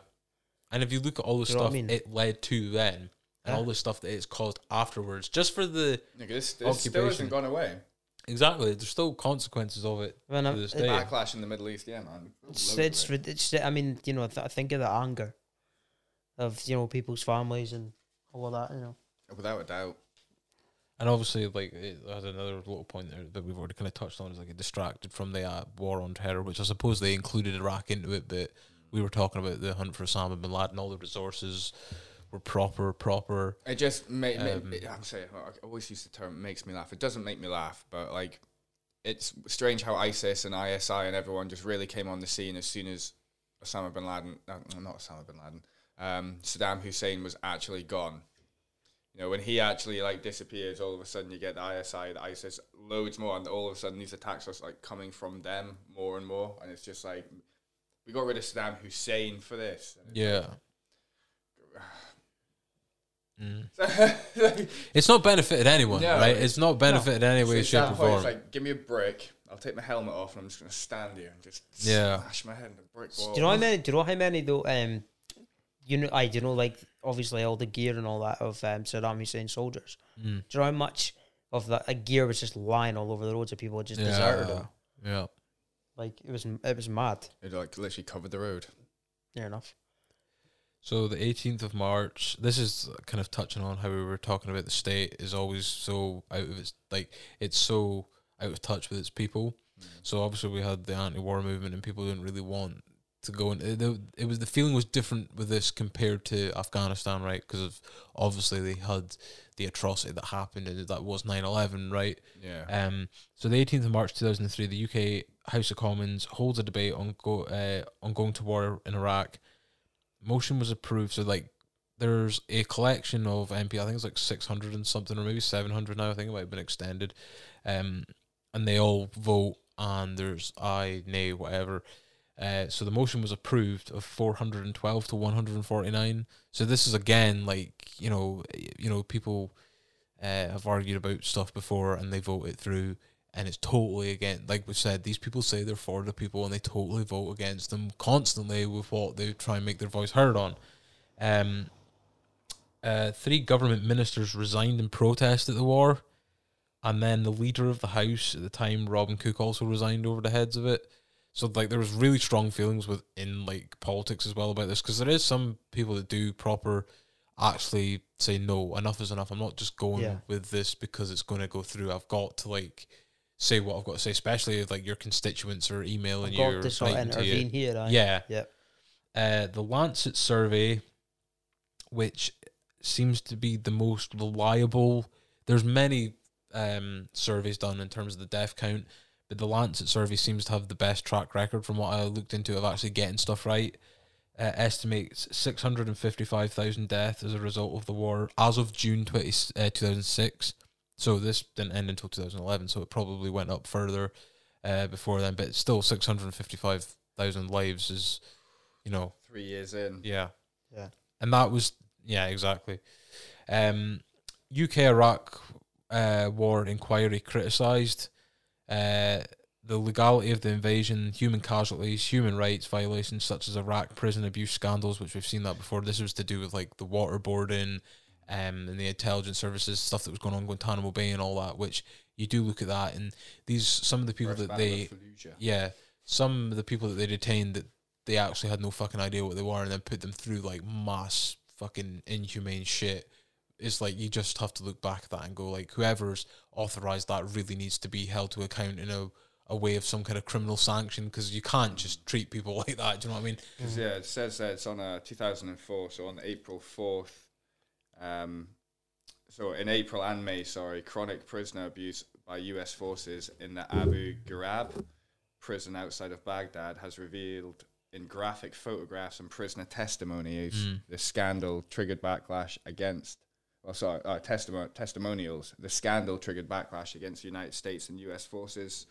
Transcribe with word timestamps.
And 0.70 0.82
if 0.82 0.92
you 0.92 1.00
look 1.00 1.18
at 1.18 1.24
all 1.24 1.38
the 1.38 1.46
Do 1.46 1.52
you 1.52 1.58
stuff 1.58 1.70
I 1.70 1.72
mean? 1.72 1.90
it 1.90 2.12
led 2.12 2.42
to 2.42 2.70
then, 2.70 2.94
and 2.94 3.10
Yeah. 3.46 3.56
all 3.56 3.64
the 3.64 3.74
stuff 3.74 4.00
that 4.00 4.12
it's 4.12 4.26
caused 4.26 4.58
afterwards, 4.70 5.28
just 5.28 5.54
for 5.54 5.66
the 5.66 6.00
Nigga, 6.18 6.28
this, 6.28 6.52
this 6.54 6.80
still 6.80 7.04
hasn't 7.04 7.30
gone 7.30 7.44
away. 7.46 7.78
exactly, 8.26 8.74
there's 8.74 8.88
still 8.90 9.14
consequences 9.14 9.84
of 9.86 10.02
it 10.02 10.18
When 10.26 10.44
to 10.44 10.50
I'm- 10.50 10.58
this 10.60 10.74
it- 10.74 10.78
day. 10.82 10.88
Backlash 10.88 11.34
in 11.34 11.40
the 11.40 11.46
Middle 11.46 11.68
East, 11.70 11.86
yeah, 11.88 12.00
man. 12.02 12.34
It's, 12.50 12.76
Loads 12.76 12.78
it's, 12.78 13.10
it. 13.10 13.28
it's 13.28 13.54
I 13.54 13.70
mean, 13.70 13.98
you 14.04 14.12
know, 14.12 14.26
th- 14.26 14.38
I 14.44 14.48
think 14.48 14.72
of 14.72 14.80
the 14.80 14.90
anger 14.90 15.34
of 16.36 16.62
you 16.66 16.76
know 16.76 16.86
people's 16.86 17.22
families 17.22 17.72
and 17.72 17.92
all 18.32 18.46
of 18.46 18.52
that. 18.52 18.74
You 18.74 18.80
know, 18.82 18.96
without 19.34 19.60
a 19.60 19.64
doubt. 19.64 19.96
And 21.00 21.08
obviously, 21.08 21.46
like 21.46 21.72
it 21.72 21.98
has 22.08 22.24
another 22.24 22.56
little 22.56 22.84
point 22.84 23.10
there 23.10 23.24
that 23.32 23.44
we've 23.44 23.56
already 23.56 23.74
kind 23.74 23.86
of 23.86 23.94
touched 23.94 24.20
on 24.20 24.32
is 24.32 24.38
like 24.38 24.50
it 24.50 24.56
distracted 24.56 25.12
from 25.12 25.32
the 25.32 25.44
uh, 25.44 25.64
war 25.78 26.00
on 26.02 26.12
terror, 26.14 26.42
which 26.42 26.58
I 26.60 26.64
suppose 26.64 26.98
they 26.98 27.14
included 27.14 27.54
Iraq 27.54 27.90
into 27.90 28.12
it, 28.12 28.26
but 28.26 28.50
we 28.90 29.00
were 29.00 29.08
talking 29.08 29.40
about 29.44 29.60
the 29.60 29.74
hunt 29.74 29.94
for 29.94 30.04
Osama 30.04 30.40
bin 30.40 30.50
Laden. 30.50 30.78
All 30.78 30.90
the 30.90 30.96
resources 30.96 31.72
were 32.32 32.40
proper, 32.40 32.92
proper. 32.92 33.56
It 33.66 33.76
just 33.76 34.10
ma- 34.10 34.32
ma- 34.38 34.50
Um, 34.50 34.72
it- 34.72 34.88
I'm 34.88 35.02
saying 35.04 35.28
I 35.32 35.50
always 35.62 35.88
use 35.88 36.02
the 36.02 36.08
term 36.08 36.42
makes 36.42 36.66
me 36.66 36.74
laugh. 36.74 36.92
It 36.92 36.98
doesn't 36.98 37.22
make 37.24 37.38
me 37.40 37.46
laugh, 37.48 37.84
but 37.90 38.12
like 38.12 38.40
it's 39.04 39.32
strange 39.46 39.82
how 39.82 39.94
ISIS 39.94 40.44
and 40.44 40.54
ISI 40.54 40.92
and 41.06 41.14
everyone 41.14 41.48
just 41.48 41.64
really 41.64 41.86
came 41.86 42.08
on 42.08 42.18
the 42.18 42.26
scene 42.26 42.56
as 42.56 42.66
soon 42.66 42.88
as 42.88 43.12
Osama 43.64 43.94
bin 43.94 44.04
Laden, 44.04 44.38
uh, 44.48 44.54
not 44.80 44.98
Osama 44.98 45.24
bin 45.26 45.36
Laden, 45.38 45.62
um, 45.98 46.38
Saddam 46.42 46.80
Hussein 46.82 47.22
was 47.22 47.36
actually 47.44 47.84
gone. 47.84 48.22
You 49.14 49.20
know, 49.24 49.30
when 49.30 49.40
he 49.40 49.58
actually 49.58 50.00
like 50.00 50.22
disappears, 50.22 50.80
all 50.80 50.94
of 50.94 51.00
a 51.00 51.04
sudden 51.06 51.30
you 51.30 51.38
get 51.38 51.56
the 51.56 51.80
ISI, 51.80 52.12
the 52.12 52.22
ISIS, 52.22 52.60
loads 52.78 53.18
more, 53.18 53.36
and 53.36 53.46
all 53.48 53.66
of 53.68 53.72
a 53.72 53.78
sudden 53.78 53.98
these 53.98 54.12
attacks 54.12 54.46
are 54.46 54.54
like 54.64 54.80
coming 54.82 55.10
from 55.10 55.42
them 55.42 55.76
more 55.92 56.16
and 56.18 56.26
more, 56.26 56.56
and 56.62 56.70
it's 56.70 56.82
just 56.82 57.04
like 57.04 57.24
we 58.06 58.12
got 58.12 58.26
rid 58.26 58.36
of 58.36 58.42
Saddam 58.44 58.78
Hussein 58.78 59.40
for 59.40 59.56
this. 59.56 59.96
Yeah. 60.14 60.46
Mm. 63.40 63.68
It's 64.94 65.08
not 65.08 65.22
benefited 65.22 65.66
anyone, 65.66 66.02
No, 66.02 66.16
right? 66.18 66.30
it's- 66.30 66.44
It's 66.44 66.58
not 66.58 66.78
benefited 66.78 67.22
in 67.22 67.28
any 67.30 67.44
way, 67.44 67.50
So 67.50 67.58
at 67.58 67.66
shape, 67.66 67.80
that 67.80 67.84
or 67.84 67.96
point, 67.96 67.98
form. 67.98 68.14
It's 68.16 68.24
like, 68.24 68.50
give 68.50 68.62
me 68.64 68.70
a 68.70 68.74
brick. 68.74 69.30
I'll 69.50 69.56
take 69.58 69.76
my 69.76 69.82
helmet 69.82 70.12
off, 70.14 70.34
and 70.34 70.42
I'm 70.42 70.48
just 70.48 70.60
gonna 70.60 70.70
stand 70.72 71.16
here 71.16 71.30
and 71.32 71.42
just 71.42 71.62
Yeah. 71.80 72.20
smash 72.22 72.44
my 72.44 72.54
head 72.54 72.70
in 72.70 72.76
the 72.76 72.82
brick 72.94 73.14
do 73.14 73.22
wall. 73.22 73.34
you 73.36 73.42
know 73.42 73.50
how 73.50 73.56
many? 73.56 73.78
Do 73.78 73.90
you 73.92 73.96
know 73.98 74.02
how 74.04 74.14
many 74.14 74.40
though? 74.42 74.64
Um, 74.64 75.04
you 75.86 75.96
know, 75.98 76.08
I 76.12 76.26
do 76.26 76.36
you 76.38 76.40
know 76.42 76.52
like 76.52 76.76
obviously 77.08 77.42
all 77.42 77.56
the 77.56 77.66
gear 77.66 77.96
and 77.96 78.06
all 78.06 78.20
that 78.20 78.40
of 78.40 78.62
um, 78.64 78.84
Saddam 78.84 79.18
Hussein 79.18 79.48
soldiers. 79.48 79.96
Mm. 80.20 80.24
Do 80.24 80.44
you 80.50 80.60
know 80.60 80.64
how 80.64 80.70
much 80.72 81.14
of 81.50 81.66
that 81.68 81.88
uh, 81.88 81.94
gear 81.94 82.26
was 82.26 82.40
just 82.40 82.56
lying 82.56 82.96
all 82.96 83.10
over 83.12 83.24
the 83.24 83.34
roads 83.34 83.52
of 83.52 83.58
people 83.58 83.82
just 83.82 84.00
deserted 84.00 84.48
them? 84.48 84.68
yeah. 85.04 85.26
Like 85.96 86.20
it 86.24 86.30
was, 86.30 86.44
it 86.44 86.76
was 86.76 86.88
mad. 86.88 87.26
It 87.42 87.52
like 87.52 87.76
literally 87.76 88.04
covered 88.04 88.30
the 88.30 88.38
road. 88.38 88.66
Fair 89.34 89.46
enough. 89.46 89.74
So 90.80 91.08
the 91.08 91.16
18th 91.16 91.62
of 91.62 91.74
March, 91.74 92.36
this 92.40 92.56
is 92.56 92.88
kind 93.06 93.20
of 93.20 93.30
touching 93.30 93.62
on 93.64 93.78
how 93.78 93.90
we 93.90 94.04
were 94.04 94.16
talking 94.16 94.50
about 94.50 94.64
the 94.64 94.70
state 94.70 95.16
is 95.18 95.34
always 95.34 95.66
so 95.66 96.22
out 96.30 96.42
of 96.42 96.58
its 96.58 96.72
like 96.90 97.10
it's 97.40 97.58
so 97.58 98.06
out 98.40 98.52
of 98.52 98.62
touch 98.62 98.90
with 98.90 98.98
its 98.98 99.10
people. 99.10 99.56
So 100.02 100.22
obviously 100.22 100.50
we 100.50 100.62
had 100.62 100.84
the 100.84 100.94
anti-war 100.94 101.42
movement 101.42 101.74
and 101.74 101.82
people 101.82 102.06
didn't 102.06 102.22
really 102.22 102.40
want 102.40 102.82
to 103.22 103.32
go 103.32 103.52
in. 103.52 103.60
It, 103.60 103.82
it 104.16 104.26
was 104.26 104.38
the 104.38 104.46
feeling 104.46 104.74
was 104.74 104.84
different 104.84 105.34
with 105.34 105.48
this 105.48 105.70
compared 105.70 106.24
to 106.26 106.56
Afghanistan, 106.56 107.22
right? 107.22 107.40
Because 107.40 107.62
of 107.62 107.80
obviously 108.14 108.60
they 108.60 108.80
had 108.80 109.16
the 109.56 109.66
atrocity 109.66 110.12
that 110.12 110.26
happened 110.26 110.68
and 110.68 110.86
that 110.86 111.04
was 111.04 111.24
9/11, 111.24 111.92
right? 111.92 112.20
Yeah. 112.40 112.64
Um, 112.68 113.08
so 113.34 113.48
the 113.48 113.64
18th 113.64 113.86
of 113.86 113.90
March 113.90 114.14
2003, 114.14 114.66
the 114.66 114.84
UK 114.84 115.24
House 115.52 115.70
of 115.70 115.76
Commons 115.76 116.24
holds 116.26 116.58
a 116.58 116.62
debate 116.62 116.94
on 116.94 117.14
go 117.22 117.44
uh, 117.44 117.82
on 118.02 118.12
going 118.12 118.32
to 118.34 118.44
war 118.44 118.80
in 118.86 118.94
Iraq. 118.94 119.38
Motion 120.22 120.58
was 120.58 120.70
approved. 120.70 121.12
So 121.12 121.22
like, 121.22 121.50
there's 121.98 122.40
a 122.48 122.64
collection 122.64 123.26
of 123.26 123.50
MP. 123.50 123.80
I 123.80 123.84
think 123.84 123.94
it's 123.94 124.04
like 124.04 124.18
600 124.18 124.74
and 124.74 124.86
something, 124.86 125.18
or 125.18 125.22
maybe 125.22 125.40
700 125.40 125.96
now. 125.96 126.10
I 126.10 126.14
think 126.14 126.28
it 126.28 126.32
might 126.32 126.40
have 126.40 126.50
been 126.50 126.58
extended. 126.58 127.14
Um, 127.64 128.04
and 128.54 128.66
they 128.66 128.78
all 128.78 129.10
vote, 129.16 129.56
and 129.76 130.16
there's 130.16 130.52
aye, 130.60 131.02
nay, 131.06 131.32
whatever. 131.32 131.82
Uh, 132.40 132.68
so 132.68 132.84
the 132.84 132.90
motion 132.90 133.20
was 133.20 133.32
approved 133.32 133.90
of 133.90 134.04
412 134.04 135.08
to 135.08 135.16
149. 135.16 136.26
So 136.52 136.64
this 136.64 136.86
is 136.86 136.94
again 136.94 137.44
like 137.46 137.72
you 137.98 138.10
know, 138.10 138.44
you 138.78 138.88
know, 138.88 139.02
people 139.02 139.52
uh, 140.22 140.48
have 140.48 140.66
argued 140.66 140.96
about 140.96 141.24
stuff 141.24 141.52
before 141.52 141.94
and 141.94 142.12
they 142.12 142.20
vote 142.20 142.48
it 142.48 142.56
through. 142.56 142.96
and 143.34 143.46
it's 143.46 143.58
totally 143.58 144.10
again 144.10 144.40
like 144.48 144.66
we 144.66 144.74
said 144.74 145.04
these 145.04 145.18
people 145.18 145.42
say 145.42 145.62
they're 145.62 145.76
for 145.76 146.02
the 146.02 146.12
people 146.12 146.44
and 146.44 146.52
they 146.52 146.58
totally 146.58 147.04
vote 147.04 147.30
against 147.30 147.70
them 147.70 147.90
constantly 147.98 148.64
with 148.66 148.90
what 148.90 149.16
they 149.16 149.32
try 149.32 149.56
and 149.56 149.66
make 149.66 149.78
their 149.78 149.88
voice 149.88 150.12
heard 150.12 150.36
on 150.36 150.54
um 151.20 151.66
uh 152.82 153.10
three 153.12 153.38
government 153.38 153.84
ministers 153.84 154.34
resigned 154.34 154.80
in 154.80 154.88
protest 154.88 155.48
at 155.48 155.54
the 155.54 155.62
war 155.62 155.98
and 156.82 157.02
then 157.02 157.22
the 157.22 157.30
leader 157.30 157.68
of 157.68 157.80
the 157.80 157.88
house 157.88 158.34
at 158.34 158.42
the 158.42 158.48
time 158.48 158.86
robin 158.88 159.16
cook 159.16 159.38
also 159.40 159.64
resigned 159.66 160.06
over 160.06 160.22
the 160.22 160.30
heads 160.30 160.56
of 160.56 160.64
it 160.66 160.86
so 161.38 161.48
like 161.54 161.68
there 161.68 161.78
was 161.78 161.92
really 161.92 162.18
strong 162.18 162.50
feelings 162.50 162.88
within 162.88 163.46
like 163.46 163.78
politics 163.78 164.26
as 164.26 164.34
well 164.34 164.50
about 164.50 164.66
this 164.66 164.82
because 164.82 164.98
there 164.98 165.08
is 165.08 165.22
some 165.24 165.56
people 165.70 165.94
that 165.94 166.08
do 166.08 166.32
proper 166.32 166.84
actually 167.40 168.00
say 168.18 168.38
no 168.38 168.74
enough 168.76 169.00
is 169.00 169.12
enough 169.12 169.30
i'm 169.30 169.38
not 169.38 169.56
just 169.56 169.76
going 169.76 170.02
Yeah. 170.02 170.16
with 170.26 170.50
this 170.50 170.74
because 170.74 171.12
it's 171.12 171.22
going 171.22 171.40
to 171.40 171.46
go 171.46 171.62
through 171.62 171.92
i've 171.92 172.08
got 172.08 172.36
to 172.38 172.48
like 172.48 172.88
say 173.36 173.60
what 173.60 173.78
i've 173.78 173.84
got 173.84 173.92
to 173.92 173.98
say 174.00 174.10
especially 174.10 174.58
if 174.58 174.70
like 174.72 174.84
your 174.84 174.96
constituents 174.96 175.70
are 175.70 175.84
emailing 175.84 176.32
I've 176.32 176.38
you 176.52 176.58
or 176.58 176.62
to 176.62 176.70
sort 176.70 176.90
of 176.90 176.96
to 177.12 177.24
you 177.24 177.32
intervene 177.34 177.50
here. 177.50 177.78
Aye. 177.78 177.90
yeah 177.90 178.20
Yep. 178.28 178.50
uh, 179.14 179.46
the 179.46 179.62
Lancet 179.62 180.16
survey, 180.16 180.80
which 181.90 182.32
seems 182.82 183.20
to 183.22 183.36
be 183.36 183.56
the 183.56 183.70
most 183.70 184.14
reliable. 184.14 185.06
There's 185.46 185.64
many 185.64 186.14
um, 186.54 187.08
surveys 187.12 187.58
done 187.58 187.80
in 187.80 187.88
terms 187.88 188.14
of 188.14 188.20
the 188.20 188.26
death 188.26 188.56
count, 188.56 188.86
but 189.28 189.38
the 189.38 189.46
Lancet 189.46 189.88
survey 189.88 190.16
seems 190.16 190.44
to 190.46 190.52
have 190.52 190.68
the 190.68 190.74
best 190.74 191.04
track 191.04 191.34
record 191.34 191.64
from 191.64 191.76
what 191.76 191.92
I 191.92 192.04
looked 192.04 192.32
into 192.34 192.56
of 192.56 192.64
actually 192.64 192.90
getting 192.90 193.18
stuff 193.18 193.44
right. 193.46 193.76
Uh, 194.38 194.52
estimates 194.54 195.26
655,000 195.32 196.88
deaths 196.88 197.24
as 197.24 197.34
a 197.34 197.40
result 197.40 197.74
of 197.76 197.86
the 197.86 197.92
war 197.92 198.30
as 198.38 198.56
of 198.56 198.72
June 198.72 199.04
20, 199.04 199.28
uh, 199.56 199.68
2006. 199.70 200.54
So 200.96 201.18
this 201.18 201.42
didn't 201.56 201.72
end 201.72 201.90
until 201.90 202.08
2011, 202.08 202.68
so 202.68 202.82
it 202.82 202.88
probably 202.90 203.30
went 203.30 203.50
up 203.50 203.66
further 203.66 204.12
uh, 204.64 204.86
before 204.86 205.20
then, 205.20 205.34
but 205.34 205.54
still 205.56 205.82
655,000 205.82 207.50
lives 207.50 207.90
is, 207.90 208.20
you 208.84 208.90
know, 208.90 209.12
Three 209.28 209.44
years 209.44 209.74
in. 209.74 210.00
yeah. 210.04 210.28
Yeah. 210.74 210.88
And 211.20 211.32
that 211.32 211.50
was 211.50 211.72
yeah, 212.04 212.26
exactly. 212.26 212.78
Um 213.48 214.00
UK 214.52 214.78
Iraq 214.78 215.40
uh 215.90 216.30
war 216.32 216.64
inquiry 216.66 217.20
criticised 217.20 218.08
uh 218.68 219.20
the 219.64 219.76
legality 219.76 220.30
of 220.30 220.40
the 220.40 220.48
invasion, 220.48 221.12
human 221.12 221.40
casualties, 221.40 222.06
human 222.06 222.38
rights 222.38 222.66
violations 222.66 223.22
such 223.22 223.48
as 223.48 223.56
Iraq 223.56 223.94
prison 223.94 224.24
abuse 224.24 224.50
scandals, 224.50 224.98
which 224.98 225.14
we've 225.14 225.26
seen 225.26 225.42
that 225.42 225.58
before. 225.58 225.82
This 225.82 226.00
was 226.00 226.14
to 226.14 226.24
do 226.24 226.40
with 226.40 226.54
like 226.54 226.76
the 226.78 226.86
waterboarding 226.86 227.80
um 228.30 228.68
and 228.68 228.78
the 228.78 228.88
intelligence 228.88 229.38
services 229.38 229.80
stuff 229.80 230.04
that 230.04 230.10
was 230.10 230.18
going 230.18 230.34
on 230.34 230.42
in 230.42 230.46
Guantanamo 230.46 230.90
Bay 230.90 231.10
and 231.10 231.20
all 231.20 231.40
that, 231.40 231.58
which 231.58 231.84
you 232.16 232.26
do 232.26 232.42
look 232.42 232.62
at 232.62 232.68
that 232.68 232.94
and 232.94 233.14
these 233.46 233.66
some 233.66 234.00
of 234.00 234.06
the 234.06 234.14
people 234.14 234.34
First 234.34 234.48
that 234.48 234.58
they 234.58 234.88
yeah, 235.38 235.70
some 236.04 236.50
of 236.50 236.56
the 236.56 236.64
people 236.64 236.88
that 236.88 236.94
they 236.94 237.06
detained 237.06 237.54
that 237.54 237.66
they 238.08 238.16
actually 238.16 238.48
had 238.50 238.60
no 238.60 238.70
fucking 238.70 239.00
idea 239.00 239.24
what 239.24 239.36
they 239.36 239.42
were, 239.42 239.62
and 239.62 239.70
then 239.70 239.80
put 239.80 240.00
them 240.00 240.12
through 240.12 240.38
like 240.38 240.62
mass 240.64 241.36
fucking 241.56 242.02
inhumane 242.06 242.64
shit. 242.64 243.06
It's 243.58 243.80
like 243.80 243.98
you 243.98 244.08
just 244.08 244.38
have 244.38 244.52
to 244.54 244.64
look 244.64 244.80
back 244.82 245.00
at 245.04 245.10
that 245.10 245.24
and 245.24 245.34
go 245.34 245.50
like, 245.50 245.72
whoever's 245.72 246.26
authorized 246.52 247.08
that 247.08 247.24
really 247.34 247.56
needs 247.56 247.78
to 247.78 247.88
be 247.88 248.06
held 248.06 248.30
to 248.32 248.42
account 248.42 248.78
in 248.78 248.90
a 248.90 249.08
a 249.50 249.56
way 249.56 249.76
of 249.76 249.84
some 249.84 250.04
kind 250.04 250.18
of 250.18 250.26
criminal 250.26 250.58
sanction 250.58 251.04
because 251.06 251.34
you 251.34 251.40
can't 251.40 251.74
just 251.76 252.04
treat 252.04 252.28
people 252.30 252.56
like 252.68 252.76
that. 252.76 253.00
Do 253.00 253.08
you 253.08 253.14
know 253.14 253.18
what 253.18 253.22
I 253.22 253.30
mean? 253.30 253.38
'Cause, 253.58 253.78
yeah, 253.78 253.96
it 253.96 254.04
says 254.04 254.36
that 254.38 254.50
it's 254.52 254.66
on 254.66 254.78
uh, 254.78 255.00
2004, 255.00 255.90
so 255.90 256.06
on 256.06 256.20
April 256.22 256.60
4th. 256.60 257.10
Um, 257.98 258.48
so 259.30 259.52
in 259.52 259.68
April 259.70 260.02
and 260.04 260.22
May, 260.22 260.44
sorry, 260.44 260.82
chronic 260.82 261.26
prisoner 261.26 261.64
abuse 261.64 262.04
by 262.26 262.36
U.S. 262.38 262.74
forces 262.74 263.30
in 263.40 263.54
the 263.54 263.74
Abu 263.74 264.16
Ghraib 264.26 264.84
prison 265.40 265.76
outside 265.76 266.12
of 266.12 266.22
Baghdad 266.26 266.76
has 266.78 266.98
revealed 266.98 267.64
in 267.94 268.06
graphic 268.06 268.54
photographs 268.54 269.18
and 269.20 269.30
prisoner 269.30 269.64
testimonies 269.64 270.54
Mm. 270.66 270.80
the 270.90 270.98
scandal 270.98 271.64
triggered 271.70 272.02
backlash 272.02 272.58
against. 272.66 273.18
Well, 273.68 273.74
sorry, 273.74 274.00
uh, 274.06 274.18
testimo- 274.18 274.72
testimonials. 274.72 275.54
The 275.58 275.68
scandal 275.68 276.16
triggered 276.16 276.48
backlash 276.48 276.94
against 276.94 277.20
the 277.20 277.28
United 277.28 277.52
States 277.52 277.90
and 277.90 278.00
U.S. 278.00 278.24
forces. 278.24 278.86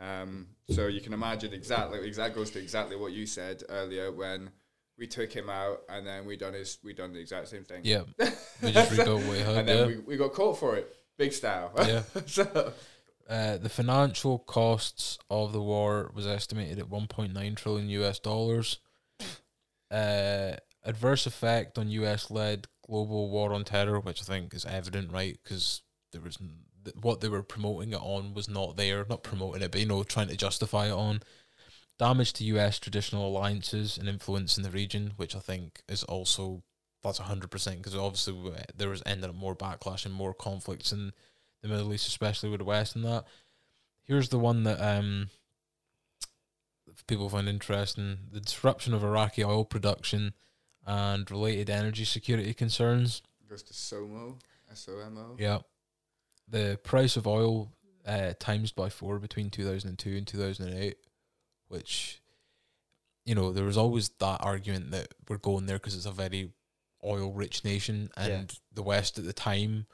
Um, 0.00 0.46
so 0.70 0.86
you 0.86 1.02
can 1.02 1.12
imagine 1.12 1.52
exactly 1.52 1.98
exact 2.08 2.34
goes 2.34 2.50
to 2.52 2.58
exactly 2.58 2.96
what 2.96 3.12
you 3.12 3.26
said 3.26 3.62
earlier 3.68 4.10
when 4.10 4.48
we 4.96 5.06
took 5.06 5.30
him 5.30 5.50
out 5.50 5.82
and 5.90 6.06
then 6.06 6.24
we 6.24 6.38
done 6.38 6.54
his 6.54 6.78
we 6.82 6.94
done 6.94 7.12
the 7.12 7.20
exact 7.20 7.48
same 7.48 7.64
thing. 7.64 7.82
Yeah, 7.84 8.04
we 8.62 8.72
just 8.72 8.96
what 8.96 9.08
we 9.28 9.40
had. 9.40 9.56
and 9.58 9.68
then 9.68 9.76
Yeah. 9.76 9.84
we, 9.86 9.98
we 9.98 10.16
got 10.16 10.32
caught 10.32 10.56
for 10.58 10.74
it, 10.76 10.96
big 11.18 11.34
style. 11.34 11.70
Yeah. 11.86 12.02
so 12.24 12.72
Uh, 13.28 13.58
the 13.58 13.68
financial 13.68 14.38
costs 14.38 15.18
of 15.28 15.52
the 15.52 15.60
war 15.60 16.10
was 16.14 16.26
estimated 16.26 16.78
at 16.78 16.86
1.9 16.86 17.56
trillion 17.56 17.90
US 17.90 18.18
dollars. 18.18 18.78
Uh, 19.90 20.54
adverse 20.82 21.26
effect 21.26 21.76
on 21.78 21.88
US 21.90 22.30
led 22.30 22.68
global 22.92 23.30
war 23.30 23.54
on 23.54 23.64
terror, 23.64 23.98
which 23.98 24.20
I 24.20 24.24
think 24.24 24.52
is 24.52 24.66
evident, 24.66 25.10
right? 25.12 25.38
Because 25.42 25.80
there 26.12 26.20
was 26.20 26.38
what 27.00 27.20
they 27.20 27.28
were 27.28 27.42
promoting 27.42 27.92
it 27.92 28.00
on 28.02 28.34
was 28.34 28.48
not 28.48 28.76
there, 28.76 29.06
not 29.08 29.22
promoting 29.22 29.62
it, 29.62 29.70
but 29.70 29.80
you 29.80 29.86
know, 29.86 30.02
trying 30.02 30.28
to 30.28 30.36
justify 30.36 30.88
it 30.88 30.92
on. 30.92 31.20
Damage 31.98 32.34
to 32.34 32.44
US 32.44 32.78
traditional 32.78 33.26
alliances 33.26 33.96
and 33.96 34.08
influence 34.08 34.58
in 34.58 34.62
the 34.62 34.70
region, 34.70 35.12
which 35.16 35.34
I 35.34 35.38
think 35.38 35.82
is 35.88 36.04
also 36.04 36.62
that's 37.02 37.18
hundred 37.18 37.50
percent 37.50 37.78
because 37.78 37.96
obviously 37.96 38.34
there 38.76 38.90
was 38.90 39.02
ended 39.06 39.30
up 39.30 39.36
more 39.36 39.56
backlash 39.56 40.04
and 40.04 40.14
more 40.14 40.34
conflicts 40.34 40.92
in 40.92 41.12
the 41.62 41.68
Middle 41.68 41.94
East, 41.94 42.08
especially 42.08 42.50
with 42.50 42.58
the 42.58 42.64
West 42.64 42.94
and 42.94 43.04
that. 43.04 43.24
Here's 44.04 44.28
the 44.28 44.38
one 44.38 44.64
that 44.64 44.80
um 44.80 45.30
people 47.06 47.30
find 47.30 47.48
interesting: 47.48 48.18
the 48.30 48.40
disruption 48.40 48.92
of 48.92 49.02
Iraqi 49.02 49.42
oil 49.42 49.64
production 49.64 50.34
and 50.86 51.30
related 51.30 51.70
energy 51.70 52.04
security 52.04 52.54
concerns. 52.54 53.22
goes 53.48 53.62
to 53.62 53.72
SOMO, 53.74 54.36
S 54.70 54.88
O 54.90 54.98
M 54.98 55.18
O. 55.18 55.36
Yeah, 55.38 55.58
the 56.48 56.78
price 56.82 57.16
of 57.16 57.26
oil 57.26 57.70
uh, 58.06 58.32
times 58.38 58.72
by 58.72 58.88
four 58.88 59.18
between 59.18 59.50
two 59.50 59.64
thousand 59.64 59.90
and 59.90 59.98
two 59.98 60.16
and 60.16 60.26
two 60.26 60.38
thousand 60.38 60.68
and 60.68 60.78
eight, 60.78 60.96
which 61.68 62.20
you 63.24 63.34
know 63.34 63.52
there 63.52 63.64
was 63.64 63.76
always 63.76 64.08
that 64.20 64.38
argument 64.40 64.90
that 64.90 65.08
we're 65.28 65.36
going 65.38 65.66
there 65.66 65.76
because 65.78 65.94
it's 65.94 66.06
a 66.06 66.12
very 66.12 66.50
oil-rich 67.04 67.64
nation, 67.64 68.10
and 68.16 68.50
Yeah. 68.52 68.58
the 68.74 68.82
West 68.82 69.18
at 69.18 69.24
the 69.24 69.32
time, 69.32 69.86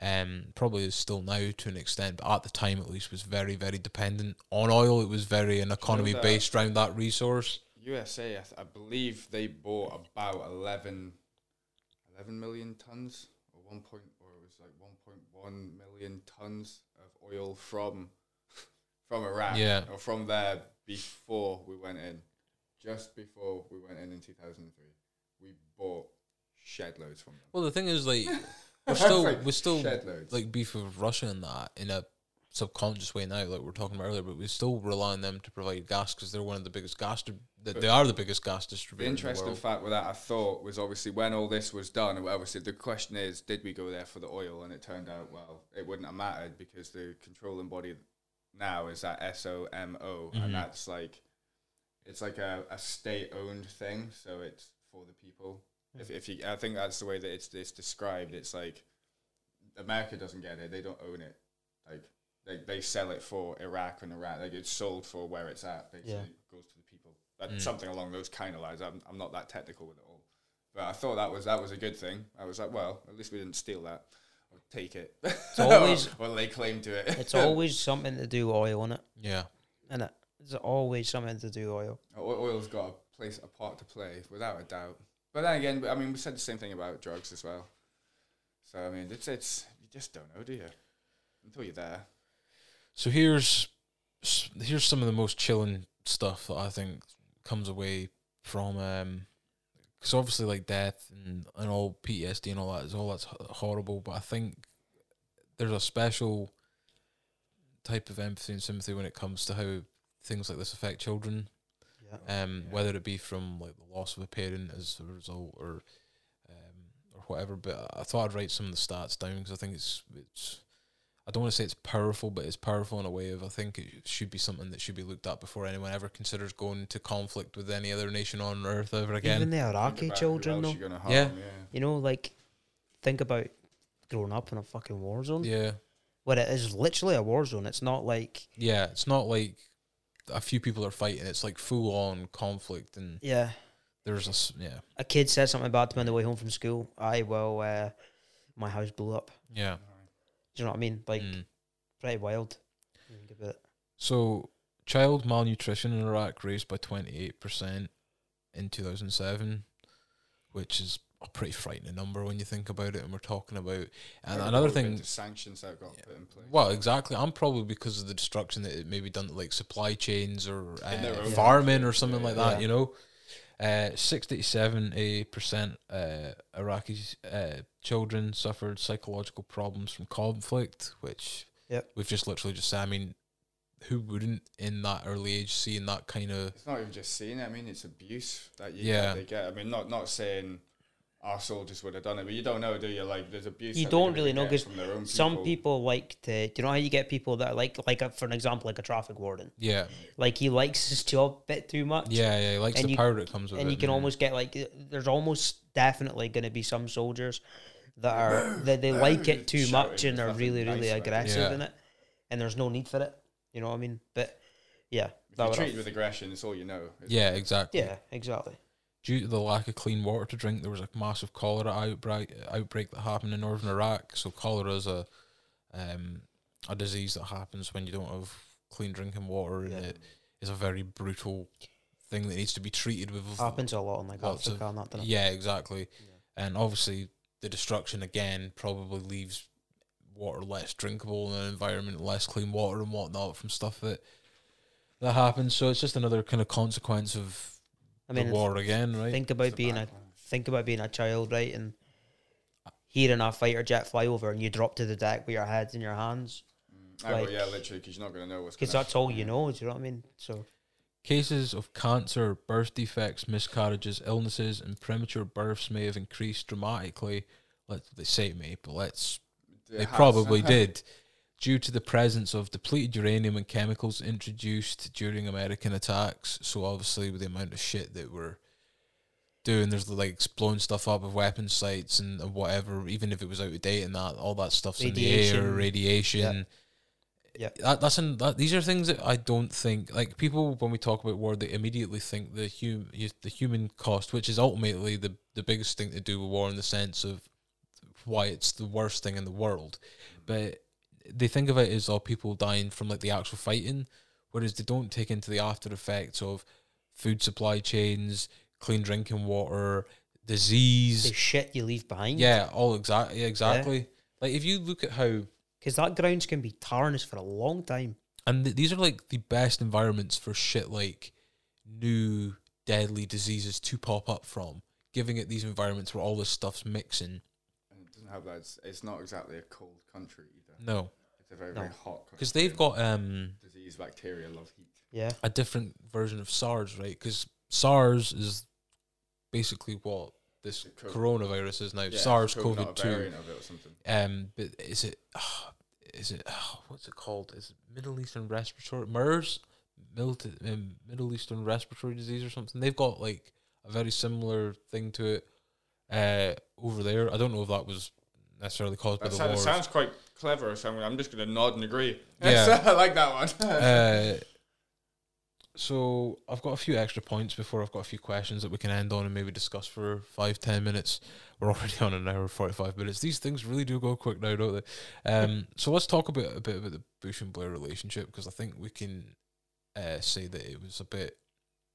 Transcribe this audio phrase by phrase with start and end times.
[0.00, 3.22] um, probably is still now to an extent, but at the time at least was
[3.22, 5.00] very very dependent on oil.
[5.00, 7.60] It was very an economy based around that resource.
[7.82, 11.12] USA, I, th- I believe they bought about 11,
[12.14, 16.80] 11 million tons, or one point, or it was like one point one million tons
[16.98, 18.10] of oil from
[19.08, 19.84] from Iraq, Yeah.
[19.90, 22.20] or from there before we went in,
[22.82, 24.94] just before we went in in two thousand and three,
[25.40, 26.06] we bought
[26.64, 27.42] shed loads from them.
[27.52, 28.26] Well, the thing is, like,
[28.86, 30.32] we're still Like, we're still shed loads.
[30.32, 32.02] like beef with Russia and that in a
[32.50, 35.38] subconscious way now, like we were talking about earlier, but we still rely on them
[35.40, 37.22] to provide gas because they're one of the biggest gas.
[37.22, 37.34] Di-
[37.64, 39.08] that they are the biggest gas The distributors.
[39.08, 39.58] in the interesting world.
[39.58, 42.72] fact with that, I thought, was obviously when all this was done, and obviously the
[42.72, 44.62] question is, did we go there for the oil?
[44.62, 47.94] And it turned out, well, it wouldn't have mattered because the controlling body
[48.58, 50.44] now is that SOMO, Mhm.
[50.44, 51.22] and that's like,
[52.06, 55.62] it's like a, a state owned thing, so it's for the people.
[55.98, 58.34] If, if you, I think that's the way that it's, it's described.
[58.34, 58.84] It's like
[59.76, 61.36] America doesn't get it; they don't own it.
[61.90, 62.02] Like
[62.48, 64.40] they, they sell it for Iraq and Iraq.
[64.40, 65.92] Like it's sold for where it's at.
[65.92, 66.22] Basically, Yeah.
[66.22, 67.12] it goes to the people.
[67.38, 67.60] That's Mm.
[67.60, 68.82] something along those kind of lines.
[68.82, 70.22] I'm, I'm not that technical with it all,
[70.74, 72.24] but I thought that was that was a good thing.
[72.38, 74.06] I was like, well, at least we didn't steal that
[74.50, 75.14] or take it.
[75.22, 77.18] It's always- or, lay claim to it.
[77.18, 79.00] It's always something to do with oil, is it?
[79.20, 79.42] Yeah,
[79.90, 80.10] And it?
[80.40, 82.00] It's always something to do with oil.
[82.16, 84.98] O- Oil's got a place, a part to play, without a doubt.
[85.34, 87.66] But then again, I mean, we said the same thing about drugs as well.
[88.64, 90.64] So I mean, it's it's you just don't know, do you?
[91.44, 92.06] Until you're there.
[92.98, 93.68] So here's
[94.60, 97.04] here's some of the most chilling stuff that I think
[97.44, 98.08] comes away
[98.42, 99.26] from um
[100.00, 104.00] because obviously like death and, and all PTSD and all that is all that's horrible
[104.00, 104.66] but I think
[105.58, 106.52] there's a special
[107.84, 109.82] type of empathy and sympathy when it comes to how
[110.24, 111.48] things like this affect children
[112.04, 112.42] Yeah.
[112.42, 112.72] um Yeah.
[112.74, 115.84] whether it be from like the loss of a parent as a result or
[116.50, 119.56] um or whatever but I thought I'd write some of the stats down because I
[119.56, 120.64] think it's it's
[121.28, 123.48] I don't want to say it's powerful, but it's powerful in a way of I
[123.48, 126.86] think it should be something that should be looked at before anyone ever considers going
[126.86, 129.36] to conflict with any other nation on earth ever again.
[129.36, 130.70] Even the Iraqi children, though.
[130.70, 131.24] you're gonna harm, Yeah.
[131.36, 131.44] yeah.
[131.70, 132.32] You know, like
[133.02, 133.46] think about
[134.08, 135.44] growing up in a fucking war zone.
[135.44, 135.72] yeah,
[136.24, 137.66] Where it is literally a war zone.
[137.66, 138.84] It's not like yeah.
[138.86, 139.56] It's not like
[140.32, 141.26] a few people are fighting.
[141.26, 143.50] It's like full on conflict, and yeah,
[144.06, 146.36] there's a s- yeah, a kid said something bad to me on the way home
[146.36, 146.90] from school.
[146.96, 147.90] I well, uh,
[148.56, 149.30] my house blew up.
[149.54, 149.76] yeah.
[150.58, 151.04] Do you know what I mean?
[151.06, 151.44] Like Mm.
[152.00, 152.56] pretty wild.
[153.08, 153.60] think about it.
[153.96, 154.50] So
[154.86, 157.90] child malnutrition in Iraq raised by twenty eight percent
[158.52, 159.64] in two thousand seven,
[160.50, 163.04] which is a pretty frightening number when you think about it.
[163.04, 163.86] And we're talking about
[164.24, 166.46] and What another thing the sanctions that got put in place.
[166.50, 167.16] Well, exactly.
[167.16, 170.74] I'm probably because of the destruction that it maybe done to like supply chains or
[170.84, 172.50] uh, own farming or something yeah, like yeah.
[172.50, 172.60] that.
[172.62, 172.94] You know,
[173.60, 176.96] uh, sixty to seventy percent uh, Iraqi
[177.30, 181.90] uh, children suffered psychological problems from conflict, which Yep.
[181.96, 182.80] we've just literally just said.
[182.82, 183.14] I mean,
[183.84, 187.38] who wouldn't in that early age seeing that kind of It's not even just seeing
[187.38, 187.44] it.
[187.44, 189.02] I mean, it's abuse that you Yeah.
[189.02, 189.46] that they get.
[189.46, 190.60] I mean, not not saying
[191.20, 193.02] our soldiers would have done it, but you don't know, do you?
[193.02, 193.76] Like, there's abuse.
[193.76, 196.46] You don't really know get 'cause from their own Some people like to.
[196.48, 198.68] Do you know how you get people that are like, like a, for an example,
[198.68, 199.50] like a traffic warden.
[199.58, 202.06] yeah, Like he likes his job a bit too much.
[202.10, 202.52] yeah, yeah.
[202.52, 203.72] He likes And the you- power that comes with and it.
[203.72, 207.40] And you can almost get like uh, there's almost definitely going to be some soldiers
[207.96, 210.88] that are that they like it too Shouting, much and they're nothing really nice really
[210.88, 210.96] it.
[211.06, 211.54] aggressive Yeah.
[211.54, 211.72] in it
[212.30, 213.12] and there's no need for it
[213.52, 214.38] you know what i mean but
[214.90, 216.90] yeah If that you treat have- it with aggression, it's all you know.
[217.08, 217.38] yeah, it?
[217.38, 217.80] exactly.
[217.80, 218.54] yeah exactly
[219.02, 222.32] due to the lack of clean water to drink, there was a massive cholera outbreak
[222.50, 224.16] outbreak that happened in northern Iraq.
[224.16, 225.06] So cholera is a
[225.74, 226.22] um,
[226.68, 228.32] a disease that happens when you don't have
[228.70, 229.78] clean drinking water, and Yeah.
[229.78, 229.98] it
[230.40, 231.48] is a very brutal
[232.10, 233.24] thing that needs to be treated with.
[233.38, 235.04] happens a lot in like Lots of- africa and that?
[235.04, 235.88] Yeah, exactly.
[236.36, 237.08] And obviously,
[237.40, 239.46] the destruction again probably leaves
[240.14, 244.00] water less drinkable and an environment less clean water and whatnot from stuff that
[245.00, 245.54] that happens.
[245.54, 247.52] So it's just another kind of consequence of
[248.08, 249.12] i mean the war again, right?
[249.12, 250.00] think about the being a backbone.
[250.16, 251.72] think about being a child right and
[252.86, 255.74] hearing a fighter jet fly over and you drop to the deck with your heads
[255.74, 256.42] in your hands
[257.04, 258.56] Ah, well, like- yeah, literally, because you're not going to know what's.
[258.56, 260.44] because gonna- that's all you know do you know what i mean so
[261.04, 267.24] Cases of cancer, birth defects, miscarriages, illnesses, and premature births may have increased dramatically.
[267.66, 269.20] Let they say may, but let's
[269.70, 269.94] It they has.
[269.94, 270.82] probably did,
[271.40, 276.38] due to the presence of depleted uranium and chemicals introduced during American attacks.
[276.42, 278.38] So obviously, with the amount of shit that we're
[279.44, 282.88] doing, there's like blowing stuff up of weapon sites and, and whatever.
[282.88, 285.42] Even if it was out of date and that, all that stuff's in the air,
[285.42, 285.54] Radiation.
[285.54, 286.46] radiation.
[287.38, 287.50] Yeah.
[287.60, 288.36] That, that's in, that.
[288.36, 291.52] These are things that I don't think like people when we talk about war, they
[291.52, 292.88] immediately think the hum
[293.22, 296.56] the human cost, which is ultimately the the biggest thing to do with war in
[296.56, 297.20] the sense of
[298.04, 299.78] why it's the worst thing in the world.
[300.26, 300.62] But
[301.12, 303.86] they think of it as all people dying from like the actual fighting,
[304.30, 306.44] whereas they don't take into the after effects of
[306.94, 308.28] food supply chains,
[308.58, 309.86] clean drinking water,
[310.26, 313.86] disease, the shit you leave behind Yeah, all exactly exactly.
[314.20, 315.22] Like if you look at how
[315.58, 317.96] because that grounds can be tarnished for a long time
[318.28, 321.12] and th- these are like the best environments for shit like
[321.66, 322.34] new
[322.66, 324.60] deadly diseases to pop up from,
[324.92, 327.22] giving it these environments where all this stuff's mixing.
[327.70, 328.36] And it doesn't have that.
[328.36, 330.58] It's, it's not exactly a cold country either.
[330.60, 330.90] No,
[331.30, 331.60] It's a very No.
[331.62, 332.10] very hot.
[332.10, 334.66] because they've got um disease, bacteria love heat.
[334.90, 336.98] yeah a different version of SARS, right?
[336.98, 338.46] Because SARS is
[339.32, 341.82] basically what this The co- coronavirus is now.
[341.82, 342.88] Yeah, SARS COVID, not a CoV two.
[342.88, 343.72] variant of it or something.
[343.86, 344.98] Um, but is it?
[345.94, 346.26] is it?
[346.68, 347.34] what's it called?
[347.36, 349.40] Is it Middle Eastern respiratory MERS?
[349.94, 352.60] Middle, um, Middle Eastern respiratory disease or something.
[352.60, 353.32] They've got like
[353.64, 355.26] a very similar thing to it
[355.90, 357.12] uh, over there.
[357.12, 357.90] I don't know if that was
[358.40, 359.42] necessarily caused by the sounds, war.
[359.44, 362.00] sounds quite clever, so I'm, I'm just going to nod and agree.
[362.20, 362.60] Yeah.
[362.66, 363.28] I like that one.
[363.48, 364.18] uh,
[365.54, 368.58] so I've got a few extra points before I've got a few questions that we
[368.58, 371.00] can end on and maybe discuss for five ten minutes.
[371.38, 373.00] We're already on an hour forty five minutes.
[373.00, 374.64] These things really do go quick now, don't
[375.04, 375.12] they?
[375.12, 378.30] Um, so let's talk about a bit about the Bush and Blair relationship because I
[378.30, 379.16] think we can
[379.76, 381.18] uh, say that it was a bit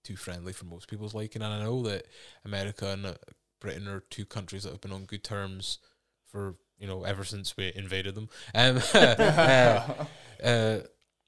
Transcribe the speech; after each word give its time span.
too 0.03 0.15
friendly 0.17 0.53
for 0.53 0.65
most 0.65 0.89
people's 0.89 1.13
liking, 1.13 1.41
and 1.41 1.53
I 1.53 1.63
know 1.63 1.83
that 1.83 2.07
America 2.45 2.89
and 2.89 3.17
Britain 3.59 3.87
are 3.87 4.01
two 4.09 4.25
countries 4.25 4.63
that 4.63 4.71
have 4.71 4.81
been 4.81 4.91
on 4.91 5.05
good 5.05 5.23
terms 5.23 5.79
for 6.25 6.55
you 6.79 6.87
know 6.87 7.03
ever 7.03 7.23
since 7.23 7.55
we 7.57 7.71
invaded 7.75 8.15
them. 8.15 8.29
Um, 8.55 8.81
uh, 8.93 10.05
uh, 10.43 10.79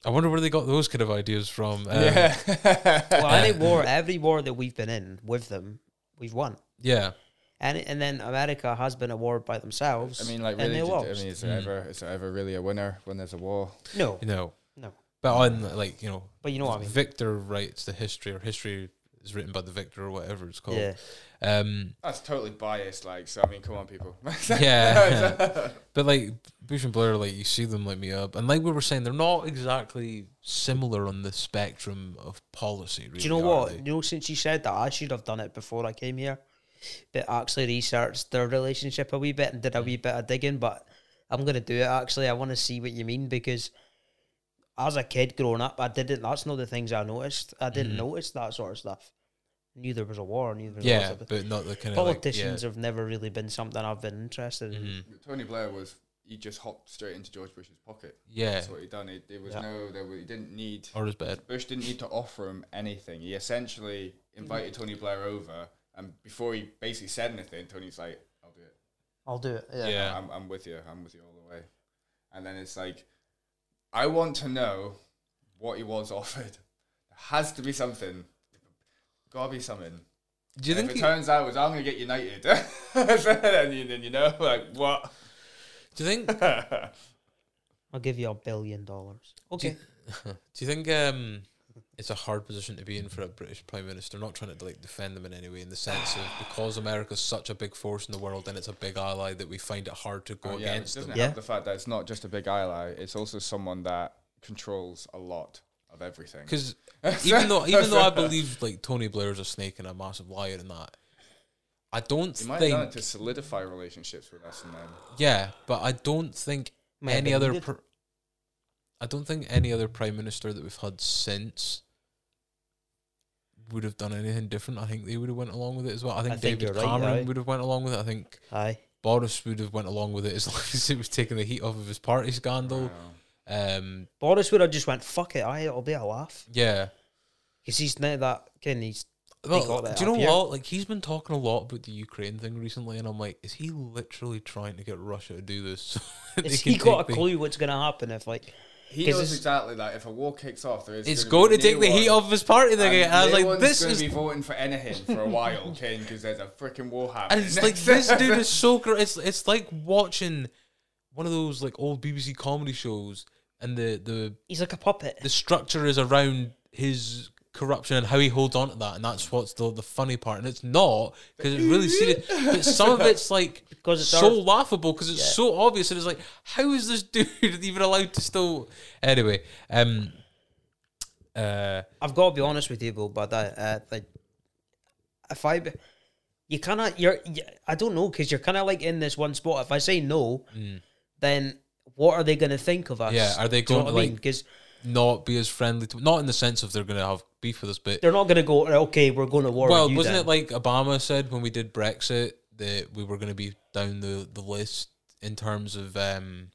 I 0.04 0.10
wonder 0.10 0.28
where 0.30 0.40
they 0.40 0.50
got 0.50 0.66
those 0.66 0.88
kind 0.88 1.02
of 1.02 1.10
ideas 1.10 1.48
from. 1.48 1.86
Um, 1.88 2.02
yeah. 2.02 2.36
Well, 3.10 3.26
any 3.34 3.52
war, 3.58 3.82
every 3.84 4.18
war 4.18 4.42
that 4.42 4.54
we've 4.54 4.74
been 4.76 4.88
in 4.88 5.18
with 5.24 5.48
them, 5.48 5.80
we've 6.18 6.34
won. 6.34 6.56
yeah. 6.80 7.12
And 7.58 7.78
and 7.78 7.98
then 7.98 8.20
America 8.20 8.74
has 8.76 8.94
been 8.96 9.10
a 9.10 9.16
war 9.16 9.40
by 9.40 9.56
themselves. 9.58 10.20
I 10.20 10.30
mean, 10.30 10.42
like, 10.42 10.58
and 10.58 10.70
really, 10.70 10.74
they 10.82 10.86
did- 11.08 11.16
I 11.16 11.20
mean, 11.20 11.26
is 11.32 11.40
there 11.40 11.58
Mm. 11.58 11.62
ever 11.62 11.86
is 11.88 12.00
there 12.00 12.10
ever 12.10 12.30
really 12.30 12.54
a 12.54 12.60
winner 12.60 12.98
when 13.04 13.16
there's 13.16 13.32
a 13.32 13.38
war? 13.38 13.70
no, 13.96 14.18
no, 14.22 14.52
no. 14.76 14.92
But 15.22 15.34
on 15.36 15.74
like 15.74 16.02
you 16.02 16.10
know, 16.10 16.24
But 16.42 16.52
you 16.52 16.58
know 16.58 16.66
what 16.66 16.76
I 16.76 16.80
mean. 16.80 16.90
Victor 16.90 17.34
writes 17.38 17.86
the 17.86 17.92
history, 17.94 18.32
or 18.32 18.40
history 18.40 18.90
is 19.24 19.34
written 19.34 19.52
by 19.52 19.62
the 19.62 19.70
victor, 19.72 20.02
or 20.04 20.10
whatever 20.10 20.46
it's 20.46 20.60
called. 20.60 20.76
Yeah. 20.76 20.92
Um, 21.42 21.94
That's 22.02 22.20
totally 22.20 22.50
biased. 22.50 23.04
Like, 23.04 23.28
so 23.28 23.42
I 23.44 23.50
mean, 23.50 23.60
come 23.62 23.76
on, 23.76 23.86
people. 23.86 24.16
yeah. 24.60 25.68
but 25.94 26.06
like 26.06 26.30
Bush 26.62 26.84
and 26.84 26.92
Blair, 26.92 27.16
like 27.16 27.34
you 27.36 27.44
see 27.44 27.64
them 27.66 27.84
light 27.84 27.98
me 27.98 28.12
up, 28.12 28.36
and 28.36 28.48
like 28.48 28.62
we 28.62 28.70
were 28.70 28.80
saying, 28.80 29.04
they're 29.04 29.12
not 29.12 29.46
exactly 29.46 30.26
similar 30.40 31.06
on 31.06 31.22
the 31.22 31.32
spectrum 31.32 32.16
of 32.18 32.40
policy. 32.52 33.08
Really, 33.08 33.18
Do 33.18 33.24
you 33.24 33.30
know 33.30 33.38
what? 33.46 33.70
they? 33.70 33.76
You 33.76 33.82
know, 33.82 34.00
since 34.00 34.30
you 34.30 34.36
said 34.36 34.62
that, 34.64 34.72
I 34.72 34.88
should 34.90 35.10
have 35.10 35.24
done 35.24 35.40
it 35.40 35.52
before 35.54 35.84
I 35.86 35.92
came 35.92 36.16
here. 36.16 36.38
But 37.12 37.24
actually 37.28 37.66
researched 37.66 38.30
their 38.30 38.46
relationship 38.46 39.12
a 39.12 39.18
wee 39.18 39.32
bit 39.32 39.52
and 39.52 39.62
did 39.62 39.74
a 39.74 39.82
wee 39.82 39.96
bit 39.96 40.14
of 40.14 40.26
digging. 40.26 40.58
But 40.58 40.86
I'm 41.30 41.44
gonna 41.44 41.60
do 41.60 41.74
it 41.76 41.80
actually. 41.86 42.28
I 42.28 42.32
want 42.34 42.50
to 42.50 42.56
see 42.56 42.80
what 42.80 42.92
you 42.92 43.04
mean 43.04 43.28
because 43.28 43.70
as 44.78 44.96
a 44.96 45.02
kid 45.02 45.36
growing 45.36 45.62
up, 45.62 45.80
I 45.80 45.88
didn't. 45.88 46.22
That's 46.22 46.46
not 46.46 46.56
the 46.56 46.66
things 46.66 46.92
I 46.92 47.02
noticed. 47.02 47.54
I 47.60 47.70
didn't 47.70 47.94
Mhm. 47.94 47.98
notice 47.98 48.30
that 48.32 48.54
sort 48.54 48.72
of 48.72 48.78
stuff. 48.78 49.10
Knew 49.76 49.92
there 49.94 50.04
was 50.06 50.18
a 50.18 50.24
war. 50.24 50.54
Knew 50.54 50.70
there 50.70 50.76
was 50.76 50.84
Yeah, 50.84 51.10
a, 51.12 51.14
but 51.16 51.46
not 51.46 51.66
the 51.66 51.76
kind 51.76 51.96
of 51.96 51.96
politicians 52.04 52.62
have 52.62 52.76
never 52.78 53.04
really 53.04 53.28
been 53.30 53.50
something 53.50 53.80
I've 53.84 54.00
been 54.00 54.14
interested 54.22 54.74
in. 54.74 54.84
yeah. 54.84 54.90
Mhm. 55.02 55.24
Tony 55.26 55.44
Blair 55.44 55.70
was 55.70 55.94
he 56.24 56.36
just 56.36 56.58
hopped 56.58 56.88
straight 56.88 57.14
into 57.14 57.30
George 57.30 57.54
Bush's 57.54 57.76
pocket. 57.86 58.18
yeah, 58.28 58.52
That's 58.54 58.68
what 58.68 58.80
he 58.80 58.86
done. 58.88 59.08
It, 59.08 59.28
there 59.28 59.40
was 59.40 59.54
Yeah. 59.54 59.60
no, 59.60 59.90
there 59.92 60.04
was, 60.04 60.18
he 60.18 60.24
didn't 60.24 60.50
need. 60.56 60.88
or 60.94 61.06
his 61.06 61.14
bed. 61.14 61.46
Bush 61.46 61.66
didn't 61.66 61.84
need 61.84 61.98
to 62.00 62.06
offer 62.08 62.48
him 62.48 62.64
anything. 62.72 63.20
He 63.20 63.34
essentially 63.34 64.14
invited 64.34 64.74
Tony 64.74 64.94
Blair 64.94 65.22
over, 65.22 65.68
and 65.94 66.20
before 66.22 66.54
he 66.54 66.62
basically 66.80 67.08
said 67.08 67.30
anything, 67.32 67.66
Tony's 67.66 67.98
like, 67.98 68.18
"I'll 68.42 68.50
do 68.52 68.62
it. 68.62 68.76
I'll 69.26 69.38
do 69.38 69.54
it. 69.56 69.68
Yeah. 69.72 69.88
Yeah. 69.88 70.18
I'm, 70.18 70.30
I'm 70.30 70.48
with 70.48 70.66
you. 70.66 70.78
I'm 70.90 71.04
with 71.04 71.14
you 71.14 71.20
all 71.20 71.34
the 71.44 71.48
way." 71.54 71.62
And 72.32 72.44
then 72.44 72.56
it's 72.56 72.76
like, 72.76 73.06
I 73.92 74.06
want 74.06 74.36
to 74.36 74.48
know 74.48 74.96
what 75.58 75.76
he 75.78 75.84
was 75.84 76.10
offered. 76.20 76.52
There 77.08 77.18
has 77.18 77.52
to 77.52 77.62
be 77.62 77.72
something. 77.72 78.24
Gotta 79.36 79.52
be 79.52 79.60
something. 79.60 80.00
Do 80.58 80.70
you 80.70 80.76
And 80.78 80.88
think? 80.88 80.90
if 80.92 80.96
He, 80.96 81.00
it 81.00 81.02
turns 81.02 81.28
out 81.28 81.42
it 81.42 81.46
was 81.46 81.56
I'm 81.58 81.70
gonna 81.72 81.82
get 81.82 81.98
United, 81.98 82.42
then 82.94 83.72
you, 83.72 83.84
then 83.86 84.02
you 84.02 84.08
know, 84.08 84.32
like 84.40 84.74
what? 84.74 85.12
do 85.94 86.04
you 86.04 86.08
think? 86.24 86.42
I'll 87.92 88.00
give 88.00 88.18
you 88.18 88.30
a 88.30 88.34
billion 88.34 88.86
dollars. 88.86 89.34
Okay. 89.52 89.76
Do 90.24 90.34
you 90.64 90.66
think 90.66 90.88
um, 90.90 91.42
it's 91.98 92.08
a 92.08 92.14
hard 92.14 92.46
position 92.46 92.76
to 92.76 92.84
be 92.84 92.96
in 92.96 93.08
for 93.10 93.20
a 93.22 93.28
British 93.28 93.62
prime 93.66 93.86
minister? 93.86 94.18
Not 94.18 94.34
trying 94.34 94.56
to 94.56 94.64
like 94.64 94.80
defend 94.80 95.16
them 95.16 95.26
in 95.26 95.34
any 95.34 95.50
way, 95.50 95.60
in 95.60 95.68
the 95.68 95.76
sense 95.76 96.16
of 96.16 96.22
because 96.38 96.78
America's 96.78 97.20
such 97.20 97.50
a 97.50 97.54
big 97.54 97.74
force 97.74 98.06
in 98.08 98.12
the 98.12 98.18
world 98.18 98.48
and 98.48 98.56
it's 98.56 98.68
a 98.68 98.72
big 98.72 98.96
ally 98.96 99.34
that 99.34 99.48
we 99.50 99.58
find 99.58 99.86
it 99.86 99.92
hard 99.94 100.24
to 100.26 100.34
go 100.36 100.52
Oh, 100.52 100.56
yeah, 100.58 100.72
against 100.72 100.94
doesn't 100.94 101.10
them. 101.10 101.18
Yeah. 101.18 101.24
help 101.24 101.34
the 101.36 101.42
fact 101.42 101.66
that 101.66 101.74
it's 101.74 101.86
not 101.86 102.06
just 102.06 102.24
a 102.24 102.28
big 102.28 102.46
ally; 102.46 102.88
it's 102.96 103.14
also 103.16 103.38
someone 103.38 103.82
that 103.82 104.14
controls 104.40 105.06
a 105.12 105.18
lot 105.18 105.60
of 105.92 106.02
everything. 106.02 106.42
Because 106.44 106.74
even 107.24 107.48
though 107.48 107.66
even 107.66 107.90
though 107.90 108.00
I 108.02 108.10
believe 108.22 108.60
like 108.62 108.82
Tony 108.82 109.08
Blair 109.08 109.30
is 109.30 109.38
a 109.38 109.44
snake 109.44 109.78
and 109.78 109.86
a 109.88 109.94
massive 109.94 110.28
liar 110.30 110.56
and 110.58 110.70
that, 110.70 110.96
I 111.92 112.00
don't 112.00 112.38
he 112.38 112.46
might 112.46 112.60
have 112.60 112.70
done 112.70 112.80
it 112.80 112.82
think. 112.84 112.92
to 112.94 113.02
solidify 113.02 113.60
relationships 113.62 114.30
with 114.30 114.44
us 114.44 114.62
and 114.64 114.74
them. 114.74 114.88
Yeah, 115.18 115.50
but 115.66 115.82
I 115.82 115.92
don't 115.92 116.34
think 116.34 116.72
Might 117.00 117.12
have 117.12 117.18
any 117.18 117.30
been 117.30 117.34
other. 117.36 117.48
needed. 117.52 117.62
Pr- 117.64 117.72
I 119.00 119.06
don't 119.06 119.26
think 119.26 119.46
any 119.50 119.72
other 119.72 119.88
prime 119.88 120.16
minister 120.16 120.52
that 120.52 120.62
we've 120.62 120.74
had 120.76 121.00
since 121.00 121.82
would 123.72 123.84
have 123.84 123.96
done 123.96 124.12
anything 124.12 124.48
different. 124.48 124.80
I 124.80 124.86
think 124.86 125.04
they 125.04 125.16
would 125.16 125.28
have 125.28 125.36
went 125.36 125.50
along 125.50 125.76
with 125.76 125.86
it 125.86 125.92
as 125.92 126.04
well. 126.04 126.16
I 126.16 126.22
think, 126.22 126.34
I 126.34 126.36
think 126.38 126.60
David 126.60 126.74
you're 126.74 126.82
right, 126.82 126.90
Cameron 126.90 127.18
aye. 127.18 127.22
would 127.22 127.36
have 127.36 127.46
went 127.46 127.62
along 127.62 127.84
with 127.84 127.94
it. 127.94 127.98
I 127.98 128.02
think 128.04 128.38
Aye. 128.52 128.78
Boris 129.02 129.44
would 129.44 129.58
have 129.58 129.72
went 129.72 129.86
along 129.88 130.12
with 130.12 130.24
it 130.24 130.32
as 130.34 130.46
long 130.52 130.62
as 130.72 130.88
it 130.88 130.96
was 130.98 131.08
taking 131.08 131.36
the 131.36 131.44
heat 131.44 131.62
off 131.62 131.76
of 131.76 131.86
his 131.86 131.98
party 131.98 132.30
scandal. 132.30 132.82
Wow. 132.82 132.90
Um, 133.48 134.08
Boris 134.20 134.50
would 134.52 134.60
have 134.60 134.70
just 134.70 134.86
went, 134.86 135.04
fuck 135.04 135.36
it, 135.36 135.40
I 135.40 135.60
it'll 135.60 135.82
be 135.82 135.92
a 135.92 136.04
laugh. 136.04 136.44
yeah. 136.52 136.88
Because 137.64 137.78
he's 137.78 137.98
now 137.98 138.16
that 138.16 138.48
kind 138.62 138.82
he's 138.82 139.06
Well, 139.48 139.66
got 139.66 139.84
that 139.84 139.96
do 139.96 140.04
you 140.04 140.10
know 140.12 140.18
here. 140.18 140.28
what? 140.28 140.50
Like 140.50 140.64
he's 140.66 140.84
been 140.84 141.00
talking 141.00 141.34
a 141.34 141.38
lot 141.38 141.62
about 141.62 141.82
the 141.82 141.90
Ukraine 141.92 142.38
thing 142.38 142.56
recently, 142.58 142.98
and 142.98 143.08
I'm 143.08 143.18
like, 143.18 143.38
is 143.42 143.52
he 143.54 143.70
literally 143.70 144.38
trying 144.40 144.76
to 144.76 144.84
get 144.84 144.98
Russia 144.98 145.34
to 145.34 145.42
do 145.42 145.62
this? 145.62 145.80
so 146.36 146.42
Has 146.42 146.60
he 146.60 146.76
got 146.76 147.00
a 147.00 147.02
take 147.02 147.06
the- 147.08 147.12
clue 147.14 147.38
what's 147.38 147.56
going 147.56 147.70
to 147.70 147.76
happen 147.76 148.10
if, 148.12 148.26
like, 148.28 148.52
He 148.88 149.04
'Cause 149.04 149.14
knows 149.14 149.30
this- 149.30 149.38
exactly 149.38 149.74
that 149.76 149.96
if 149.96 150.06
a 150.06 150.10
war 150.12 150.32
kicks 150.32 150.64
off, 150.64 150.86
there 150.86 150.94
is. 150.94 151.08
It's 151.08 151.24
gonna 151.24 151.48
be 151.50 151.56
to 151.56 151.62
take 151.62 151.80
the 151.80 151.88
heat 151.90 152.08
off 152.08 152.30
his 152.30 152.44
party 152.44 152.76
thing. 152.76 152.94
and 152.94 153.04
And 153.06 153.12
I 153.14 153.24
was 153.24 153.32
no 153.32 153.38
like, 153.38 153.46
one's 153.46 153.60
this 153.60 153.80
gonna 153.80 153.92
is 153.92 154.00
be 154.00 154.06
voting 154.08 154.42
for 154.44 154.52
anything 154.54 155.04
for 155.16 155.22
a 155.22 155.28
while, 155.28 155.72
Kane, 155.76 156.00
because 156.02 156.22
there's 156.22 156.38
a 156.38 156.46
freaking 156.46 156.88
war 156.90 157.12
happening. 157.12 157.44
and 157.44 157.52
happening. 157.52 157.72
it's 157.72 157.86
like 157.88 157.96
this 157.96 158.08
dude 158.18 158.38
is 158.38 158.48
so 158.48 158.78
great. 158.78 159.00
It's 159.02 159.16
it's 159.16 159.48
like 159.48 159.66
watching 159.72 160.46
one 161.14 161.26
of 161.26 161.32
those 161.32 161.64
like 161.64 161.74
old 161.80 162.00
BBC 162.00 162.36
comedy 162.36 162.72
shows, 162.72 163.26
and 163.60 163.76
the 163.76 164.00
the 164.02 164.34
he's 164.48 164.60
like 164.60 164.72
a 164.72 164.76
puppet. 164.76 165.18
the 165.22 165.28
structure 165.28 165.86
is 165.86 165.98
around 165.98 166.52
his 166.70 167.30
corruption 167.52 167.96
and 167.96 168.06
how 168.06 168.18
he 168.18 168.28
holds 168.28 168.54
on 168.54 168.68
to 168.68 168.76
that, 168.76 168.96
and 168.96 169.04
that's 169.04 169.32
what's 169.32 169.54
the 169.54 169.70
the 169.72 169.82
funny 169.82 170.16
part. 170.16 170.38
And 170.38 170.46
it's 170.46 170.62
not 170.62 171.14
because 171.36 171.54
it's 171.54 171.64
really 171.64 171.88
serious, 171.88 172.26
but 172.28 172.64
some 172.64 172.90
of 172.90 173.00
it's 173.02 173.30
like 173.30 173.64
Because 173.70 174.00
it's 174.00 174.10
so 174.10 174.26
our- 174.26 174.42
laughable 174.42 174.92
because 174.92 175.08
it's 175.08 175.20
Yeah. 175.20 175.24
so 175.32 175.58
obvious. 175.60 175.90
And 175.90 175.96
it's 175.98 176.06
like, 176.06 176.18
how 176.42 176.72
is 176.72 176.88
this 176.88 177.02
dude 177.14 177.28
even 177.64 177.82
allowed 177.82 178.12
to 178.14 178.20
still? 178.20 178.68
Anyway, 179.02 179.42
um, 179.70 180.12
uh, 181.34 181.82
I've 182.02 182.14
got 182.14 182.30
to 182.30 182.34
be 182.34 182.40
honest 182.40 182.68
with 182.70 182.82
you, 182.82 182.92
Bill, 182.92 183.08
but 183.08 183.32
I, 183.32 183.44
uh, 183.46 183.78
like, 183.90 184.04
if 185.30 185.44
I, 185.44 185.60
be- 185.60 185.70
you 186.48 186.58
cannot. 186.58 186.98
you're, 186.98 187.18
you, 187.26 187.42
I 187.66 187.74
don't 187.74 187.94
know, 187.94 188.08
because 188.08 188.30
you're 188.30 188.40
kind 188.40 188.56
of 188.56 188.66
like 188.66 188.82
in 188.82 188.98
this 189.00 189.16
one 189.18 189.34
spot. 189.34 189.64
If 189.64 189.72
I 189.72 189.78
say 189.78 190.00
no, 190.00 190.44
then 191.20 191.58
what 191.96 192.14
are 192.14 192.22
they 192.22 192.36
going 192.36 192.50
to 192.50 192.58
think 192.58 192.90
of 192.90 193.00
us? 193.00 193.12
Yeah, 193.12 193.34
are 193.38 193.48
they 193.48 193.62
Do 193.62 193.74
you 193.74 193.78
know 193.80 193.84
going 193.86 193.94
to, 193.94 194.00
I 194.00 194.02
mean? 194.04 194.10
like- 194.12 194.22
Because 194.22 194.44
not 194.84 195.26
be 195.26 195.36
as 195.36 195.48
friendly 195.48 195.86
to 195.88 196.00
not 196.00 196.20
in 196.20 196.26
the 196.26 196.32
sense 196.32 196.62
of 196.62 196.72
they're 196.72 196.84
going 196.84 197.00
to 197.00 197.04
have 197.06 197.24
beef 197.40 197.60
with 197.60 197.70
us, 197.70 197.78
but 197.78 198.00
they're 198.00 198.12
not 198.12 198.24
going 198.28 198.36
to 198.36 198.42
go, 198.44 198.66
okay, 198.84 199.10
we're 199.10 199.26
going 199.26 199.44
to 199.44 199.50
war 199.50 199.68
well, 199.68 199.84
with 199.84 199.92
you 199.92 199.96
wasn't 199.96 200.14
then. 200.14 200.24
it 200.24 200.28
like 200.28 200.48
Obama 200.50 201.00
said 201.00 201.32
when 201.32 201.42
we 201.42 201.50
did 201.50 201.74
Brexit 201.74 202.32
that 202.58 202.88
we 202.94 203.02
were 203.02 203.16
going 203.16 203.28
to 203.30 203.34
be 203.34 203.54
down 203.72 204.00
the 204.00 204.28
the 204.32 204.40
list 204.42 204.90
in 205.22 205.34
terms 205.34 205.74
of 205.74 205.96
um 205.96 206.50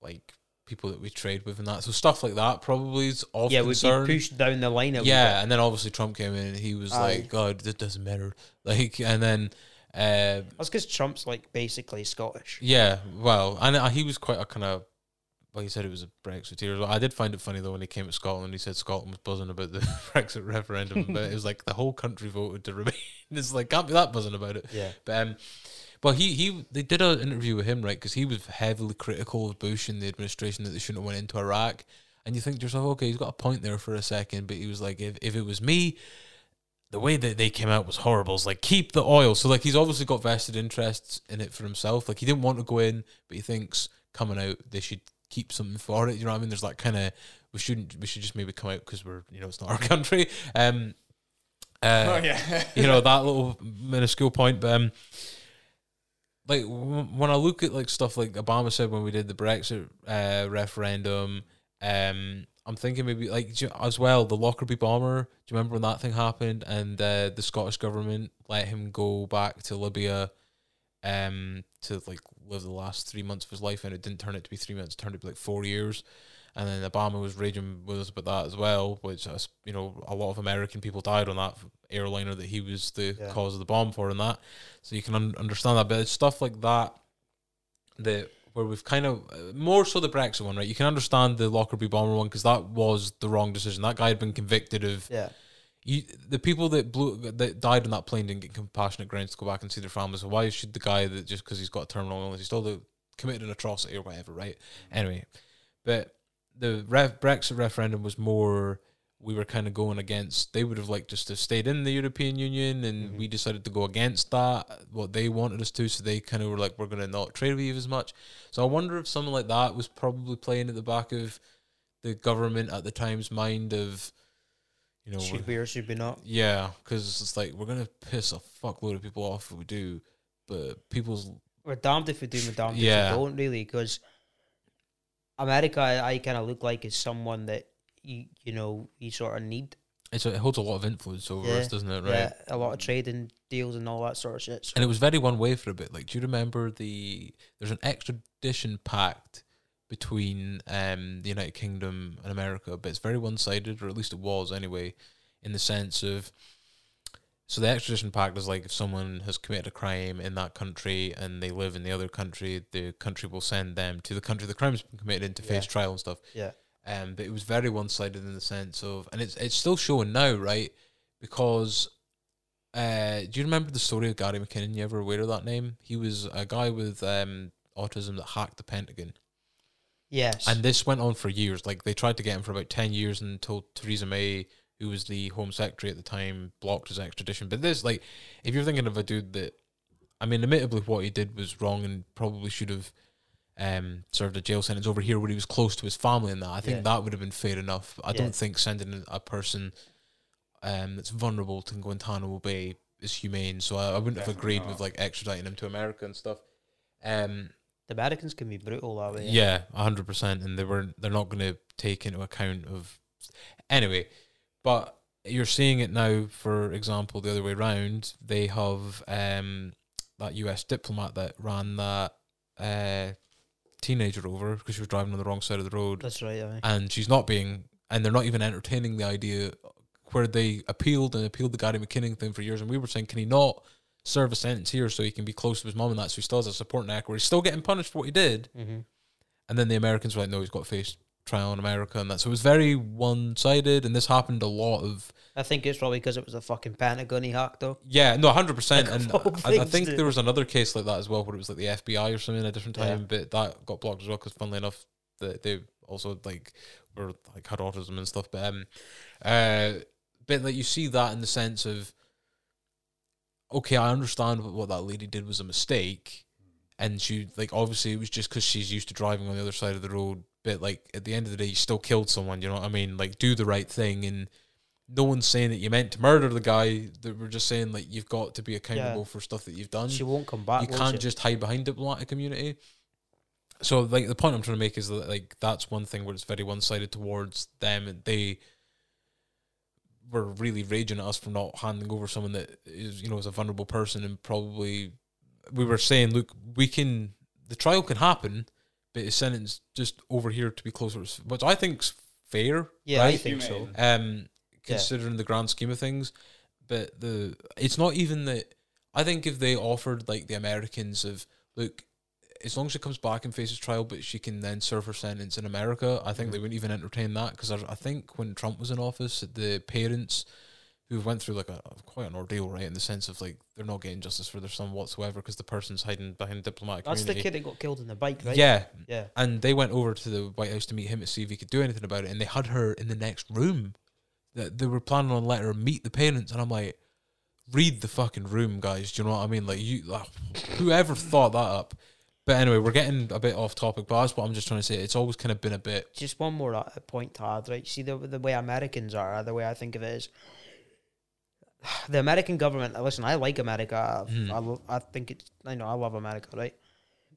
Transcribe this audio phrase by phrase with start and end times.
[0.00, 0.34] like
[0.66, 1.82] people that we trade with and that.
[1.82, 4.06] So stuff like that probably is of yeah, concern.
[4.06, 6.92] be pushed down the line yeah, and then obviously Trump came in and he was
[6.92, 7.02] Aye.
[7.02, 8.34] like, "God, it doesn't matter."
[8.64, 9.50] Like, and then.
[9.94, 12.58] Uh, That's because Trump's like basically Scottish.
[12.62, 14.84] yeah, well, and uh, he was quite a kind of.
[15.52, 16.88] Well, he said it was a Brexiteer as well.
[16.88, 18.54] I did find it funny though when he came to Scotland.
[18.54, 19.80] He said Scotland was buzzing about the
[20.14, 22.94] Brexit referendum, but it was like the whole country voted to remain.
[23.32, 24.66] It's like can't be that buzzing about it.
[24.72, 24.92] Yeah.
[25.04, 25.36] But um,
[26.04, 29.50] well, he he they did an interview with him right because he was heavily critical
[29.50, 31.84] of Bush and the administration that they shouldn't have went into Iraq.
[32.24, 34.56] And you think to yourself, okay, he's got a point there for a second, but
[34.56, 35.96] he was like, if if it was me,
[36.90, 38.34] the way that they came out was horrible.
[38.34, 39.34] It's like keep the oil.
[39.34, 42.08] So like he's obviously got vested interests in it for himself.
[42.08, 45.52] Like he didn't want to go in, but he thinks coming out they should keep
[45.52, 46.16] something for it.
[46.16, 46.50] You know what I mean?
[46.50, 47.12] There's that kind of
[47.52, 49.78] we shouldn't we should just maybe come out because we're you know it's not our
[49.88, 50.26] country.
[50.54, 50.94] Um,
[51.82, 54.92] uh, oh yeah, you know that little minuscule point, but um,
[56.46, 59.34] like w- when I look at like stuff like Obama said when we did the
[59.34, 61.42] Brexit uh, referendum,
[61.80, 65.22] um, I'm thinking maybe like you- as well the Lockerbie bomber.
[65.22, 69.26] Do you remember when that thing happened and uh, the Scottish government let him go
[69.26, 70.30] back to Libya,
[71.02, 74.36] um, to like live the last three months of his life, and it didn't turn
[74.36, 76.04] out to be three months, it turned out to be like four years.
[76.56, 80.02] And then Obama was raging with us about that as well, which uh, you know
[80.08, 81.56] a lot of American people died on that
[81.90, 83.30] airliner that he was the Yeah.
[83.30, 84.38] cause of the bomb for, and that.
[84.82, 86.94] So you can un- understand that, but it's stuff like that
[88.00, 90.66] that where we've kind of uh, more so the Brexit one, right?
[90.66, 93.82] You can understand the Lockerbie bomber one because that was the wrong decision.
[93.82, 95.28] That guy had been convicted of Yeah.
[95.84, 99.36] you, the people that blew that died on that plane didn't get compassionate grounds to
[99.36, 100.22] go back and see their families.
[100.22, 102.62] So why should the guy that just because he's got a terminal illness, he's still
[102.62, 102.80] the,
[103.18, 104.56] committed an atrocity or whatever, right?
[104.90, 105.24] Anyway,
[105.84, 106.14] but
[106.58, 108.80] the ref, Brexit referendum was more.
[109.22, 110.54] We were kind of going against.
[110.54, 113.18] They would have liked us to stayed in the European Union, and mm-hmm.
[113.18, 114.66] we decided to go against that.
[114.90, 117.34] What they wanted us to, so they kind of were like, "We're going to not
[117.34, 118.14] trade with you as much."
[118.50, 121.38] So I wonder if something like that was probably playing at the back of
[122.02, 124.10] the government at the time's mind of,
[125.04, 126.20] you know, Should be or should be not.
[126.24, 130.00] yeah, because it's like we're gonna piss a fuckload of people off if we do,
[130.48, 131.30] but people's
[131.64, 133.10] We're damned if we do, we're damned Yeah.
[133.10, 134.00] if we don't, really, because
[135.38, 137.66] America, I, I kind of look like is someone that
[138.02, 139.76] you you know you sort of need.
[140.12, 142.02] it's it holds a lot of influence over us, doesn't it?
[142.02, 142.10] Right.
[142.10, 144.66] Yeah, a lot of trading deals and all that sort of shit.
[144.66, 145.92] So And it was very one way for a bit.
[145.92, 149.44] Like, do you remember the there's an extradition pact
[149.88, 154.12] between um the United Kingdom and America, but it's very one sided, or at least
[154.12, 154.94] it was anyway,
[155.42, 156.32] in the sense of
[157.46, 161.12] so the extradition pact is like if someone has committed a crime in that country
[161.16, 164.46] and they live in the other country, the country will send them to the country
[164.46, 166.18] the crime's been committed in to face trial and stuff.
[166.32, 166.52] yeah,
[166.86, 169.76] Um, but it was very one sided in the sense of, and it's it's still
[169.76, 170.72] showing now, right?
[171.20, 171.90] Because,
[172.72, 174.74] uh, do you remember the story of Gary McKinnon?
[174.74, 175.76] You ever aware of that name?
[175.82, 179.12] He was a guy with um autism that hacked the Pentagon,
[180.08, 181.66] yes, and this went on for years.
[181.66, 184.46] Like they tried to get him for about ten years until Theresa May,
[184.78, 187.48] who was the Home Secretary at the time, blocked his extradition.
[187.48, 188.02] But this, like,
[188.42, 189.52] if you're thinking of a dude that,
[190.18, 192.90] I mean, admittedly, what he did was wrong and probably should have
[193.60, 196.42] um, served a jail sentence over here where he was close to his family and
[196.42, 196.48] that.
[196.50, 196.82] I think Yeah.
[196.82, 198.00] that would have been fair enough.
[198.02, 198.16] I Yeah.
[198.16, 199.72] don't think sending a person
[200.62, 203.60] um, that's vulnerable to Guantanamo Bay is humane.
[203.60, 206.38] So I, I wouldn't have Definitely agreed with like extraditing him to America and stuff.
[207.02, 207.50] Um,
[207.88, 209.26] the Americans can be brutal that way.
[209.26, 212.98] yeah, a hundred percent, and they were they're not going to take into account of
[213.68, 214.08] anyway.
[214.62, 216.26] But you're seeing it now.
[216.30, 219.72] For example, the other way around, they have um
[220.18, 220.62] that U.S.
[220.64, 222.12] diplomat that ran that
[222.58, 223.12] uh
[223.80, 226.42] teenager over because she was driving on the wrong side of the road, that's right.
[226.42, 226.60] Aye.
[226.62, 229.52] and she's not being, and they're not even entertaining the idea
[230.12, 233.06] where they appealed and appealed the Gary McKinnon thing for years, and we were saying,
[233.06, 233.62] can he not
[234.04, 236.16] serve a sentence here so he can be close to his mum and that, so
[236.16, 238.48] he still has a support network where he's still getting punished for what he did.
[238.56, 238.78] Mm-hmm.
[239.48, 240.96] And then the Americans were like, no, he's got to face
[241.26, 242.20] trial in America and that.
[242.20, 245.12] So it was very one sided, and this happened a lot of.
[245.36, 247.78] I think it's probably because it was a fucking Pentagon he hacked though.
[247.86, 248.88] Yeah, no, hundred percent.
[248.88, 249.10] And
[249.44, 251.58] I, I think there was another case like that as well, where it was like
[251.58, 252.88] the FBI or something at a different Yeah.
[252.88, 254.84] time, but that got blocked as well because, funnily enough,
[255.20, 256.52] that they also like
[256.96, 258.30] were like had autism and stuff.
[258.30, 258.66] But um,
[259.24, 259.72] uh,
[260.26, 261.92] but like you see that in the sense of,
[263.52, 266.24] okay, I understand what, what that lady did was a mistake,
[266.80, 269.52] and she like obviously it was just because she's used to driving on the other
[269.52, 270.24] side of the road.
[270.42, 272.40] But like at the end of the day, you still killed someone.
[272.40, 272.96] You know what I mean?
[272.96, 274.28] Like do the right thing and
[274.88, 276.88] no one's saying that you meant to murder the guy.
[277.02, 279.90] That we're just saying like you've got to be accountable for stuff that you've done.
[279.90, 280.62] She won't come back.
[280.62, 280.98] you can't she?
[280.98, 282.56] just hide behind diplomatic immunity.
[283.62, 286.14] So like the point I'm trying to make is that like that's one thing where
[286.14, 288.38] it's very one sided towards them and they
[290.10, 293.26] were really raging at us for not handing over someone that is you know is
[293.26, 294.92] a vulnerable person and probably
[295.52, 297.14] we were saying look we can
[297.48, 298.46] the trial can happen
[298.94, 301.94] but his sentence just over here to be closer which I think's
[302.26, 303.66] fair Yeah, I think so.
[303.66, 303.74] Humane.
[303.78, 304.16] um,
[304.66, 304.76] Yeah.
[304.76, 306.12] considering the grand scheme of things.
[306.68, 308.54] But the it's not even that.
[308.94, 311.26] I think if they offered like the Americans of
[311.56, 311.82] look,
[312.44, 314.92] as long as she comes back and faces trial, but she can then serve her
[314.92, 316.42] sentence in America, I think they Mhm.
[316.42, 320.24] wouldn't even entertain that because I, I think when Trump was in office, the parents
[320.90, 323.64] who went through like a quite an ordeal, right, in the sense of like they're
[323.64, 327.14] not getting justice for their son whatsoever because the person's hiding behind diplomatic That's the
[327.14, 328.36] kid that got killed in the bike, right?
[328.36, 329.04] Yeah, Yeah.
[329.16, 331.36] and they went over to the White House to meet him to see if he
[331.36, 333.74] could do anything about it, and they had her in the next room.
[334.34, 336.76] That they were planning on letting her meet the parents, and I'm like,
[337.52, 338.92] read the fucking room, guys.
[338.92, 339.46] Do you know what I mean?
[339.46, 340.06] Like you, like,
[340.58, 341.74] whoever thought that up.
[342.26, 344.64] But anyway, we're getting a bit off topic, but that's what I'm just trying to
[344.64, 344.76] say.
[344.76, 345.92] It's always kind of been a bit.
[345.94, 347.66] Just one more uh, point to add, right?
[347.66, 350.08] See the the way Americans are, the way I think of it is,
[351.88, 352.80] the American government.
[352.82, 354.04] Listen, I like America.
[354.08, 354.32] I, Hmm.
[354.32, 355.30] I, lo- I think it's.
[355.46, 356.54] I know I love America, right?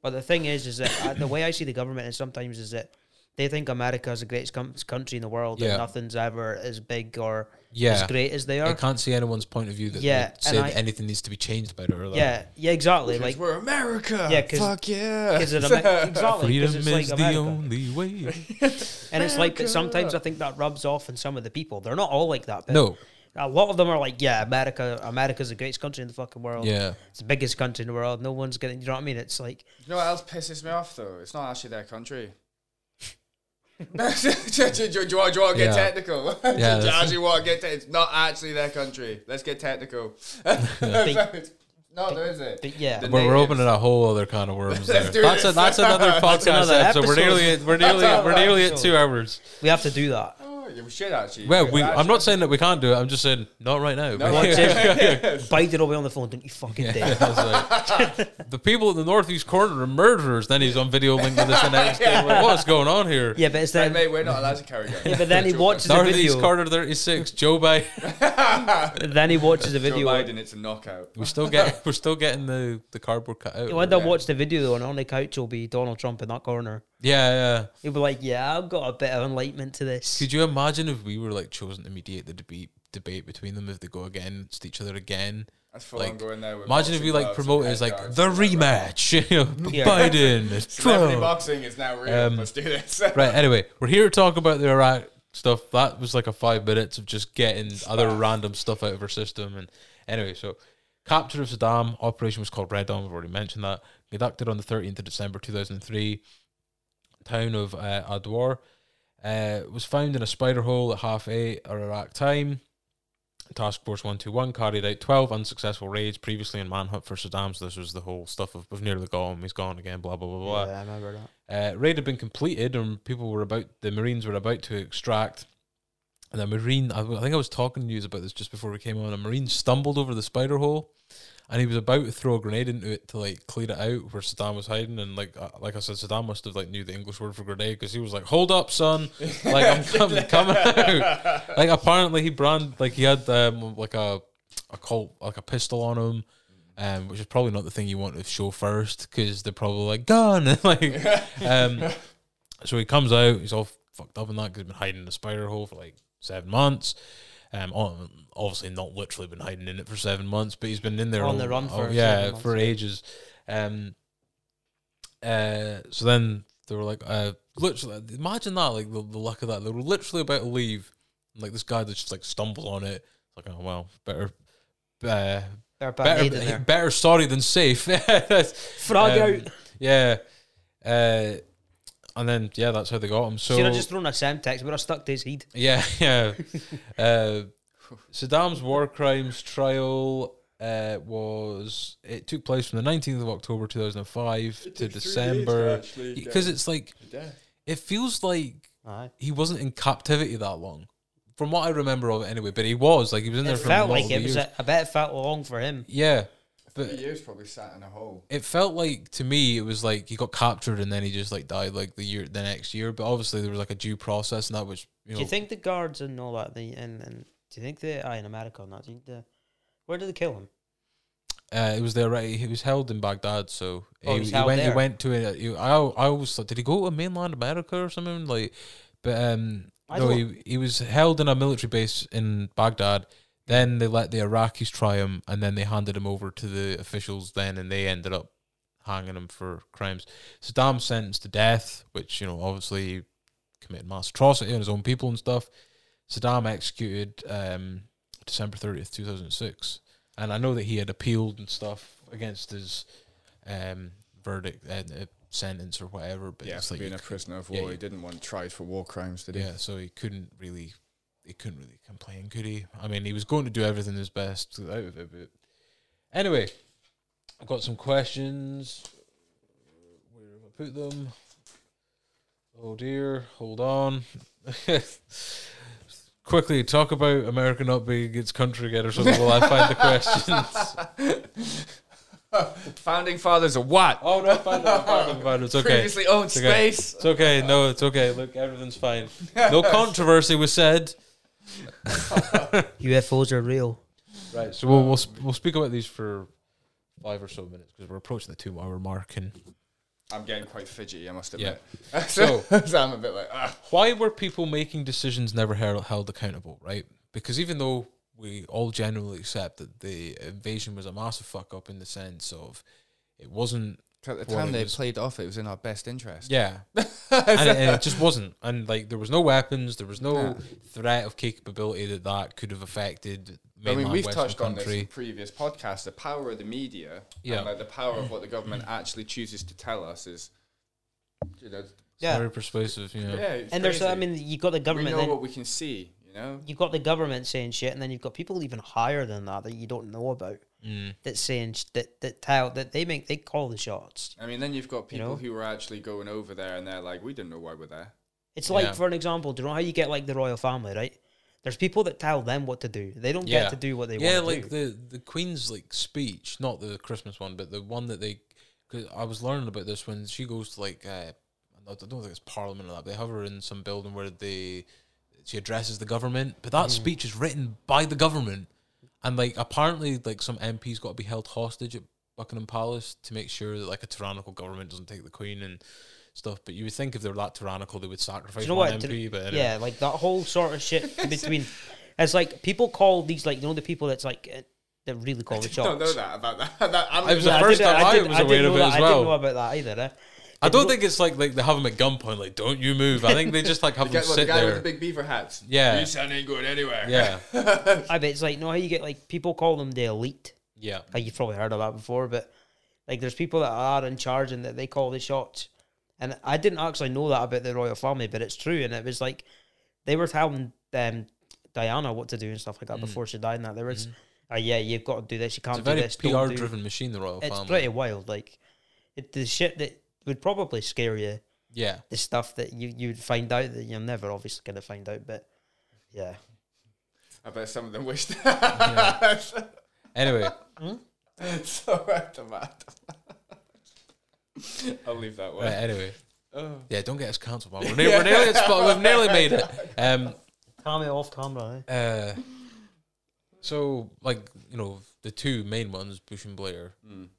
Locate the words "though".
30.95-31.17, 74.63-74.75, 307.57-307.87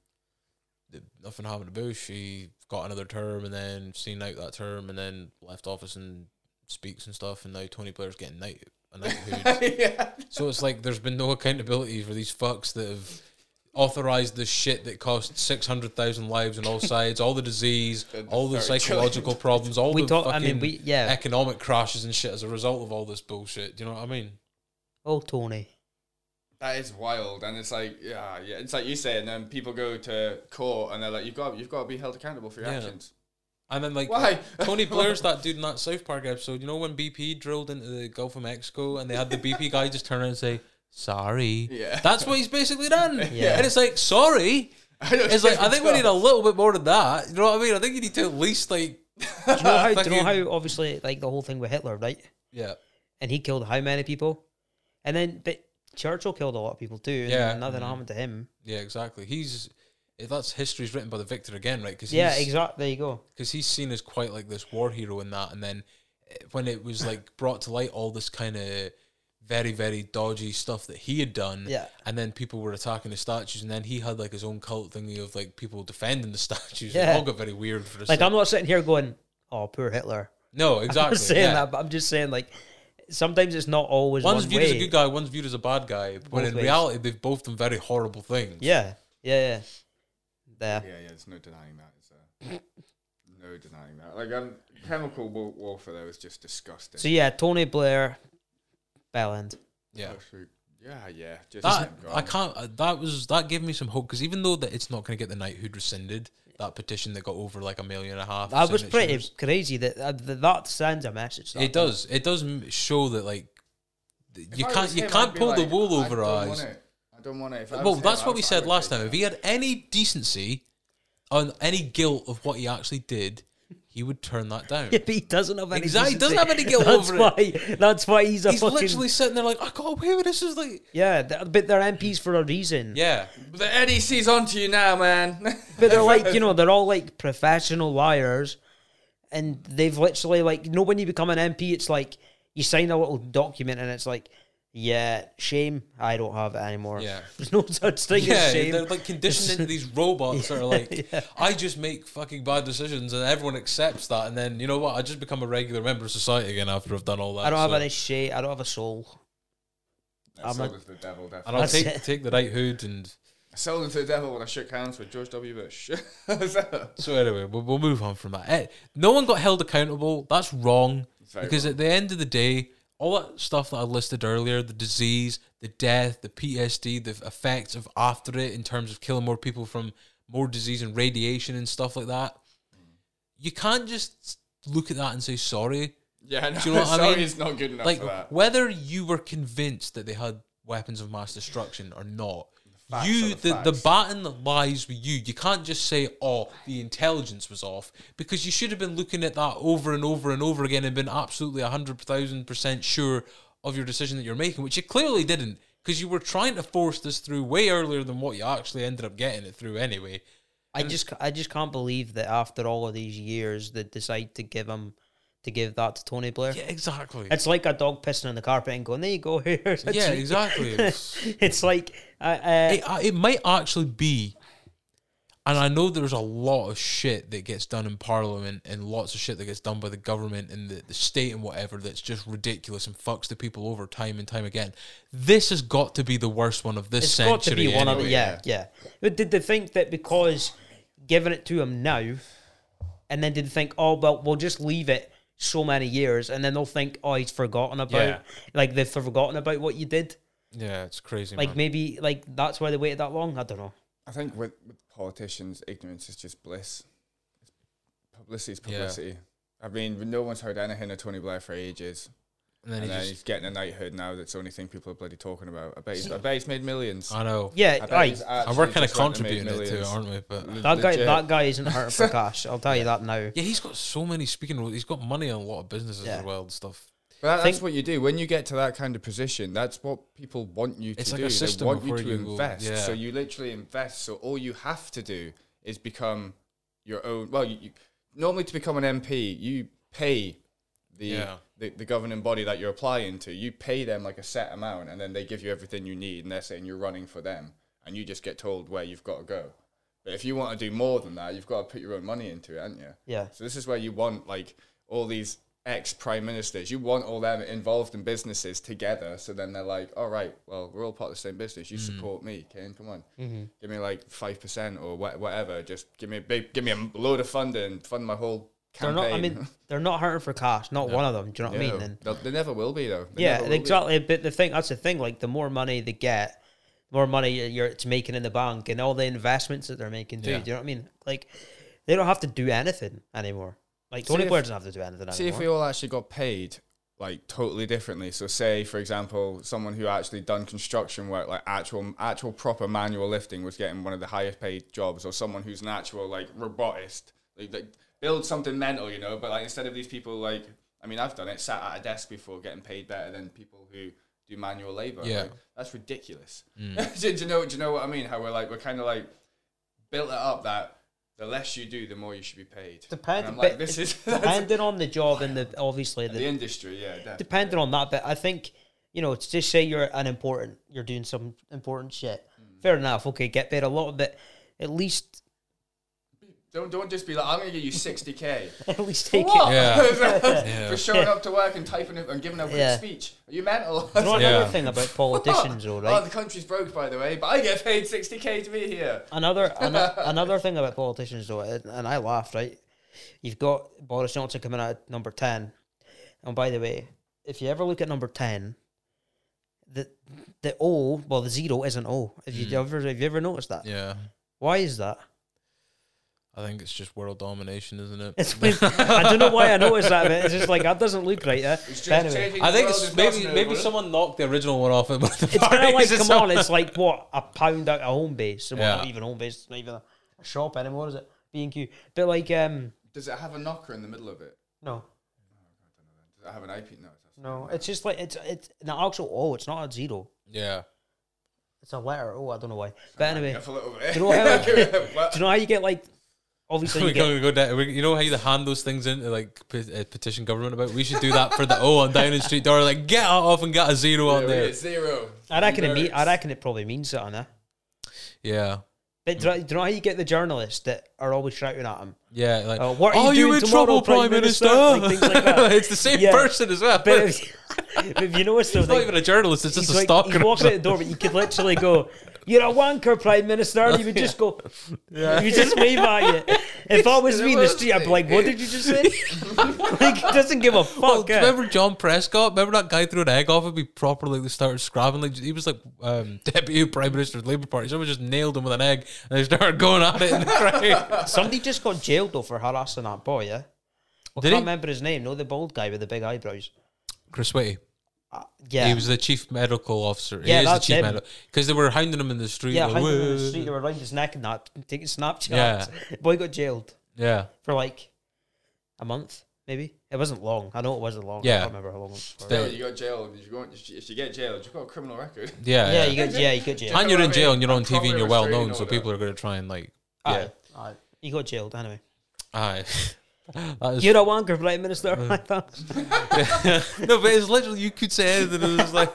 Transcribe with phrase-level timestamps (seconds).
[0.95, 2.07] The- Nothing happened to Bush.
[2.07, 6.27] He got another term and then seen out that term and then left office and
[6.67, 7.45] speaks and stuff.
[7.45, 8.63] And now Tony Blair's getting knight
[8.95, 9.75] a knighthood.
[9.79, 10.11] yeah.
[10.29, 13.21] So it's like there's been no accountability for these fucks that have
[13.73, 18.07] authorized the shit that cost six hundred thousand lives on all sides, all the disease,
[18.29, 20.27] all the 30 psychological problems, all We the talk.
[20.27, 21.09] I fucking mean, we yeah.
[21.11, 23.77] economic crashes and shit as a result of all this bullshit.
[23.77, 24.31] Do you know what I mean?
[25.05, 25.69] Oh, Tony.
[26.65, 28.57] That is wild, and it's like, yeah, yeah.
[28.57, 31.59] It's like you say, and then people go to court, and they're like, "You've got,
[31.59, 32.79] you've got to be held accountable for your Yeah.
[32.79, 33.13] actions."
[33.69, 34.39] And then like Why?
[34.61, 36.63] Tony Blair's that dude in that South Park episode.
[36.63, 39.71] You know when BP drilled into the Gulf of Mexico and they had the BP
[39.73, 41.69] guy just turn around and say sorry.
[41.71, 42.01] Yeah.
[42.01, 43.19] That's what he's basically done.
[43.33, 43.57] Yeah.
[43.59, 44.73] And it's like sorry.
[45.03, 47.29] I don't It's like I think we need a little bit more than that.
[47.29, 47.75] You know what I mean?
[47.75, 49.95] I think you need to at least like Do you know how?
[50.03, 50.51] do you know how?
[50.51, 52.21] Obviously, like the whole thing with Hitler, right?
[52.53, 52.75] yeah.
[53.21, 54.45] And he killed how many people?
[55.05, 55.64] And then, but
[55.97, 57.11] Churchill killed a lot of people too.
[57.25, 57.55] And Yeah.
[57.55, 57.89] nothing Mhm.
[57.89, 58.49] happened to him.
[58.65, 59.25] Yeah, exactly.
[59.27, 59.69] He's
[60.17, 61.91] if that's history's written by the victor again, right?
[61.93, 62.85] Because Yeah, exactly.
[62.85, 63.21] There you go.
[63.35, 65.83] because he's seen as quite like this war hero in that, and then
[66.31, 68.93] eh, when it was like brought to light, all this kind of
[69.45, 71.87] very very dodgy stuff that he had done, Yeah.
[72.07, 74.93] and then people were attacking the statues, and then he had like his own cult
[74.93, 76.95] thingy of like people defending the statues.
[76.95, 77.13] Yeah.
[77.13, 79.17] It all got very weird for the Like I'm not sitting here going,
[79.51, 81.55] "Oh, poor Hitler." no I'm exactly not saying yeah.
[81.55, 82.47] that, but I'm just saying like
[83.11, 84.67] sometimes it's not always One's one viewed way.
[84.67, 86.15] as a good guy, one's viewed as a bad guy.
[86.31, 86.63] When Both in ways.
[86.65, 88.57] reality, they've both done very horrible things.
[88.61, 89.61] Yeah, yeah, yeah.
[90.59, 90.83] There.
[90.87, 91.09] Yeah, yeah.
[91.09, 91.93] There's no denying that.
[91.99, 92.59] It's, uh,
[93.43, 94.17] no denying that.
[94.17, 94.53] Like, um,
[94.87, 96.99] chemical wa- warfare though is just disgusting.
[97.01, 98.19] So yeah, Tony Blair,
[99.15, 99.57] Belland.
[99.95, 100.13] yeah.
[100.15, 100.49] Oh, shoot.
[100.85, 101.37] Yeah, yeah.
[101.51, 102.15] Just That let him go.
[102.15, 102.57] I can't.
[102.57, 105.17] uh, That was that gave me some hope because even though that it's not going
[105.19, 108.25] to get the knighthood rescinded, that petition that got over like a million and a
[108.25, 108.51] half.
[108.51, 109.77] That was pretty signatures, crazy.
[109.79, 111.53] That uh, that, that sends a message.
[111.53, 112.07] that It does.
[112.11, 113.47] It does show that like
[114.35, 116.23] th- If you I can't you him, can't I'd be pull the wool I over
[116.23, 116.63] our eyes.
[116.63, 117.63] I don't want it.
[117.63, 119.07] If Well, that's him, what I we said last take time.
[119.09, 120.65] If he had any decency,
[121.31, 123.43] on any guilt of what he actually did,
[123.95, 124.89] he would turn that down.
[124.93, 125.83] Yeah, but he doesn't have any.
[125.83, 128.77] Exactly, he doesn't have any guilt that's over why, That's why he's a He's fucking.
[128.79, 130.43] literally sitting there like, I got away with this.
[130.43, 132.95] Is like, yeah, but they're MPs for a reason.
[132.97, 135.41] yeah, But the NEC's onto you now, man.
[135.79, 138.57] But they're like, you know, they're all like professional liars,
[139.33, 142.17] and they've literally like, you know, when you become an MP, it's like
[142.55, 144.29] you sign a little document, and it's like,
[144.77, 147.01] yeah, shame, I don't have it anymore.
[147.01, 147.21] yeah.
[147.37, 148.73] There's no such thing Yeah, as shame.
[148.73, 151.21] they're like conditioned into these robots that are like, Yeah.
[151.39, 154.27] I just make fucking bad decisions and everyone accepts that.
[154.27, 154.97] And then, you know what?
[154.97, 157.47] I just become a regular member of society again after I've done all that.
[157.47, 158.33] I don't have any shame.
[158.35, 159.23] I don't have a soul.
[160.37, 161.43] That's I'm a- all the devil, And.
[161.47, 162.03] I'll That's take, it.
[162.03, 163.15] take the right hood and
[163.57, 165.55] Sold into the devil when I shook hands with George W.
[165.55, 165.89] Bush.
[166.97, 168.49] So anyway, we'll, we'll move on from that.
[168.49, 170.27] Eh, no one got held accountable.
[170.29, 171.07] That's wrong.
[171.33, 171.71] very because wrong.
[171.71, 175.39] at the end of the day, all that stuff that I listed earlier, the disease,
[175.61, 179.67] the death, the PTSD, the effects of after it in terms of killing more people
[179.67, 179.93] from
[180.31, 182.37] more disease and radiation and stuff like that,
[183.39, 185.95] you can't just look at that and say sorry.
[186.23, 187.25] yeah, no, Do you know what I sorry, mean?
[187.25, 188.33] it's not good enough like for that.
[188.33, 192.47] whether you were convinced that they had weapons of mass destruction or not
[193.03, 193.83] you the the, the facts.
[193.83, 198.53] baton lies with you you can't just say oh the intelligence was off because you
[198.53, 201.63] should have been looking at that over and over and over again and been absolutely
[201.63, 203.25] 100,000% sure
[203.63, 206.63] of your decision that you're making which you clearly didn't because you were trying to
[206.63, 210.21] force this through way earlier than what you actually ended up getting it through anyway
[210.75, 214.43] I just I just can't believe that after all of these years they decide to
[214.43, 214.95] give him
[215.45, 216.53] to give that to Tony Blair.
[216.57, 219.39] yeah exactly It's like a dog pissing on the carpet and going, "There you go,
[219.41, 219.61] Here.
[219.65, 219.75] yeah
[220.09, 220.71] treat." exactly
[221.41, 224.37] it's like uh, uh, it, uh, it might actually be
[225.47, 229.15] and I know there's a lot of shit that gets done in Parliament and lots
[229.15, 232.01] of shit that gets done by the government and the, the state and whatever that's
[232.01, 234.73] just ridiculous and fucks the people over time and time again.
[235.13, 237.33] This has got to be the worst one of this it's century.
[237.35, 238.67] got to be one of the yeah, yeah.
[239.03, 240.53] But did they think that because
[241.07, 242.15] giving it to him now,
[243.11, 246.45] and then did they think, oh well, we'll just leave it so many years, and
[246.45, 248.19] then they'll think, oh, he's forgotten about, Yeah.
[248.55, 250.17] like they've forgotten about what you did.
[250.53, 251.35] Yeah, it's crazy.
[251.37, 251.57] Like man.
[251.57, 253.37] maybe like that's why they waited that long.
[253.39, 253.73] I don't know.
[254.07, 256.85] I think with, with politicians, ignorance is just bliss.
[258.17, 258.79] Publicity is Yeah.
[258.79, 259.17] publicity.
[259.61, 262.11] I mean, no one's heard anything of Tony Blair for ages,
[262.65, 264.15] and then and he then just, he's getting a knighthood now.
[264.15, 265.75] That's the only thing people are bloody talking about.
[265.77, 267.13] I bet he's, I bet he's made millions.
[267.13, 267.53] I know.
[267.55, 268.09] Yeah, I bet right.
[268.11, 269.89] he's And we're kind of just went and made contributing it to it, millions.
[269.89, 270.21] aren't we?
[270.29, 272.47] But That guy, that guy isn't hurting for cash.
[272.47, 273.17] I'll tell you that now.
[273.17, 274.59] yeah, he's got so many speaking.
[274.59, 274.73] roles.
[274.73, 276.19] He's got money on a lot of businesses Yeah.
[276.19, 276.87] as well and stuff.
[277.23, 279.55] But that, that's what you do when you get to that kind of position.
[279.55, 281.27] That's what people want you to It's like do.
[281.27, 282.67] a system they want you to you invest.
[282.69, 282.77] yeah.
[282.77, 284.03] So you literally invest.
[284.05, 285.33] So all you have to do
[285.63, 286.35] is become
[286.85, 287.31] your own.
[287.31, 287.71] Well, you, you,
[288.15, 290.37] normally to become an MP, you pay
[290.99, 291.37] the, Yeah.
[291.59, 293.33] the the governing body that you're applying to.
[293.33, 296.25] You pay them like a set amount, and then they give you everything you need.
[296.25, 297.53] And they're saying you're running for them,
[297.85, 299.53] and you just get told where you've got to go.
[300.05, 302.05] But if you want to do more than that, you've got to put your own
[302.05, 302.95] money into it, haven't you?
[303.07, 303.29] Yeah.
[303.33, 304.55] So this is where you want like
[304.87, 306.71] all these ex prime ministers.
[306.71, 309.17] You want all them involved in businesses together.
[309.19, 311.71] So then they're like, all right, well, we're all part of the same business.
[311.71, 311.97] You mm-hmm.
[311.97, 312.75] support me, Kane.
[312.75, 313.45] Come on, mm-hmm.
[313.61, 315.63] give me like five percent or wha- whatever.
[315.63, 318.51] Just give me a big, give me a load of funding, fund my whole
[318.81, 319.13] They're not.
[319.13, 320.73] I mean, they're not hurting for cash.
[320.73, 321.31] Not one of them.
[321.31, 321.79] Do you know what I mean?
[321.79, 323.07] No, And they'll- never will be though.
[323.15, 323.55] They yeah, will be.
[323.55, 323.95] exactly.
[323.97, 324.99] Eh, but the thing that's the thing.
[324.99, 326.43] Like the more money they get,
[326.91, 329.91] the more money you're it's making in the bank, and all the investments that they're
[329.91, 330.31] making too.
[330.31, 330.39] Yeah.
[330.39, 330.89] Do you know what I mean?
[331.07, 331.29] Like
[331.87, 333.57] they don't have to do anything anymore.
[333.93, 336.57] Like Tony Blair doesn't have to do anything See if we all actually got paid
[336.99, 338.11] like totally differently.
[338.11, 343.09] So say for example, someone who actually done construction work, like actual actual proper manual
[343.09, 346.29] lifting was getting one of the highest paid jobs, or someone who's an actual like
[346.35, 347.13] robotist.
[347.37, 347.67] Like, like
[348.05, 350.45] build something mental, you know, but like instead of these people like
[350.83, 353.67] I mean I've done it, sat at a desk before getting paid better than people
[353.73, 353.91] who
[354.29, 355.03] do manual labor.
[355.05, 355.23] Yeah.
[355.23, 356.45] Like, that's ridiculous.
[356.59, 358.07] do, do you know do you know what I mean?
[358.07, 359.07] How we're like we're kinda like
[359.91, 360.77] built it up that
[361.17, 362.85] the less you do, the more you should be paid.
[362.91, 366.83] Depend- like, but this is depending on the job and the obviously the the industry,
[366.83, 366.97] yeah.
[366.97, 367.17] definitely.
[367.19, 367.91] depending on that.
[367.91, 368.51] But I think
[368.95, 372.25] you know, it's just say you're an important, you're doing some important shit.
[372.41, 372.63] Mm.
[372.63, 373.07] Fair enough.
[373.09, 374.17] Okay, get paid a lot, but
[374.61, 375.24] At least,
[376.55, 378.49] Don't don't just be like I'm gonna give you sixty k.
[378.69, 379.51] at least take What?
[379.51, 379.57] it.
[379.57, 380.45] Yeah.
[380.45, 380.71] Yeah.
[380.71, 382.77] For showing up to work and typing it and giving a quick Yeah.
[382.77, 383.15] speech.
[383.27, 383.91] Are you mental?
[383.93, 384.29] You know Yeah.
[384.29, 386.01] another thing about politicians, though, right?
[386.01, 388.69] Oh, the country's broke, by the way, but I get paid sixty k to be
[388.69, 389.03] here.
[389.11, 392.37] Another ano- another thing about politicians, though, and and I laughed.
[392.37, 392.57] Right,
[393.21, 395.51] you've got Boris Johnson coming out at number ten,
[396.23, 396.87] and by the way,
[397.25, 398.55] if you ever look at number ten,
[399.73, 399.89] the
[400.43, 402.15] the O, well, the zero isn't O.
[402.27, 402.55] Have you hmm.
[402.55, 403.67] ever have you ever noticed that?
[403.67, 403.95] Yeah.
[404.39, 404.99] Why is that?
[406.37, 408.15] I think it's just world domination, isn't it?
[408.19, 408.61] It's weird.
[408.61, 411.45] I don't know why I noticed that, but it's just like that doesn't look right.
[411.45, 411.53] Eh?
[411.69, 414.91] It's just anyway, I think it's maybe maybe over someone knocked the original one off.
[414.91, 418.51] It, it's kind of like come on, it's like what a pound out of Homebase.
[418.53, 418.77] Well, Yeah.
[418.79, 419.83] not even Homebase, it's not even a,
[420.19, 421.09] a shop anymore, is it?
[421.33, 424.21] B and Q, but like um, Does it have a knocker in the middle of
[424.21, 424.37] it?
[424.63, 424.83] no, No, I
[425.77, 426.01] don't know.
[426.19, 426.81] Does it have an IP?
[426.83, 426.89] No.
[427.17, 429.35] No, it's just like it's it's an actual O.
[429.37, 430.09] It's not a zero.
[430.29, 430.63] yeah.
[431.63, 432.29] It's a letter O.
[432.29, 432.73] I don't know why.
[432.99, 433.53] But anyway, F a.
[433.53, 433.59] Do
[433.95, 434.51] you know how- do
[435.15, 435.83] you know how you get like?
[436.55, 438.87] Obviously, we you get, go, go down, we, you know how you hand those things
[438.87, 440.71] in to like pe- uh, petition government about?
[440.71, 442.63] We should do that for the O on Downing Street door.
[442.63, 444.53] Like get it off and get a zero Yeah, on there.
[444.53, 445.09] zero.
[445.31, 445.75] I reckon it.
[445.75, 447.15] Mean, I reckon it probably means something.
[447.17, 447.25] Eh?
[448.23, 448.59] Yeah,
[449.05, 451.35] But do you, know, do you know how you get the journalists that are always
[451.35, 451.95] shouting at him?
[452.11, 452.39] yeah.
[452.47, 454.45] Like, Uh, what are are you you doing in tomorrow, trouble, Prime Prime Minister?
[454.47, 454.79] Minister?
[454.81, 455.53] Like, things like that.
[455.59, 456.13] it's the same Yeah.
[456.13, 456.81] person as well.
[456.83, 457.37] But if,
[457.95, 459.45] but if you notice, though, He's not even a journalist.
[459.45, 460.13] It's just a like, stalker.
[460.13, 461.91] he's walking out the door, but you could literally go,
[462.27, 463.61] you're a wanker, Prime Minister.
[463.61, 464.41] And he would just go,
[464.91, 465.21] Yeah.
[465.21, 466.35] he would just wave at you.
[466.71, 468.83] If I was me in the street, I'd be like, what did you just say?
[469.81, 471.07] like, he doesn't give a Well, fuck.
[471.07, 471.23] do you eh?
[471.23, 472.33] remember John Prescott?
[472.33, 475.03] Remember that guy threw an egg off and he properly like, started scrabbling?
[475.03, 477.69] Like he was like um, deputy prime minister of the Labour Party.
[477.69, 480.27] Someone just nailed him with an egg and they started going at it in the
[480.27, 481.09] crowd.
[481.09, 483.43] Somebody just got jailed, though, for harassing that boy, yeah?
[484.17, 484.41] I Did can't he?
[484.41, 485.03] remember his name.
[485.05, 486.51] No, the bald guy with the big eyebrows.
[487.13, 487.59] Chris Whitty.
[488.15, 488.69] Uh, yeah.
[488.69, 490.23] He was the chief medical officer.
[490.25, 490.83] Yeah, he is the that's chief him.
[490.83, 492.55] medical because they were hounding him in the street.
[492.55, 495.31] yeah, like, hanging in the street, they were around his neck and that, taking Snapchats.
[495.31, 495.67] Yeah.
[496.01, 497.91] Boy got jailed Yeah, for like
[498.79, 499.75] a month, maybe.
[499.91, 500.51] It wasn't long.
[500.55, 501.23] I know it wasn't long.
[501.25, 501.37] Yeah.
[501.37, 502.15] I can't remember how long it was.
[502.19, 502.47] for.
[502.49, 503.17] You got jailed.
[503.17, 505.31] You go, if you get jailed, you've got a criminal record.
[505.45, 505.85] yeah, yeah, yeah.
[505.91, 506.77] you got, yeah, you got jailed.
[506.81, 508.97] and you're in jail and you're on TV and you're well known, so people are
[508.97, 509.71] going to try and like,
[510.07, 510.75] yeah, Aye, aye.
[511.01, 511.81] He got jailed anyway.
[512.33, 512.65] aye.
[513.35, 514.91] Is- You're a wanker, Prime Minister.
[514.99, 515.17] Uh.
[515.17, 515.63] Thought.
[516.89, 518.43] no, but it's literally you could say anything.
[518.43, 518.93] and It was like,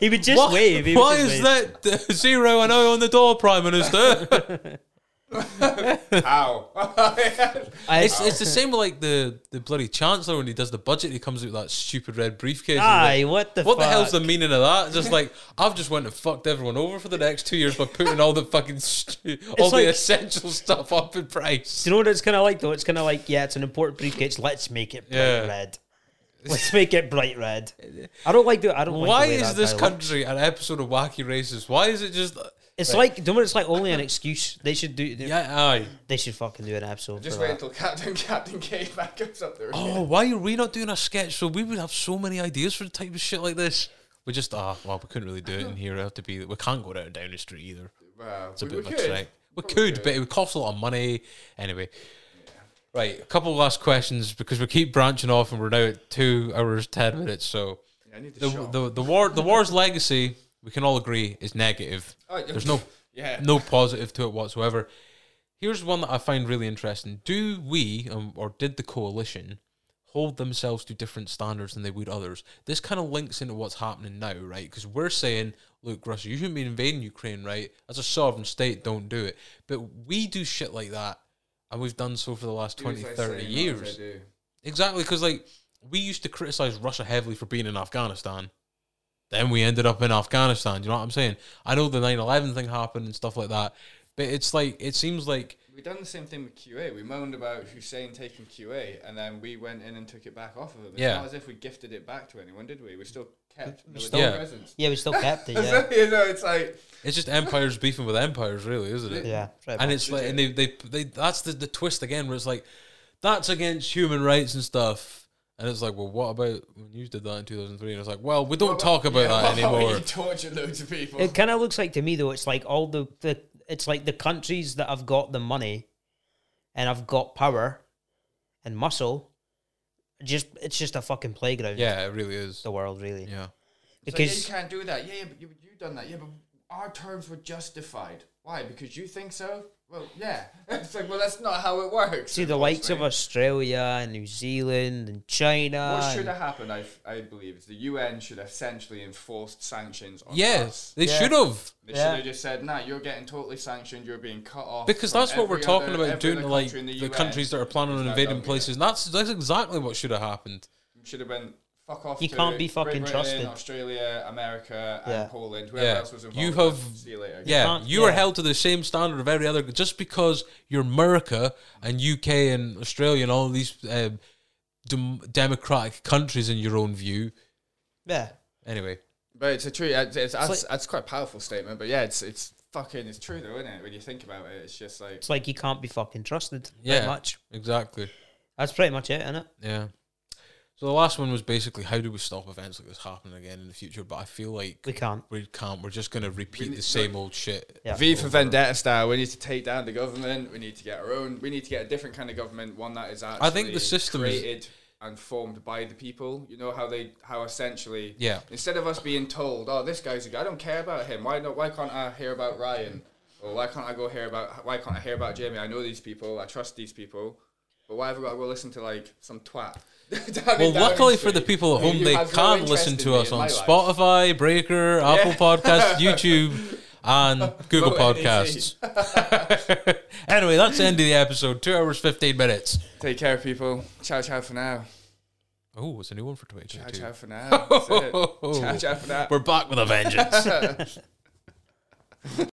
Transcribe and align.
he 0.00 0.08
would 0.08 0.22
just 0.24 0.38
why, 0.38 0.52
wave. 0.52 0.86
He 0.86 0.96
why 0.96 1.14
is 1.14 1.40
wave. 1.42 1.42
that 1.82 1.86
uh, 1.86 2.12
zero 2.12 2.60
and 2.62 2.72
O 2.72 2.92
on 2.94 3.00
the 3.00 3.08
door, 3.08 3.36
Prime 3.36 3.62
Minister? 3.64 4.78
How? 6.24 6.68
It's 7.90 8.20
it's 8.20 8.38
the 8.38 8.46
same 8.46 8.70
with 8.70 8.78
like 8.78 9.00
the 9.00 9.40
the 9.50 9.60
bloody 9.60 9.88
chancellor 9.88 10.36
when 10.36 10.46
he 10.46 10.52
does 10.54 10.70
the 10.70 10.78
budget. 10.78 11.10
He 11.12 11.18
comes 11.18 11.42
out 11.42 11.46
with 11.46 11.54
that 11.54 11.70
stupid 11.70 12.16
red 12.16 12.38
briefcase. 12.38 12.80
aye, 12.80 13.22
like, 13.24 13.30
what 13.30 13.54
the 13.54 13.62
what 13.64 13.78
the 13.78 13.84
hell's 13.86 14.10
the 14.12 14.18
fuck? 14.18 14.26
meaning 14.26 14.52
of 14.52 14.60
that? 14.60 14.92
Just 14.92 15.10
like 15.12 15.32
I've 15.56 15.74
just 15.74 15.90
went 15.90 16.06
and 16.06 16.14
fucked 16.14 16.46
everyone 16.46 16.76
over 16.76 16.98
for 16.98 17.08
the 17.08 17.18
next 17.18 17.46
two 17.46 17.56
years 17.56 17.76
by 17.76 17.84
putting 17.86 18.20
all 18.20 18.32
the 18.32 18.44
fucking 18.44 18.80
stu- 18.80 19.38
all 19.58 19.70
like- 19.70 19.84
the 19.84 19.90
essential 19.90 20.50
stuff 20.50 20.92
up 20.92 21.16
in 21.16 21.26
price. 21.26 21.84
Do 21.84 21.90
you 21.90 21.92
know 21.92 21.98
what 21.98 22.08
it's 22.08 22.20
kind 22.20 22.36
of 22.36 22.42
like 22.42 22.60
though? 22.60 22.72
It's 22.72 22.84
kind 22.84 22.98
of 22.98 23.04
like 23.04 23.28
yeah, 23.28 23.44
it's 23.44 23.56
an 23.56 23.62
important 23.62 23.98
briefcase. 23.98 24.38
Let's 24.38 24.70
make 24.70 24.94
it 24.94 25.08
bright 25.08 25.18
Yeah. 25.18 25.46
red. 25.46 25.78
Let's 26.46 26.72
make 26.72 26.94
it 26.94 27.10
bright 27.10 27.36
red. 27.36 27.72
I 28.24 28.32
don't 28.32 28.46
like 28.46 28.60
the. 28.60 28.78
I 28.78 28.84
don't. 28.84 28.94
Why 28.94 29.06
like 29.06 29.28
the 29.28 29.34
way 29.36 29.40
is 29.42 29.48
that 29.48 29.56
this 29.56 29.72
guy 29.72 29.78
country 29.78 30.22
an 30.24 30.38
episode 30.38 30.80
of 30.80 30.88
Wacky 30.88 31.26
Races? 31.26 31.68
Why 31.68 31.88
is 31.88 32.00
it 32.00 32.12
just 32.12 32.38
It's 32.78 32.94
like, 32.94 33.16
do 33.16 33.22
you 33.22 33.26
know 33.26 33.32
what 33.34 33.42
it's 33.42 33.54
like? 33.56 33.68
Only 33.68 33.90
an 33.92 33.98
excuse. 34.00 34.56
They 34.62 34.74
should 34.74 34.94
do. 34.94 35.04
yeah? 35.04 35.48
Aye. 35.64 35.86
They 36.06 36.16
should 36.16 36.34
fucking 36.36 36.64
do 36.64 36.76
an 36.76 36.84
episode. 36.84 37.22
Just 37.24 37.40
wait 37.40 37.48
that. 37.48 37.52
until 37.54 37.70
Captain 37.70 38.14
Captain 38.14 38.60
Caveman 38.60 39.08
comes 39.16 39.42
up 39.46 39.58
there. 39.58 39.70
Oh, 39.74 40.02
why 40.02 40.30
are 40.30 40.38
we 40.38 40.54
not 40.54 40.72
doing 40.72 40.88
a 40.88 40.96
sketch? 40.96 41.34
So 41.36 41.48
we 41.48 41.64
would 41.64 41.78
have 41.78 41.90
so 41.92 42.16
many 42.18 42.40
ideas 42.40 42.74
for 42.74 42.84
the 42.84 42.90
type 42.90 43.12
of 43.12 43.20
shit 43.20 43.42
like 43.42 43.56
this. 43.56 43.88
We 44.26 44.32
just 44.32 44.54
ah 44.54 44.76
well, 44.84 45.00
we 45.02 45.08
couldn't 45.08 45.26
really 45.28 45.40
do 45.40 45.54
it 45.54 45.66
in 45.66 45.76
here. 45.76 45.96
It 45.96 45.98
have 46.00 46.14
to 46.14 46.22
be. 46.22 46.44
We 46.44 46.54
can't 46.56 46.84
go 46.84 46.92
down 46.92 47.10
down 47.12 47.30
the 47.32 47.38
street 47.38 47.64
either. 47.64 47.90
Wow, 48.18 48.50
It's 48.52 48.62
a 48.62 48.66
we, 48.66 48.70
bit 48.70 48.76
we 48.76 48.80
of 48.80 48.92
a 48.92 48.96
could. 48.96 49.06
trek. 49.06 49.28
We 49.56 49.62
Probably 49.62 49.74
could, 49.92 50.02
but 50.04 50.14
it 50.14 50.18
would 50.20 50.28
cost 50.28 50.54
a 50.54 50.58
lot 50.60 50.74
of 50.74 50.78
money. 50.80 51.22
Anyway. 51.56 51.88
Right, 52.94 53.20
a 53.20 53.24
couple 53.24 53.52
of 53.52 53.58
last 53.58 53.80
questions 53.80 54.32
because 54.32 54.58
we 54.60 54.66
keep 54.66 54.92
branching 54.92 55.30
off 55.30 55.52
and 55.52 55.60
we're 55.60 55.68
now 55.68 55.78
at 55.88 56.10
two 56.10 56.52
hours 56.56 56.86
ten 56.86 57.18
minutes. 57.18 57.44
So 57.44 57.80
Yeah, 58.10 58.16
I 58.16 58.20
need 58.20 58.34
to 58.34 58.40
the 58.40 58.66
the, 58.70 58.90
the 58.90 59.02
war 59.02 59.28
the 59.28 59.42
war's 59.42 59.70
legacy, 59.72 60.36
we 60.68 60.72
can 60.72 60.84
all 60.84 60.98
agree, 60.98 61.38
is 61.40 61.54
negative. 61.54 62.14
Oh, 62.28 62.42
There's 62.42 62.66
no 62.66 62.82
yeah. 63.14 63.40
no 63.42 63.58
positive 63.58 64.12
to 64.12 64.24
it 64.24 64.34
whatsoever. 64.34 64.86
Here's 65.62 65.82
one 65.82 66.02
that 66.02 66.10
I 66.10 66.18
find 66.18 66.46
really 66.46 66.66
interesting. 66.66 67.22
Do 67.24 67.58
we, 67.66 68.06
um, 68.12 68.32
or 68.36 68.54
did 68.58 68.76
the 68.76 68.82
coalition, 68.82 69.60
hold 70.08 70.36
themselves 70.36 70.84
to 70.84 70.94
different 70.94 71.30
standards 71.30 71.72
than 71.72 71.84
they 71.84 71.90
would 71.90 72.10
others? 72.10 72.44
This 72.66 72.80
kind 72.80 73.00
of 73.00 73.08
links 73.08 73.40
into 73.40 73.54
what's 73.54 73.76
happening 73.76 74.18
now, 74.18 74.34
right? 74.34 74.70
Because 74.70 74.86
we're 74.86 75.08
saying, 75.08 75.54
look, 75.82 76.06
Russia, 76.06 76.28
you 76.28 76.36
shouldn't 76.36 76.54
be 76.54 76.62
invading 76.62 77.00
Ukraine, 77.00 77.42
right? 77.44 77.70
As 77.88 77.96
a 77.96 78.02
sovereign 78.02 78.44
state, 78.44 78.84
don't 78.84 79.08
do 79.08 79.24
it. 79.24 79.38
But 79.66 79.80
we 80.06 80.26
do 80.26 80.44
shit 80.44 80.74
like 80.74 80.90
that, 80.90 81.18
and 81.70 81.80
we've 81.80 81.96
done 81.96 82.18
so 82.18 82.34
for 82.34 82.44
the 82.44 82.52
last 82.52 82.76
Do 82.76 82.84
20, 82.84 83.04
as 83.06 83.16
30 83.16 83.16
say, 83.16 83.22
not 83.22 83.34
as 83.38 83.42
I 83.42 83.48
years. 83.48 84.00
Exactly, 84.64 85.02
because 85.02 85.22
like 85.22 85.46
we 85.80 85.98
used 85.98 86.24
to 86.24 86.28
criticize 86.28 86.76
Russia 86.76 87.04
heavily 87.04 87.36
for 87.36 87.46
being 87.46 87.64
in 87.64 87.78
Afghanistan. 87.78 88.50
Then 89.30 89.50
we 89.50 89.62
ended 89.62 89.84
up 89.86 90.00
in 90.02 90.10
Afghanistan. 90.10 90.82
You 90.82 90.88
know 90.88 90.96
what 90.96 91.02
I'm 91.02 91.10
saying? 91.10 91.36
I 91.66 91.74
know 91.74 91.88
the 91.88 92.00
9/11 92.00 92.54
thing 92.54 92.68
happened 92.68 93.06
and 93.06 93.14
stuff 93.14 93.36
like 93.36 93.50
that, 93.50 93.74
but 94.16 94.26
it's 94.26 94.54
like 94.54 94.76
it 94.80 94.94
seems 94.94 95.28
like 95.28 95.58
We 95.74 95.82
done 95.82 95.98
the 96.00 96.06
same 96.06 96.24
thing 96.26 96.42
with 96.44 96.56
Kuwait. 96.56 96.94
We 96.94 97.02
moaned 97.04 97.34
about 97.34 97.64
Hussein 97.64 98.12
taking 98.12 98.46
Kuwait, 98.46 99.06
and 99.06 99.16
then 99.16 99.40
we 99.40 99.56
went 99.56 99.82
in 99.82 99.94
and 99.96 100.08
took 100.08 100.26
it 100.26 100.34
back 100.34 100.56
off 100.56 100.74
of 100.74 100.80
him. 100.80 100.86
It's 100.92 101.00
Yeah. 101.00 101.14
not 101.16 101.26
as 101.26 101.34
if 101.34 101.46
we 101.46 101.54
gifted 101.54 101.92
it 101.92 102.04
back 102.06 102.28
to 102.30 102.40
anyone, 102.40 102.66
did 102.66 102.82
we? 102.82 102.96
We 102.96 103.04
still 103.04 103.28
kept 103.54 103.86
military 103.86 104.00
still- 104.08 104.18
Yeah. 104.20 104.36
presence. 104.36 104.74
Yeah, 104.76 104.88
we 104.88 104.96
still 104.96 105.12
kept 105.28 105.48
it. 105.50 105.52
Yeah, 105.52 105.88
you 105.94 106.10
know, 106.10 106.24
it's 106.24 106.42
like 106.42 106.76
it's 107.04 107.14
just 107.14 107.28
empires 107.28 107.78
beefing 107.78 108.06
with 108.06 108.16
empires, 108.16 108.64
really, 108.64 108.90
isn't 108.90 109.12
it? 109.12 109.26
yeah. 109.26 109.48
And 109.68 109.92
it's 109.92 110.10
like, 110.10 110.24
and 110.24 110.36
they, 110.38 110.50
they, 110.52 110.74
they, 110.90 111.04
that's 111.04 111.42
the, 111.42 111.52
the 111.52 111.66
twist 111.68 112.02
again, 112.02 112.26
where 112.26 112.34
it's 112.36 112.46
like, 112.46 112.64
that's 113.20 113.48
against 113.48 113.92
human 113.94 114.22
rights 114.22 114.54
and 114.54 114.64
stuff. 114.64 115.17
And 115.58 115.68
it's 115.68 115.82
like, 115.82 115.96
well, 115.96 116.10
what 116.10 116.28
about 116.28 116.62
when 116.76 116.92
you 116.92 117.08
did 117.08 117.24
that 117.24 117.38
in 117.38 117.44
2003? 117.44 117.90
And 117.92 117.98
it's 117.98 118.08
like, 118.08 118.22
well, 118.22 118.46
we 118.46 118.56
don't 118.56 118.78
talk 118.78 119.04
about 119.04 119.20
Yeah, 119.22 119.28
that 119.28 119.56
well, 119.56 119.76
anymore. 119.76 119.92
You 119.98 120.00
tortured 120.00 120.54
loads 120.54 120.80
of 120.80 120.88
people. 120.88 121.20
It 121.20 121.34
kind 121.34 121.50
of 121.50 121.60
looks 121.60 121.78
like 121.78 121.94
to 121.94 122.02
me 122.02 122.14
though. 122.14 122.30
It's 122.30 122.46
like 122.46 122.64
all 122.64 122.86
the, 122.86 123.06
the 123.20 123.40
it's 123.68 123.88
like 123.88 124.04
the 124.04 124.12
countries 124.12 124.76
that 124.76 124.88
have 124.88 125.04
got 125.04 125.32
the 125.32 125.40
money, 125.40 125.88
and 126.74 126.86
have 126.88 127.06
got 127.06 127.34
power, 127.34 127.80
and 128.64 128.76
muscle. 128.76 129.30
Just 130.22 130.46
it's 130.62 130.78
just 130.78 130.94
a 130.96 131.02
fucking 131.02 131.34
playground. 131.34 131.78
Yeah, 131.78 132.06
it 132.06 132.12
really 132.12 132.34
is. 132.36 132.62
the 132.62 132.70
world 132.70 133.00
really. 133.02 133.24
Yeah. 133.24 133.48
It's 134.06 134.14
like, 134.14 134.20
yeah, 134.20 134.24
Because 134.26 134.48
you 134.48 134.54
can't 134.54 134.70
do 134.70 134.84
that. 134.84 135.06
Yeah, 135.06 135.14
yeah, 135.14 135.24
but 135.28 135.40
you 135.40 135.48
you 135.62 135.70
done 135.78 135.96
that. 135.96 136.08
Yeah, 136.08 136.16
but 136.16 136.28
our 136.70 136.90
terms 136.92 137.28
were 137.28 137.36
justified. 137.36 138.24
Why? 138.42 138.62
Because 138.62 138.96
you 138.96 139.06
think 139.06 139.32
so? 139.32 139.64
Well, 139.90 140.06
yeah. 140.18 140.44
it's 140.68 140.94
like, 140.94 141.08
well, 141.08 141.18
that's 141.18 141.40
not 141.40 141.62
how 141.62 141.80
it 141.80 141.90
works. 141.92 142.32
see 142.32 142.44
the 142.44 142.56
likes 142.56 142.90
of. 142.90 143.00
Australia 143.00 144.00
and 144.02 144.12
New 144.12 144.26
Zealand 144.26 145.08
and 145.08 145.26
China. 145.26 145.98
What 146.00 146.14
should 146.14 146.26
have 146.26 146.36
happened, 146.36 146.70
I, 146.72 146.80
f- 146.80 147.00
I 147.06 147.20
believe, 147.22 147.56
is 147.56 147.64
the 147.64 147.74
UN 147.74 148.20
should 148.20 148.36
have 148.38 148.48
essentially 148.48 149.02
enforced 149.02 149.62
sanctions 149.62 150.22
on 150.22 150.36
Yeah, 150.36 150.64
us. 150.68 150.92
they 150.96 151.06
Yeah. 151.06 151.18
should 151.18 151.32
have. 151.32 151.70
They 151.84 151.94
Yeah. 151.94 152.10
should 152.10 152.16
have 152.16 152.24
just 152.24 152.42
said, 152.42 152.64
nah, 152.64 152.80
you're 152.80 153.00
getting 153.00 153.24
totally 153.24 153.56
sanctioned, 153.56 154.04
you're 154.04 154.18
being 154.18 154.42
cut 154.42 154.66
off. 154.66 154.86
Because 154.86 155.12
that's 155.12 155.34
what 155.36 155.48
we're 155.48 155.60
talking 155.60 155.94
other- 155.94 156.04
about 156.04 156.20
doing 156.20 156.40
to 156.40 156.46
like 156.46 156.66
country 156.66 156.80
in 156.80 156.86
the, 156.86 157.08
countries 157.08 157.50
that 157.50 157.58
are 157.60 157.64
planning 157.66 157.96
on 157.98 158.06
invading 158.08 158.42
places. 158.42 158.74
And 158.76 158.82
that's 158.82 159.06
that's 159.06 159.30
exactly 159.30 159.78
what 159.78 159.96
should 159.96 160.10
have 160.10 160.20
happened. 160.20 160.68
Should 161.04 161.20
have 161.20 161.28
been 161.30 161.54
fuck 161.88 162.06
off. 162.06 162.22
You 162.22 162.28
to 162.28 162.36
can't 162.36 162.56
be 162.58 162.66
Great 162.66 162.72
fucking 162.72 162.90
Britain, 163.02 163.10
trusted. 163.10 163.46
Australia, 163.46 164.24
America, 164.28 165.02
and 165.04 165.12
Yeah. 165.12 165.24
Poland. 165.28 165.70
Whoever 165.70 165.84
Yeah. 165.86 165.94
else 165.98 166.12
was 166.12 166.24
involved. 166.24 166.38
You 166.46 166.52
have- 166.52 166.96
See 166.96 167.10
you 167.10 167.18
later. 167.18 167.42
Yeah, 167.46 167.64
can't- 167.64 167.86
you 167.88 168.04
are 168.04 168.12
held 168.12 168.34
to 168.36 168.42
the 168.42 168.54
same 168.54 168.84
standard 168.84 169.18
of 169.18 169.26
every 169.26 169.46
other. 169.46 169.62
Just 169.62 169.98
because 169.98 170.44
you're 170.68 170.82
America 170.82 171.54
and 171.82 172.00
UK 172.00 172.50
and 172.50 172.76
Australia 172.78 173.22
and 173.24 173.32
all 173.32 173.48
these 173.48 173.74
um, 173.90 174.20
dem- 174.86 175.18
democratic 175.32 176.02
countries 176.04 176.48
in 176.48 176.58
your 176.58 176.76
own 176.76 176.94
view. 176.94 177.32
yeah. 178.06 178.30
Anyway, 178.66 178.98
But 179.34 179.54
it's 179.54 179.64
a 179.64 179.70
true. 179.70 179.86
It's, 179.86 180.14
it's, 180.16 180.34
that's, 180.34 180.48
like- 180.50 180.70
that's 180.70 180.86
quite 180.86 180.98
a 181.00 181.02
powerful 181.02 181.40
statement. 181.40 181.78
But 181.78 181.88
yeah, 181.88 182.02
it's 182.02 182.20
it's 182.22 182.52
fucking 182.74 183.06
it's 183.06 183.18
true 183.18 183.40
though, 183.40 183.54
isn't 183.56 183.66
it? 183.66 183.82
When 183.82 183.94
you 183.94 184.00
think 184.00 184.24
about 184.24 184.44
it, 184.44 184.60
it's 184.62 184.76
just 184.76 185.00
like 185.00 185.12
It's 185.12 185.30
like 185.30 185.48
you 185.48 185.54
can't 185.54 185.80
be 185.80 185.88
fucking 185.88 186.24
trusted. 186.24 186.70
Yeah. 186.82 187.06
Much. 187.06 187.38
exactly. 187.50 188.10
That's 188.58 188.72
pretty 188.72 188.90
much 188.90 189.08
it, 189.08 189.22
isn't 189.22 189.36
it? 189.36 189.46
Yeah. 189.62 189.88
So 190.78 190.86
the 190.86 190.92
last 190.92 191.18
one 191.18 191.32
was 191.32 191.42
basically 191.42 191.82
how 191.82 191.98
do 191.98 192.12
we 192.12 192.18
stop 192.18 192.48
events 192.48 192.78
like 192.78 192.88
this 192.88 192.98
happening 192.98 193.34
again 193.34 193.58
in 193.58 193.66
the 193.66 193.74
future? 193.74 194.04
But 194.04 194.16
I 194.16 194.24
feel 194.24 194.52
like 194.52 194.78
We 194.86 194.92
can't. 194.92 195.24
we 195.28 195.44
can't. 195.46 195.82
We're 195.82 195.90
just 195.90 196.12
going 196.12 196.22
to 196.22 196.30
repeat 196.30 196.76
the 196.76 196.82
same 196.82 197.16
old 197.16 197.34
shit. 197.34 197.80
Yeah. 197.84 197.96
V 197.96 198.14
for 198.14 198.20
over. 198.20 198.28
Vendetta 198.28 198.74
style. 198.74 199.08
We 199.08 199.16
need 199.16 199.26
to 199.26 199.38
take 199.38 199.64
down 199.64 199.86
the 199.86 199.92
government. 199.92 200.52
We 200.52 200.58
need 200.60 200.76
to 200.76 200.84
get 200.84 201.00
our 201.00 201.12
own. 201.12 201.40
We 201.40 201.50
need 201.50 201.64
to 201.64 201.70
get 201.70 201.84
a 201.86 201.88
different 201.88 202.14
kind 202.14 202.30
of 202.30 202.36
government, 202.36 202.76
one 202.78 202.94
that 202.94 203.10
is 203.10 203.24
actually 203.24 203.46
I 203.48 203.50
think 203.50 203.72
the 203.74 203.80
system 203.80 204.24
is- 204.24 204.38
created 204.40 204.68
and 205.00 205.18
formed 205.18 205.64
by 205.64 205.84
the 205.84 205.94
people. 205.94 206.46
You 206.48 206.56
know 206.58 206.70
how 206.70 206.86
they 206.86 207.10
how 207.22 207.42
essentially 207.42 208.14
Yeah. 208.18 208.40
instead 208.50 208.76
of 208.76 208.86
us 208.86 209.00
being 209.00 209.26
told, 209.26 209.68
oh, 209.68 209.82
this 209.82 210.00
guy's 210.00 210.26
a 210.26 210.28
guy, 210.28 210.42
I 210.42 210.44
don't 210.44 210.58
care 210.60 210.80
about 210.80 211.06
him. 211.06 211.24
Why 211.24 211.40
not? 211.40 211.56
Why 211.56 211.70
can't 211.70 211.92
I 211.92 212.12
hear 212.12 212.32
about 212.32 212.56
Ryan? 212.58 213.02
Or 213.40 213.52
why 213.54 213.66
can't 213.66 213.86
I 213.86 213.94
go 213.94 214.08
hear 214.08 214.26
about? 214.26 214.64
Why 214.64 214.78
can't 214.78 214.96
I 214.96 215.00
hear 215.00 215.14
about 215.14 215.34
Jamie? 215.34 215.58
I 215.58 215.66
know 215.66 215.82
these 215.82 216.00
people. 216.00 216.38
I 216.38 216.46
trust 216.46 216.76
these 216.76 216.92
people. 216.92 217.36
But 217.88 217.96
why 217.96 218.08
have 218.08 218.18
I 218.18 218.20
got 218.20 218.30
to 218.32 218.36
go 218.36 218.46
listen 218.46 218.70
to 218.72 218.80
like 218.82 219.12
some 219.20 219.40
twat? 219.40 219.76
Well, 220.58 220.72
luckily 220.72 221.16
for 221.16 221.30
the 221.30 221.40
people 221.42 221.76
at 221.76 221.82
home, 221.82 222.02
they 222.02 222.14
no 222.14 222.24
can 222.24 222.60
interest 222.60 222.70
listen 222.70 222.96
to 222.98 223.14
us 223.16 223.30
on. 223.32 223.48
Spotify, 223.48 224.36
Breaker, 224.36 225.00
Apple 225.04 225.32
Podcasts, 225.32 225.94
YouTube, 225.98 226.78
and 227.04 227.52
Google 227.68 227.90
Vote 227.90 228.16
Podcasts. 228.16 228.74
anyway, 230.26 230.56
that's 230.56 230.78
the 230.78 230.84
end 230.84 230.94
of 230.98 231.04
the 231.04 231.12
episode. 231.14 231.60
Two 231.60 231.74
hours, 231.76 231.98
15 231.98 232.36
minutes. 232.36 232.78
Take 233.00 233.18
care, 233.18 233.36
people. 233.36 233.84
Ciao, 234.02 234.22
ciao 234.22 234.40
for 234.40 234.54
now. 234.54 234.84
Oh, 235.76 236.00
it's 236.00 236.10
a 236.10 236.14
new 236.14 236.24
one 236.24 236.36
for 236.36 236.46
Ciao, 236.46 236.58
2022. 236.88 237.00
ciao 237.00 237.12
for 237.12 237.26
now. 237.26 237.50
Ciao, 238.60 238.76
ciao 238.78 238.94
for 238.94 239.08
now. 239.08 239.26
We're 239.30 239.38
back 239.38 239.68
with 239.70 239.78
a 239.78 239.84
vengeance. 239.84 240.98